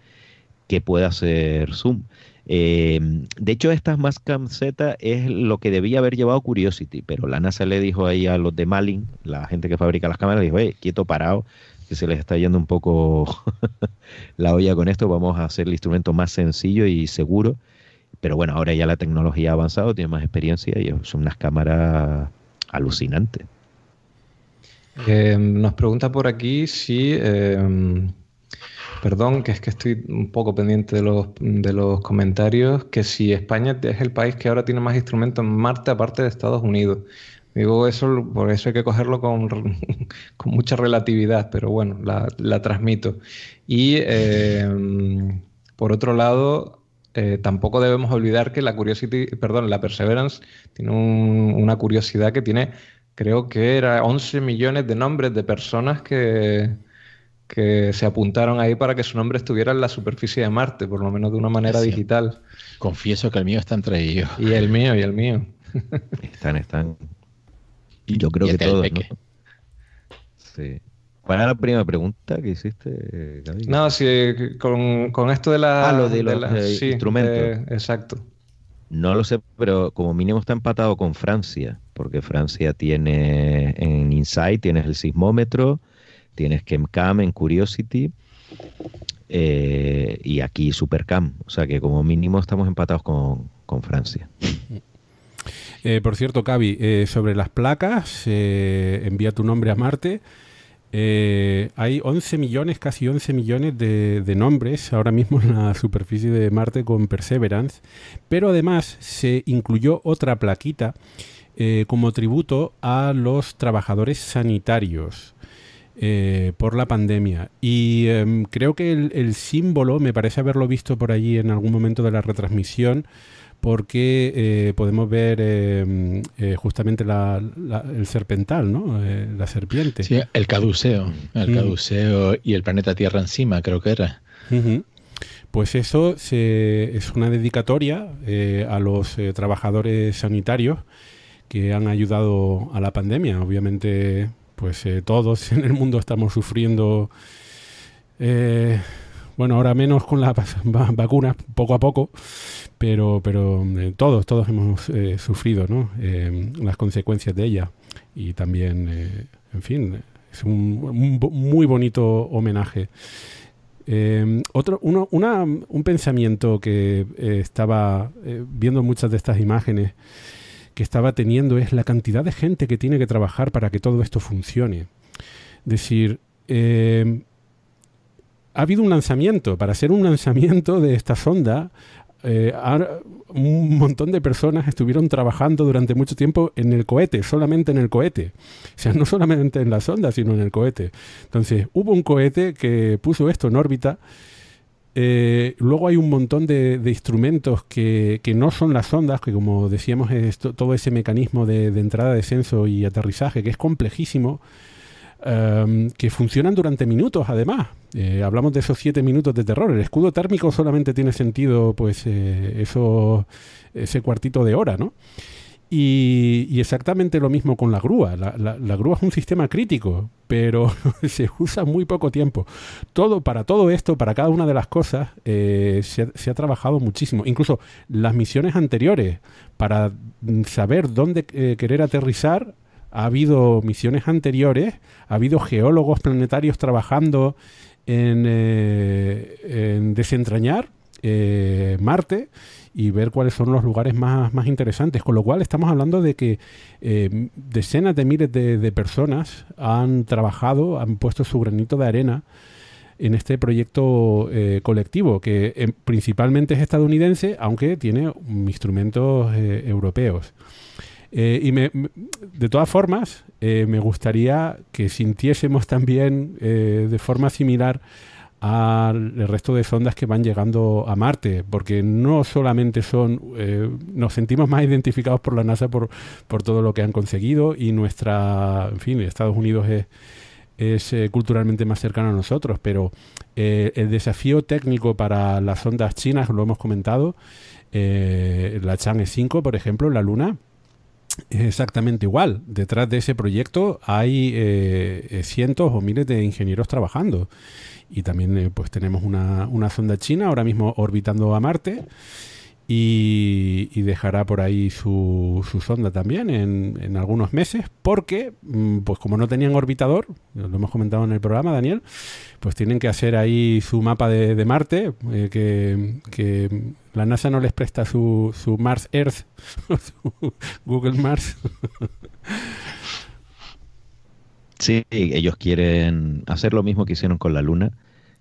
que 0.67 0.81
puede 0.81 1.05
hacer 1.05 1.73
zoom. 1.73 2.03
Eh, 2.47 2.99
de 3.37 3.51
hecho, 3.51 3.71
esta 3.71 3.97
Mastcam 3.97 4.47
Z 4.47 4.95
es 4.99 5.29
lo 5.29 5.57
que 5.57 5.69
debía 5.69 5.99
haber 5.99 6.15
llevado 6.15 6.41
Curiosity, 6.41 7.01
pero 7.01 7.27
la 7.27 7.39
NASA 7.39 7.65
le 7.65 7.79
dijo 7.79 8.05
ahí 8.05 8.25
a 8.25 8.37
los 8.37 8.55
de 8.55 8.65
Malin, 8.65 9.07
la 9.23 9.47
gente 9.47 9.69
que 9.69 9.77
fabrica 9.77 10.07
las 10.07 10.17
cámaras, 10.17 10.41
dijo, 10.41 10.57
quieto 10.79 11.05
parado, 11.05 11.45
que 11.89 11.95
se 11.95 12.07
les 12.07 12.19
está 12.19 12.37
yendo 12.37 12.57
un 12.57 12.65
poco 12.65 13.43
la 14.37 14.53
olla 14.53 14.75
con 14.75 14.87
esto, 14.87 15.07
vamos 15.07 15.37
a 15.37 15.45
hacer 15.45 15.67
el 15.67 15.73
instrumento 15.73 16.13
más 16.13 16.31
sencillo 16.31 16.85
y 16.85 17.07
seguro 17.07 17.57
pero 18.19 18.35
bueno, 18.35 18.53
ahora 18.53 18.73
ya 18.73 18.85
la 18.85 18.97
tecnología 18.97 19.51
ha 19.51 19.53
avanzado, 19.53 19.93
tiene 19.93 20.09
más 20.09 20.23
experiencia 20.23 20.73
y 20.79 20.93
son 21.03 21.21
unas 21.21 21.37
cámaras 21.37 22.29
alucinantes. 22.71 23.45
Eh, 25.05 25.37
nos 25.39 25.73
pregunta 25.73 26.11
por 26.11 26.27
aquí 26.27 26.65
si, 26.65 27.13
eh, 27.13 28.09
perdón, 29.03 29.43
que 29.43 29.51
es 29.51 29.61
que 29.61 29.69
estoy 29.69 30.03
un 30.07 30.31
poco 30.31 30.55
pendiente 30.55 30.95
de 30.95 31.03
los, 31.03 31.27
de 31.39 31.71
los 31.73 32.01
comentarios, 32.01 32.85
que 32.85 33.03
si 33.03 33.31
España 33.31 33.77
es 33.81 34.01
el 34.01 34.11
país 34.11 34.35
que 34.35 34.49
ahora 34.49 34.65
tiene 34.65 34.81
más 34.81 34.95
instrumentos 34.95 35.45
en 35.45 35.51
Marte 35.51 35.91
aparte 35.91 36.23
de 36.23 36.29
Estados 36.29 36.63
Unidos. 36.63 36.99
Digo 37.53 37.87
eso, 37.87 38.27
por 38.33 38.51
eso 38.51 38.69
hay 38.69 38.73
que 38.73 38.83
cogerlo 38.83 39.19
con, 39.19 39.47
con 40.37 40.51
mucha 40.53 40.75
relatividad, 40.75 41.49
pero 41.51 41.69
bueno, 41.69 41.99
la, 42.03 42.27
la 42.37 42.61
transmito. 42.61 43.17
Y 43.67 43.95
eh, 43.97 44.67
por 45.75 45.91
otro 45.91 46.13
lado, 46.13 46.76
eh, 47.17 47.39
tampoco 47.39 47.81
debemos 47.81 48.11
olvidar 48.11 48.53
que 48.53 48.61
la 48.61 48.75
Curiosity, 48.75 49.25
perdón, 49.37 49.71
la 49.71 49.81
Perseverance 49.81 50.39
tiene 50.73 50.91
una 50.91 51.75
curiosidad 51.75 52.31
que 52.31 52.43
tiene, 52.43 52.73
creo 53.15 53.49
que 53.49 53.75
era 53.75 54.03
11 54.03 54.39
millones 54.39 54.85
de 54.85 54.93
nombres 54.93 55.33
de 55.33 55.43
personas 55.43 56.03
que, 56.03 56.77
que 57.47 57.91
se 57.91 58.05
apuntaron 58.05 58.59
ahí 58.59 58.75
para 58.75 58.93
que 58.93 59.01
su 59.01 59.17
nombre 59.17 59.39
estuviera 59.39 59.71
en 59.71 59.81
la 59.81 59.89
superficie 59.89 60.43
de 60.43 60.51
Marte, 60.51 60.87
por 60.87 61.03
lo 61.03 61.09
menos 61.09 61.31
de 61.31 61.39
una 61.39 61.49
manera 61.49 61.81
digital. 61.81 62.43
Confieso 62.77 63.31
que 63.31 63.39
el 63.39 63.45
mío 63.45 63.57
está 63.57 63.73
entre 63.73 63.99
ellos. 63.99 64.29
Y 64.37 64.53
el 64.53 64.69
mío, 64.69 64.93
y 64.93 65.01
el 65.01 65.13
mío. 65.13 65.43
están, 66.21 66.55
están. 66.57 66.97
Y 68.05 68.19
yo 68.19 68.29
creo 68.29 68.47
que 68.47 68.59
todos. 68.59 68.87
Sí. 70.37 70.79
¿Cuál 71.27 71.39
era 71.39 71.47
la 71.49 71.55
primera 71.55 71.83
pregunta 71.83 72.41
que 72.41 72.51
hiciste, 72.51 73.41
Gaby? 73.43 73.65
No, 73.65 73.89
sí, 73.89 74.33
con, 74.59 75.29
esto 75.29 75.51
de 75.51 75.59
la... 75.59 75.89
Ah, 75.89 75.91
lo 75.91 76.07
de 76.07 76.23
los 76.23 76.81
eh, 76.81 76.91
instrumentos. 76.91 77.69
exacto. 77.69 78.17
No 78.89 79.13
lo 79.13 79.25
sé, 79.25 79.41
pero 79.57 79.91
como 79.91 80.13
mínimo 80.13 80.39
está 80.39 80.53
empatado 80.53 80.95
con 80.95 81.13
Francia, 81.13 81.81
porque 81.93 82.21
Francia 82.21 82.71
tiene 82.71 83.75
en 83.77 84.13
Insight, 84.13 84.61
tienes 84.61 84.85
el 84.85 84.95
sismómetro, 84.95 85.81
tienes 86.33 86.63
ChemCam 86.63 87.19
en 87.19 87.33
Curiosity 87.33 88.09
eh, 89.27 90.21
y 90.23 90.39
aquí 90.39 90.71
Supercam. 90.71 91.33
O 91.45 91.49
sea 91.49 91.67
que 91.67 91.81
como 91.81 92.05
mínimo 92.05 92.39
estamos 92.39 92.69
empatados 92.69 93.03
con, 93.03 93.49
Francia. 93.81 94.29
Eh, 95.83 96.01
por 96.01 96.15
cierto, 96.15 96.43
Cavi, 96.43 97.05
sobre 97.05 97.35
las 97.35 97.49
placas, 97.49 98.23
envía 98.25 99.31
tu 99.31 99.43
nombre 99.43 99.71
a 99.71 99.75
Marte. 99.75 100.21
Eh, 100.93 101.69
hay 101.75 101.99
11 102.03 102.37
millones, 102.37 102.79
casi 102.79 103.07
11 103.07 103.33
millones 103.33 103.77
de, 103.77 104.33
nombres 104.35 104.93
ahora 104.93 105.11
mismo 105.11 105.41
en 105.41 105.55
la 105.55 105.73
superficie 105.73 106.31
de 106.31 106.49
Marte 106.49 106.83
con 106.85 107.07
Perseverance, 107.07 107.81
pero 108.29 108.49
además 108.49 108.97
se 108.99 109.43
incluyó 109.45 110.01
otra 110.03 110.37
plaquita 110.37 110.93
eh, 111.57 111.85
como 111.87 112.11
tributo 112.11 112.73
a 112.81 113.13
los 113.15 113.55
trabajadores 113.57 114.17
sanitarios. 114.17 115.33
eh, 115.99 116.53
por 116.57 116.75
la 116.75 116.85
pandemia. 116.85 117.49
Y 117.59 118.05
em, 118.07 118.43
creo 118.45 118.75
que 118.75 118.91
el, 118.91 119.33
símbolo, 119.33 119.99
me 119.99 120.13
parece 120.13 120.41
haberlo 120.41 120.67
visto 120.67 120.95
por 120.97 121.11
allí 121.11 121.39
en 121.39 121.49
algún 121.49 121.71
momento 121.71 122.03
de 122.03 122.11
la 122.11 122.21
retransmisión, 122.21 123.07
porque 123.61 124.31
eh, 124.35 124.73
podemos 124.75 125.09
ver 125.09 125.41
em, 125.41 126.21
justamente 126.55 127.03
el 127.03 128.05
serpental, 128.05 128.71
¿no? 128.71 128.99
la 128.99 129.47
serpiente. 129.47 130.03
Sí, 130.03 130.19
el 130.33 130.47
caduceo, 130.47 131.11
el 131.33 131.51
mm. 131.51 131.55
caduceo 131.55 132.35
y 132.43 132.53
el 132.53 132.63
planeta 132.63 132.95
Tierra 132.95 133.19
encima, 133.19 133.61
creo 133.61 133.81
que 133.81 133.91
era. 133.91 134.21
Pues 135.51 135.75
eso 135.75 136.15
es 136.19 137.11
una 137.15 137.29
dedicatoria 137.29 138.09
eh, 138.25 138.67
a 138.69 138.79
los 138.79 139.17
eh, 139.17 139.33
trabajadores 139.33 140.17
sanitarios 140.17 140.79
que 141.47 141.73
han 141.73 141.87
ayudado 141.87 142.69
a 142.73 142.81
la 142.81 142.91
pandemia. 142.91 143.41
Obviamente, 143.41 144.29
pues 144.55 144.85
eh, 144.85 145.01
todos 145.01 145.51
en 145.51 145.63
el 145.63 145.73
mundo 145.73 145.99
estamos 145.99 146.33
sufriendo, 146.33 147.09
bueno, 148.19 149.55
ahora 149.55 149.73
menos 149.73 150.03
con 150.03 150.21
las 150.21 150.35
vacunas, 150.63 151.35
poco 151.55 151.73
a 151.73 151.79
poco, 151.79 152.11
pero, 152.77 153.21
pero 153.23 153.65
todos, 153.95 154.25
todos 154.25 154.49
hemos 154.49 154.91
sufrido 155.17 155.65
las 156.61 156.77
consecuencias 156.77 157.35
de 157.35 157.43
ella. 157.43 157.71
Y 158.15 158.33
también, 158.33 159.27
en 159.53 159.61
fin, 159.61 160.01
es 160.31 160.43
un 160.43 161.19
muy 161.19 161.65
bonito 161.65 162.05
homenaje. 162.05 162.89
Em, 163.89 164.43
otro, 164.51 164.79
un 164.81 165.83
pensamiento 165.85 166.59
que 166.59 167.05
eh, 167.17 167.39
estaba 167.39 168.11
eh, 168.25 168.43
viendo 168.45 168.83
muchas 168.83 169.09
de 169.09 169.15
estas 169.15 169.39
imágenes 169.39 169.93
que 170.73 170.83
estaba 170.83 171.13
teniendo 171.13 171.57
es 171.57 171.71
la 171.71 171.85
cantidad 171.85 172.23
de 172.23 172.33
gente 172.33 172.67
que 172.67 172.77
tiene 172.77 172.99
que 172.99 173.07
trabajar 173.07 173.53
para 173.53 173.69
que 173.69 173.79
todo 173.79 174.01
esto 174.01 174.19
funcione. 174.19 174.87
Decir, 175.63 176.19
em, 176.49 177.23
ha 178.53 178.61
habido 178.61 178.83
un 178.83 178.89
lanzamiento. 178.89 179.57
Para 179.57 179.71
hacer 179.71 179.91
un 179.91 180.03
lanzamiento 180.03 180.81
de 180.81 180.93
esta 180.93 181.15
sonda 181.15 181.71
eh, 182.23 182.53
un 183.29 183.77
montón 183.77 184.11
de 184.11 184.21
personas 184.21 184.67
estuvieron 184.67 185.07
trabajando 185.09 185.65
durante 185.65 185.95
mucho 185.95 186.15
tiempo 186.15 186.51
en 186.55 186.73
el 186.73 186.85
cohete, 186.85 187.23
solamente 187.23 187.71
en 187.71 187.77
el 187.77 187.89
cohete. 187.89 188.31
O 188.35 188.79
sea, 188.79 188.93
no 188.93 189.05
solamente 189.05 189.61
en 189.61 189.69
la 189.69 189.81
sonda, 189.81 190.11
sino 190.11 190.33
en 190.33 190.41
el 190.41 190.51
cohete. 190.51 190.91
Entonces, 191.25 191.67
hubo 191.73 191.91
un 191.91 192.03
cohete 192.03 192.53
que 192.53 192.99
puso 193.01 193.29
esto 193.29 193.47
en 193.47 193.55
órbita. 193.55 193.99
Eh, 194.95 195.55
luego 195.59 195.87
hay 195.87 195.95
un 195.95 196.09
montón 196.09 196.47
de, 196.47 196.81
instrumentos 196.85 197.63
que, 197.63 198.19
no 198.35 198.49
son 198.49 198.73
las 198.73 198.87
sondas, 198.87 199.21
que 199.21 199.31
como 199.31 199.69
decíamos 199.69 200.09
es 200.11 200.39
todo 200.39 200.73
ese 200.73 200.89
mecanismo 200.89 201.45
de 201.45 201.67
entrada, 201.67 202.15
descenso 202.15 202.65
y 202.65 202.83
aterrizaje, 202.83 203.43
que 203.43 203.51
es 203.51 203.57
complejísimo 203.57 204.41
Em, 205.23 205.89
que 205.89 206.11
funcionan 206.11 206.53
durante 206.53 206.85
minutos 206.85 207.27
además. 207.27 207.67
Eh, 207.95 208.21
hablamos 208.23 208.53
de 208.53 208.59
esos 208.59 208.77
siete 208.77 209.01
minutos 209.01 209.33
de 209.33 209.43
terror. 209.43 209.71
El 209.71 209.79
escudo 209.79 210.11
térmico 210.11 210.51
solamente 210.51 210.93
tiene 210.93 211.11
sentido 211.11 211.73
pues 211.73 212.03
eh, 212.05 212.61
eso, 212.61 213.25
ese 213.73 214.01
cuartito 214.01 214.43
de 214.43 214.53
hora, 214.53 214.77
¿no? 214.77 214.93
Y, 215.69 216.59
exactamente 216.59 217.19
lo 217.19 217.29
mismo 217.29 217.57
con 217.57 217.71
la 217.71 217.79
grúa. 217.79 218.15
La, 218.15 218.75
grúa 218.77 218.95
es 218.95 219.03
un 219.03 219.11
sistema 219.11 219.47
crítico, 219.47 220.09
pero 220.27 220.71
se 221.03 221.29
usa 221.39 221.65
muy 221.65 221.85
poco 221.85 222.11
tiempo. 222.11 222.45
Todo, 222.93 223.21
para 223.21 223.43
todo 223.43 223.71
esto, 223.71 223.97
para 223.97 224.13
cada 224.13 224.29
una 224.29 224.45
de 224.45 224.53
las 224.53 224.67
cosas, 224.67 225.09
eh, 225.25 225.81
se, 225.83 226.09
se, 226.13 226.29
ha 226.29 226.35
trabajado 226.35 226.79
muchísimo. 226.79 227.23
Incluso 227.25 227.59
las 227.89 228.13
misiones 228.13 228.55
anteriores, 228.55 229.19
para 229.57 229.91
saber 230.45 230.93
dónde 230.93 231.25
querer 231.25 231.81
aterrizar, 231.81 232.53
ha 232.91 233.05
habido 233.05 233.61
misiones 233.63 234.07
anteriores, 234.07 234.75
ha 235.07 235.15
habido 235.15 235.39
geólogos 235.39 235.99
planetarios 235.99 236.57
trabajando 236.57 237.35
en, 237.85 238.25
eh, 238.27 239.79
desentrañar 239.93 240.69
eh, 241.01 241.77
Marte 241.79 242.29
y 242.73 242.91
ver 242.91 243.11
cuáles 243.11 243.33
son 243.33 243.51
los 243.51 243.63
lugares 243.63 243.93
más, 243.93 244.31
interesantes. 244.45 245.01
Con 245.01 245.15
lo 245.15 245.23
cual 245.23 245.41
estamos 245.41 245.69
hablando 245.69 246.01
de 246.01 246.15
que 246.15 246.39
eh, 246.81 247.29
decenas 247.35 247.95
de 247.95 248.05
miles 248.05 248.31
de, 248.31 248.71
personas 248.71 249.45
han 249.57 250.05
trabajado, 250.05 250.79
han 250.79 250.97
puesto 250.97 251.23
su 251.23 251.39
granito 251.39 251.77
de 251.77 251.87
arena 251.87 252.23
en 252.99 253.13
este 253.13 253.37
proyecto 253.37 254.27
colectivo, 254.63 255.19
que 255.21 255.73
principalmente 255.85 256.55
es 256.55 256.61
estadounidense, 256.61 257.35
aunque 257.39 257.77
tiene 257.77 258.11
instrumentos 258.27 259.35
europeos. 259.35 260.33
Eh, 261.11 261.39
y 261.41 261.51
de 261.51 262.49
todas 262.49 262.69
formas, 262.69 263.23
eh, 263.39 263.65
me 263.67 263.79
gustaría 263.79 264.57
que 264.71 264.89
sintiésemos 264.89 265.67
también 265.67 266.37
eh, 266.41 266.87
de 266.89 266.99
forma 266.99 267.29
similar 267.29 267.81
al 268.39 269.27
resto 269.27 269.55
de 269.55 269.63
sondas 269.63 269.95
que 269.95 270.05
van 270.05 270.23
llegando 270.23 270.85
a 270.87 270.95
Marte, 270.95 271.43
porque 271.49 271.81
no 271.81 272.23
solamente 272.23 272.83
son, 272.83 273.19
nos 273.95 274.13
sentimos 274.13 274.47
más 274.47 274.63
identificados 274.63 275.19
por 275.21 275.33
la 275.33 275.43
NASA 275.43 275.69
por, 275.69 275.89
por, 276.27 276.43
todo 276.43 276.61
lo 276.61 276.71
que 276.71 276.83
han 276.83 276.91
conseguido 276.91 277.55
y 277.55 277.71
nuestra, 277.71 278.69
en 278.71 278.79
fin, 278.79 279.01
Estados 279.01 279.35
Unidos 279.35 279.67
es, 279.67 279.87
es 280.59 281.09
culturalmente 281.09 281.65
más 281.65 281.79
cercano 281.79 282.09
a 282.09 282.13
nosotros, 282.13 282.59
pero 282.61 282.91
el 283.35 283.89
desafío 283.89 284.43
técnico 284.43 284.95
para 284.95 285.41
las 285.41 285.61
sondas 285.61 285.95
chinas, 285.95 286.29
lo 286.29 286.43
hemos 286.43 286.59
comentado, 286.59 287.15
la 287.71 288.77
Chang'e 288.77 289.07
5, 289.07 289.41
por 289.41 289.55
ejemplo, 289.55 289.89
la 289.89 290.03
Luna, 290.03 290.37
es 291.29 291.41
exactamente 291.41 292.05
igual. 292.05 292.41
Detrás 292.45 292.89
de 292.89 292.97
ese 292.97 293.15
proyecto 293.15 293.79
hay 293.83 294.31
eh, 294.33 295.07
eh, 295.09 295.23
cientos 295.23 295.71
o 295.73 295.81
miles 295.81 296.07
de 296.07 296.23
ingenieros 296.23 296.67
trabajando. 296.67 297.29
Y 297.89 298.03
también 298.03 298.37
eh, 298.37 298.49
pues 298.53 298.69
tenemos 298.69 299.03
una, 299.03 299.47
una, 299.47 299.69
sonda 299.69 299.97
china 299.97 300.27
ahora 300.27 300.43
mismo 300.43 300.73
orbitando 300.77 301.35
a 301.35 301.39
Marte 301.39 301.85
y, 302.69 303.81
dejará 303.81 304.25
por 304.25 304.41
ahí 304.41 304.69
su, 304.69 305.45
su 305.49 305.61
sonda 305.61 305.91
también 305.91 306.29
en, 306.29 306.77
en, 306.81 306.97
algunos 306.97 307.31
meses 307.31 307.65
porque 307.81 308.33
mm, 308.41 308.79
pues 308.79 308.99
como 308.99 309.15
no 309.15 309.29
tenían 309.29 309.55
orbitador, 309.55 310.07
lo 310.33 310.47
hemos 310.47 310.69
comentado 310.69 311.05
en 311.05 311.13
el 311.13 311.21
programa 311.21 311.53
Daniel, 311.53 311.81
pues 312.41 312.55
tienen 312.55 312.79
que 312.79 312.89
hacer 312.89 313.15
ahí 313.15 313.61
su 313.61 313.81
mapa 313.81 314.09
de, 314.09 314.35
de 314.35 314.45
Marte 314.45 314.93
que, 315.31 316.01
que 316.11 316.73
la 316.93 317.05
NASA 317.05 317.29
no 317.29 317.39
les 317.39 317.53
presta 317.53 317.85
su, 317.85 318.35
su 318.37 318.57
Mars 318.57 318.89
Earth, 318.91 319.25
su 319.69 320.33
Google 320.65 321.01
Mars. 321.01 321.37
sí, 324.59 324.83
ellos 324.89 325.37
quieren 325.37 326.23
hacer 326.27 326.53
lo 326.53 326.63
mismo 326.63 326.85
que 326.85 326.93
hicieron 326.93 327.17
con 327.17 327.33
la 327.33 327.41
Luna, 327.41 327.71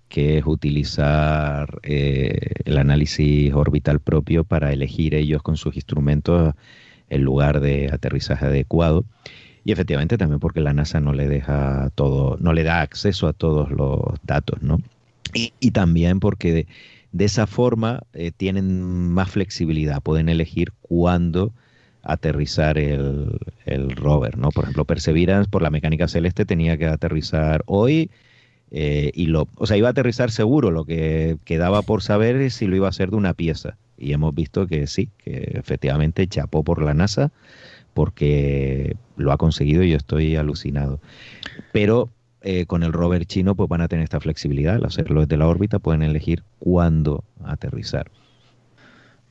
que 0.09 0.37
es 0.37 0.45
utilizar 0.45 1.79
eh, 1.83 2.37
el 2.65 2.77
análisis 2.77 3.53
orbital 3.53 3.99
propio 3.99 4.43
para 4.43 4.71
elegir 4.71 5.15
ellos 5.15 5.41
con 5.41 5.57
sus 5.57 5.75
instrumentos 5.75 6.53
el 7.09 7.21
lugar 7.21 7.59
de 7.59 7.89
aterrizaje 7.91 8.45
adecuado. 8.45 9.05
Y 9.63 9.71
efectivamente 9.71 10.17
también 10.17 10.39
porque 10.39 10.61
la 10.61 10.73
NASA 10.73 10.99
no 11.01 11.13
le 11.13 11.27
deja 11.27 11.89
todo, 11.95 12.37
no 12.39 12.53
le 12.53 12.63
da 12.63 12.81
acceso 12.81 13.27
a 13.27 13.33
todos 13.33 13.69
los 13.71 14.01
datos, 14.23 14.61
¿no? 14.61 14.79
Y, 15.33 15.53
y 15.59 15.71
también 15.71 16.19
porque 16.21 16.65
de 17.11 17.25
esa 17.25 17.47
forma 17.47 18.03
eh, 18.13 18.31
tienen 18.31 19.11
más 19.11 19.31
flexibilidad, 19.31 20.01
pueden 20.01 20.29
elegir 20.29 20.71
cuándo 20.81 21.51
aterrizar 22.03 22.77
el, 22.77 23.39
rover, 23.95 24.37
¿no? 24.37 24.49
Por 24.49 24.63
ejemplo, 24.63 24.85
Perseverance 24.85 25.49
por 25.49 25.61
la 25.61 25.69
mecánica 25.69 26.07
celeste 26.07 26.45
tenía 26.45 26.77
que 26.77 26.85
aterrizar 26.85 27.63
hoy 27.65 28.09
eh, 28.71 29.11
y 29.13 29.27
lo, 29.27 29.47
o 29.55 29.65
sea, 29.65 29.77
iba 29.77 29.87
a 29.87 29.91
aterrizar 29.91 30.31
seguro, 30.31 30.71
lo 30.71 30.85
que 30.85 31.37
quedaba 31.45 31.81
por 31.81 32.01
saber 32.01 32.35
es 32.37 32.53
si 32.53 32.67
lo 32.67 32.75
iba 32.75 32.87
a 32.87 32.89
hacer 32.89 33.11
de 33.11 33.15
una 33.15 33.33
pieza. 33.33 33.77
Y 33.97 34.13
hemos 34.13 34.35
visto 34.35 34.67
que 34.67 34.87
sí, 34.87 35.09
que 35.17 35.51
efectivamente 35.55 36.27
chapó 36.27 36.63
por 36.63 36.81
la 36.81 36.93
NASA 36.93 37.31
porque 37.93 38.95
lo 39.15 39.31
ha 39.31 39.37
conseguido 39.37 39.81
y 39.83 39.89
yo 39.89 39.97
estoy 39.97 40.35
alucinado. 40.35 40.99
Pero 41.71 42.09
eh, 42.41 42.67
con 42.67 42.83
el 42.83 42.93
rover 42.93 43.25
chino 43.25 43.55
pues 43.55 43.67
van 43.67 43.81
a 43.81 43.87
tener 43.87 44.03
esta 44.03 44.19
flexibilidad, 44.19 44.75
al 44.75 44.85
hacerlo 44.85 45.21
desde 45.21 45.37
la 45.37 45.47
órbita 45.47 45.79
pueden 45.79 46.03
elegir 46.03 46.43
cuándo 46.59 47.23
aterrizar. 47.43 48.11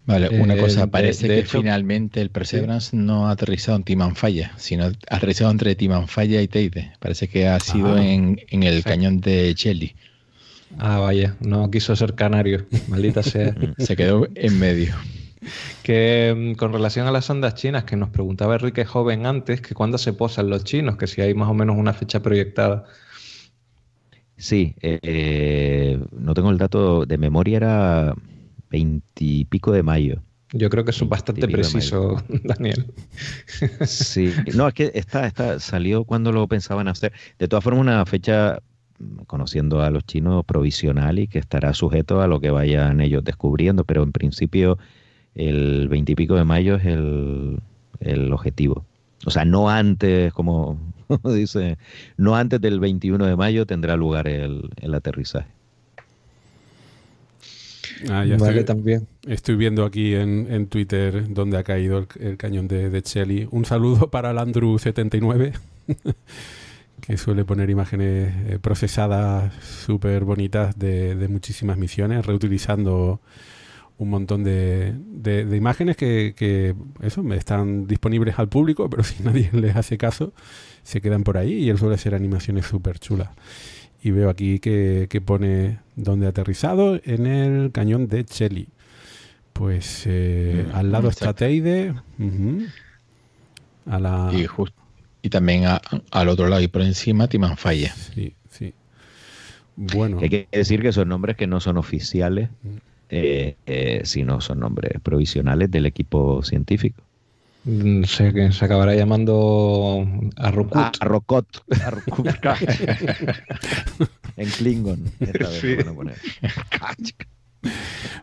Vale, 0.06 0.40
una 0.40 0.54
eh, 0.54 0.60
cosa, 0.60 0.86
parece 0.86 1.26
que 1.26 1.44
finalmente 1.44 2.20
el 2.20 2.30
Perseverance 2.30 2.96
no 2.96 3.26
ha 3.26 3.32
aterrizado 3.32 3.76
en 3.76 3.82
Timanfaya, 3.82 4.52
sino 4.56 4.84
ha 4.84 4.92
aterrizado 5.10 5.50
entre 5.50 5.74
Timanfaya 5.74 6.40
y 6.42 6.48
Teide. 6.48 6.92
Parece 7.00 7.26
que 7.28 7.48
ha 7.48 7.58
sido 7.58 7.96
ah, 7.96 8.04
en, 8.04 8.38
el 8.50 8.84
cañón 8.84 9.20
de 9.20 9.52
Chelly. 9.56 9.96
Ah, 10.78 11.00
vaya, 11.00 11.36
no 11.40 11.68
quiso 11.72 11.96
ser 11.96 12.14
canario, 12.14 12.66
maldita 12.86 13.24
sea. 13.24 13.52
Se 13.78 13.96
quedó 13.96 14.28
en 14.36 14.58
medio. 14.60 14.94
Que 15.82 16.34
mm, 16.36 16.56
con 16.56 16.72
relación 16.72 17.08
a 17.08 17.10
las 17.10 17.28
ondas 17.28 17.56
chinas, 17.56 17.82
que 17.82 17.96
nos 17.96 18.10
preguntaba 18.10 18.54
Enrique 18.54 18.84
Joven 18.84 19.26
antes, 19.26 19.60
que 19.60 19.74
cuándo 19.74 19.98
se 19.98 20.12
posan 20.12 20.50
los 20.50 20.62
chinos, 20.62 20.96
que 20.96 21.08
si 21.08 21.20
hay 21.20 21.34
más 21.34 21.48
o 21.48 21.54
menos 21.54 21.76
una 21.76 21.92
fecha 21.92 22.22
proyectada. 22.22 22.84
Sí, 24.36 24.76
eh, 24.82 25.98
no 26.12 26.34
tengo 26.34 26.50
el 26.50 26.58
dato 26.58 27.06
de 27.06 27.18
memoria, 27.18 27.56
era 27.56 28.14
veintipico 28.70 29.72
de 29.72 29.82
mayo. 29.82 30.22
Yo 30.52 30.70
creo 30.70 30.84
que 30.84 30.92
eso 30.92 31.04
es 31.04 31.10
bastante 31.10 31.48
preciso, 31.48 32.22
Daniel. 32.44 32.86
Sí, 33.84 34.32
no, 34.54 34.68
es 34.68 34.74
que 34.74 34.90
está, 34.94 35.26
está, 35.26 35.58
salió 35.58 36.04
cuando 36.04 36.30
lo 36.32 36.46
pensaban 36.46 36.86
hacer. 36.88 37.12
De 37.38 37.48
todas 37.48 37.64
formas, 37.64 37.82
una 37.82 38.06
fecha, 38.06 38.60
mm, 38.98 39.24
conociendo 39.26 39.82
a 39.82 39.90
los 39.90 40.04
chinos, 40.04 40.44
provisional 40.44 41.18
y 41.18 41.26
que 41.26 41.40
estará 41.40 41.74
sujeto 41.74 42.20
a 42.22 42.28
lo 42.28 42.40
que 42.40 42.50
vayan 42.50 43.00
ellos 43.00 43.24
descubriendo, 43.24 43.84
pero 43.84 44.04
en 44.04 44.12
principio 44.12 44.78
el 45.34 45.88
veintipico 45.88 46.36
de 46.36 46.44
mayo 46.44 46.76
es 46.76 46.86
el, 46.86 47.60
el 48.00 48.32
objetivo. 48.32 48.84
O 49.24 49.30
sea, 49.30 49.44
no 49.44 49.68
antes, 49.68 50.32
como 50.32 50.78
dice, 51.24 51.76
no 52.16 52.36
antes 52.36 52.60
del 52.60 52.78
21 52.78 53.26
de 53.26 53.36
mayo 53.36 53.66
tendrá 53.66 53.96
lugar 53.96 54.28
el, 54.28 54.70
el 54.80 54.94
aterrizaje. 54.94 55.55
Ah, 58.10 58.24
ya 58.24 58.36
vale, 58.36 58.60
estoy, 58.60 58.64
también. 58.64 59.08
Estoy 59.26 59.56
viendo 59.56 59.84
aquí 59.84 60.14
en, 60.14 60.46
en 60.50 60.66
Twitter 60.66 61.32
donde 61.32 61.58
ha 61.58 61.64
caído 61.64 62.06
el, 62.20 62.36
cañón 62.36 62.68
de, 62.68 62.90
de 62.90 63.02
Chelly. 63.02 63.48
Un 63.50 63.64
saludo 63.64 64.10
para 64.10 64.30
el 64.30 64.38
Andrew79, 64.38 65.52
que 67.00 67.16
suele 67.16 67.44
poner 67.44 67.70
imágenes 67.70 68.34
eh, 68.46 68.58
procesadas 68.60 69.52
súper 69.62 70.24
bonitas 70.24 70.78
de, 70.78 71.14
de, 71.14 71.28
muchísimas 71.28 71.78
misiones, 71.78 72.26
reutilizando 72.26 73.20
un 73.98 74.10
montón 74.10 74.44
de, 74.44 74.92
de 75.08 75.56
imágenes 75.56 75.96
que, 75.96 76.34
que, 76.36 76.74
eso 77.00 77.24
están 77.32 77.86
disponibles 77.86 78.38
al 78.38 78.48
público, 78.48 78.90
pero 78.90 79.02
si 79.04 79.22
nadie 79.22 79.48
les 79.52 79.74
hace 79.74 79.96
caso, 79.96 80.34
se 80.82 81.00
quedan 81.00 81.24
por 81.24 81.38
ahí 81.38 81.54
y 81.54 81.70
él 81.70 81.78
suele 81.78 81.94
hacer 81.94 82.14
animaciones 82.14 82.66
súper 82.66 82.98
chulas. 82.98 83.30
Y 84.06 84.12
veo 84.12 84.30
aquí 84.30 84.60
que, 84.60 85.20
pone 85.26 85.80
donde 85.96 86.28
aterrizado 86.28 87.00
en 87.02 87.26
el 87.26 87.72
cañón 87.72 88.06
de 88.06 88.24
Chelly. 88.24 88.68
Pues 89.52 90.04
eh, 90.06 90.64
mm, 90.64 90.76
al 90.76 90.92
lado 90.92 91.08
está 91.08 91.32
Teide. 91.32 91.92
a 93.84 93.98
la... 93.98 94.30
y, 95.22 95.28
también 95.28 95.64
al 95.64 96.28
otro 96.28 96.46
lado 96.46 96.62
y 96.62 96.68
por 96.68 96.82
encima 96.82 97.26
Timanfaya. 97.26 97.92
Sí, 97.96 98.36
sí. 98.48 98.74
Bueno. 99.74 100.20
Hay 100.22 100.30
que 100.30 100.48
decir 100.52 100.82
que 100.82 100.92
son 100.92 101.08
nombres 101.08 101.36
que 101.36 101.48
no 101.48 101.58
son 101.58 101.76
oficiales, 101.76 102.50
mm. 102.62 102.76
eh, 103.08 103.56
eh, 103.66 104.02
sino 104.04 104.40
son 104.40 104.60
nombres 104.60 105.00
provisionales 105.02 105.68
del 105.68 105.84
equipo 105.84 106.44
científico. 106.44 107.02
Se, 108.04 108.52
se 108.52 108.64
acabará 108.64 108.94
llamando 108.94 110.06
Arrokut. 110.36 110.96
Arrokot. 111.00 111.64
en 114.36 114.48
Klingon. 114.50 115.02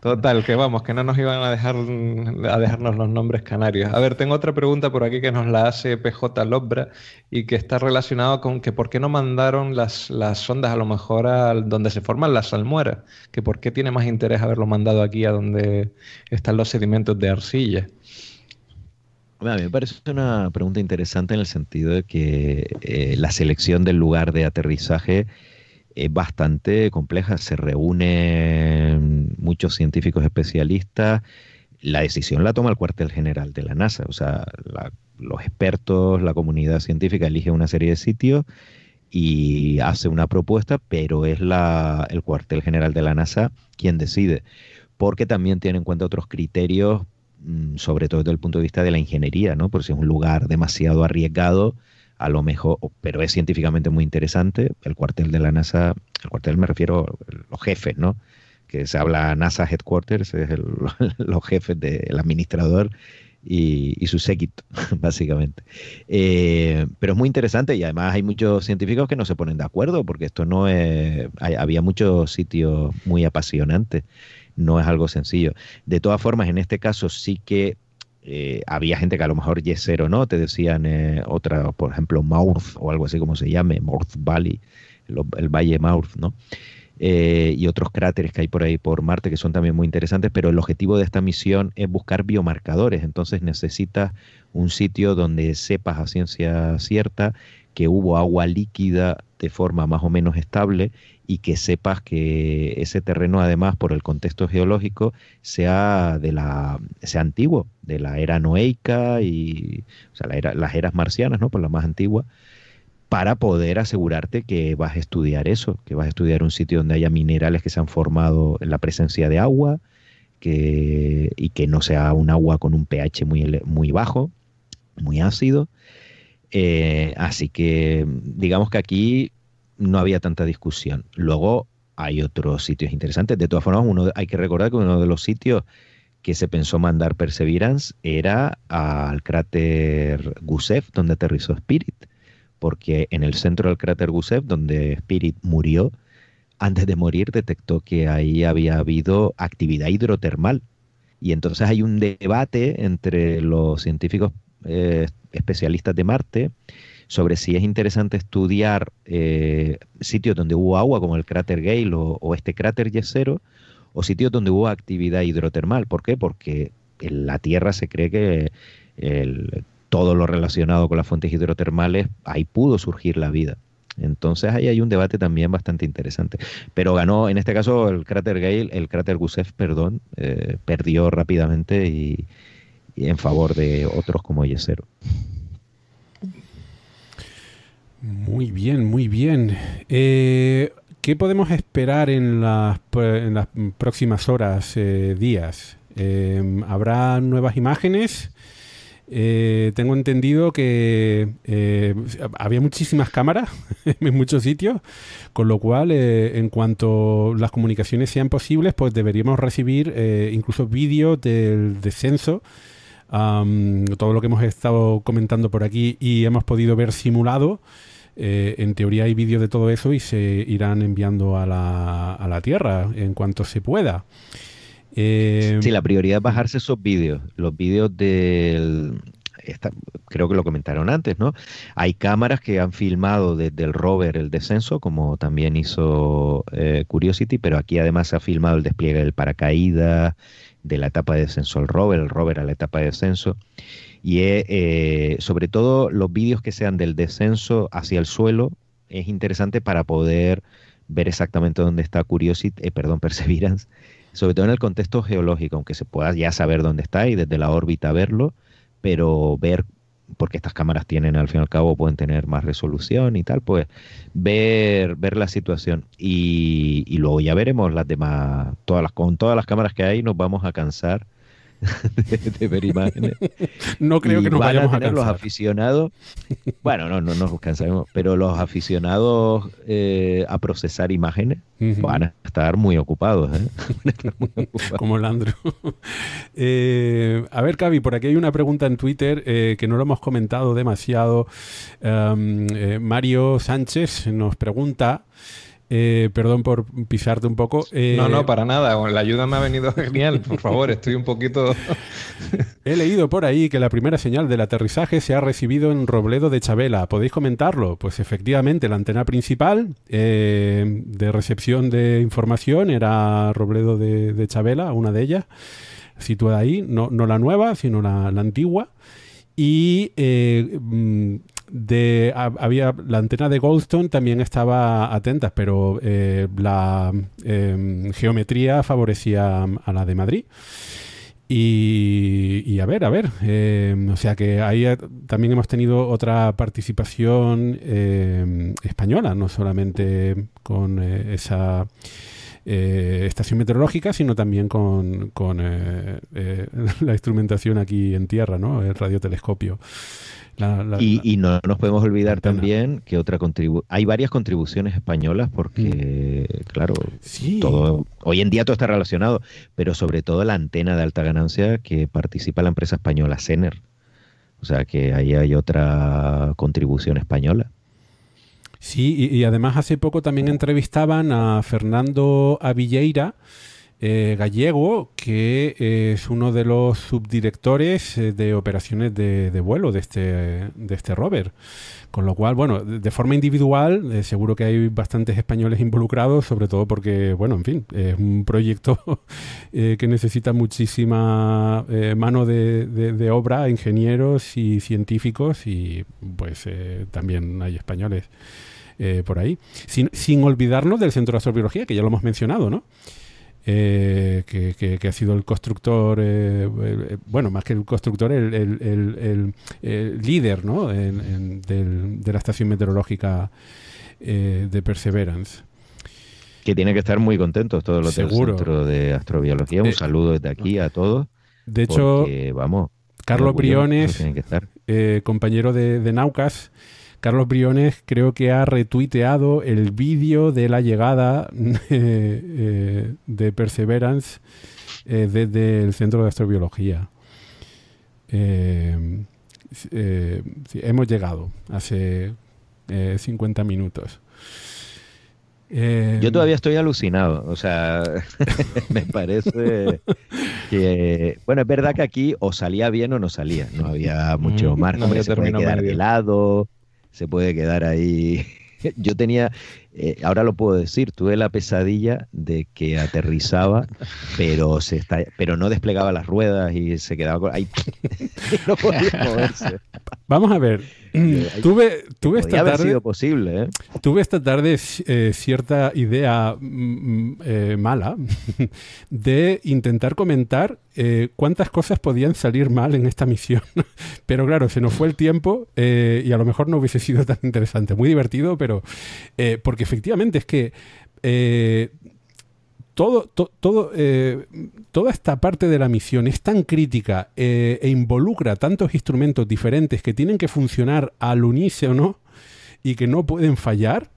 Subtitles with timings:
[0.00, 3.92] Total, que vamos, que no nos iban a dejar a dejarnos los nombres canarios.
[3.92, 6.88] A ver, tengo otra pregunta por aquí que nos la hace PJ Lobra
[7.30, 10.86] y que está relacionado con que por qué no mandaron las, las sondas a lo
[10.86, 13.00] mejor a donde se forman las salmueras,
[13.30, 15.92] que por qué tiene más interés haberlo mandado aquí a donde
[16.30, 17.86] están los sedimentos de arcilla.
[19.46, 23.84] A mí me parece una pregunta interesante en el sentido de que eh, la selección
[23.84, 25.26] del lugar de aterrizaje
[25.94, 27.36] es bastante compleja.
[27.38, 31.22] Se reúnen muchos científicos especialistas.
[31.80, 34.04] La decisión la toma el cuartel general de la NASA.
[34.08, 34.46] O sea,
[35.18, 38.44] los expertos, la comunidad científica elige una serie de sitios
[39.10, 44.42] y hace una propuesta, pero es la, el cuartel general de la NASA quien decide,
[44.96, 47.02] porque también tiene en cuenta otros criterios
[47.76, 49.68] sobre todo desde el punto de vista de la ingeniería, ¿no?
[49.68, 51.74] Por si es un lugar demasiado arriesgado,
[52.18, 54.72] a lo mejor, pero es científicamente muy interesante.
[54.82, 58.16] El cuartel de la NASA, el cuartel me refiero a los jefes, ¿no?
[58.66, 60.64] Que se habla NASA Headquarters, es el,
[61.18, 62.90] los jefes del administrador
[63.44, 64.64] y, y, su séquito,
[65.00, 65.64] básicamente.
[66.08, 69.64] Eh, pero es muy interesante y además hay muchos científicos que no se ponen de
[69.64, 71.28] acuerdo porque esto no es.
[71.58, 74.04] había muchos sitios muy apasionantes
[74.56, 75.52] no es algo sencillo.
[75.86, 77.76] De todas formas, en este caso sí que
[78.26, 82.22] eh, había gente que a lo mejor Yesero no, te decían eh, otra, por ejemplo,
[82.22, 84.60] Mouth o algo así como se llame, Mouth Valley,
[85.08, 86.32] el, Valle Mouth, ¿no?
[86.98, 90.30] Eh, y otros cráteres que hay por ahí por Marte que son también muy interesantes,
[90.32, 94.12] pero el objetivo de esta misión es buscar biomarcadores, entonces necesitas
[94.52, 97.34] un sitio donde sepas a ciencia cierta
[97.74, 100.90] que hubo agua líquida de forma más o menos estable
[101.26, 105.12] y que sepas que ese terreno además por el contexto geológico
[105.42, 111.40] sea de la sea antiguo de la era noeica y o sea, las eras marcianas
[111.40, 112.24] no por la más antigua
[113.08, 116.94] para poder asegurarte que vas a estudiar eso que vas a estudiar un sitio donde
[116.94, 119.78] haya minerales que se han formado en la presencia de agua
[120.40, 124.30] que, y que no sea un agua con un pH muy, muy bajo
[125.00, 125.68] muy ácido.
[126.50, 129.32] Eh, así que digamos que aquí
[129.78, 131.04] no había tanta discusión.
[131.14, 133.38] Luego hay otros sitios interesantes.
[133.38, 135.62] De todas formas, uno, hay que recordar que uno de los sitios
[136.22, 142.06] que se pensó mandar Perseverance era al cráter Gusev, donde aterrizó Spirit,
[142.58, 145.92] porque en el centro del cráter Gusev, donde Spirit murió,
[146.58, 150.62] antes de morir detectó que ahí había habido actividad hidrotermal.
[151.20, 154.32] Y entonces hay un debate entre los científicos
[154.64, 156.50] eh, especialistas de Marte
[157.14, 162.34] sobre si es interesante estudiar eh, sitios donde hubo agua, como el cráter Gale o,
[162.34, 163.40] este cráter Yesero,
[163.92, 165.86] o sitios donde hubo actividad hidrotermal.
[165.86, 166.16] ¿Por qué?
[166.16, 168.50] Porque en la Tierra se cree que
[169.90, 173.58] todo lo relacionado con las fuentes hidrotermales, ahí pudo surgir la vida.
[173.96, 176.38] Entonces ahí hay un debate también bastante interesante.
[176.74, 181.86] Pero ganó, en este caso, el cráter Gale, el cráter Gusev, perdón, eh, perdió rápidamente
[181.86, 182.26] y,
[182.96, 184.84] en favor de otros como Yesero.
[188.04, 189.56] Muy bien, muy bien.
[189.88, 193.48] Eh, ¿Qué podemos esperar en las, en las
[193.78, 195.78] próximas horas, eh, días?
[195.96, 198.30] Em, ¿Habrá nuevas imágenes?
[199.06, 201.94] eh, tengo entendido que eh,
[202.38, 203.48] había muchísimas cámaras
[204.00, 204.82] en muchos sitios,
[205.32, 209.94] con lo cual, en cuanto las comunicaciones sean posibles, pues deberíamos recibir
[210.30, 212.42] incluso vídeos del descenso.
[213.08, 217.60] todo lo que hemos estado comentando por aquí y hemos podido ver simulado.
[218.16, 222.40] En teoría hay vídeos de todo eso y se irán enviando a la, a la
[222.40, 224.04] Tierra en cuanto se pueda.
[224.96, 229.00] Eh, sí, la prioridad es bajarse esos vídeos, los vídeos del...
[230.06, 231.34] creo que lo comentaron antes, ¿no?
[231.74, 237.38] Hay cámaras que han filmado desde el rover el descenso, como también hizo eh, Curiosity,
[237.38, 240.14] pero aquí además se ha filmado el despliegue del paracaídas,
[240.62, 243.36] de la etapa de descenso al rover, el rover a la etapa de descenso.
[244.04, 248.52] Y eh, sobre todo los vídeos que sean del descenso hacia el suelo
[248.88, 250.44] es interesante para poder
[250.86, 253.66] ver exactamente dónde está Curiosity, perdón, Perseverance
[254.14, 257.36] sobre todo en el contexto geológico, aunque se pueda ya saber dónde está y desde
[257.36, 258.32] la órbita verlo,
[258.80, 259.64] pero ver,
[260.16, 263.40] porque estas cámaras tienen al fin y al cabo, pueden tener más resolución y tal,
[263.40, 263.66] pues
[264.14, 265.84] ver, ver la situación.
[265.98, 270.02] Y, y luego ya veremos las demás, todas las, con todas las cámaras que hay
[270.02, 271.06] nos vamos a cansar
[272.38, 273.12] de, ver imágenes.
[273.78, 275.92] No creo que nos van vayamos a tener los aficionados.
[276.62, 281.38] Bueno, no, no nos cansaremos, pero los aficionados eh, a procesar imágenes
[281.80, 283.30] van a estar muy ocupados.
[283.34, 284.48] ¿eh?
[284.78, 285.34] Como el Andrew.
[286.36, 290.00] Eh, a ver, Cavi, por aquí hay una pregunta en Twitter que no lo hemos
[290.00, 291.28] comentado demasiado.
[291.80, 295.04] Mario Sánchez nos pregunta.
[295.70, 297.66] Eh, perdón por pisarte un poco.
[297.72, 298.76] Eh, no, no, para nada.
[298.90, 300.20] La ayuda me ha venido genial.
[300.20, 301.54] Por favor, estoy un poquito.
[302.64, 306.30] He leído por ahí que la primera señal del aterrizaje se ha recibido en Robledo
[306.30, 306.86] de Chabela.
[306.88, 307.76] ¿Podéis comentarlo?
[307.76, 314.92] Pues efectivamente, la antena principal eh, de recepción de información era Robledo de, Chabela, una
[314.92, 315.24] de ellas,
[315.98, 318.68] situada ahí, no, la nueva, sino la, antigua.
[319.36, 321.16] Y mm,
[321.54, 329.44] de había la antena de Goldstone también estaba atenta, pero eh, la em, geometría favorecía
[329.44, 330.24] a la de Madrid.
[331.28, 334.66] Y, a ver, a ver, em, o sea que ahí
[335.06, 341.66] también hemos tenido otra participación em, española, no solamente con eh, esa
[342.44, 345.38] eh, estación meteorológica, sino también con, con
[346.80, 348.62] la instrumentación aquí en tierra, ¿no?
[348.62, 349.58] el radiotelescopio
[350.80, 356.52] y, no nos podemos olvidar también que otra contribu hay varias contribuciones españolas porque, mm.
[356.52, 356.74] claro,
[357.40, 359.20] todo hoy en día todo está relacionado,
[359.54, 363.62] pero sobre todo la antena de alta ganancia que participa la empresa española Cener.
[364.40, 367.50] O sea que ahí hay otra contribución española.
[368.64, 373.14] Sí, y, además hace poco también entrevistaban a Fernando Avilleira,
[373.78, 380.00] eh, gallego, que es uno de los subdirectores eh, de operaciones de, vuelo de este,
[380.54, 381.32] de este rover.
[381.90, 386.48] Con lo cual, bueno, de forma individual, eh, seguro que hay bastantes españoles involucrados, sobre
[386.48, 389.02] todo porque, bueno, en fin, es un proyecto
[389.52, 391.66] que necesita muchísima
[391.96, 395.84] mano de, obra, ingenieros y científicos, y
[396.16, 396.48] pues
[396.90, 398.08] también hay españoles
[399.04, 399.38] por ahí.
[399.66, 402.64] Sin, sin olvidarnos del Centro de Astrobiología, que ya lo hemos mencionado, ¿no?
[403.46, 410.44] Eh, que, ha sido el constructor, eh, eh, bueno, más que el constructor, el, líder
[410.46, 410.68] ¿no?
[410.68, 413.30] de la estación meteorológica
[414.00, 415.42] de Perseverance.
[416.42, 419.62] Que tiene que estar muy contentos todos los del Centro de Astrobiología.
[419.62, 421.06] Un saludo desde aquí a todos.
[421.44, 422.70] De hecho, vamos,
[423.04, 424.02] Carlos Briones,
[425.02, 426.50] compañero de, de Naucas,
[427.04, 431.28] Carlos Briones creo que ha retuiteado el vídeo de la llegada
[431.68, 434.20] eh, de Perseverance
[434.86, 436.88] eh, desde el Centro de Astrobiología.
[438.08, 439.02] Eh,
[440.54, 442.14] hemos llegado hace
[442.96, 444.00] 50 minutos.
[445.50, 447.82] Yo todavía estoy alucinado, o sea,
[448.70, 449.82] me parece
[450.48, 454.56] que, bueno, es verdad que aquí o salía bien o no salía, no había mucho
[454.56, 456.48] mm, margen, no se puede quedar de lado,
[456.94, 458.24] se puede quedar ahí.
[458.76, 459.32] Yo tenía,
[459.76, 463.66] eh, ahora lo puedo decir, tuve la pesadilla de que aterrizaba,
[464.16, 467.48] pero se está, pero no desplegaba las ruedas y se quedaba ahí.
[468.46, 469.58] no podía moverse.
[470.06, 470.62] Vamos a ver.
[471.42, 472.62] tuve, tuve esta tarde.
[472.62, 473.48] sido posible, ¿eh?
[473.80, 474.56] Tuve esta tarde
[474.86, 477.96] eh, cierta idea mm, mm, mala
[478.90, 480.58] de intentar comentar
[481.14, 483.42] cuántas cosas podían salir mal en esta misión.
[484.06, 487.18] pero claro, se nos fue el tiempo y a lo mejor no hubiese sido tan
[487.22, 487.76] interesante.
[487.76, 488.62] Muy divertido, pero
[489.44, 490.52] porque efectivamente es que
[492.74, 493.08] todo,
[493.40, 494.26] todo, eh,
[494.72, 499.82] toda esta parte de la misión es tan crítica eh, e involucra tantos instrumentos diferentes
[499.82, 501.98] que tienen que funcionar al unísono
[502.62, 503.90] y que no pueden fallar,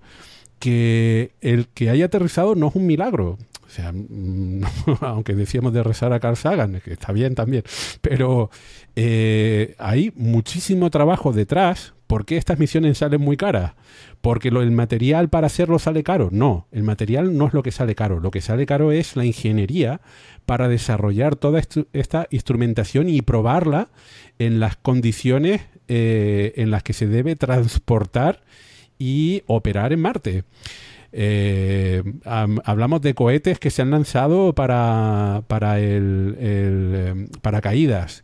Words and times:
que 0.60 1.32
el 1.42 1.68
que 1.68 1.90
haya 1.90 2.06
aterrizado 2.06 2.56
no 2.56 2.68
es 2.68 2.76
un 2.76 2.86
milagro. 2.86 3.38
O 3.66 3.70
sea, 3.70 3.94
aunque 5.02 5.34
decíamos 5.34 5.74
de 5.74 5.84
rezar 5.84 6.14
a 6.14 6.20
Carl 6.20 6.38
Sagan, 6.38 6.82
que 6.84 6.94
está 6.94 7.12
bien 7.12 7.34
también, 7.34 7.64
pero 8.02 8.52
eh, 8.96 9.76
hay 9.80 10.12
muchísimo 10.16 10.90
trabajo 10.92 11.34
detrás. 11.34 11.94
¿Por 12.08 12.26
qué 12.26 12.38
estas 12.38 12.58
misiones 12.58 12.98
salen 12.98 13.22
muy 13.22 13.38
caras? 13.38 13.74
Porque 14.22 14.50
lo, 14.50 14.62
el 14.62 14.72
material 14.72 15.30
para 15.30 15.48
hacerlo 15.48 15.78
sale 15.78 16.04
caro. 16.04 16.30
No, 16.32 16.68
el 16.72 16.84
material 16.84 17.38
no 17.38 17.48
es 17.48 17.54
lo 17.54 17.64
que 17.64 17.72
sale 17.72 17.96
caro. 17.96 18.20
Lo 18.20 18.32
que 18.32 18.42
sale 18.42 18.66
caro 18.66 18.94
es 18.94 19.16
la 19.16 19.26
ingeniería 19.26 20.00
para 20.46 20.70
desarrollar 20.70 21.36
toda 21.36 21.62
esta 21.94 22.28
instrumentación 22.32 23.10
y 23.10 23.22
probarla 23.22 23.90
en 24.40 24.62
las 24.62 24.78
condiciones 24.78 25.62
eh, 25.90 26.54
en 26.56 26.72
las 26.72 26.84
que 26.84 26.94
se 26.94 27.08
debe 27.08 27.36
transportar 27.36 28.42
y 28.98 29.44
operar 29.46 29.92
en 29.92 30.02
Marte. 30.02 30.44
Eh, 31.12 32.04
hablamos 32.26 33.02
de 33.02 33.14
cohetes 33.14 33.60
que 33.60 33.70
se 33.70 33.82
han 33.82 33.92
lanzado 33.92 34.54
para, 34.54 35.44
para, 35.48 35.80
el, 35.80 36.36
em, 36.40 37.28
para 37.42 37.62
caídas. 37.62 38.24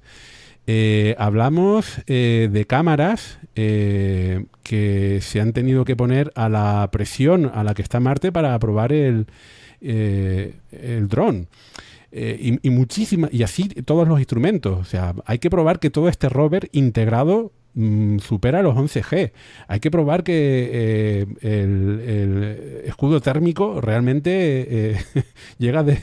Eh, 0.65 1.15
hablamos 1.17 2.01
eh, 2.07 2.49
de 2.51 2.65
cámaras 2.65 3.39
que 3.53 5.19
se 5.21 5.41
han 5.41 5.53
tenido 5.53 5.85
que 5.85 5.95
poner 5.95 6.31
a 6.35 6.49
la 6.49 6.89
presión 6.91 7.51
a 7.53 7.63
la 7.63 7.73
que 7.73 7.81
está 7.81 7.99
Marte 7.99 8.31
para 8.31 8.57
probar 8.57 8.91
el, 8.91 9.27
el 9.81 11.07
dron. 11.07 11.47
y, 12.11 12.67
y, 12.67 12.69
muchísimas, 12.71 13.31
y 13.33 13.43
así 13.43 13.67
todos 13.67 14.07
los 14.07 14.19
instrumentos. 14.19 14.79
O 14.79 14.85
sea, 14.85 15.13
hay 15.25 15.37
que 15.37 15.49
probar 15.49 15.79
que 15.79 15.89
todo 15.91 16.09
este 16.09 16.29
rover 16.29 16.69
integrado 16.71 17.51
Mm, 17.75 18.19
supera 18.19 18.61
los 18.61 18.75
11G. 18.75 19.31
Hay 19.67 19.79
que 19.79 19.89
probar 19.89 20.23
que 20.23 20.69
eh, 20.71 21.25
el, 21.41 22.83
escudo 22.85 23.19
térmico 23.19 23.81
realmente 23.81 24.91
eh, 24.91 24.97
llega 25.57 25.83
de, 25.83 25.99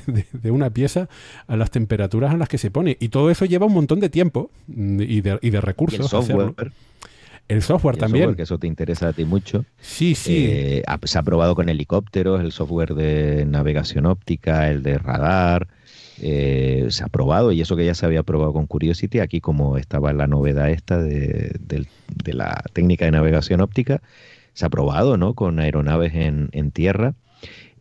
una 0.51 0.70
pieza 0.70 1.09
a 1.47 1.56
las 1.56 1.70
temperaturas 1.70 2.34
a 2.34 2.36
las 2.36 2.48
que 2.48 2.59
se 2.59 2.70
pone. 2.70 2.97
Y 2.98 3.09
todo 3.09 3.30
eso 3.30 3.44
lleva 3.44 3.66
un 3.66 3.74
montón 3.74 4.01
de 4.01 4.09
tiempo 4.09 4.51
mm, 4.66 5.01
y 5.02 5.20
de, 5.20 5.60
recursos. 5.60 6.01
el 6.01 6.09
software. 6.09 6.72
El 7.47 7.62
software 7.62 7.97
también. 7.97 8.36
que 8.36 8.42
eso 8.42 8.59
te 8.59 8.68
interesa 8.68 9.09
a 9.09 9.12
ti 9.12 9.24
mucho. 9.24 9.64
Sí, 9.80 10.14
sí. 10.14 10.47
Eh, 10.48 10.84
se 11.02 11.18
ha 11.18 11.22
probado 11.22 11.56
con 11.56 11.68
helicópteros, 11.68 12.40
el 12.40 12.52
software 12.52 12.94
de 12.94 13.44
navegación 13.44 14.06
óptica, 14.06 14.70
el 14.70 14.84
de 14.84 14.98
radar. 14.98 15.66
Eh, 16.22 16.86
se 16.90 17.02
ha 17.02 17.09
probado 17.09 17.51
y 17.51 17.62
eso 17.62 17.76
que 17.76 17.86
ya 17.86 17.94
se 17.94 18.05
había 18.05 18.22
probado 18.22 18.52
con 18.52 18.66
Curiosity, 18.66 19.20
aquí 19.20 19.40
como 19.40 19.78
estaba 19.78 20.12
la 20.12 20.26
novedad 20.26 20.68
esta 20.68 21.01
de, 21.01 21.59
la 22.26 22.62
técnica 22.74 23.06
de 23.06 23.12
navegación 23.12 23.62
óptica, 23.62 24.02
se 24.52 24.66
ha 24.66 24.68
probado 24.68 25.16
¿no? 25.16 25.34
con 25.34 25.59
aeronaves 25.59 26.12
en, 26.14 26.70
tierra. 26.72 27.14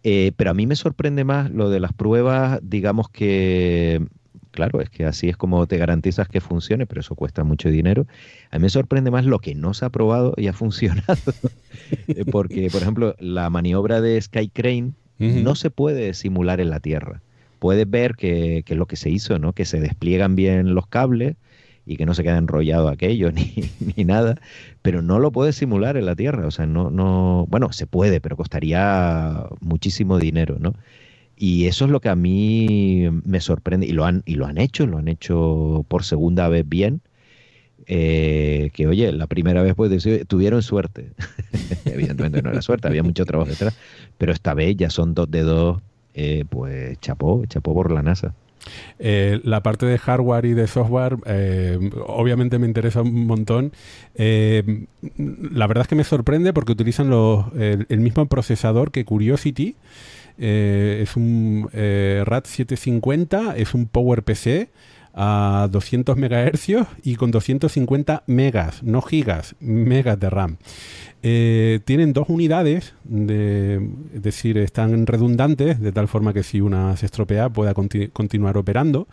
Eh, 0.03 0.31
pero 0.37 0.51
a 0.51 0.53
mí 0.53 0.65
me 0.67 0.77
sorprende 0.77 1.25
más 1.25 1.51
lo 1.51 1.69
de 1.69 1.81
las 1.81 1.91
pruebas, 1.91 2.59
digamos 2.63 3.09
que, 3.09 4.05
claro, 4.51 4.79
es 4.79 4.89
que 4.89 5.03
así 5.05 5.27
es 5.27 5.35
como 5.35 5.67
te 5.67 5.77
garantizas 5.77 6.29
que 6.29 6.39
funcione, 6.39 6.85
pero 6.85 7.01
eso 7.01 7.15
cuesta 7.15 7.43
mucho 7.43 7.69
dinero. 7.69 8.07
A 8.51 8.57
mí 8.57 8.63
me 8.63 8.69
sorprende 8.69 9.11
más 9.11 9.25
lo 9.25 9.39
que 9.39 9.53
no 9.53 9.73
se 9.73 9.83
ha 9.83 9.89
probado 9.89 10.33
y 10.37 10.47
ha 10.47 10.53
funcionado. 10.53 11.33
Eh, 12.07 12.23
porque, 12.31 12.69
por 12.71 12.81
ejemplo, 12.81 13.15
la 13.19 13.49
maniobra 13.49 13.99
de 13.99 14.21
Sky 14.21 14.47
Crane 14.47 14.93
no 15.17 15.55
se 15.55 15.69
puede 15.69 16.13
simular 16.13 16.61
en 16.61 16.69
la 16.69 16.79
Tierra 16.79 17.21
puedes 17.60 17.90
ver 17.90 18.15
que, 18.15 18.64
es 18.65 18.77
lo 18.77 18.88
que 18.88 18.95
se 18.95 19.10
hizo, 19.10 19.38
¿no? 19.40 19.53
Que 19.53 19.65
se 19.65 19.80
despliegan 19.80 20.36
bien 20.36 20.73
los 20.73 20.88
cables 20.88 21.36
y 21.86 21.98
que 21.98 22.06
no 22.06 22.14
se 22.14 22.23
queda 22.23 22.38
enrollado 22.38 22.88
aquello 22.88 23.31
ni, 23.34 23.53
ni, 23.95 24.06
nada, 24.06 24.40
pero 24.81 25.02
no 25.02 25.19
lo 25.19 25.31
puedes 25.31 25.56
simular 25.56 25.98
en 25.98 26.06
la 26.06 26.15
Tierra, 26.15 26.48
o 26.48 26.52
sea, 26.52 26.65
no, 26.65 26.90
no, 26.90 27.45
bueno, 27.49 27.72
se 27.73 27.88
puede, 27.88 28.22
pero 28.22 28.38
costaría 28.38 29.45
muchísimo 29.60 30.19
dinero, 30.19 30.57
¿no? 30.60 30.73
Y 31.36 31.68
eso 31.68 31.86
es 31.86 31.91
lo 31.91 32.02
que 32.02 32.10
a 32.10 32.15
mí 32.15 33.07
me 33.23 33.40
sorprende, 33.40 33.88
y 33.88 33.91
lo 33.91 34.06
han, 34.06 34.23
y 34.26 34.36
lo 34.36 34.45
han 34.45 34.57
hecho, 34.57 34.86
lo 34.86 34.98
han 34.98 35.07
hecho 35.07 35.86
por 35.88 36.03
segunda 36.03 36.49
vez 36.49 36.68
bien, 36.68 37.02
eh, 37.88 38.69
que 38.73 38.88
oye, 38.88 39.11
la 39.11 39.26
primera 39.26 39.64
vez 39.64 39.73
pues 39.73 40.06
tuvieron 40.27 40.61
suerte, 40.61 41.11
evidentemente 41.86 42.41
no 42.41 42.52
era 42.52 42.61
suerte, 42.61 42.88
había 42.88 43.03
mucho 43.03 43.26
trabajo 43.26 43.49
detrás, 43.49 43.76
pero 44.18 44.31
esta 44.31 44.53
vez 44.53 44.76
ya 44.77 44.90
son 44.90 45.14
dos 45.14 45.31
de 45.31 45.41
dos 45.41 45.81
eh, 46.14 46.45
pues 46.49 46.99
chapó, 46.99 47.44
chapó 47.45 47.73
por 47.73 47.91
la 47.91 48.02
NASA. 48.02 48.34
Eh, 48.99 49.40
la 49.44 49.64
parte 49.64 49.86
de 49.86 49.98
hardware 49.98 50.45
y 50.45 50.53
de 50.53 50.68
software 50.68 51.15
eh, 51.26 51.80
obviamente 52.06 52.60
me 52.60 52.68
interesa 52.68 53.02
un 53.02 53.26
montón. 53.26 53.72
la 54.15 55.68
verdad 55.68 55.84
es 55.84 55.88
que 55.88 55.95
me 55.95 56.03
sorprende 56.03 56.53
porque 56.53 56.73
utilizan 56.73 57.10
los, 57.10 57.45
el, 57.56 57.99
mismo 57.99 58.26
procesador 58.27 58.91
que 58.91 59.06
Curiosity. 59.06 59.76
es 60.38 61.15
un 61.15 61.69
RAD 61.72 62.44
750, 62.44 63.56
es 63.57 63.73
un 63.73 63.88
PowerPC 63.88 64.69
a 65.14 65.68
200 65.72 66.18
MHz 66.18 66.88
y 67.03 67.15
con 67.15 67.31
250 67.31 68.23
megas, 68.27 68.84
no 68.84 69.02
gigas, 69.02 69.56
megas 69.60 70.19
de 70.19 70.30
RAM. 70.30 70.57
Eh, 71.22 71.80
tienen 71.86 72.14
dos 72.14 72.30
unidades, 72.30 72.94
de, 73.03 73.76
es 74.14 74.22
decir, 74.22 74.57
están 74.57 75.06
redundantes, 75.06 75.80
de 75.80 75.91
tal 75.91 76.07
forma 76.07 76.34
que 76.34 76.44
si 76.44 76.61
una 76.61 76.95
se 76.95 77.06
estropea 77.06 77.49
pueda 77.49 77.73
continuar 77.73 78.57
operando. 78.57 79.07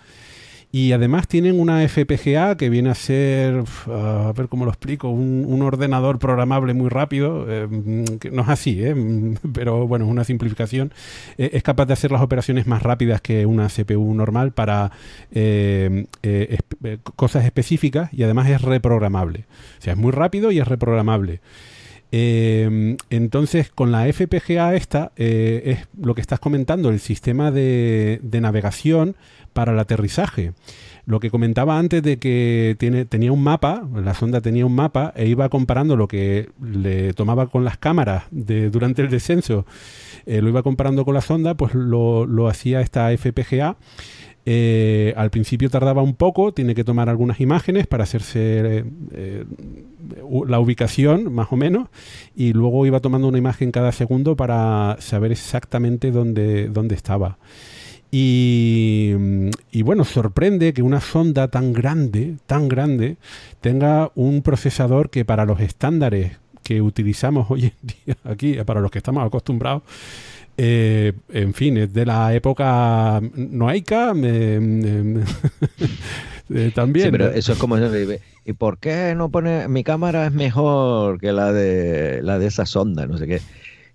Y 0.73 0.93
además 0.93 1.27
tienen 1.29 1.59
una 1.59 1.87
FPGA 1.89 2.57
que 2.57 2.69
viene 2.69 2.91
a 2.91 2.95
ser, 2.95 3.65
a 3.87 4.33
ver 4.37 4.49
cómo 4.49 4.65
lo 4.65 4.71
explico, 4.71 5.09
un, 5.09 5.63
ordenador 5.63 6.19
programable 6.19 6.75
muy 6.75 6.91
rápido, 6.91 7.47
eh, 7.49 8.05
que 8.21 8.31
no 8.31 8.43
es 8.43 8.49
así, 8.49 8.85
¿eh? 8.85 8.95
pero 9.55 9.87
bueno, 9.87 10.05
es 10.05 10.11
una 10.11 10.25
simplificación. 10.25 10.93
es 11.39 11.63
capaz 11.63 11.87
de 11.87 11.95
hacer 11.95 12.13
las 12.13 12.21
operaciones 12.21 12.67
más 12.67 12.83
rápidas 12.83 13.21
que 13.21 13.47
una 13.47 13.69
CPU 13.69 14.15
normal 14.15 14.53
para 14.53 14.93
cosas 17.17 17.45
específicas 17.45 18.13
y 18.13 18.23
además 18.23 18.49
es 18.51 18.61
reprogramable. 18.61 19.47
O 19.79 19.83
sea, 19.83 19.95
es 19.95 19.99
muy 19.99 20.13
rápido 20.13 20.51
y 20.51 20.59
es 20.59 20.69
reprogramable. 20.69 21.41
Eh, 22.13 22.97
entonces, 23.11 23.71
con 23.71 23.93
la 23.93 24.11
FPGA 24.13 24.75
esta, 24.75 25.13
eh, 25.17 25.63
es 25.65 25.89
lo 26.01 26.15
que 26.15 26.21
estás 26.21 26.41
comentando, 26.41 26.91
el 26.91 27.01
sistema 27.01 27.51
de, 27.51 28.21
navegación 28.41 29.17
para 29.53 29.73
el 29.73 29.79
aterrizaje. 29.79 30.53
Lo 31.07 31.21
que 31.21 31.31
comentaba 31.31 31.79
antes 31.79 32.03
de 32.03 32.19
que 32.19 32.77
tiene, 32.79 33.05
tenía 33.05 33.33
un 33.33 33.43
mapa, 33.43 33.89
la 33.95 34.15
sonda 34.15 34.41
tenía 34.41 34.67
un 34.67 34.75
mapa 34.75 35.13
e 35.17 35.27
iba 35.27 35.49
comparando 35.49 35.97
lo 35.97 36.09
que 36.09 36.51
le 36.61 37.13
tomaba 37.15 37.47
con 37.47 37.65
las 37.65 37.79
cámaras 37.79 38.25
de, 38.31 38.71
durante 38.71 39.03
el 39.03 39.09
descenso, 39.09 39.67
eh, 40.27 40.43
lo 40.43 40.49
iba 40.49 40.63
comparando 40.63 41.05
con 41.05 41.15
la 41.15 41.21
sonda, 41.21 41.55
pues 41.55 41.75
lo, 41.75 42.27
lo 42.27 42.49
hacía 42.49 42.81
esta 42.81 43.17
FPGA 43.17 43.77
eh, 44.49 45.13
al 45.17 45.31
principio 45.31 45.69
tardaba 45.69 46.03
un 46.03 46.15
poco, 46.15 46.55
tiene 46.55 46.77
que 46.77 46.85
tomar 46.85 47.09
algunas 47.09 47.41
imágenes 47.41 47.89
para 47.89 48.05
hacerse 48.05 48.85
eh, 49.11 49.45
la 50.47 50.61
ubicación, 50.61 51.35
más 51.35 51.49
o 51.51 51.57
menos, 51.57 51.89
y 52.37 52.53
luego 52.53 52.87
iba 52.87 53.01
tomando 53.01 53.27
una 53.27 53.39
imagen 53.39 53.73
cada 53.73 53.91
segundo 53.91 54.37
para 54.37 54.99
saber 55.01 55.33
exactamente 55.33 56.13
dónde, 56.13 56.69
dónde 56.69 56.95
estaba. 56.95 57.39
Y, 58.13 59.15
y, 59.73 59.83
bueno, 59.83 60.05
sorprende 60.05 60.73
que 60.73 60.83
una 60.83 61.01
sonda 61.01 61.49
tan 61.49 61.73
grande, 61.73 62.37
tan 62.47 62.69
grande, 62.69 63.17
tenga 63.61 64.13
un 64.15 64.43
procesador 64.43 65.11
que 65.11 65.25
para 65.25 65.45
los 65.45 65.59
estándares 65.59 66.39
que 66.63 66.83
utilizamos 66.83 67.51
hoy 67.51 67.65
en 67.65 67.73
día 67.83 68.17
aquí, 68.23 68.55
para 68.65 68.81
los 68.81 68.93
que 68.93 68.99
estamos 68.99 69.27
acostumbrados, 69.27 69.83
eh, 70.57 71.13
en 71.31 71.55
fin, 71.55 71.77
es 71.77 71.93
de 71.93 72.07
la 72.07 72.35
época 72.35 73.21
noaica. 73.35 74.13
eh, 74.17 75.23
también. 76.75 77.07
Sí, 77.07 77.11
pero 77.11 77.31
eso 77.31 77.53
es 77.53 77.59
como. 77.59 77.77
¿Y 77.79 78.53
por 78.53 78.79
qué 78.79 79.15
no 79.17 79.29
pone. 79.31 79.69
Mi 79.69 79.85
cámara 79.85 80.27
es 80.27 80.33
mejor 80.33 81.21
que 81.21 81.33
la 81.33 81.53
de, 81.53 82.23
la 82.23 82.39
de 82.39 82.47
esa 82.47 82.65
sonda? 82.65 83.07
No 83.07 83.19
sé 83.19 83.27
qué. 83.27 83.41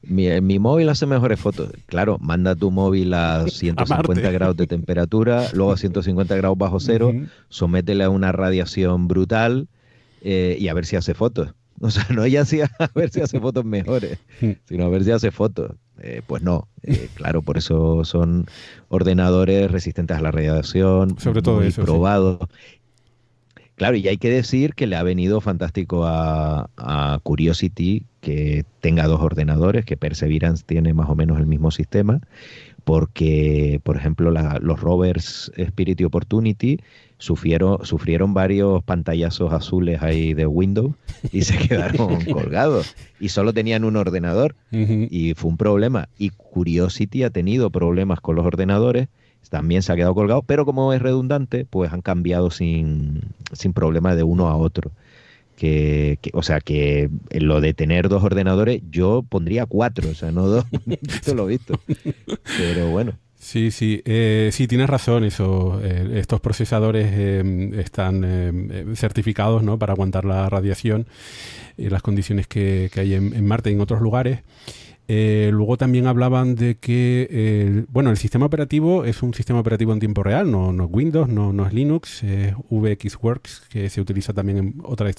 Mi, 0.04 0.42
mi, 0.42 0.60
móvil 0.60 0.90
hace 0.90 1.06
mejores 1.06 1.40
fotos. 1.40 1.72
Claro, 1.86 2.18
manda 2.20 2.56
tu 2.56 2.72
móvil 2.72 3.14
a 3.14 3.46
150 3.48 4.32
grados 4.32 4.58
de 4.58 4.68
temperatura, 4.68 5.48
luego 5.54 5.72
a 5.72 5.78
150 5.78 6.36
grados 6.36 6.58
bajo 6.58 6.80
cero, 6.80 7.14
sométele 7.50 8.04
a 8.04 8.10
una 8.10 8.32
radiación 8.32 9.08
brutal 9.08 9.68
eh, 10.22 10.58
y 10.60 10.68
a 10.70 10.74
ver 10.74 10.86
si 10.86 10.96
hace 10.96 11.14
fotos. 11.14 11.54
O 11.84 11.90
sea, 11.90 12.06
no 12.12 12.28
ya 12.28 12.42
a 12.80 12.90
ver 12.94 13.10
si 13.10 13.22
hace 13.22 13.40
fotos 13.40 13.66
mejores, 13.66 14.20
sino 14.66 14.86
a 14.86 14.90
ver 14.90 15.04
si 15.04 15.12
hace 15.12 15.32
fotos. 15.32 15.72
Eh, 16.00 16.22
pues 16.26 16.44
no, 16.44 16.68
eh, 16.84 17.10
claro, 17.16 17.42
por 17.42 17.58
eso 17.58 18.06
son 18.06 18.46
ordenadores 18.90 19.70
resistentes 19.72 20.18
a 20.18 20.22
la 20.22 20.32
radiación, 20.32 21.18
sobre 21.20 21.42
todo 21.42 21.60
muy 21.60 21.72
probados. 21.72 22.40
Claro, 23.76 23.96
y 23.96 24.08
hay 24.08 24.18
que 24.18 24.30
decir 24.30 24.76
que 24.76 24.86
le 24.86 24.96
ha 24.96 25.02
venido 25.02 25.42
fantástico 25.42 26.04
a, 26.06 26.70
Curiosity 27.24 28.06
que 28.20 28.64
tenga 28.80 29.08
dos 29.08 29.22
ordenadores, 29.22 29.86
que 29.86 29.98
Perseverance 29.98 30.64
tiene 30.64 30.94
más 30.94 31.10
o 31.10 31.16
menos 31.16 31.40
el 31.40 31.48
mismo 31.48 31.72
sistema, 31.72 32.22
porque, 32.84 33.82
por 33.84 33.98
ejemplo, 33.98 34.30
los 34.30 34.80
rovers 34.80 35.52
Spirit 35.56 36.00
y 36.00 36.04
Opportunity 36.04 36.80
sufrieron, 37.22 37.86
sufrieron 37.86 38.34
varios 38.34 38.84
pantallazos 38.84 39.54
azules 39.54 40.02
ahí 40.02 40.34
de 40.34 40.48
Windows 40.48 40.96
y 41.32 41.44
se 41.44 41.58
quedaron 41.68 42.26
colgados. 42.26 42.96
Y 43.20 43.30
solo 43.30 43.54
tenían 43.54 43.86
un 43.86 43.96
ordenador 43.96 44.56
y 44.72 45.34
fue 45.36 45.52
un 45.52 45.58
problema. 45.58 46.10
Y 46.18 46.32
Curiosity 46.32 47.24
ha 47.24 47.30
tenido 47.30 47.70
problemas 47.70 48.20
con 48.20 48.36
los 48.36 48.46
ordenadores 48.46 49.08
también 49.50 49.82
se 49.82 49.92
ha 49.92 49.96
quedado 49.96 50.16
colgado, 50.16 50.44
pero 50.44 50.66
como 50.66 50.94
es 50.94 51.02
redundante, 51.02 51.66
pues 51.66 51.92
han 51.92 52.02
cambiado 52.02 52.52
sin, 52.52 53.22
sin 53.52 53.74
problema 53.74 54.16
de 54.16 54.24
uno 54.24 54.48
a 54.48 54.56
otro. 54.56 54.92
Que, 55.58 56.18
o 56.34 56.42
sea, 56.42 56.60
que 56.60 57.10
lo 57.30 57.62
de 57.62 57.74
tener 57.74 58.10
dos 58.10 58.24
ordenadores, 58.24 58.82
yo 58.90 59.24
pondría 59.28 59.68
cuatro, 59.68 60.10
o 60.10 60.16
sea, 60.16 60.32
no 60.32 60.48
dos, 60.48 60.66
esto 61.08 61.36
lo 61.36 61.46
he 61.46 61.50
visto. 61.50 61.80
Pero 62.58 62.90
bueno. 62.90 63.14
Sí, 63.42 63.72
sí, 63.72 64.04
eh, 64.06 64.50
sí, 64.54 64.68
tienes 64.68 64.88
razón, 64.88 65.24
eso. 65.24 65.82
Eh, 65.84 66.20
estos 66.20 66.40
procesadores 66.42 67.08
eh, 67.12 67.72
están 67.80 68.22
eh, 68.24 68.86
certificados 68.96 69.64
¿no? 69.64 69.80
para 69.80 69.94
aguantar 69.94 70.26
la 70.26 70.48
radiación 70.48 71.08
y 71.76 71.90
las 71.90 72.04
condiciones 72.04 72.46
que, 72.46 72.92
hay 72.96 73.16
en, 73.16 73.44
Marte 73.48 73.72
y 73.72 73.74
en 73.74 73.82
otros 73.82 74.00
lugares. 74.00 74.42
Eh, 75.08 75.50
luego 75.52 75.78
también 75.78 76.08
hablaban 76.08 76.56
de 76.56 76.76
que, 76.76 77.84
bueno, 77.90 78.12
el 78.12 78.18
sistema 78.18 78.46
operativo 78.46 79.04
es 79.04 79.22
un 79.24 79.34
sistema 79.34 79.60
operativo 79.60 79.92
en 79.92 80.00
tiempo 80.00 80.24
real, 80.24 80.50
no, 80.50 80.72
no 80.72 80.86
es 80.86 80.90
Windows, 80.92 81.28
no, 81.28 81.52
no, 81.52 81.66
es 81.68 81.74
Linux, 81.74 82.24
es 82.24 82.54
VXWorks, 82.70 83.64
que 83.70 83.90
se 83.90 84.00
utiliza 84.00 84.32
también 84.34 84.58
en 84.58 84.76
otra 84.84 85.12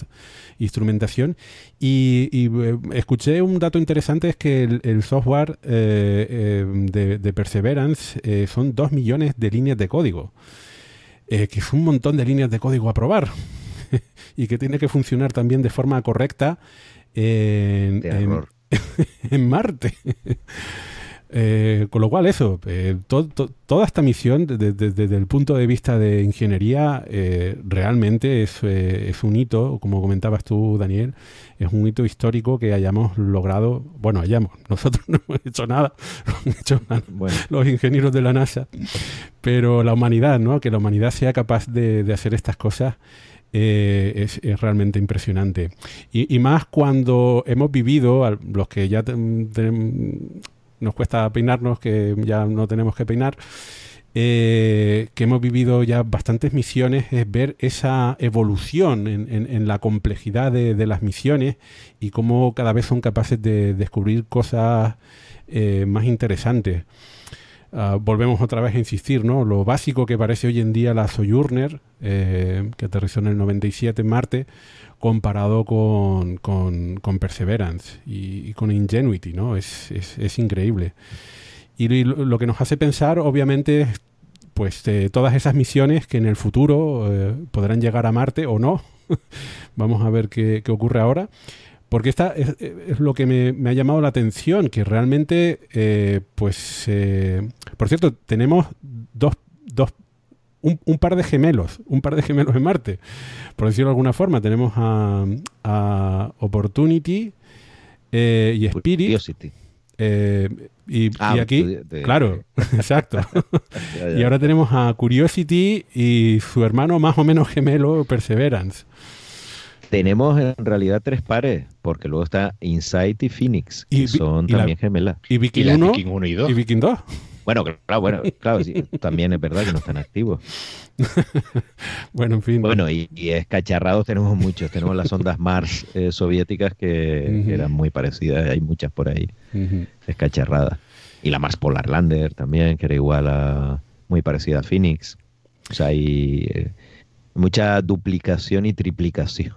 instrumentación. 0.58 1.36
Y, 1.78 2.28
eh, 2.32 2.78
escuché 2.94 3.42
un 3.42 3.58
dato 3.58 3.78
interesante, 3.78 4.30
es 4.30 4.36
que 4.36 4.62
el, 4.62 5.02
software 5.02 5.58
eh, 5.62 6.64
de, 6.66 7.18
de, 7.18 7.32
Perseverance 7.32 8.46
son 8.46 8.74
dos 8.74 8.92
millones 8.92 9.34
de 9.36 9.50
líneas 9.50 9.76
de 9.76 9.88
código, 9.88 10.32
que 11.28 11.48
es 11.50 11.72
un 11.72 11.84
montón 11.84 12.16
de 12.16 12.24
líneas 12.24 12.50
de 12.50 12.60
código 12.60 12.88
a 12.88 12.94
probar 12.94 13.28
y 14.36 14.46
que 14.46 14.58
tiene 14.58 14.78
que 14.78 14.88
funcionar 14.88 15.32
también 15.32 15.60
de 15.60 15.70
forma 15.70 16.00
correcta. 16.02 16.58
en, 17.14 18.06
en 18.06 18.51
Marte. 19.38 19.94
Eh, 21.34 21.86
con 21.88 22.02
lo 22.02 22.10
cual, 22.10 22.26
eso, 22.26 22.60
eh, 22.66 22.94
toda 23.06 23.84
esta 23.86 24.02
misión, 24.02 24.46
desde 24.46 25.16
el 25.16 25.26
punto 25.26 25.54
de 25.54 25.66
vista 25.66 25.98
de 25.98 26.22
ingeniería, 26.22 27.02
eh, 27.06 27.58
realmente 27.64 28.42
es, 28.42 28.62
un 29.22 29.36
hito, 29.36 29.78
como 29.80 30.02
comentabas 30.02 30.44
tú, 30.44 30.76
Daniel, 30.76 31.14
es 31.58 31.72
un 31.72 31.88
hito 31.88 32.04
histórico 32.04 32.58
que 32.58 32.74
hayamos 32.74 33.16
logrado, 33.16 33.82
bueno, 33.98 34.20
hayamos, 34.20 34.52
nosotros 34.68 35.08
no 35.08 35.20
hemos 35.26 35.40
hecho 35.46 35.66
nada, 35.66 35.94
lo 36.26 36.34
han 36.50 36.58
hecho 36.60 36.80
los 37.48 37.66
ingenieros 37.66 38.12
de 38.12 38.20
la 38.20 38.34
NASA, 38.34 38.68
pero 39.40 39.82
la 39.82 39.94
humanidad, 39.94 40.38
¿no? 40.38 40.60
Que 40.60 40.70
la 40.70 40.76
humanidad 40.76 41.12
sea 41.12 41.32
capaz 41.32 41.66
de, 41.66 42.04
de 42.04 42.12
hacer 42.12 42.34
estas 42.34 42.58
cosas 42.58 42.96
eh, 43.52 44.28
es, 44.42 44.60
realmente 44.60 44.98
impresionante. 44.98 45.70
Y, 46.12 46.38
más 46.38 46.64
cuando 46.66 47.44
hemos 47.46 47.70
vivido, 47.70 48.38
los 48.52 48.68
que 48.68 48.88
ya 48.88 49.04
nos 50.80 50.94
cuesta 50.94 51.30
peinarnos, 51.32 51.78
que 51.78 52.14
ya 52.24 52.46
no 52.46 52.66
tenemos 52.66 52.94
que 52.94 53.06
peinar, 53.06 53.36
eh, 54.14 55.08
que 55.14 55.24
hemos 55.24 55.40
vivido 55.40 55.82
ya 55.82 56.02
bastantes 56.02 56.52
misiones, 56.52 57.12
es 57.12 57.30
ver 57.30 57.56
esa 57.58 58.16
evolución 58.20 59.06
en, 59.06 59.66
la 59.66 59.78
complejidad 59.78 60.52
de, 60.52 60.86
las 60.86 61.02
misiones 61.02 61.56
y 62.00 62.10
cómo 62.10 62.54
cada 62.54 62.72
vez 62.72 62.86
son 62.86 63.00
capaces 63.00 63.40
de 63.40 63.74
descubrir 63.74 64.24
cosas 64.26 64.96
eh, 65.48 65.84
más 65.86 66.04
interesantes. 66.04 66.84
Ah, 67.74 67.96
volvemos 67.98 68.42
otra 68.42 68.60
vez 68.60 68.74
a 68.74 68.78
insistir, 68.78 69.24
¿no? 69.24 69.46
Lo 69.46 69.64
básico 69.64 70.04
que 70.04 70.18
parece 70.18 70.46
hoy 70.46 70.60
en 70.60 70.74
día 70.74 70.92
la 70.92 71.08
Sojourner, 71.08 71.80
eh, 72.02 72.70
que 72.76 72.84
aterrizó 72.84 73.20
en 73.20 73.28
el 73.28 73.38
97 73.38 74.02
en 74.02 74.08
Marte, 74.08 74.46
comparado 74.98 75.64
con, 75.64 76.36
con, 76.36 77.18
Perseverance 77.18 78.00
y, 78.04 78.52
con 78.52 78.70
Ingenuity, 78.70 79.32
¿no? 79.32 79.56
Es, 79.56 79.90
es, 79.90 80.38
increíble. 80.38 80.92
Y 81.78 82.04
lo, 82.04 82.38
que 82.38 82.46
nos 82.46 82.60
hace 82.60 82.76
pensar, 82.76 83.18
obviamente, 83.18 83.86
pues 84.52 84.84
todas 85.10 85.34
esas 85.34 85.54
misiones 85.54 86.06
que 86.06 86.18
en 86.18 86.26
el 86.26 86.36
futuro 86.36 87.08
eh, 87.10 87.34
podrán 87.50 87.80
llegar 87.80 88.04
a 88.04 88.12
Marte 88.12 88.44
o 88.44 88.58
no. 88.58 88.82
Vamos 89.76 90.04
a 90.04 90.10
ver 90.10 90.28
qué, 90.28 90.60
qué 90.62 90.70
ocurre 90.70 91.00
ahora. 91.00 91.30
Porque 91.92 92.08
esta 92.08 92.28
es, 92.34 93.00
lo 93.00 93.12
que 93.12 93.26
me, 93.26 93.68
ha 93.68 93.74
llamado 93.74 94.00
la 94.00 94.08
atención, 94.08 94.70
que 94.70 94.82
realmente, 94.82 95.60
eh, 95.74 96.22
pues, 96.36 96.84
eh, 96.86 97.46
por 97.76 97.88
cierto, 97.88 98.14
tenemos 98.14 98.66
dos, 99.12 99.34
dos 99.66 99.90
un, 100.62 100.78
par 100.98 101.16
de 101.16 101.22
gemelos, 101.22 101.82
un 101.84 102.00
par 102.00 102.16
de 102.16 102.22
gemelos 102.22 102.56
en 102.56 102.62
Marte, 102.62 102.98
por 103.56 103.68
decirlo 103.68 103.90
de 103.90 103.90
alguna 103.90 104.14
forma. 104.14 104.40
Tenemos 104.40 104.72
a, 104.74 106.32
Opportunity 106.38 107.34
eh, 108.10 108.56
y 108.58 108.64
Spirit. 108.64 109.20
y, 110.88 111.10
ah, 111.18 111.36
aquí, 111.42 111.76
claro, 112.04 112.42
exacto. 112.72 113.20
y 114.16 114.22
ahora 114.22 114.38
tenemos 114.38 114.70
a 114.72 114.94
Curiosity 114.94 115.84
y 115.94 116.38
su 116.40 116.64
hermano 116.64 116.98
más 116.98 117.18
o 117.18 117.24
menos 117.24 117.48
gemelo, 117.48 118.06
Perseverance. 118.06 118.86
Tenemos 119.92 120.40
en 120.40 120.54
realidad 120.56 121.02
tres 121.04 121.20
pares, 121.20 121.66
porque 121.82 122.08
luego 122.08 122.24
está 122.24 122.54
Insight 122.60 123.22
y 123.24 123.28
Phoenix, 123.28 123.84
que 123.90 124.08
son 124.08 124.46
también 124.46 124.78
gemelas. 124.78 125.18
¿Y 125.28 125.36
Viking, 125.36 125.66
1 126.06 126.26
y 126.26 126.32
2? 126.32 126.50
¿Y 126.50 126.54
Viking 126.54 126.80
2? 126.80 126.98
Bueno, 127.44 127.62
claro, 127.62 128.00
bueno, 128.00 128.22
claro, 128.40 128.64
sí, 128.64 128.72
también 129.00 129.34
es 129.34 129.40
verdad 129.40 129.66
que 129.66 129.72
no 129.72 129.80
están 129.80 129.98
activos. 129.98 130.40
bueno, 132.14 132.36
en 132.36 132.42
fin. 132.42 132.62
Bueno, 132.62 132.88
y, 132.88 133.10
y, 133.14 133.32
escacharrados 133.32 134.06
tenemos 134.06 134.34
muchos. 134.34 134.70
Tenemos 134.70 134.96
las 134.96 135.12
ondas 135.12 135.38
Mars 135.38 135.84
eh, 135.92 136.10
soviéticas 136.10 136.72
que, 136.74 137.52
eran 137.52 137.70
muy 137.70 137.90
parecidas, 137.90 138.48
hay 138.48 138.62
muchas 138.62 138.90
por 138.92 139.10
ahí, 139.10 139.28
escacharradas. 140.06 140.78
Y 141.22 141.28
la 141.28 141.38
Mars 141.38 141.58
Polar 141.58 141.90
Lander 141.90 142.32
también, 142.32 142.78
que 142.78 142.86
era 142.86 142.94
igual 142.94 143.28
a, 143.28 143.82
muy 144.08 144.22
parecida 144.22 144.60
a 144.60 144.62
Phoenix. 144.62 145.18
O 145.70 145.74
sea, 145.74 145.88
hay, 145.88 146.48
eh, 146.48 146.70
mucha 147.34 147.80
duplicación 147.82 148.66
y 148.66 148.72
triplicación. 148.72 149.54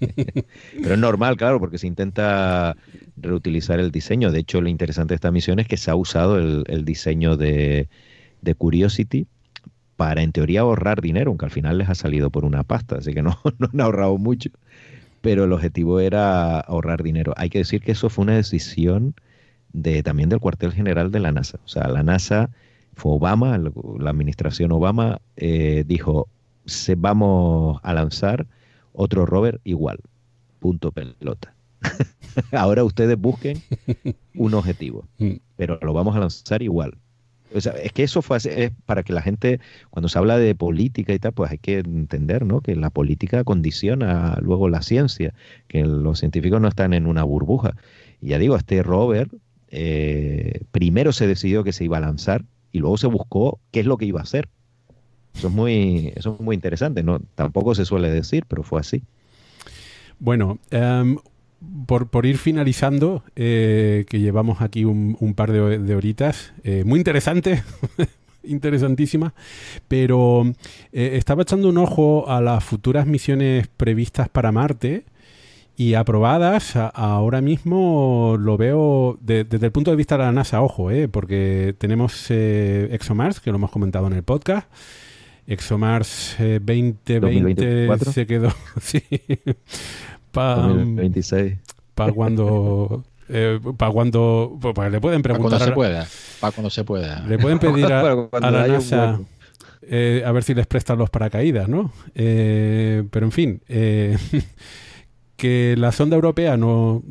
Pero 0.82 0.94
es 0.94 0.98
normal, 0.98 1.36
claro, 1.36 1.58
porque 1.58 1.78
se 1.78 1.86
intenta 1.86 2.76
reutilizar 3.16 3.80
el 3.80 3.90
diseño. 3.90 4.30
De 4.30 4.40
hecho, 4.40 4.60
lo 4.60 4.68
interesante 4.68 5.12
de 5.12 5.16
esta 5.16 5.30
misión 5.30 5.58
es 5.58 5.68
que 5.68 5.76
se 5.76 5.90
ha 5.90 5.94
usado 5.94 6.38
el, 6.38 6.84
diseño 6.84 7.36
de, 7.36 7.88
Curiosity 8.58 9.26
para, 9.96 10.22
en 10.22 10.32
teoría, 10.32 10.60
ahorrar 10.60 11.00
dinero, 11.00 11.30
aunque 11.30 11.46
al 11.46 11.50
final 11.50 11.78
les 11.78 11.88
ha 11.88 11.94
salido 11.94 12.30
por 12.30 12.44
una 12.44 12.62
pasta, 12.62 12.96
así 12.96 13.14
que 13.14 13.22
no, 13.22 13.38
no 13.58 13.68
han 13.72 13.80
ahorrado 13.80 14.18
mucho. 14.18 14.50
Pero 15.22 15.44
el 15.44 15.52
objetivo 15.52 16.00
era 16.00 16.60
ahorrar 16.60 17.02
dinero. 17.02 17.32
Hay 17.36 17.48
que 17.48 17.58
decir 17.58 17.80
que 17.80 17.92
eso 17.92 18.10
fue 18.10 18.24
una 18.24 18.36
decisión 18.36 19.14
de, 19.72 20.02
también 20.02 20.28
del 20.28 20.40
cuartel 20.40 20.72
general 20.72 21.10
de 21.10 21.20
la 21.20 21.32
NASA. 21.32 21.58
O 21.64 21.68
sea, 21.68 21.88
la 21.88 22.02
NASA 22.02 22.50
fue 22.94 23.12
Obama, 23.12 23.58
la 23.58 24.10
administración 24.10 24.72
Obama, 24.72 25.20
eh, 25.36 25.84
dijo, 25.86 26.28
se 26.66 26.94
vamos 26.94 27.80
a 27.82 27.94
lanzar 27.94 28.46
otro 28.92 29.26
rover 29.26 29.60
igual. 29.64 29.98
Punto 30.60 30.92
pelota. 30.92 31.54
Ahora 32.52 32.84
ustedes 32.84 33.18
busquen 33.18 33.62
un 34.34 34.54
objetivo, 34.54 35.06
pero 35.56 35.78
lo 35.82 35.92
vamos 35.92 36.16
a 36.16 36.20
lanzar 36.20 36.62
igual. 36.62 36.96
es 37.52 37.92
que 37.92 38.02
eso 38.02 38.22
fue 38.22 38.38
es 38.38 38.72
para 38.84 39.02
que 39.02 39.12
la 39.12 39.22
gente, 39.22 39.60
cuando 39.90 40.08
se 40.08 40.18
habla 40.18 40.38
de 40.38 40.54
política 40.54 41.14
y 41.14 41.18
tal, 41.18 41.32
pues 41.32 41.50
hay 41.50 41.58
que 41.58 41.78
entender 41.78 42.44
¿no? 42.44 42.60
que 42.60 42.74
la 42.76 42.90
política 42.90 43.44
condiciona 43.44 44.38
luego 44.40 44.68
la 44.68 44.82
ciencia, 44.82 45.34
que 45.68 45.84
los 45.84 46.18
científicos 46.18 46.60
no 46.60 46.68
están 46.68 46.92
en 46.92 47.06
una 47.06 47.22
burbuja. 47.22 47.76
Y 48.20 48.28
ya 48.28 48.38
digo, 48.38 48.56
este 48.56 48.82
rover 48.82 49.28
eh, 49.68 50.60
primero 50.72 51.12
se 51.12 51.26
decidió 51.26 51.64
que 51.64 51.72
se 51.72 51.84
iba 51.84 51.98
a 51.98 52.00
lanzar 52.00 52.44
y 52.72 52.78
luego 52.78 52.98
se 52.98 53.06
buscó 53.06 53.60
qué 53.70 53.80
es 53.80 53.86
lo 53.86 53.96
que 53.96 54.06
iba 54.06 54.20
a 54.20 54.24
hacer. 54.24 54.48
Eso 55.36 55.48
es 55.48 55.54
muy, 55.54 56.12
eso 56.16 56.34
es 56.34 56.40
muy 56.40 56.54
interesante, 56.54 57.02
¿no? 57.02 57.20
Tampoco 57.34 57.74
se 57.74 57.84
suele 57.84 58.10
decir, 58.10 58.44
pero 58.48 58.62
fue 58.62 58.80
así. 58.80 59.02
Bueno, 60.18 60.58
em, 60.70 61.18
por, 61.86 62.26
ir 62.26 62.38
finalizando, 62.38 63.22
eh, 63.34 64.04
que 64.08 64.20
llevamos 64.20 64.60
aquí 64.60 64.84
un, 64.84 65.34
par 65.36 65.52
de, 65.52 65.94
horitas, 65.94 66.54
eh, 66.64 66.84
muy 66.84 66.98
interesante, 66.98 67.62
interesantísima, 68.42 69.34
pero 69.88 70.44
eh, 70.92 71.12
estaba 71.14 71.42
echando 71.42 71.68
un 71.68 71.78
ojo 71.78 72.30
a 72.30 72.40
las 72.40 72.64
futuras 72.64 73.06
misiones 73.06 73.68
previstas 73.68 74.28
para 74.28 74.52
Marte 74.52 75.04
y 75.76 75.94
aprobadas. 75.94 76.76
ahora 76.76 77.42
mismo 77.42 78.36
lo 78.38 78.56
veo 78.56 79.18
desde 79.20 79.66
el 79.66 79.72
punto 79.72 79.90
de 79.90 79.96
vista 79.98 80.16
de 80.16 80.24
la 80.24 80.32
NASA, 80.32 80.62
ojo, 80.62 80.88
porque 81.10 81.74
tenemos 81.76 82.30
ExoMars, 82.30 83.40
que 83.40 83.50
lo 83.50 83.56
hemos 83.56 83.70
comentado 83.70 84.06
en 84.06 84.14
el 84.14 84.22
podcast. 84.22 84.66
ExoMars 85.46 86.36
2020 86.38 87.86
eh, 87.86 87.98
se 88.12 88.26
quedó. 88.26 88.52
sí. 88.80 89.02
Para 90.32 90.62
2026. 90.62 91.58
Para 91.94 92.12
cuando. 92.12 93.04
Eh, 93.28 93.58
para 93.76 93.92
cuando 93.92 94.56
pues, 94.60 94.92
le 94.92 95.00
pueden 95.00 95.20
preguntar 95.20 95.58
para 95.58 95.58
cuando 95.58 95.64
se 95.64 95.72
pueda 95.72 96.06
para 96.40 96.52
cuando 96.52 96.70
se 96.70 96.84
pueda 96.84 97.24
le 97.26 97.40
pueden 97.40 97.58
pedir 97.58 97.86
a, 97.86 98.28
la 98.40 98.68
NASA 98.68 99.18
eh, 99.82 100.22
a 100.24 100.30
ver 100.30 100.44
si 100.44 100.54
les 100.54 100.68
prestan 100.68 100.96
los 100.96 101.10
paracaídas 101.10 101.68
no 101.68 101.90
pero 102.14 103.26
en 103.26 103.32
fin 103.32 103.60
que 105.36 105.74
la 105.76 105.92
sonda 105.92 106.16
europea 106.16 106.56
no 106.56 107.02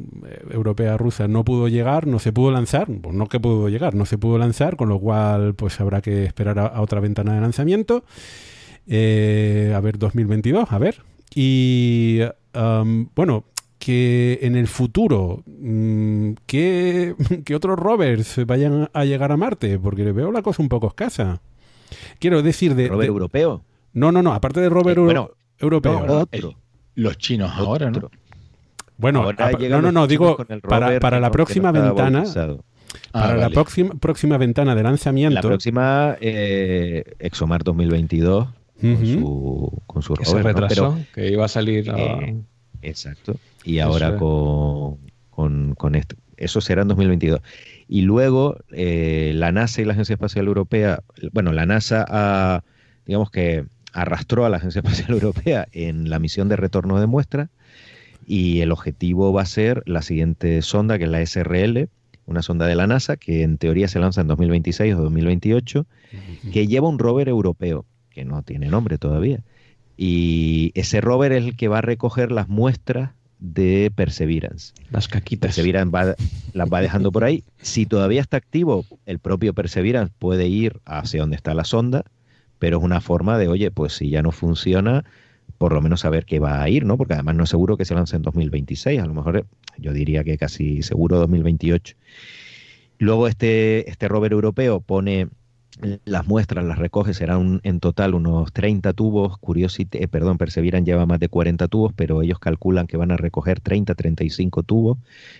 europea 0.49 0.97
rusa 0.97 1.27
no 1.27 1.45
pudo 1.45 1.67
llegar, 1.67 2.07
no 2.07 2.19
se 2.19 2.33
pudo 2.33 2.51
lanzar, 2.51 2.87
pues 3.01 3.15
no 3.15 3.27
que 3.27 3.39
pudo 3.39 3.69
llegar, 3.69 3.95
no 3.95 4.05
se 4.05 4.17
pudo 4.17 4.37
lanzar, 4.37 4.75
con 4.77 4.89
lo 4.89 4.99
cual 4.99 5.53
pues 5.55 5.79
habrá 5.79 6.01
que 6.01 6.25
esperar 6.25 6.59
a, 6.59 6.81
otra 6.81 6.99
ventana 6.99 7.35
de 7.35 7.41
lanzamiento. 7.41 8.03
Eh, 8.87 9.73
a 9.75 9.79
ver, 9.79 9.97
2022, 9.97 10.71
a 10.71 10.77
ver. 10.77 11.01
Y 11.33 12.21
bueno, 13.15 13.43
que 13.77 14.39
en 14.41 14.55
el 14.55 14.67
futuro, 14.67 15.43
mm, 15.45 16.31
que, 16.47 17.15
otros 17.55 17.77
rovers 17.77 18.45
vayan 18.45 18.89
a 18.93 19.05
llegar 19.05 19.31
a 19.31 19.37
Marte, 19.37 19.77
porque 19.77 20.11
veo 20.11 20.31
la 20.31 20.41
cosa 20.41 20.63
un 20.63 20.69
poco 20.69 20.87
escasa. 20.87 21.41
Quiero 22.19 22.41
decir 22.41 22.73
de... 22.75 22.87
¿Rover 22.87 23.07
europeo? 23.07 23.63
No, 23.93 24.11
no, 24.11 24.21
no, 24.23 24.33
aparte 24.33 24.59
de 24.59 24.69
rover 24.69 24.97
eh, 24.97 25.27
europeo. 25.59 26.27
Los 26.95 27.17
chinos 27.17 27.51
ahora, 27.55 27.91
¿no? 27.91 28.09
Bueno, 28.97 29.31
no, 29.33 29.81
no, 29.81 29.91
no, 29.91 30.07
digo, 30.07 30.37
para, 30.61 31.19
la 31.19 31.31
próxima 31.31 31.71
ventana, 31.71 32.23
para 33.11 33.35
la 33.35 33.49
próxima, 33.49 33.93
próxima 33.95 34.37
ventana 34.37 34.73
de 34.73 34.83
lanzamiento. 34.83 35.35
La 35.35 35.41
próxima, 35.41 36.15
eh, 36.21 37.03
Exomar 37.19 37.63
2022, 37.63 38.47
con 38.81 39.05
su, 39.05 39.81
con 39.85 40.01
su 40.01 40.15
rover. 40.15 40.45
retrasó, 40.45 40.97
que 41.13 41.29
iba 41.29 41.45
a 41.45 41.49
salir. 41.49 41.91
Eh, 41.93 42.37
exacto. 42.81 43.35
Y 43.65 43.79
ahora 43.79 44.15
con, 44.15 44.97
con, 45.75 45.95
esto. 45.95 46.15
Eso 46.37 46.61
será 46.61 46.83
en 46.83 46.87
2022. 46.87 47.41
Y 47.89 48.01
luego 48.03 48.57
eh, 48.71 49.33
la 49.35 49.51
NASA 49.51 49.81
y 49.81 49.85
la 49.85 49.93
Agencia 49.93 50.13
Espacial 50.13 50.47
Europea, 50.47 51.01
bueno, 51.33 51.51
la 51.51 51.65
NASA 51.65 52.63
digamos 53.05 53.29
que 53.29 53.65
arrastró 53.95 54.45
a 54.45 54.49
la 54.49 54.57
Agencia 54.57 54.79
Espacial 54.85 55.11
Europea 55.11 55.67
en 55.71 56.09
la 56.09 56.19
misión 56.19 56.49
de 56.49 56.57
retorno 56.57 56.99
de 56.99 57.07
muestras 57.07 57.49
y 58.27 58.61
el 58.61 58.71
objetivo 58.71 59.33
va 59.33 59.43
a 59.43 59.45
ser 59.45 59.83
la 59.85 60.01
siguiente 60.01 60.61
sonda, 60.61 60.97
que 60.97 61.05
es 61.05 61.09
la 61.09 61.25
SRL, 61.25 61.89
una 62.25 62.41
sonda 62.41 62.65
de 62.65 62.75
la 62.75 62.87
NASA 62.87 63.17
que 63.17 63.43
en 63.43 63.57
teoría 63.57 63.87
se 63.87 63.99
lanza 63.99 64.21
en 64.21 64.27
2026 64.27 64.95
o 64.95 65.03
2028, 65.03 65.85
que 66.51 66.67
lleva 66.67 66.89
un 66.89 66.97
rover 66.97 67.29
europeo, 67.29 67.85
que 68.09 68.25
no 68.25 68.41
tiene 68.41 68.67
nombre 68.67 68.97
todavía. 68.97 69.41
Y 69.95 70.71
ese 70.73 71.01
rover 71.01 71.31
es 71.33 71.43
el 71.43 71.55
que 71.55 71.67
va 71.67 71.77
a 71.77 71.81
recoger 71.81 72.31
las 72.31 72.49
muestras 72.49 73.11
de 73.37 73.91
Perseverance. 73.95 74.73
Las 74.89 75.07
caquitas. 75.07 75.55
Perseverance 75.55 76.15
las 76.53 76.69
va 76.69 76.81
dejando 76.81 77.11
por 77.11 77.23
ahí. 77.23 77.43
Si 77.61 77.85
todavía 77.85 78.21
está 78.21 78.37
activo, 78.37 78.85
el 79.05 79.19
propio 79.19 79.53
Perseverance 79.53 80.11
puede 80.17 80.47
ir 80.47 80.79
hacia 80.85 81.21
donde 81.21 81.35
está 81.35 81.53
la 81.53 81.63
sonda 81.63 82.05
pero 82.65 82.79
es 82.79 82.83
una 82.83 82.99
forma 82.99 83.37
de, 83.37 83.47
oye, 83.47 83.69
pues 83.69 83.93
si 83.93 84.09
ya 84.09 84.23
no 84.23 84.31
funciona, 84.31 85.05
por 85.59 85.71
lo 85.71 85.81
menos 85.81 85.99
saber 85.99 86.25
que 86.25 86.39
va 86.39 86.63
a 86.63 86.67
ir, 86.67 86.83
¿no? 86.83 86.97
Porque 86.97 87.13
además 87.13 87.35
no 87.35 87.43
es 87.43 87.51
seguro 87.51 87.77
que 87.77 87.85
se 87.85 87.93
lance 87.93 88.15
en 88.15 88.23
2026, 88.23 88.99
a 88.99 89.05
lo 89.05 89.13
mejor 89.13 89.37
eh, 89.37 89.43
yo 89.77 89.93
diría 89.93 90.23
que 90.23 90.35
casi 90.39 90.81
seguro 90.81 91.19
2028. 91.19 91.95
Luego 92.97 93.27
este, 93.27 93.87
este 93.87 94.07
rover 94.07 94.31
europeo 94.31 94.81
pone 94.81 95.27
las 96.05 96.25
muestras, 96.25 96.65
las 96.65 96.79
recoge, 96.79 97.13
serán 97.13 97.59
en 97.61 97.79
total 97.79 98.15
unos 98.15 98.51
30 98.51 98.93
tubos. 98.93 99.37
Curiosity, 99.37 99.99
eh, 99.99 100.07
perdón, 100.07 100.39
Perseveran 100.39 100.85
lleva 100.85 101.05
más 101.05 101.19
de 101.19 101.29
40 101.29 101.67
tubos, 101.67 101.93
pero 101.95 102.23
ellos 102.23 102.39
calculan 102.39 102.87
que 102.87 102.97
van 102.97 103.11
a 103.11 103.17
recoger 103.17 103.59
30, 103.59 103.93
35 103.93 104.63
tubos. 104.63 104.97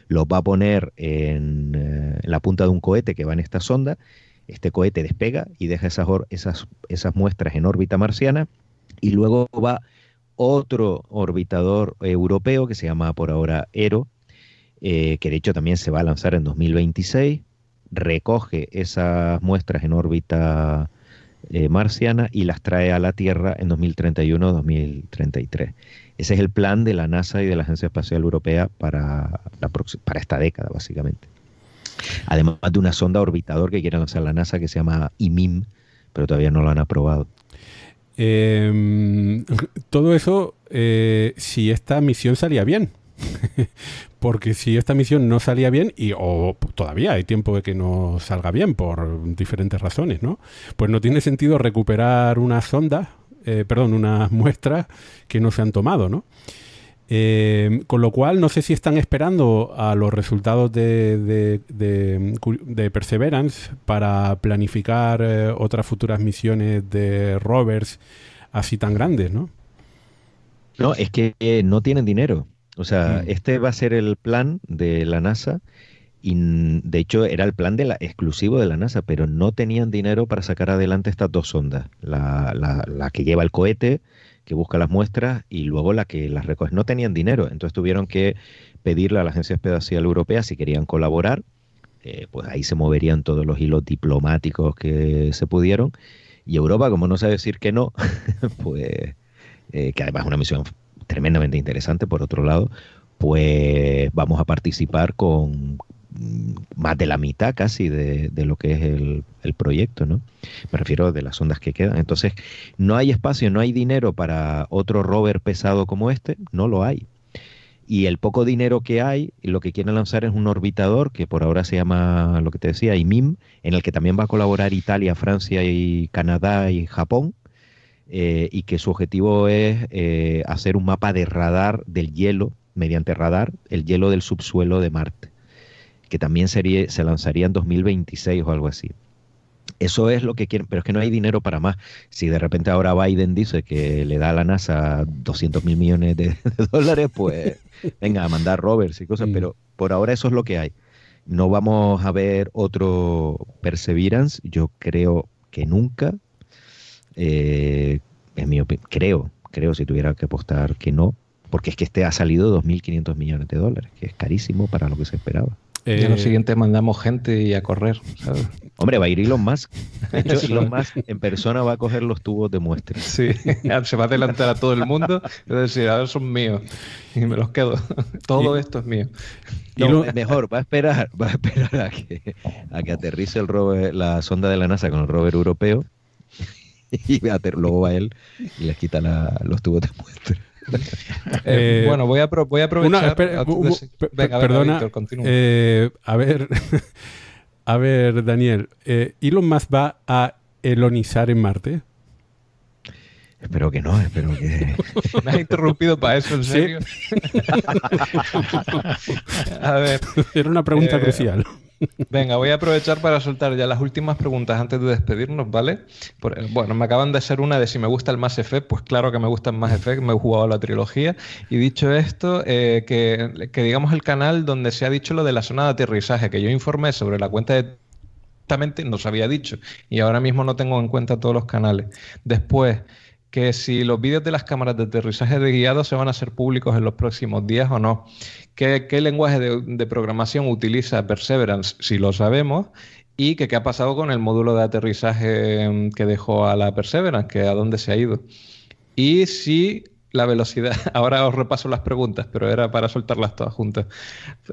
Los 0.10 0.26
va 0.26 0.38
a 0.38 0.42
poner 0.44 0.94
eh, 0.96 1.32
en 1.32 2.20
la 2.22 2.40
punta 2.40 2.66
de 2.66 2.70
un 2.70 2.82
cohete 2.82 3.16
que 3.16 3.26
va 3.26 3.34
en 3.34 3.40
esta 3.40 3.62
sonda 3.62 3.98
este 4.48 4.72
cohete 4.72 5.04
despega 5.04 5.48
y 5.58 5.68
deja 5.68 5.88
esas, 5.88 6.08
esas, 6.30 6.68
esas 6.90 7.16
muestras 7.16 7.56
en 7.56 7.66
órbita 7.66 7.98
marciana 7.98 8.48
y 9.02 9.12
luego 9.12 9.48
va 9.54 9.82
otro 10.36 11.04
orbitador 11.10 11.96
europeo 12.02 12.68
que 12.68 12.76
se 12.76 12.88
llama 12.88 13.14
por 13.14 13.32
ahora 13.32 13.68
ERO, 13.74 14.08
eh, 14.82 15.18
que 15.20 15.30
de 15.30 15.38
hecho 15.38 15.54
también 15.54 15.78
se 15.78 15.92
va 15.92 16.02
a 16.02 16.04
lanzar 16.04 16.36
en 16.36 16.44
2026, 16.44 17.42
recoge 17.92 18.68
esas 18.72 19.42
muestras 19.42 19.84
en 19.84 19.94
órbita 19.94 20.90
eh, 21.50 21.70
marciana 21.70 22.28
y 22.32 22.44
las 22.44 22.62
trae 22.62 22.92
a 22.92 23.00
la 23.00 23.14
Tierra 23.14 23.56
en 23.58 23.70
2031-2033. 23.70 25.74
Ese 26.18 26.34
es 26.34 26.40
el 26.40 26.50
plan 26.50 26.84
de 26.84 26.94
la 26.94 27.08
NASA 27.08 27.44
y 27.44 27.46
de 27.46 27.56
la 27.56 27.64
Agencia 27.64 27.88
Espacial 27.88 28.24
Europea 28.24 28.70
para, 28.78 29.42
la 29.60 29.70
para 29.70 30.20
esta 30.20 30.38
década, 30.38 30.70
básicamente. 30.74 31.35
Además 32.28 32.58
de 32.72 32.80
una 32.80 32.94
sonda 32.94 33.22
orbitador 33.22 33.72
que 33.72 33.82
quiere 33.82 33.98
lanzar 33.98 34.22
la 34.22 34.34
NASA 34.34 34.60
que 34.60 34.68
se 34.68 34.80
llama 34.80 35.12
IMIM, 35.18 35.66
pero 36.14 36.28
todavía 36.28 36.52
no 36.52 36.62
lo 36.62 36.70
han 36.70 36.80
aprobado. 36.80 37.28
Em, 38.18 39.46
todo 39.90 40.16
eso, 40.16 40.56
eh, 40.70 41.34
si 41.38 41.72
esta 41.72 42.02
misión 42.02 42.36
salía 42.36 42.64
bien. 42.64 42.92
Porque 44.20 44.54
si 44.54 44.78
esta 44.78 44.94
misión 44.94 45.30
no 45.30 45.40
salía 45.40 45.70
bien, 45.70 45.94
y 45.96 46.14
o 46.18 46.58
todavía 46.74 47.14
hay 47.14 47.24
tiempo 47.24 47.56
de 47.56 47.62
que 47.62 47.76
no 47.76 48.18
salga 48.20 48.52
bien 48.52 48.74
por 48.74 49.36
diferentes 49.36 49.80
razones, 49.82 50.24
¿no? 50.24 50.40
Pues 50.76 50.90
no 50.90 51.00
tiene 51.00 51.22
sentido 51.22 51.58
recuperar 51.58 52.40
una 52.40 52.62
sonda, 52.62 53.12
eh, 53.46 53.66
perdón, 53.68 53.94
unas 53.94 54.32
muestras 54.32 54.88
que 55.28 55.40
no 55.40 55.52
se 55.52 55.62
han 55.62 55.72
tomado, 55.72 56.10
¿no? 56.10 56.26
Eh, 57.08 57.84
con 57.86 58.02
lo 58.02 58.10
cual, 58.12 58.40
no 58.40 58.50
sé 58.50 58.64
si 58.64 58.74
están 58.74 58.98
esperando 58.98 59.76
a 59.78 59.94
los 59.94 60.12
resultados 60.12 60.72
de, 60.72 61.62
de, 61.68 62.92
Perseverance 62.92 63.72
para 63.86 64.38
planificar 64.42 65.22
eh, 65.22 65.54
otras 65.56 65.86
futuras 65.86 66.20
misiones 66.20 66.90
de 66.90 67.38
rovers 67.38 68.00
así 68.52 68.78
tan 68.78 68.96
grandes, 68.96 69.32
¿no? 69.32 69.50
No, 70.80 70.94
es 70.96 71.10
que 71.12 71.36
eh, 71.40 71.62
no 71.64 71.82
tienen 71.82 72.06
dinero. 72.06 72.48
O 72.76 72.84
sea, 72.84 73.22
mm. 73.24 73.30
este 73.30 73.60
va 73.60 73.70
a 73.70 73.74
ser 73.74 73.94
el 73.94 74.16
plan 74.16 74.60
de 74.68 75.06
la 75.06 75.22
NASA 75.22 75.62
y 76.22 76.34
de 76.36 77.00
hecho 77.00 77.26
era 77.26 77.44
el 77.44 77.54
plan 77.54 77.78
de 77.78 77.86
la, 77.86 77.98
exclusivo 78.00 78.60
de 78.60 78.66
la 78.66 78.78
NASA, 78.78 79.04
pero 79.04 79.28
no 79.28 79.52
tenían 79.52 79.92
dinero 79.92 80.26
para 80.26 80.42
sacar 80.42 80.72
adelante 80.72 81.12
estas 81.12 81.32
dos 81.32 81.50
sondas. 81.50 81.88
La, 82.02 82.52
la, 82.56 82.84
la 82.88 83.12
que 83.12 83.24
lleva 83.24 83.44
el 83.44 83.52
cohete 83.52 84.02
que 84.46 84.54
busca 84.56 84.78
las 84.78 84.90
muestras 84.90 85.44
y 85.50 85.64
luego 85.64 85.94
la 85.94 86.06
que 86.06 86.30
las 86.30 86.46
recoge. 86.46 86.74
No 86.74 86.86
tenían 86.86 87.14
dinero, 87.14 87.50
entonces 87.52 87.74
tuvieron 87.74 88.08
que 88.08 88.36
pedirle 88.84 89.20
a 89.20 89.24
la 89.24 89.32
Agencia 89.32 89.56
Espacial 89.56 90.04
Europea 90.04 90.44
si 90.44 90.56
querían 90.56 90.86
colaborar. 90.86 91.44
Eh, 92.04 92.28
pues 92.30 92.48
ahí 92.48 92.62
se 92.62 92.76
moverían 92.76 93.24
todos 93.24 93.46
los 93.46 93.60
hilos 93.60 93.84
diplomáticos 93.84 94.76
que 94.76 95.34
se 95.34 95.48
pudieron. 95.48 95.92
Y 96.46 96.58
Europa, 96.58 96.90
como 96.92 97.08
no 97.08 97.18
sabe 97.18 97.34
decir 97.34 97.58
que 97.58 97.72
no, 97.72 97.92
pues, 98.64 99.16
eh, 99.72 99.94
que 99.94 100.04
además 100.04 100.22
es 100.22 100.28
una 100.28 100.38
misión 100.38 100.64
tremendamente 101.08 101.58
interesante, 101.58 102.06
por 102.06 102.22
otro 102.22 102.44
lado, 102.44 102.70
pues 103.18 104.12
vamos 104.14 104.40
a 104.40 104.46
participar 104.46 105.16
con, 105.16 105.80
más 106.76 106.98
de 106.98 107.06
la 107.06 107.18
mitad 107.18 107.54
casi 107.56 107.90
de, 107.90 108.32
lo 108.36 108.56
que 108.56 108.72
es 108.74 108.82
el, 108.82 109.24
proyecto, 109.56 110.06
¿no? 110.06 110.22
Me 110.72 110.80
refiero 110.80 111.12
de 111.12 111.22
las 111.22 111.40
ondas 111.40 111.60
que 111.60 111.74
quedan. 111.74 111.98
Entonces, 111.98 112.34
no 112.78 112.96
hay 112.96 113.12
espacio, 113.12 113.52
no 113.52 113.60
hay 113.60 113.72
dinero 113.72 114.14
para 114.14 114.66
otro 114.70 115.04
rover 115.04 115.40
pesado 115.40 115.86
como 115.86 116.12
este, 116.12 116.38
no 116.52 116.68
lo 116.68 116.84
hay. 116.84 117.06
Y 117.88 118.08
el 118.08 118.18
poco 118.18 118.46
dinero 118.46 118.82
que 118.82 119.02
hay, 119.02 119.32
lo 119.44 119.60
que 119.60 119.72
quieren 119.72 119.94
lanzar 119.94 120.26
es 120.26 120.32
un 120.34 120.48
orbitador 120.48 121.12
que 121.12 121.28
por 121.28 121.44
ahora 121.44 121.64
se 121.64 121.76
llama, 121.76 122.42
lo 122.42 122.50
que 122.50 122.58
te 122.58 122.70
decía, 122.70 122.96
IMIM, 122.96 123.36
en 123.62 123.74
el 123.76 123.84
que 123.84 123.92
también 123.92 124.18
va 124.20 124.24
a 124.24 124.28
colaborar 124.28 124.74
Italia, 124.74 125.14
Francia 125.14 125.64
y 125.64 126.08
Canadá 126.12 126.72
y 126.72 126.88
Japón, 126.88 127.36
eh, 128.10 128.50
y 128.52 128.64
que 128.64 128.80
su 128.80 128.90
objetivo 128.90 129.48
es 129.48 129.88
eh, 129.92 130.44
hacer 130.48 130.78
un 130.78 130.86
mapa 130.86 131.14
de 131.14 131.26
radar 131.26 131.84
del 131.86 132.14
hielo, 132.14 132.52
mediante 132.74 133.14
radar, 133.14 133.52
el 133.70 133.86
hielo 133.86 134.10
del 134.10 134.24
subsuelo 134.24 134.80
de 134.82 134.90
Marte 134.90 135.35
que 136.10 136.20
también 136.20 136.48
sería, 136.48 136.90
se 136.90 137.04
lanzaría 137.04 137.46
en 137.46 137.54
2026 137.54 138.44
o 138.44 138.52
algo 138.52 138.68
así. 138.68 138.92
Eso 139.80 140.10
es 140.10 140.24
lo 140.24 140.36
que 140.36 140.48
quieren, 140.48 140.68
pero 140.68 140.80
es 140.80 140.84
que 140.86 140.94
no 140.94 141.00
hay 141.00 141.10
dinero 141.10 141.42
para 141.42 141.60
más. 141.60 141.78
Si 142.10 142.28
de 142.28 142.40
repente 142.40 142.72
ahora 142.72 142.94
Biden 142.94 143.36
dice 143.36 143.64
que 143.64 144.06
le 144.06 144.18
da 144.18 144.30
a 144.30 144.34
la 144.34 144.44
NASA 144.44 145.04
200 145.06 145.66
mil 145.66 145.78
millones 145.78 146.16
de, 146.16 146.38
dólares, 146.72 147.10
pues 147.14 147.58
venga 148.02 148.24
a 148.24 148.30
mandar 148.30 148.60
rovers 148.60 149.02
y 149.02 149.08
cosas, 149.08 149.28
mm. 149.28 149.34
pero 149.34 149.56
por 149.76 149.92
ahora 149.92 150.14
eso 150.14 150.28
es 150.28 150.34
lo 150.34 150.44
que 150.44 150.58
hay. 150.58 150.72
No 151.26 151.50
vamos 151.50 152.06
a 152.06 152.12
ver 152.12 152.50
otro 152.54 153.48
Perseverance, 153.62 154.40
yo 154.44 154.70
creo 154.80 155.28
que 155.52 155.66
nunca. 155.66 156.14
Eh, 157.16 158.00
en 158.36 158.50
mi 158.50 158.62
opinión, 158.62 158.86
creo, 158.90 159.32
creo 159.52 159.74
si 159.74 159.86
tuviera 159.86 160.14
que 160.14 160.26
apostar 160.26 160.76
que 160.76 160.92
no, 160.92 161.16
porque 161.50 161.70
es 161.70 161.76
que 161.76 161.86
este 161.86 162.06
ha 162.06 162.12
salido 162.12 162.62
2.500 162.62 163.16
millones 163.16 163.48
de 163.48 163.58
dólares, 163.58 163.92
que 164.00 164.08
es 164.08 164.14
carísimo 164.14 164.68
para 164.68 164.90
lo 164.90 164.96
que 164.98 165.06
se 165.06 165.16
esperaba. 165.16 165.58
Y 165.86 166.04
a 166.04 166.10
lo 166.10 166.18
siguiente 166.18 166.56
mandamos 166.56 167.00
gente 167.00 167.42
y 167.42 167.54
a 167.54 167.62
correr, 167.62 168.02
¿sabes? 168.18 168.48
Hombre, 168.78 168.98
va 168.98 169.06
a 169.06 169.08
ir 169.08 169.20
Elon 169.20 169.42
Musk. 169.42 169.72
De 170.12 170.20
hecho, 170.20 170.46
Elon 170.48 170.70
Musk 170.70 170.98
en 171.08 171.20
persona 171.20 171.62
va 171.62 171.74
a 171.74 171.78
coger 171.78 172.04
los 172.04 172.22
tubos 172.22 172.52
de 172.52 172.60
muestra. 172.60 173.00
Sí, 173.00 173.30
se 173.84 173.96
va 173.96 174.04
a 174.04 174.08
adelantar 174.08 174.50
a 174.50 174.56
todo 174.56 174.74
el 174.74 174.86
mundo 174.86 175.22
y 175.46 175.52
va 175.52 175.60
a 175.60 175.62
decir, 175.62 175.88
ahora 175.88 176.08
son 176.08 176.32
míos. 176.32 176.62
Y 177.16 177.22
me 177.22 177.38
los 177.38 177.52
quedo. 177.52 177.80
Todo 178.28 178.58
esto 178.58 178.80
es 178.80 178.86
mío. 178.86 179.08
Mejor, 180.14 180.54
va 180.54 180.58
a 180.58 180.62
esperar, 180.62 181.10
va 181.20 181.28
a 181.28 181.32
esperar 181.32 181.76
a 181.80 181.90
que, 181.90 182.36
a 182.72 182.84
que 182.84 182.92
aterrice 182.92 183.40
el 183.40 183.48
rover, 183.48 183.96
la 183.96 184.22
sonda 184.22 184.50
de 184.50 184.58
la 184.58 184.68
NASA 184.68 184.90
con 184.90 185.00
el 185.00 185.08
rover 185.08 185.36
europeo 185.36 185.86
y 187.08 187.20
luego 187.56 187.82
va 187.82 187.94
él 187.94 188.14
y 188.60 188.66
les 188.66 188.78
quita 188.78 189.02
los 189.44 189.62
tubos 189.62 189.82
de 189.82 189.90
muestra. 190.02 190.38
Eh, 191.44 191.86
bueno, 191.88 192.06
voy 192.08 192.20
a, 192.20 192.28
voy 192.28 192.62
a 192.62 192.66
aprovechar. 192.66 193.16
perdona, 193.16 194.82
eh, 195.24 195.90
a 196.04 196.18
ver, 196.18 196.48
a 197.66 197.78
ver, 197.78 198.24
Daniel, 198.24 198.70
eh, 198.84 199.14
¿Elon 199.22 199.48
Musk 199.48 199.74
va 199.74 199.98
a 200.08 200.36
elonizar 200.64 201.30
en 201.30 201.42
Marte? 201.42 201.82
Espero 203.40 203.70
que 203.70 203.82
no, 203.82 204.00
espero 204.02 204.36
que. 204.36 204.76
Me 205.24 205.32
has 205.32 205.40
interrumpido 205.40 206.00
para 206.00 206.18
eso, 206.18 206.36
en 206.36 206.44
serio. 206.44 206.80
a 209.62 209.74
ver. 209.74 210.00
Era 210.34 210.50
una 210.50 210.64
pregunta 210.64 210.98
eh, 210.98 211.02
crucial. 211.02 211.46
Venga, 212.10 212.38
voy 212.38 212.50
a 212.50 212.56
aprovechar 212.56 213.02
para 213.02 213.20
soltar 213.20 213.56
ya 213.56 213.68
las 213.68 213.82
últimas 213.82 214.18
preguntas 214.18 214.60
antes 214.60 214.80
de 214.80 214.88
despedirnos, 214.88 215.50
¿vale? 215.52 215.80
bueno, 216.52 216.74
me 216.74 216.86
acaban 216.86 217.12
de 217.12 217.18
hacer 217.18 217.42
una 217.42 217.60
de 217.60 217.68
si 217.68 217.80
me 217.80 217.88
gusta 217.88 218.12
el 218.12 218.18
Mass 218.18 218.40
Effect, 218.40 218.68
pues 218.68 218.82
claro 218.82 219.12
que 219.12 219.20
me 219.20 219.28
gusta 219.28 219.50
el 219.50 219.58
Mass 219.58 219.74
Effect, 219.74 220.02
me 220.02 220.14
he 220.14 220.18
jugado 220.18 220.48
la 220.48 220.60
trilogía. 220.60 221.16
Y 221.50 221.58
dicho 221.58 221.92
esto, 221.94 222.44
eh, 222.46 222.86
que, 222.88 223.50
que 223.52 223.64
digamos 223.64 223.94
el 223.94 224.04
canal 224.04 224.46
donde 224.46 224.72
se 224.72 224.86
ha 224.86 224.90
dicho 224.90 225.14
lo 225.14 225.24
de 225.24 225.34
la 225.34 225.42
zona 225.42 225.66
de 225.66 225.70
aterrizaje, 225.72 226.30
que 226.30 226.42
yo 226.42 226.50
informé 226.50 226.94
sobre 226.94 227.20
la 227.20 227.30
cuenta 227.30 227.54
de 227.56 227.78
no 228.86 228.98
se 228.98 229.08
había 229.08 229.28
dicho 229.28 229.58
y 229.90 230.00
ahora 230.00 230.20
mismo 230.20 230.44
no 230.44 230.56
tengo 230.56 230.80
en 230.80 230.88
cuenta 230.88 231.20
todos 231.20 231.34
los 231.34 231.46
canales. 231.46 231.88
Después, 232.24 232.82
que 233.32 233.52
si 233.54 233.84
los 233.84 234.00
vídeos 234.00 234.24
de 234.24 234.32
las 234.32 234.44
cámaras 234.44 234.78
de 234.78 234.84
aterrizaje 234.84 235.40
de 235.40 235.52
guiado 235.52 235.84
se 235.84 235.96
van 235.96 236.08
a 236.08 236.12
hacer 236.12 236.32
públicos 236.32 236.76
en 236.78 236.86
los 236.86 236.94
próximos 236.94 237.46
días 237.46 237.70
o 237.72 237.80
no. 237.80 238.06
¿Qué, 238.56 239.02
lenguaje 239.02 239.40
de, 239.40 239.86
programación 239.86 240.48
utiliza 240.48 241.06
Perseverance? 241.08 241.76
Si 241.80 241.98
lo 241.98 242.14
sabemos. 242.14 242.68
Y 243.18 243.36
qué 243.36 243.54
ha 243.56 243.64
pasado 243.64 243.96
con 243.96 244.12
el 244.12 244.20
módulo 244.20 244.56
de 244.56 244.64
aterrizaje 244.64 245.70
mm, 245.70 245.92
que 245.92 246.06
dejó 246.06 246.48
a 246.48 246.56
la 246.56 246.74
Perseverance, 246.74 247.28
que 247.28 247.42
a 247.42 247.54
dónde 247.54 247.78
se 247.78 247.92
ha 247.92 247.98
ido. 247.98 248.22
Y 248.96 249.26
si 249.26 249.84
la 250.12 250.26
velocidad, 250.26 250.74
ahora 250.94 251.28
os 251.28 251.36
repaso 251.36 251.70
las 251.70 251.82
preguntas, 251.82 252.28
pero 252.32 252.50
era 252.50 252.72
para 252.72 252.90
soltarlas 252.90 253.36
todas 253.36 253.54
juntas. 253.54 253.88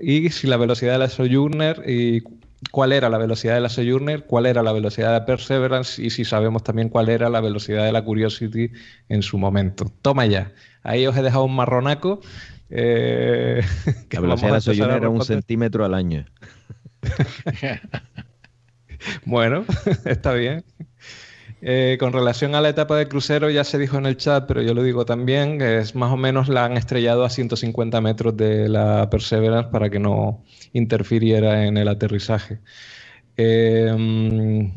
Y 0.01 0.31
si 0.31 0.47
la 0.47 0.57
velocidad 0.57 0.93
de 0.93 0.99
la 0.99 1.09
Sojourner 1.09 1.83
y 1.89 2.23
cuál 2.71 2.93
era 2.93 3.09
la 3.09 3.19
velocidad 3.19 3.55
de 3.55 3.61
la 3.61 3.69
Sojourner, 3.69 4.25
cuál 4.27 4.47
era 4.47 4.63
la 4.63 4.73
velocidad 4.73 5.09
de 5.09 5.21
la 5.21 5.27
Perseverance 5.27 6.03
y 6.03 6.11
si 6.11 6.25
sabemos 6.25 6.63
también 6.63 6.89
cuál 6.89 7.09
era 7.09 7.29
la 7.29 7.41
velocidad 7.41 7.85
de 7.85 7.93
la 7.93 8.05
Curiosity 8.05 8.71
en 9.09 9.23
su 9.23 9.39
momento. 9.39 9.91
Toma 10.03 10.27
ya. 10.27 10.53
Ahí 10.83 11.07
os 11.07 11.17
he 11.17 11.23
dejado 11.23 11.45
un 11.45 11.55
marronaco. 11.55 12.21
Eh, 12.75 13.61
la 14.11 14.21
velocidad 14.21 14.49
de 14.49 14.55
la 14.55 14.61
Sojourner 14.63 14.97
era 14.97 15.09
un 15.11 15.23
centímetro 15.23 15.85
al 15.85 15.93
año. 15.93 16.25
bueno, 19.27 19.67
está 20.07 20.33
bien. 20.33 20.65
Eh, 21.61 21.97
con 22.01 22.13
relación 22.13 22.55
a 22.55 22.61
la 22.61 22.71
etapa 22.71 22.97
de 22.97 23.07
crucero, 23.07 23.51
ya 23.51 23.63
se 23.63 23.79
dijo 23.79 23.99
en 23.99 24.07
el 24.07 24.17
chat, 24.17 24.47
pero 24.49 24.63
yo 24.63 24.75
lo 24.75 24.83
digo 24.83 25.05
también, 25.05 25.59
que 25.59 25.79
es 25.79 25.95
más 25.95 26.13
o 26.13 26.17
menos 26.17 26.49
la 26.49 26.65
han 26.65 26.77
estrellado 26.77 27.25
a 27.25 27.31
150 27.31 28.01
metros 28.01 28.37
de 28.37 28.69
la 28.69 29.09
Perseverance 29.11 29.71
para 29.71 29.91
que 29.91 30.01
no 30.01 30.43
interfiriera 30.73 31.67
en 31.67 31.77
el 31.77 31.89
aterrizaje. 31.89 32.61
Em, 33.37 34.73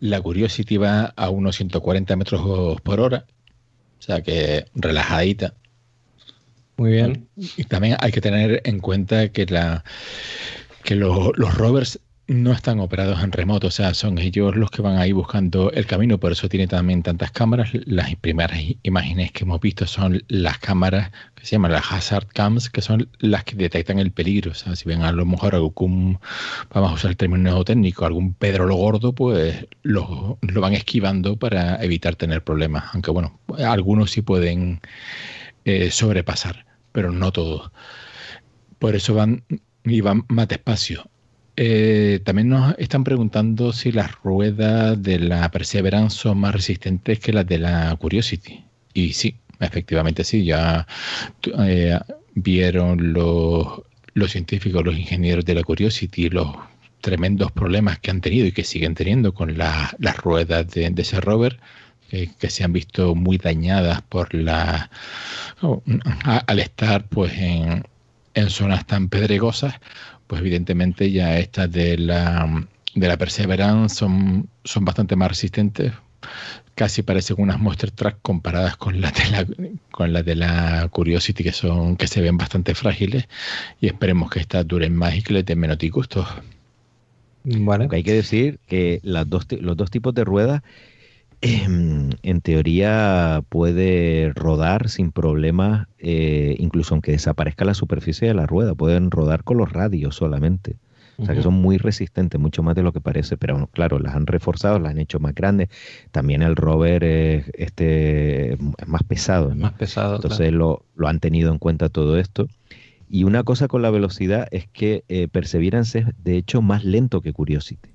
la 0.00 0.20
Curiosity 0.20 0.76
va 0.78 1.12
a 1.14 1.30
unos 1.30 1.56
140 1.56 2.16
metros 2.16 2.80
por 2.82 3.00
hora, 3.00 3.26
o 3.98 4.02
sea 4.02 4.22
que 4.22 4.64
relajadita. 4.74 5.54
Muy 6.76 6.92
bien. 6.92 7.28
Y 7.36 7.64
también 7.64 7.96
hay 8.00 8.12
que 8.12 8.20
tener 8.20 8.60
en 8.64 8.80
cuenta 8.80 9.28
que, 9.28 9.46
la, 9.46 9.84
que 10.82 10.96
los 10.96 11.54
rovers 11.56 12.00
no 12.26 12.52
están 12.52 12.80
operados 12.80 13.22
en 13.22 13.32
remoto, 13.32 13.66
o 13.66 13.70
sea, 13.70 13.92
son 13.92 14.18
ellos 14.18 14.56
los 14.56 14.70
que 14.70 14.80
van 14.80 14.96
ahí 14.96 15.12
buscando 15.12 15.70
el 15.72 15.86
camino, 15.86 16.18
por 16.18 16.32
eso 16.32 16.48
tiene 16.48 16.66
también 16.66 17.02
tantas 17.02 17.30
cámaras. 17.32 17.70
Las 17.84 18.14
primeras 18.16 18.58
imágenes 18.82 19.30
que 19.32 19.44
hemos 19.44 19.60
visto 19.60 19.86
son 19.86 20.24
las 20.28 20.58
cámaras 20.58 21.10
que 21.34 21.44
se 21.44 21.52
llaman 21.52 21.72
las 21.72 21.92
hazard 21.92 22.26
cams, 22.28 22.70
que 22.70 22.80
son 22.80 23.10
las 23.18 23.44
que 23.44 23.56
detectan 23.56 23.98
el 23.98 24.10
peligro. 24.10 24.52
O 24.52 24.54
sea, 24.54 24.74
si 24.74 24.88
ven 24.88 25.02
a 25.02 25.12
lo 25.12 25.26
mejor 25.26 25.54
algún, 25.54 26.18
vamos 26.72 26.92
a 26.92 26.94
usar 26.94 27.10
el 27.10 27.16
término 27.18 27.62
técnico, 27.64 28.06
algún 28.06 28.32
Pedro 28.32 28.66
lo 28.66 28.76
gordo, 28.76 29.12
pues 29.12 29.66
lo, 29.82 30.38
lo 30.40 30.60
van 30.62 30.72
esquivando 30.72 31.36
para 31.36 31.82
evitar 31.84 32.16
tener 32.16 32.42
problemas. 32.42 32.84
Aunque 32.94 33.10
bueno, 33.10 33.38
algunos 33.58 34.12
sí 34.12 34.22
pueden 34.22 34.80
eh, 35.64 35.90
sobrepasar, 35.90 36.66
pero 36.92 37.12
no 37.12 37.32
todos. 37.32 37.70
Por 38.78 38.96
eso 38.96 39.14
van 39.14 39.44
y 39.84 40.00
van 40.00 40.24
más 40.28 40.48
despacio 40.48 41.10
eh, 41.56 42.20
también 42.24 42.48
nos 42.48 42.74
están 42.78 43.04
preguntando 43.04 43.72
si 43.72 43.92
las 43.92 44.12
ruedas 44.22 45.00
de 45.00 45.20
la 45.20 45.48
Perseverance 45.50 46.16
son 46.16 46.38
más 46.38 46.54
resistentes 46.54 47.20
que 47.20 47.32
las 47.32 47.46
de 47.46 47.58
la 47.58 47.94
Curiosity. 47.96 48.64
Y 48.92 49.12
sí, 49.12 49.36
efectivamente 49.60 50.24
sí, 50.24 50.44
ya 50.44 50.86
eh, 51.58 51.98
vieron 52.34 53.12
los, 53.12 53.82
los 54.14 54.32
científicos, 54.32 54.84
los 54.84 54.96
ingenieros 54.98 55.44
de 55.44 55.54
la 55.54 55.62
Curiosity, 55.62 56.28
los 56.30 56.48
tremendos 57.00 57.52
problemas 57.52 57.98
que 58.00 58.10
han 58.10 58.20
tenido 58.20 58.46
y 58.46 58.52
que 58.52 58.64
siguen 58.64 58.94
teniendo 58.94 59.32
con 59.34 59.56
las 59.56 60.16
ruedas 60.16 60.68
de, 60.70 60.92
ese 60.96 61.20
rover, 61.20 61.60
eh, 62.10 62.30
que 62.38 62.50
se 62.50 62.64
han 62.64 62.72
visto 62.72 63.14
muy 63.14 63.38
dañadas 63.38 64.02
por 64.02 64.34
la 64.34 64.90
al 66.24 66.58
estar 66.58 67.06
pues 67.08 67.32
en, 67.34 67.84
en 68.34 68.50
zonas 68.50 68.86
tan 68.86 69.08
pedregosas 69.08 69.74
pues 70.26 70.40
evidentemente 70.40 71.10
ya 71.10 71.38
estas 71.38 71.70
de 71.70 71.98
la, 71.98 72.66
de 72.94 73.08
la 73.08 73.16
Perseverance 73.16 73.94
son, 73.94 74.48
son 74.64 74.84
bastante 74.84 75.16
más 75.16 75.28
resistentes. 75.28 75.92
Casi 76.74 77.02
parecen 77.02 77.36
unas 77.38 77.60
Monster 77.60 77.90
Truck 77.90 78.16
comparadas 78.22 78.76
con 78.76 79.00
las 79.00 79.14
de 79.14 79.30
la, 79.30 79.46
con 79.92 80.12
las 80.12 80.24
de 80.24 80.34
la 80.34 80.88
Curiosity, 80.90 81.44
que 81.44 81.52
son 81.52 81.96
que 81.96 82.08
se 82.08 82.20
ven 82.20 82.36
bastante 82.36 82.74
frágiles. 82.74 83.28
Y 83.80 83.86
esperemos 83.86 84.30
que 84.30 84.40
estas 84.40 84.66
duren 84.66 84.96
más 84.96 85.14
y 85.14 85.22
que 85.22 85.34
les 85.34 85.46
den 85.46 85.58
menos 85.60 85.78
disgustos. 85.78 86.26
Bueno. 87.44 87.88
Hay 87.92 88.02
que 88.02 88.14
decir 88.14 88.58
que 88.66 89.00
las 89.02 89.28
dos, 89.28 89.46
los 89.60 89.76
dos 89.76 89.90
tipos 89.90 90.14
de 90.14 90.24
ruedas 90.24 90.62
en 91.44 92.40
teoría 92.40 93.42
puede 93.48 94.32
rodar 94.34 94.88
sin 94.88 95.12
problemas, 95.12 95.88
eh, 95.98 96.56
incluso 96.58 96.94
aunque 96.94 97.12
desaparezca 97.12 97.64
la 97.64 97.74
superficie 97.74 98.28
de 98.28 98.34
la 98.34 98.46
rueda, 98.46 98.74
pueden 98.74 99.10
rodar 99.10 99.44
con 99.44 99.58
los 99.58 99.72
radios 99.72 100.16
solamente. 100.16 100.76
O 101.16 101.24
sea 101.24 101.34
que 101.36 101.42
son 101.42 101.54
muy 101.54 101.78
resistentes, 101.78 102.40
mucho 102.40 102.64
más 102.64 102.74
de 102.74 102.82
lo 102.82 102.92
que 102.92 103.00
parece, 103.00 103.36
pero 103.36 103.68
claro, 103.68 104.00
las 104.00 104.16
han 104.16 104.26
reforzado, 104.26 104.80
las 104.80 104.90
han 104.90 104.98
hecho 104.98 105.20
más 105.20 105.32
grandes. 105.32 105.68
También 106.10 106.42
el 106.42 106.56
rover 106.56 107.04
es, 107.04 107.50
este, 107.54 108.54
es 108.54 108.58
más 108.86 109.04
pesado. 109.04 109.54
Más 109.54 109.74
pesado. 109.74 110.16
Entonces 110.16 110.52
lo, 110.52 110.82
han 111.04 111.20
tenido 111.20 111.52
en 111.52 111.58
cuenta 111.58 111.88
todo 111.88 112.18
esto. 112.18 112.48
Y 113.08 113.22
una 113.22 113.44
cosa 113.44 113.68
con 113.68 113.80
la 113.82 113.90
velocidad 113.90 114.48
es 114.50 114.66
que 114.66 115.04
eh, 115.08 115.28
Perseverance 115.28 116.00
es 116.00 116.06
de 116.24 116.36
hecho 116.36 116.62
más 116.62 116.84
lento 116.84 117.20
que 117.20 117.32
Curiosity. 117.32 117.93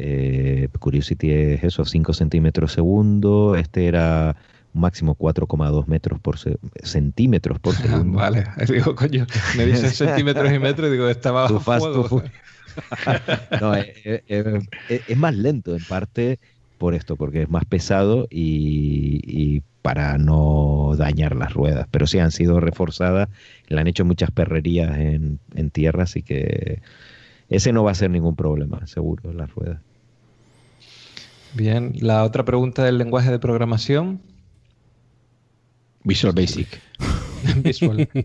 Eh, 0.00 0.68
Curiosity 0.78 1.32
es 1.32 1.64
eso, 1.64 1.84
5 1.84 2.12
centímetros 2.12 2.72
segundo. 2.72 3.56
Este 3.56 3.86
era 3.86 4.36
máximo 4.72 5.16
4,2 5.16 5.86
metros 5.86 6.20
por 6.20 6.36
centímetros 6.82 7.58
por 7.58 7.74
segundo. 7.74 8.18
vale, 8.18 8.46
digo, 8.68 8.94
coño, 8.94 9.26
me 9.56 9.66
dicen 9.66 9.90
centímetros 9.92 10.52
y 10.52 10.58
metros 10.58 10.88
y 10.88 10.92
digo, 10.92 11.08
estaba 11.08 11.48
bajo 11.48 12.22
no, 13.60 13.74
eh, 13.74 14.22
eh, 14.28 14.60
es, 14.88 15.16
más 15.16 15.34
lento 15.34 15.74
en 15.74 15.82
parte 15.82 16.38
por 16.78 16.94
esto, 16.94 17.16
porque 17.16 17.42
es 17.42 17.50
más 17.50 17.64
pesado 17.64 18.28
y, 18.30 19.62
para 19.82 20.16
no 20.18 20.94
dañar 20.96 21.34
las 21.34 21.54
ruedas. 21.54 21.88
Pero 21.90 22.06
sí 22.06 22.20
han 22.20 22.30
sido 22.30 22.60
reforzadas, 22.60 23.28
le 23.66 23.80
han 23.80 23.88
hecho 23.88 24.04
muchas 24.04 24.30
perrerías 24.30 24.96
en, 24.96 25.40
en 25.56 25.70
tierra, 25.70 26.04
así 26.04 26.22
que 26.22 26.82
ese 27.48 27.72
no 27.72 27.82
va 27.82 27.92
a 27.92 27.94
ser 27.96 28.10
ningún 28.10 28.36
problema, 28.36 28.86
seguro, 28.86 29.32
las 29.32 29.50
ruedas. 29.52 29.80
Bien, 31.54 31.92
la 32.00 32.24
otra 32.24 32.44
pregunta 32.44 32.84
del 32.84 32.98
lenguaje 32.98 33.30
de 33.30 33.38
programación. 33.38 34.20
Visual 36.04 36.32
Basic. 36.34 36.68
Visual. 37.62 38.08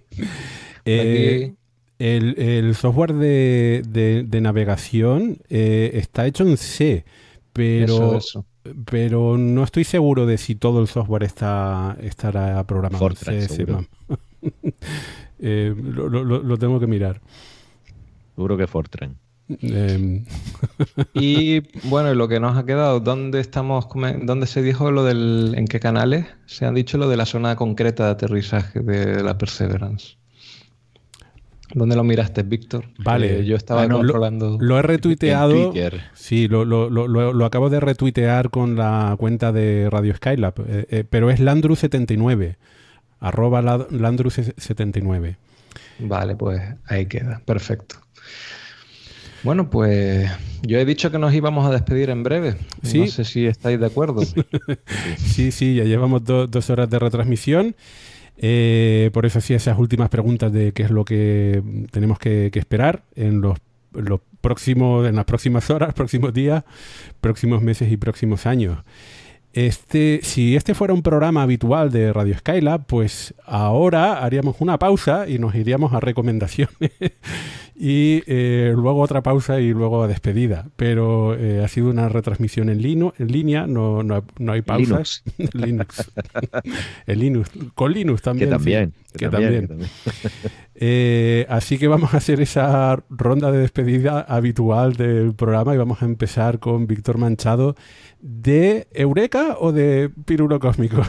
Eh, 0.85 1.53
el, 1.97 2.75
software 2.75 3.13
de, 3.13 4.39
navegación 4.41 5.37
eh, 5.49 5.91
está 5.93 6.27
hecho 6.27 6.45
en 6.45 6.57
C, 6.57 7.05
pero, 7.53 8.19
pero 8.83 9.37
no 9.37 9.63
estoy 9.63 9.85
seguro 9.85 10.25
de 10.25 10.37
si 10.37 10.55
todo 10.55 10.81
el 10.81 10.89
software 10.89 11.23
está 11.23 11.95
estará 12.01 12.61
programado 12.65 13.07
en 13.27 13.47
C. 13.47 13.65
Eh, 15.45 15.75
lo, 15.75 16.57
tengo 16.57 16.79
que 16.79 16.87
mirar. 16.87 17.19
Seguro 18.35 18.55
que 18.55 18.65
Fortran. 18.65 19.17
Em. 19.49 20.25
y 21.13 21.61
bueno, 21.87 22.13
lo 22.13 22.27
que 22.27 22.39
nos 22.39 22.57
ha 22.57 22.65
quedado, 22.65 22.99
¿dónde 22.99 23.39
estamos? 23.39 23.87
¿Dónde 24.23 24.47
se 24.47 24.61
dijo 24.61 24.91
lo 24.91 25.03
del, 25.03 25.53
en 25.57 25.67
qué 25.67 25.79
canales 25.79 26.25
se 26.45 26.65
han 26.65 26.75
dicho 26.75 26.97
lo 26.97 27.09
de 27.09 27.17
la 27.17 27.25
zona 27.25 27.55
concreta 27.55 28.05
de 28.05 28.11
aterrizaje 28.11 28.79
de 28.79 29.23
la 29.23 29.37
Perseverance? 29.37 30.15
¿Dónde 31.73 31.95
lo 31.95 32.03
miraste, 32.03 32.43
Víctor? 32.43 32.85
Vale. 32.99 33.45
yo 33.45 33.55
estaba 33.55 33.87
controlando. 33.89 34.57
Lo, 34.59 34.77
he 34.77 34.81
retuiteado. 34.83 35.73
Sí, 36.13 36.47
lo, 36.47 37.45
acabo 37.45 37.69
de 37.69 37.79
retuitear 37.79 38.49
con 38.51 38.75
la 38.75 39.15
cuenta 39.17 39.51
de 39.51 39.89
Radio 39.89 40.15
Skylab, 40.15 40.53
eh, 40.67 40.85
eh, 40.89 41.03
pero 41.09 41.31
es 41.31 41.39
Landru79. 41.39 42.57
Arroba 43.19 43.61
Landru79. 43.61 45.37
Vale, 45.99 46.35
pues 46.35 46.61
ahí 46.85 47.05
queda. 47.07 47.41
Perfecto. 47.45 47.95
Bueno, 49.43 49.69
pues 49.69 50.31
yo 50.61 50.79
he 50.79 50.85
dicho 50.85 51.11
que 51.11 51.19
nos 51.19 51.33
íbamos 51.33 51.65
a 51.67 51.71
despedir 51.71 52.09
en 52.09 52.23
breve. 52.23 52.55
No 52.81 53.07
sé 53.07 53.25
si 53.25 53.45
estáis 53.45 53.79
de 53.79 53.85
acuerdo. 53.85 54.21
sí, 55.17 55.51
sí, 55.51 55.75
ya 55.75 55.83
llevamos 55.83 56.23
dos 56.23 56.69
horas 56.69 56.89
de 56.89 56.99
retransmisión. 56.99 57.75
Eh, 58.37 59.11
por 59.13 59.25
eso 59.25 59.41
sí, 59.41 59.53
esas 59.53 59.77
últimas 59.77 60.09
preguntas 60.09 60.51
de 60.51 60.71
qué 60.71 60.83
es 60.83 60.89
lo 60.89 61.05
que 61.05 61.61
tenemos 61.91 62.19
que, 62.19 62.51
esperar 62.53 63.03
en 63.15 63.41
los, 63.41 63.59
próximos, 64.41 65.07
en 65.07 65.15
las 65.15 65.25
próximas 65.25 65.69
horas, 65.69 65.93
próximos 65.95 66.33
días, 66.33 66.63
próximos 67.21 67.61
meses 67.61 67.91
y 67.91 67.97
próximos 67.97 68.45
años. 68.45 68.79
Este, 69.53 70.21
si 70.23 70.55
este 70.55 70.73
fuera 70.73 70.95
un 70.95 71.03
programa 71.03 71.43
habitual 71.43 71.91
de 71.91 72.11
Radio 72.11 72.35
Skylab, 72.39 72.87
pues 72.87 73.35
ahora 73.45 74.23
haríamos 74.23 74.55
una 74.59 74.79
pausa 74.79 75.29
y 75.29 75.37
nos 75.37 75.53
iríamos 75.53 75.93
a 75.93 75.99
recomendaciones 75.99 76.91
y 77.85 78.23
eh, 78.27 78.71
luego 78.73 79.01
otra 79.01 79.21
pausa 79.23 79.59
y 79.59 79.73
luego 79.73 80.07
despedida. 80.07 80.69
Pero 80.77 81.35
eh, 81.35 81.61
ha 81.61 81.67
sido 81.67 81.89
una 81.89 82.07
retransmisión 82.07 82.69
en, 82.69 82.79
en 82.79 83.27
línea, 83.27 83.67
no, 83.67 84.03
no, 84.03 84.23
hay 84.53 84.61
pausas. 84.61 85.21
Linux. 85.51 86.09
el 87.07 87.19
Linux. 87.19 87.51
Con 87.75 87.91
Linux 87.91 88.21
también. 88.21 88.51
Que 88.51 88.55
también. 88.55 88.93
que 89.17 89.27
también. 89.29 89.79
Eh, 90.75 91.45
así 91.49 91.77
que 91.77 91.89
vamos 91.89 92.13
a 92.13 92.17
hacer 92.17 92.39
esa 92.39 93.03
ronda 93.09 93.51
de 93.51 93.57
despedida 93.57 94.21
habitual 94.21 94.93
del 94.93 95.35
programa 95.35 95.75
y 95.75 95.77
vamos 95.77 96.01
a 96.01 96.05
empezar 96.05 96.59
con 96.59 96.87
Víctor 96.87 97.17
Manchado 97.17 97.75
de 98.21 98.87
Eureka 98.93 99.57
o 99.59 99.73
de 99.73 100.09
Pirulo 100.23 100.57
Cósmico. 100.61 101.01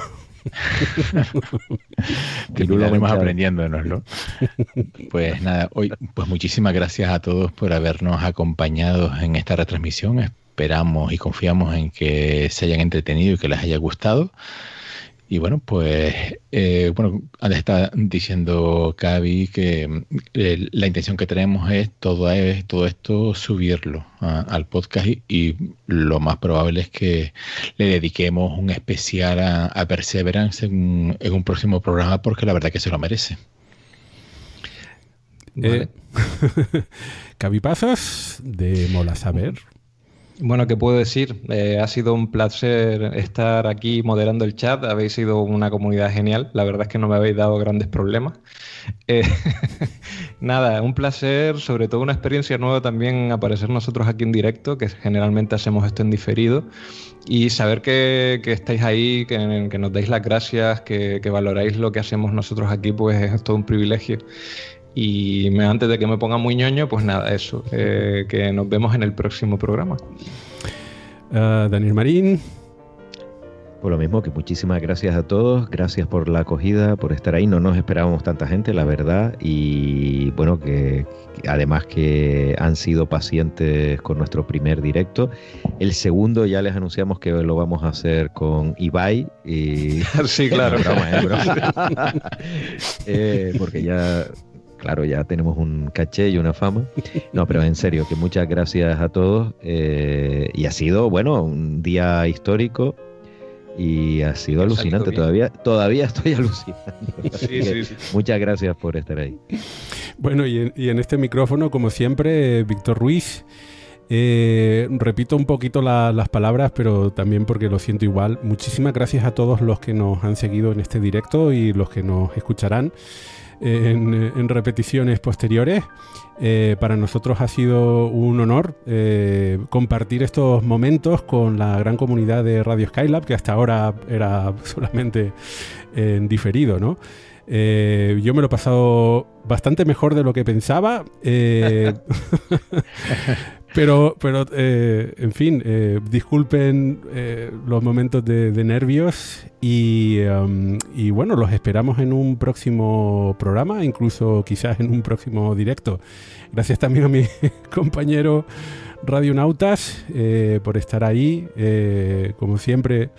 que 2.55 2.65
lo 2.65 2.79
vamos 2.79 3.11
aprendiéndonos, 3.11 4.03
Pues 5.11 5.41
nada, 5.43 5.69
hoy, 5.73 5.93
pues 6.15 6.29
muchísimas 6.29 6.75
gracias 6.75 7.11
a 7.11 7.21
todos 7.21 7.53
por 7.53 7.73
habernos 7.73 8.23
acompañado 8.23 9.13
en 9.21 9.37
esta 9.37 9.57
retransmisión. 9.57 10.19
Esperamos 10.19 11.13
y 11.13 11.19
confiamos 11.19 11.75
en 11.75 11.91
que 11.91 12.49
se 12.51 12.67
hayan 12.67 12.81
entretenido 12.81 13.35
y 13.35 13.39
que 13.39 13.49
les 13.49 13.61
haya 13.61 13.79
gustado. 13.79 14.31
Y 15.27 15.39
bueno, 15.39 15.59
pues, 15.59 16.15
eh, 16.53 16.93
bueno, 16.95 17.23
está 17.41 17.91
diciendo 17.95 18.95
Cavi 18.97 19.49
que 19.49 20.05
eh, 20.35 20.69
la 20.71 20.87
intención 20.87 21.17
que 21.17 21.27
tenemos 21.27 21.71
es 21.71 21.91
todo, 21.99 22.31
es, 22.31 22.65
todo 22.67 22.87
esto 22.87 23.35
subirlo 23.35 24.05
al 24.21 24.67
podcast 24.67 25.07
y, 25.29 25.57
lo 25.87 26.21
más 26.21 26.39
probable 26.39 26.81
es 26.83 26.91
que 26.91 27.33
le 27.77 27.87
dediquemos 27.87 28.59
un 28.59 28.71
especial 28.71 29.39
a, 29.41 29.87
Perseverance 29.89 30.67
en, 30.67 31.17
un 31.33 31.45
próximo 31.45 31.81
programa 31.81 32.21
porque 32.23 32.47
la 32.47 32.53
verdad 32.53 32.71
que 32.71 32.81
se 32.81 32.91
lo 32.91 32.99
merece. 32.99 33.39
Eh, 35.57 35.89
Cavi 37.39 37.61
Pasos 37.61 38.41
de 38.43 38.89
Mola 38.93 39.15
Saber. 39.15 39.55
Bueno, 40.41 40.67
¿qué 40.67 40.77
puedo 40.77 40.99
decir? 40.99 41.43
Eh, 41.49 41.79
ha 41.81 41.87
sido 41.87 42.13
un 42.13 42.33
placer 42.33 43.03
estar 43.15 43.69
aquí 43.69 44.03
moderando 44.03 44.45
el 44.45 44.57
chat. 44.57 44.83
Habéis 44.85 45.13
sido 45.13 45.41
una 45.43 45.71
comunidad 45.71 46.11
genial. 46.11 46.51
La 46.55 46.65
verdad 46.65 46.83
es 46.83 46.89
que 46.89 46.99
no 46.99 47.07
me 47.07 47.15
habéis 47.15 47.37
dado 47.37 47.57
grandes 47.59 47.87
problemas. 47.87 48.41
Eh, 49.07 49.23
nada, 50.41 50.83
un 50.83 50.93
placer, 50.95 51.61
sobre 51.61 51.87
todo 51.87 52.01
una 52.01 52.13
experiencia 52.13 52.59
nueva 52.59 52.81
también 52.81 53.31
aparecer 53.31 53.71
nosotros 53.71 54.09
aquí 54.09 54.25
en 54.25 54.33
directo, 54.33 54.77
que 54.77 54.89
generalmente 54.89 55.55
hacemos 55.55 55.87
esto 55.87 56.03
en 56.03 56.11
diferido. 56.11 56.65
Y 57.27 57.51
saber 57.51 57.81
que, 57.81 58.43
estáis 58.45 58.83
ahí, 58.83 59.27
que, 59.27 59.39
nos 59.79 59.93
dais 59.93 60.09
las 60.09 60.21
gracias, 60.21 60.81
que, 60.81 61.21
que 61.23 61.31
valoráis 61.31 61.77
lo 61.77 61.93
que 61.93 62.01
hacemos 62.01 62.33
nosotros 62.33 62.71
aquí, 62.71 62.93
pues 62.93 63.33
es 63.33 63.45
todo 63.45 63.57
un 63.57 63.65
privilegio. 63.65 64.19
Y 64.95 65.59
antes 65.59 65.89
de 65.89 65.99
que 65.99 66.07
me 66.07 66.19
ponga 66.19 66.37
muy 66.37 66.55
ñoño, 66.55 66.89
pues 66.89 67.05
nada, 67.05 67.35
eso, 67.35 67.65
eh, 67.73 68.27
que 68.29 68.53
nos 68.53 68.69
vemos 68.69 68.95
en 68.95 69.03
el 69.03 69.13
próximo 69.13 69.59
programa. 69.59 69.97
Ah, 71.33 71.69
Daniel 71.71 71.95
Marín. 71.95 72.41
Por 73.83 73.91
lo 73.91 73.99
mismo 73.99 74.23
que 74.23 74.31
muchísimas 74.31 74.81
gracias 74.81 75.15
a 75.15 75.25
todos, 75.25 75.69
gracias 75.69 76.07
por 76.07 76.31
la 76.31 76.39
acogida, 76.39 76.97
por 76.97 77.13
estar 77.13 77.35
ahí. 77.35 77.47
No 77.47 77.61
nos 77.61 77.77
esperábamos 77.77 78.23
tanta 78.23 78.47
gente, 78.47 78.73
la 78.73 78.87
verdad, 78.87 79.37
y 79.41 80.31
bueno, 80.31 80.59
que, 80.59 81.05
además 81.47 81.85
que 81.85 82.57
han 82.59 82.77
sido 82.77 83.07
pacientes 83.07 84.01
con 84.01 84.17
nuestro 84.17 84.47
primer 84.47 84.81
directo. 84.81 85.29
El 85.81 85.93
segundo 85.93 86.47
ya 86.47 86.63
les 86.63 86.75
anunciamos 86.75 87.19
que 87.19 87.31
lo 87.31 87.57
vamos 87.57 87.83
a 87.83 87.89
hacer 87.89 88.31
con 88.31 88.75
Ibai. 88.79 89.27
Y... 89.45 90.01
sí, 90.25 90.49
claro. 90.49 90.79
Eh, 93.07 93.53
porque 93.59 93.83
ya 93.83 94.25
claro, 94.85 95.05
ya 95.07 95.25
tenemos 95.25 95.57
un 95.57 95.91
caché 95.95 96.29
y 96.29 96.37
una 96.37 96.53
fama. 96.53 96.85
No, 97.33 97.47
pero 97.47 97.63
en 97.63 97.75
serio, 97.75 98.07
que 98.07 98.15
muchas 98.17 98.47
gracias 98.47 99.01
a 99.01 99.09
todos. 99.09 99.55
Eh, 99.63 100.51
y 100.53 100.67
ha 100.67 100.71
sido, 100.73 101.09
bueno, 101.09 101.43
un 101.43 101.83
día 101.83 102.29
histórico 102.29 102.95
y 103.79 104.21
ha 104.21 104.35
sido 104.35 104.63
alucinante. 104.63 105.11
Todavía, 105.11 105.49
todavía 105.49 106.05
estoy 106.05 106.35
alucinando. 106.41 107.15
Sí, 107.33 107.63
sí, 107.63 107.85
sí. 107.87 107.95
Muchas 108.13 108.39
gracias 108.39 108.77
por 108.77 108.99
estar 108.99 109.19
ahí. 109.19 109.39
Bueno, 110.19 110.47
y 110.47 110.71
en, 110.77 110.99
este 110.99 111.17
micrófono, 111.17 111.71
como 111.71 111.89
siempre, 111.89 112.63
Víctor 112.65 112.99
Ruiz. 112.99 113.47
Eh, 114.11 114.87
repito 114.91 115.35
un 115.35 115.47
poquito 115.47 115.81
las 115.81 116.29
palabras, 116.29 116.73
pero 116.75 117.11
también 117.11 117.47
porque 117.47 117.71
lo 117.71 117.79
siento 117.79 118.05
igual. 118.05 118.39
Muchísimas 118.43 118.93
gracias 118.93 119.25
a 119.25 119.31
todos 119.31 119.63
los 119.63 119.81
que 119.81 119.95
nos 119.95 120.23
han 120.25 120.37
seguido 120.37 120.73
en 120.73 120.81
este 120.81 121.01
directo 121.01 121.55
y 121.55 121.73
los 121.73 121.89
que 121.89 122.03
nos 122.03 122.37
escucharán 122.37 122.93
en, 123.61 124.49
repeticiones 124.49 125.21
posteriores. 125.21 125.85
Eh, 126.41 126.77
para 126.81 126.97
nosotros 126.97 127.41
ha 127.41 127.49
sido 127.49 128.07
un 128.07 128.41
honor 128.41 128.77
eh, 128.87 129.59
compartir 129.71 130.25
estos 130.25 130.65
momentos 130.65 131.23
con 131.23 131.59
la 131.59 131.79
gran 131.79 131.97
comunidad 131.97 132.43
de 132.43 132.63
Radio 132.63 132.89
Skylab, 132.89 133.25
que 133.25 133.35
hasta 133.35 133.53
ahora 133.53 133.95
era 134.09 134.53
solamente 134.65 135.33
en 135.95 136.29
diferido, 136.29 136.81
¿no? 136.81 136.99
Eh, 137.47 138.19
yo 138.23 138.33
me 138.33 138.41
lo 138.41 138.47
he 138.47 138.51
pasado 138.51 139.27
bastante 139.45 139.85
mejor 139.85 140.15
de 140.15 140.25
lo 140.25 140.33
que 140.33 140.45
pensaba. 140.45 141.05
Pero, 143.75 144.17
pero 144.21 144.47
eh, 144.53 145.15
en 145.17 145.33
fin, 145.33 145.61
eh, 145.65 145.99
disculpen 146.09 147.01
eh, 147.13 147.51
los 147.67 147.83
momentos 147.83 148.25
de, 148.25 148.53
nervios 148.63 149.45
um, 149.61 150.79
y, 150.95 151.11
bueno, 151.11 151.35
los 151.35 151.51
esperamos 151.51 151.99
en 151.99 152.13
un 152.13 152.37
próximo 152.37 153.35
programa, 153.37 153.85
incluso 153.85 154.45
quizás 154.47 154.79
en 154.79 154.93
un 154.93 155.03
próximo 155.03 155.57
directo. 155.57 155.99
Gracias 156.53 156.79
también 156.79 157.07
a 157.07 157.09
mi 157.09 157.25
compañero 157.75 158.47
Radionautas 159.03 160.05
por 160.63 160.77
estar 160.77 161.03
ahí. 161.03 161.49
como 162.39 162.59
siempre, 162.59 163.11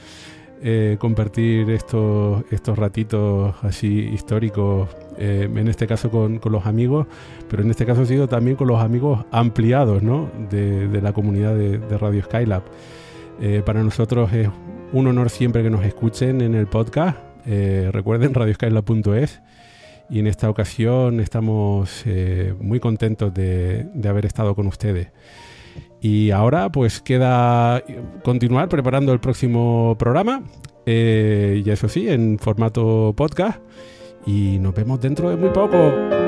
compartir 0.99 1.69
estos, 1.69 2.45
estos 2.49 2.77
ratitos 2.77 3.55
así 3.61 4.09
históricos 4.13 4.87
eh, 5.17 5.49
en 5.53 5.67
este 5.67 5.87
caso 5.87 6.09
con, 6.09 6.39
los 6.43 6.65
amigos, 6.65 7.07
pero 7.49 7.63
en 7.63 7.69
este 7.69 7.85
caso 7.85 8.01
ha 8.01 8.05
sido 8.05 8.27
también 8.27 8.57
con 8.57 8.67
los 8.67 8.81
amigos 8.81 9.25
ampliados 9.31 10.01
de, 10.49 11.01
la 11.01 11.13
comunidad 11.13 11.55
de, 11.55 11.97
Radio 11.97 12.23
Skylab. 12.23 12.63
Eh, 13.41 13.61
para 13.65 13.83
nosotros 13.83 14.31
es 14.33 14.49
un 14.93 15.07
honor 15.07 15.29
siempre 15.29 15.63
que 15.63 15.69
nos 15.69 15.83
escuchen 15.85 16.41
en 16.41 16.55
el 16.55 16.67
podcast. 16.67 17.17
Eh, 17.45 17.89
recuerden 17.91 18.33
radioskylab.es 18.33 19.41
y 20.09 20.19
en 20.19 20.27
esta 20.27 20.49
ocasión 20.49 21.19
estamos 21.19 22.05
muy 22.59 22.79
contentos 22.79 23.33
de, 23.33 23.87
haber 24.07 24.25
estado 24.25 24.55
con 24.55 24.67
ustedes. 24.67 25.09
Y 26.01 26.31
ahora 26.31 26.71
pues 26.71 27.01
queda 27.01 27.83
continuar 28.23 28.69
preparando 28.69 29.11
el 29.13 29.19
próximo 29.19 29.95
programa, 29.97 30.43
y 30.85 31.67
eso 31.67 31.89
sí, 31.89 32.07
en 32.07 32.37
formato 32.37 33.13
podcast 33.17 33.59
y 34.25 34.59
nos 34.59 34.73
vemos 34.73 34.99
dentro 34.99 35.29
de 35.29 35.35
muy 35.35 35.49
poco. 35.49 36.24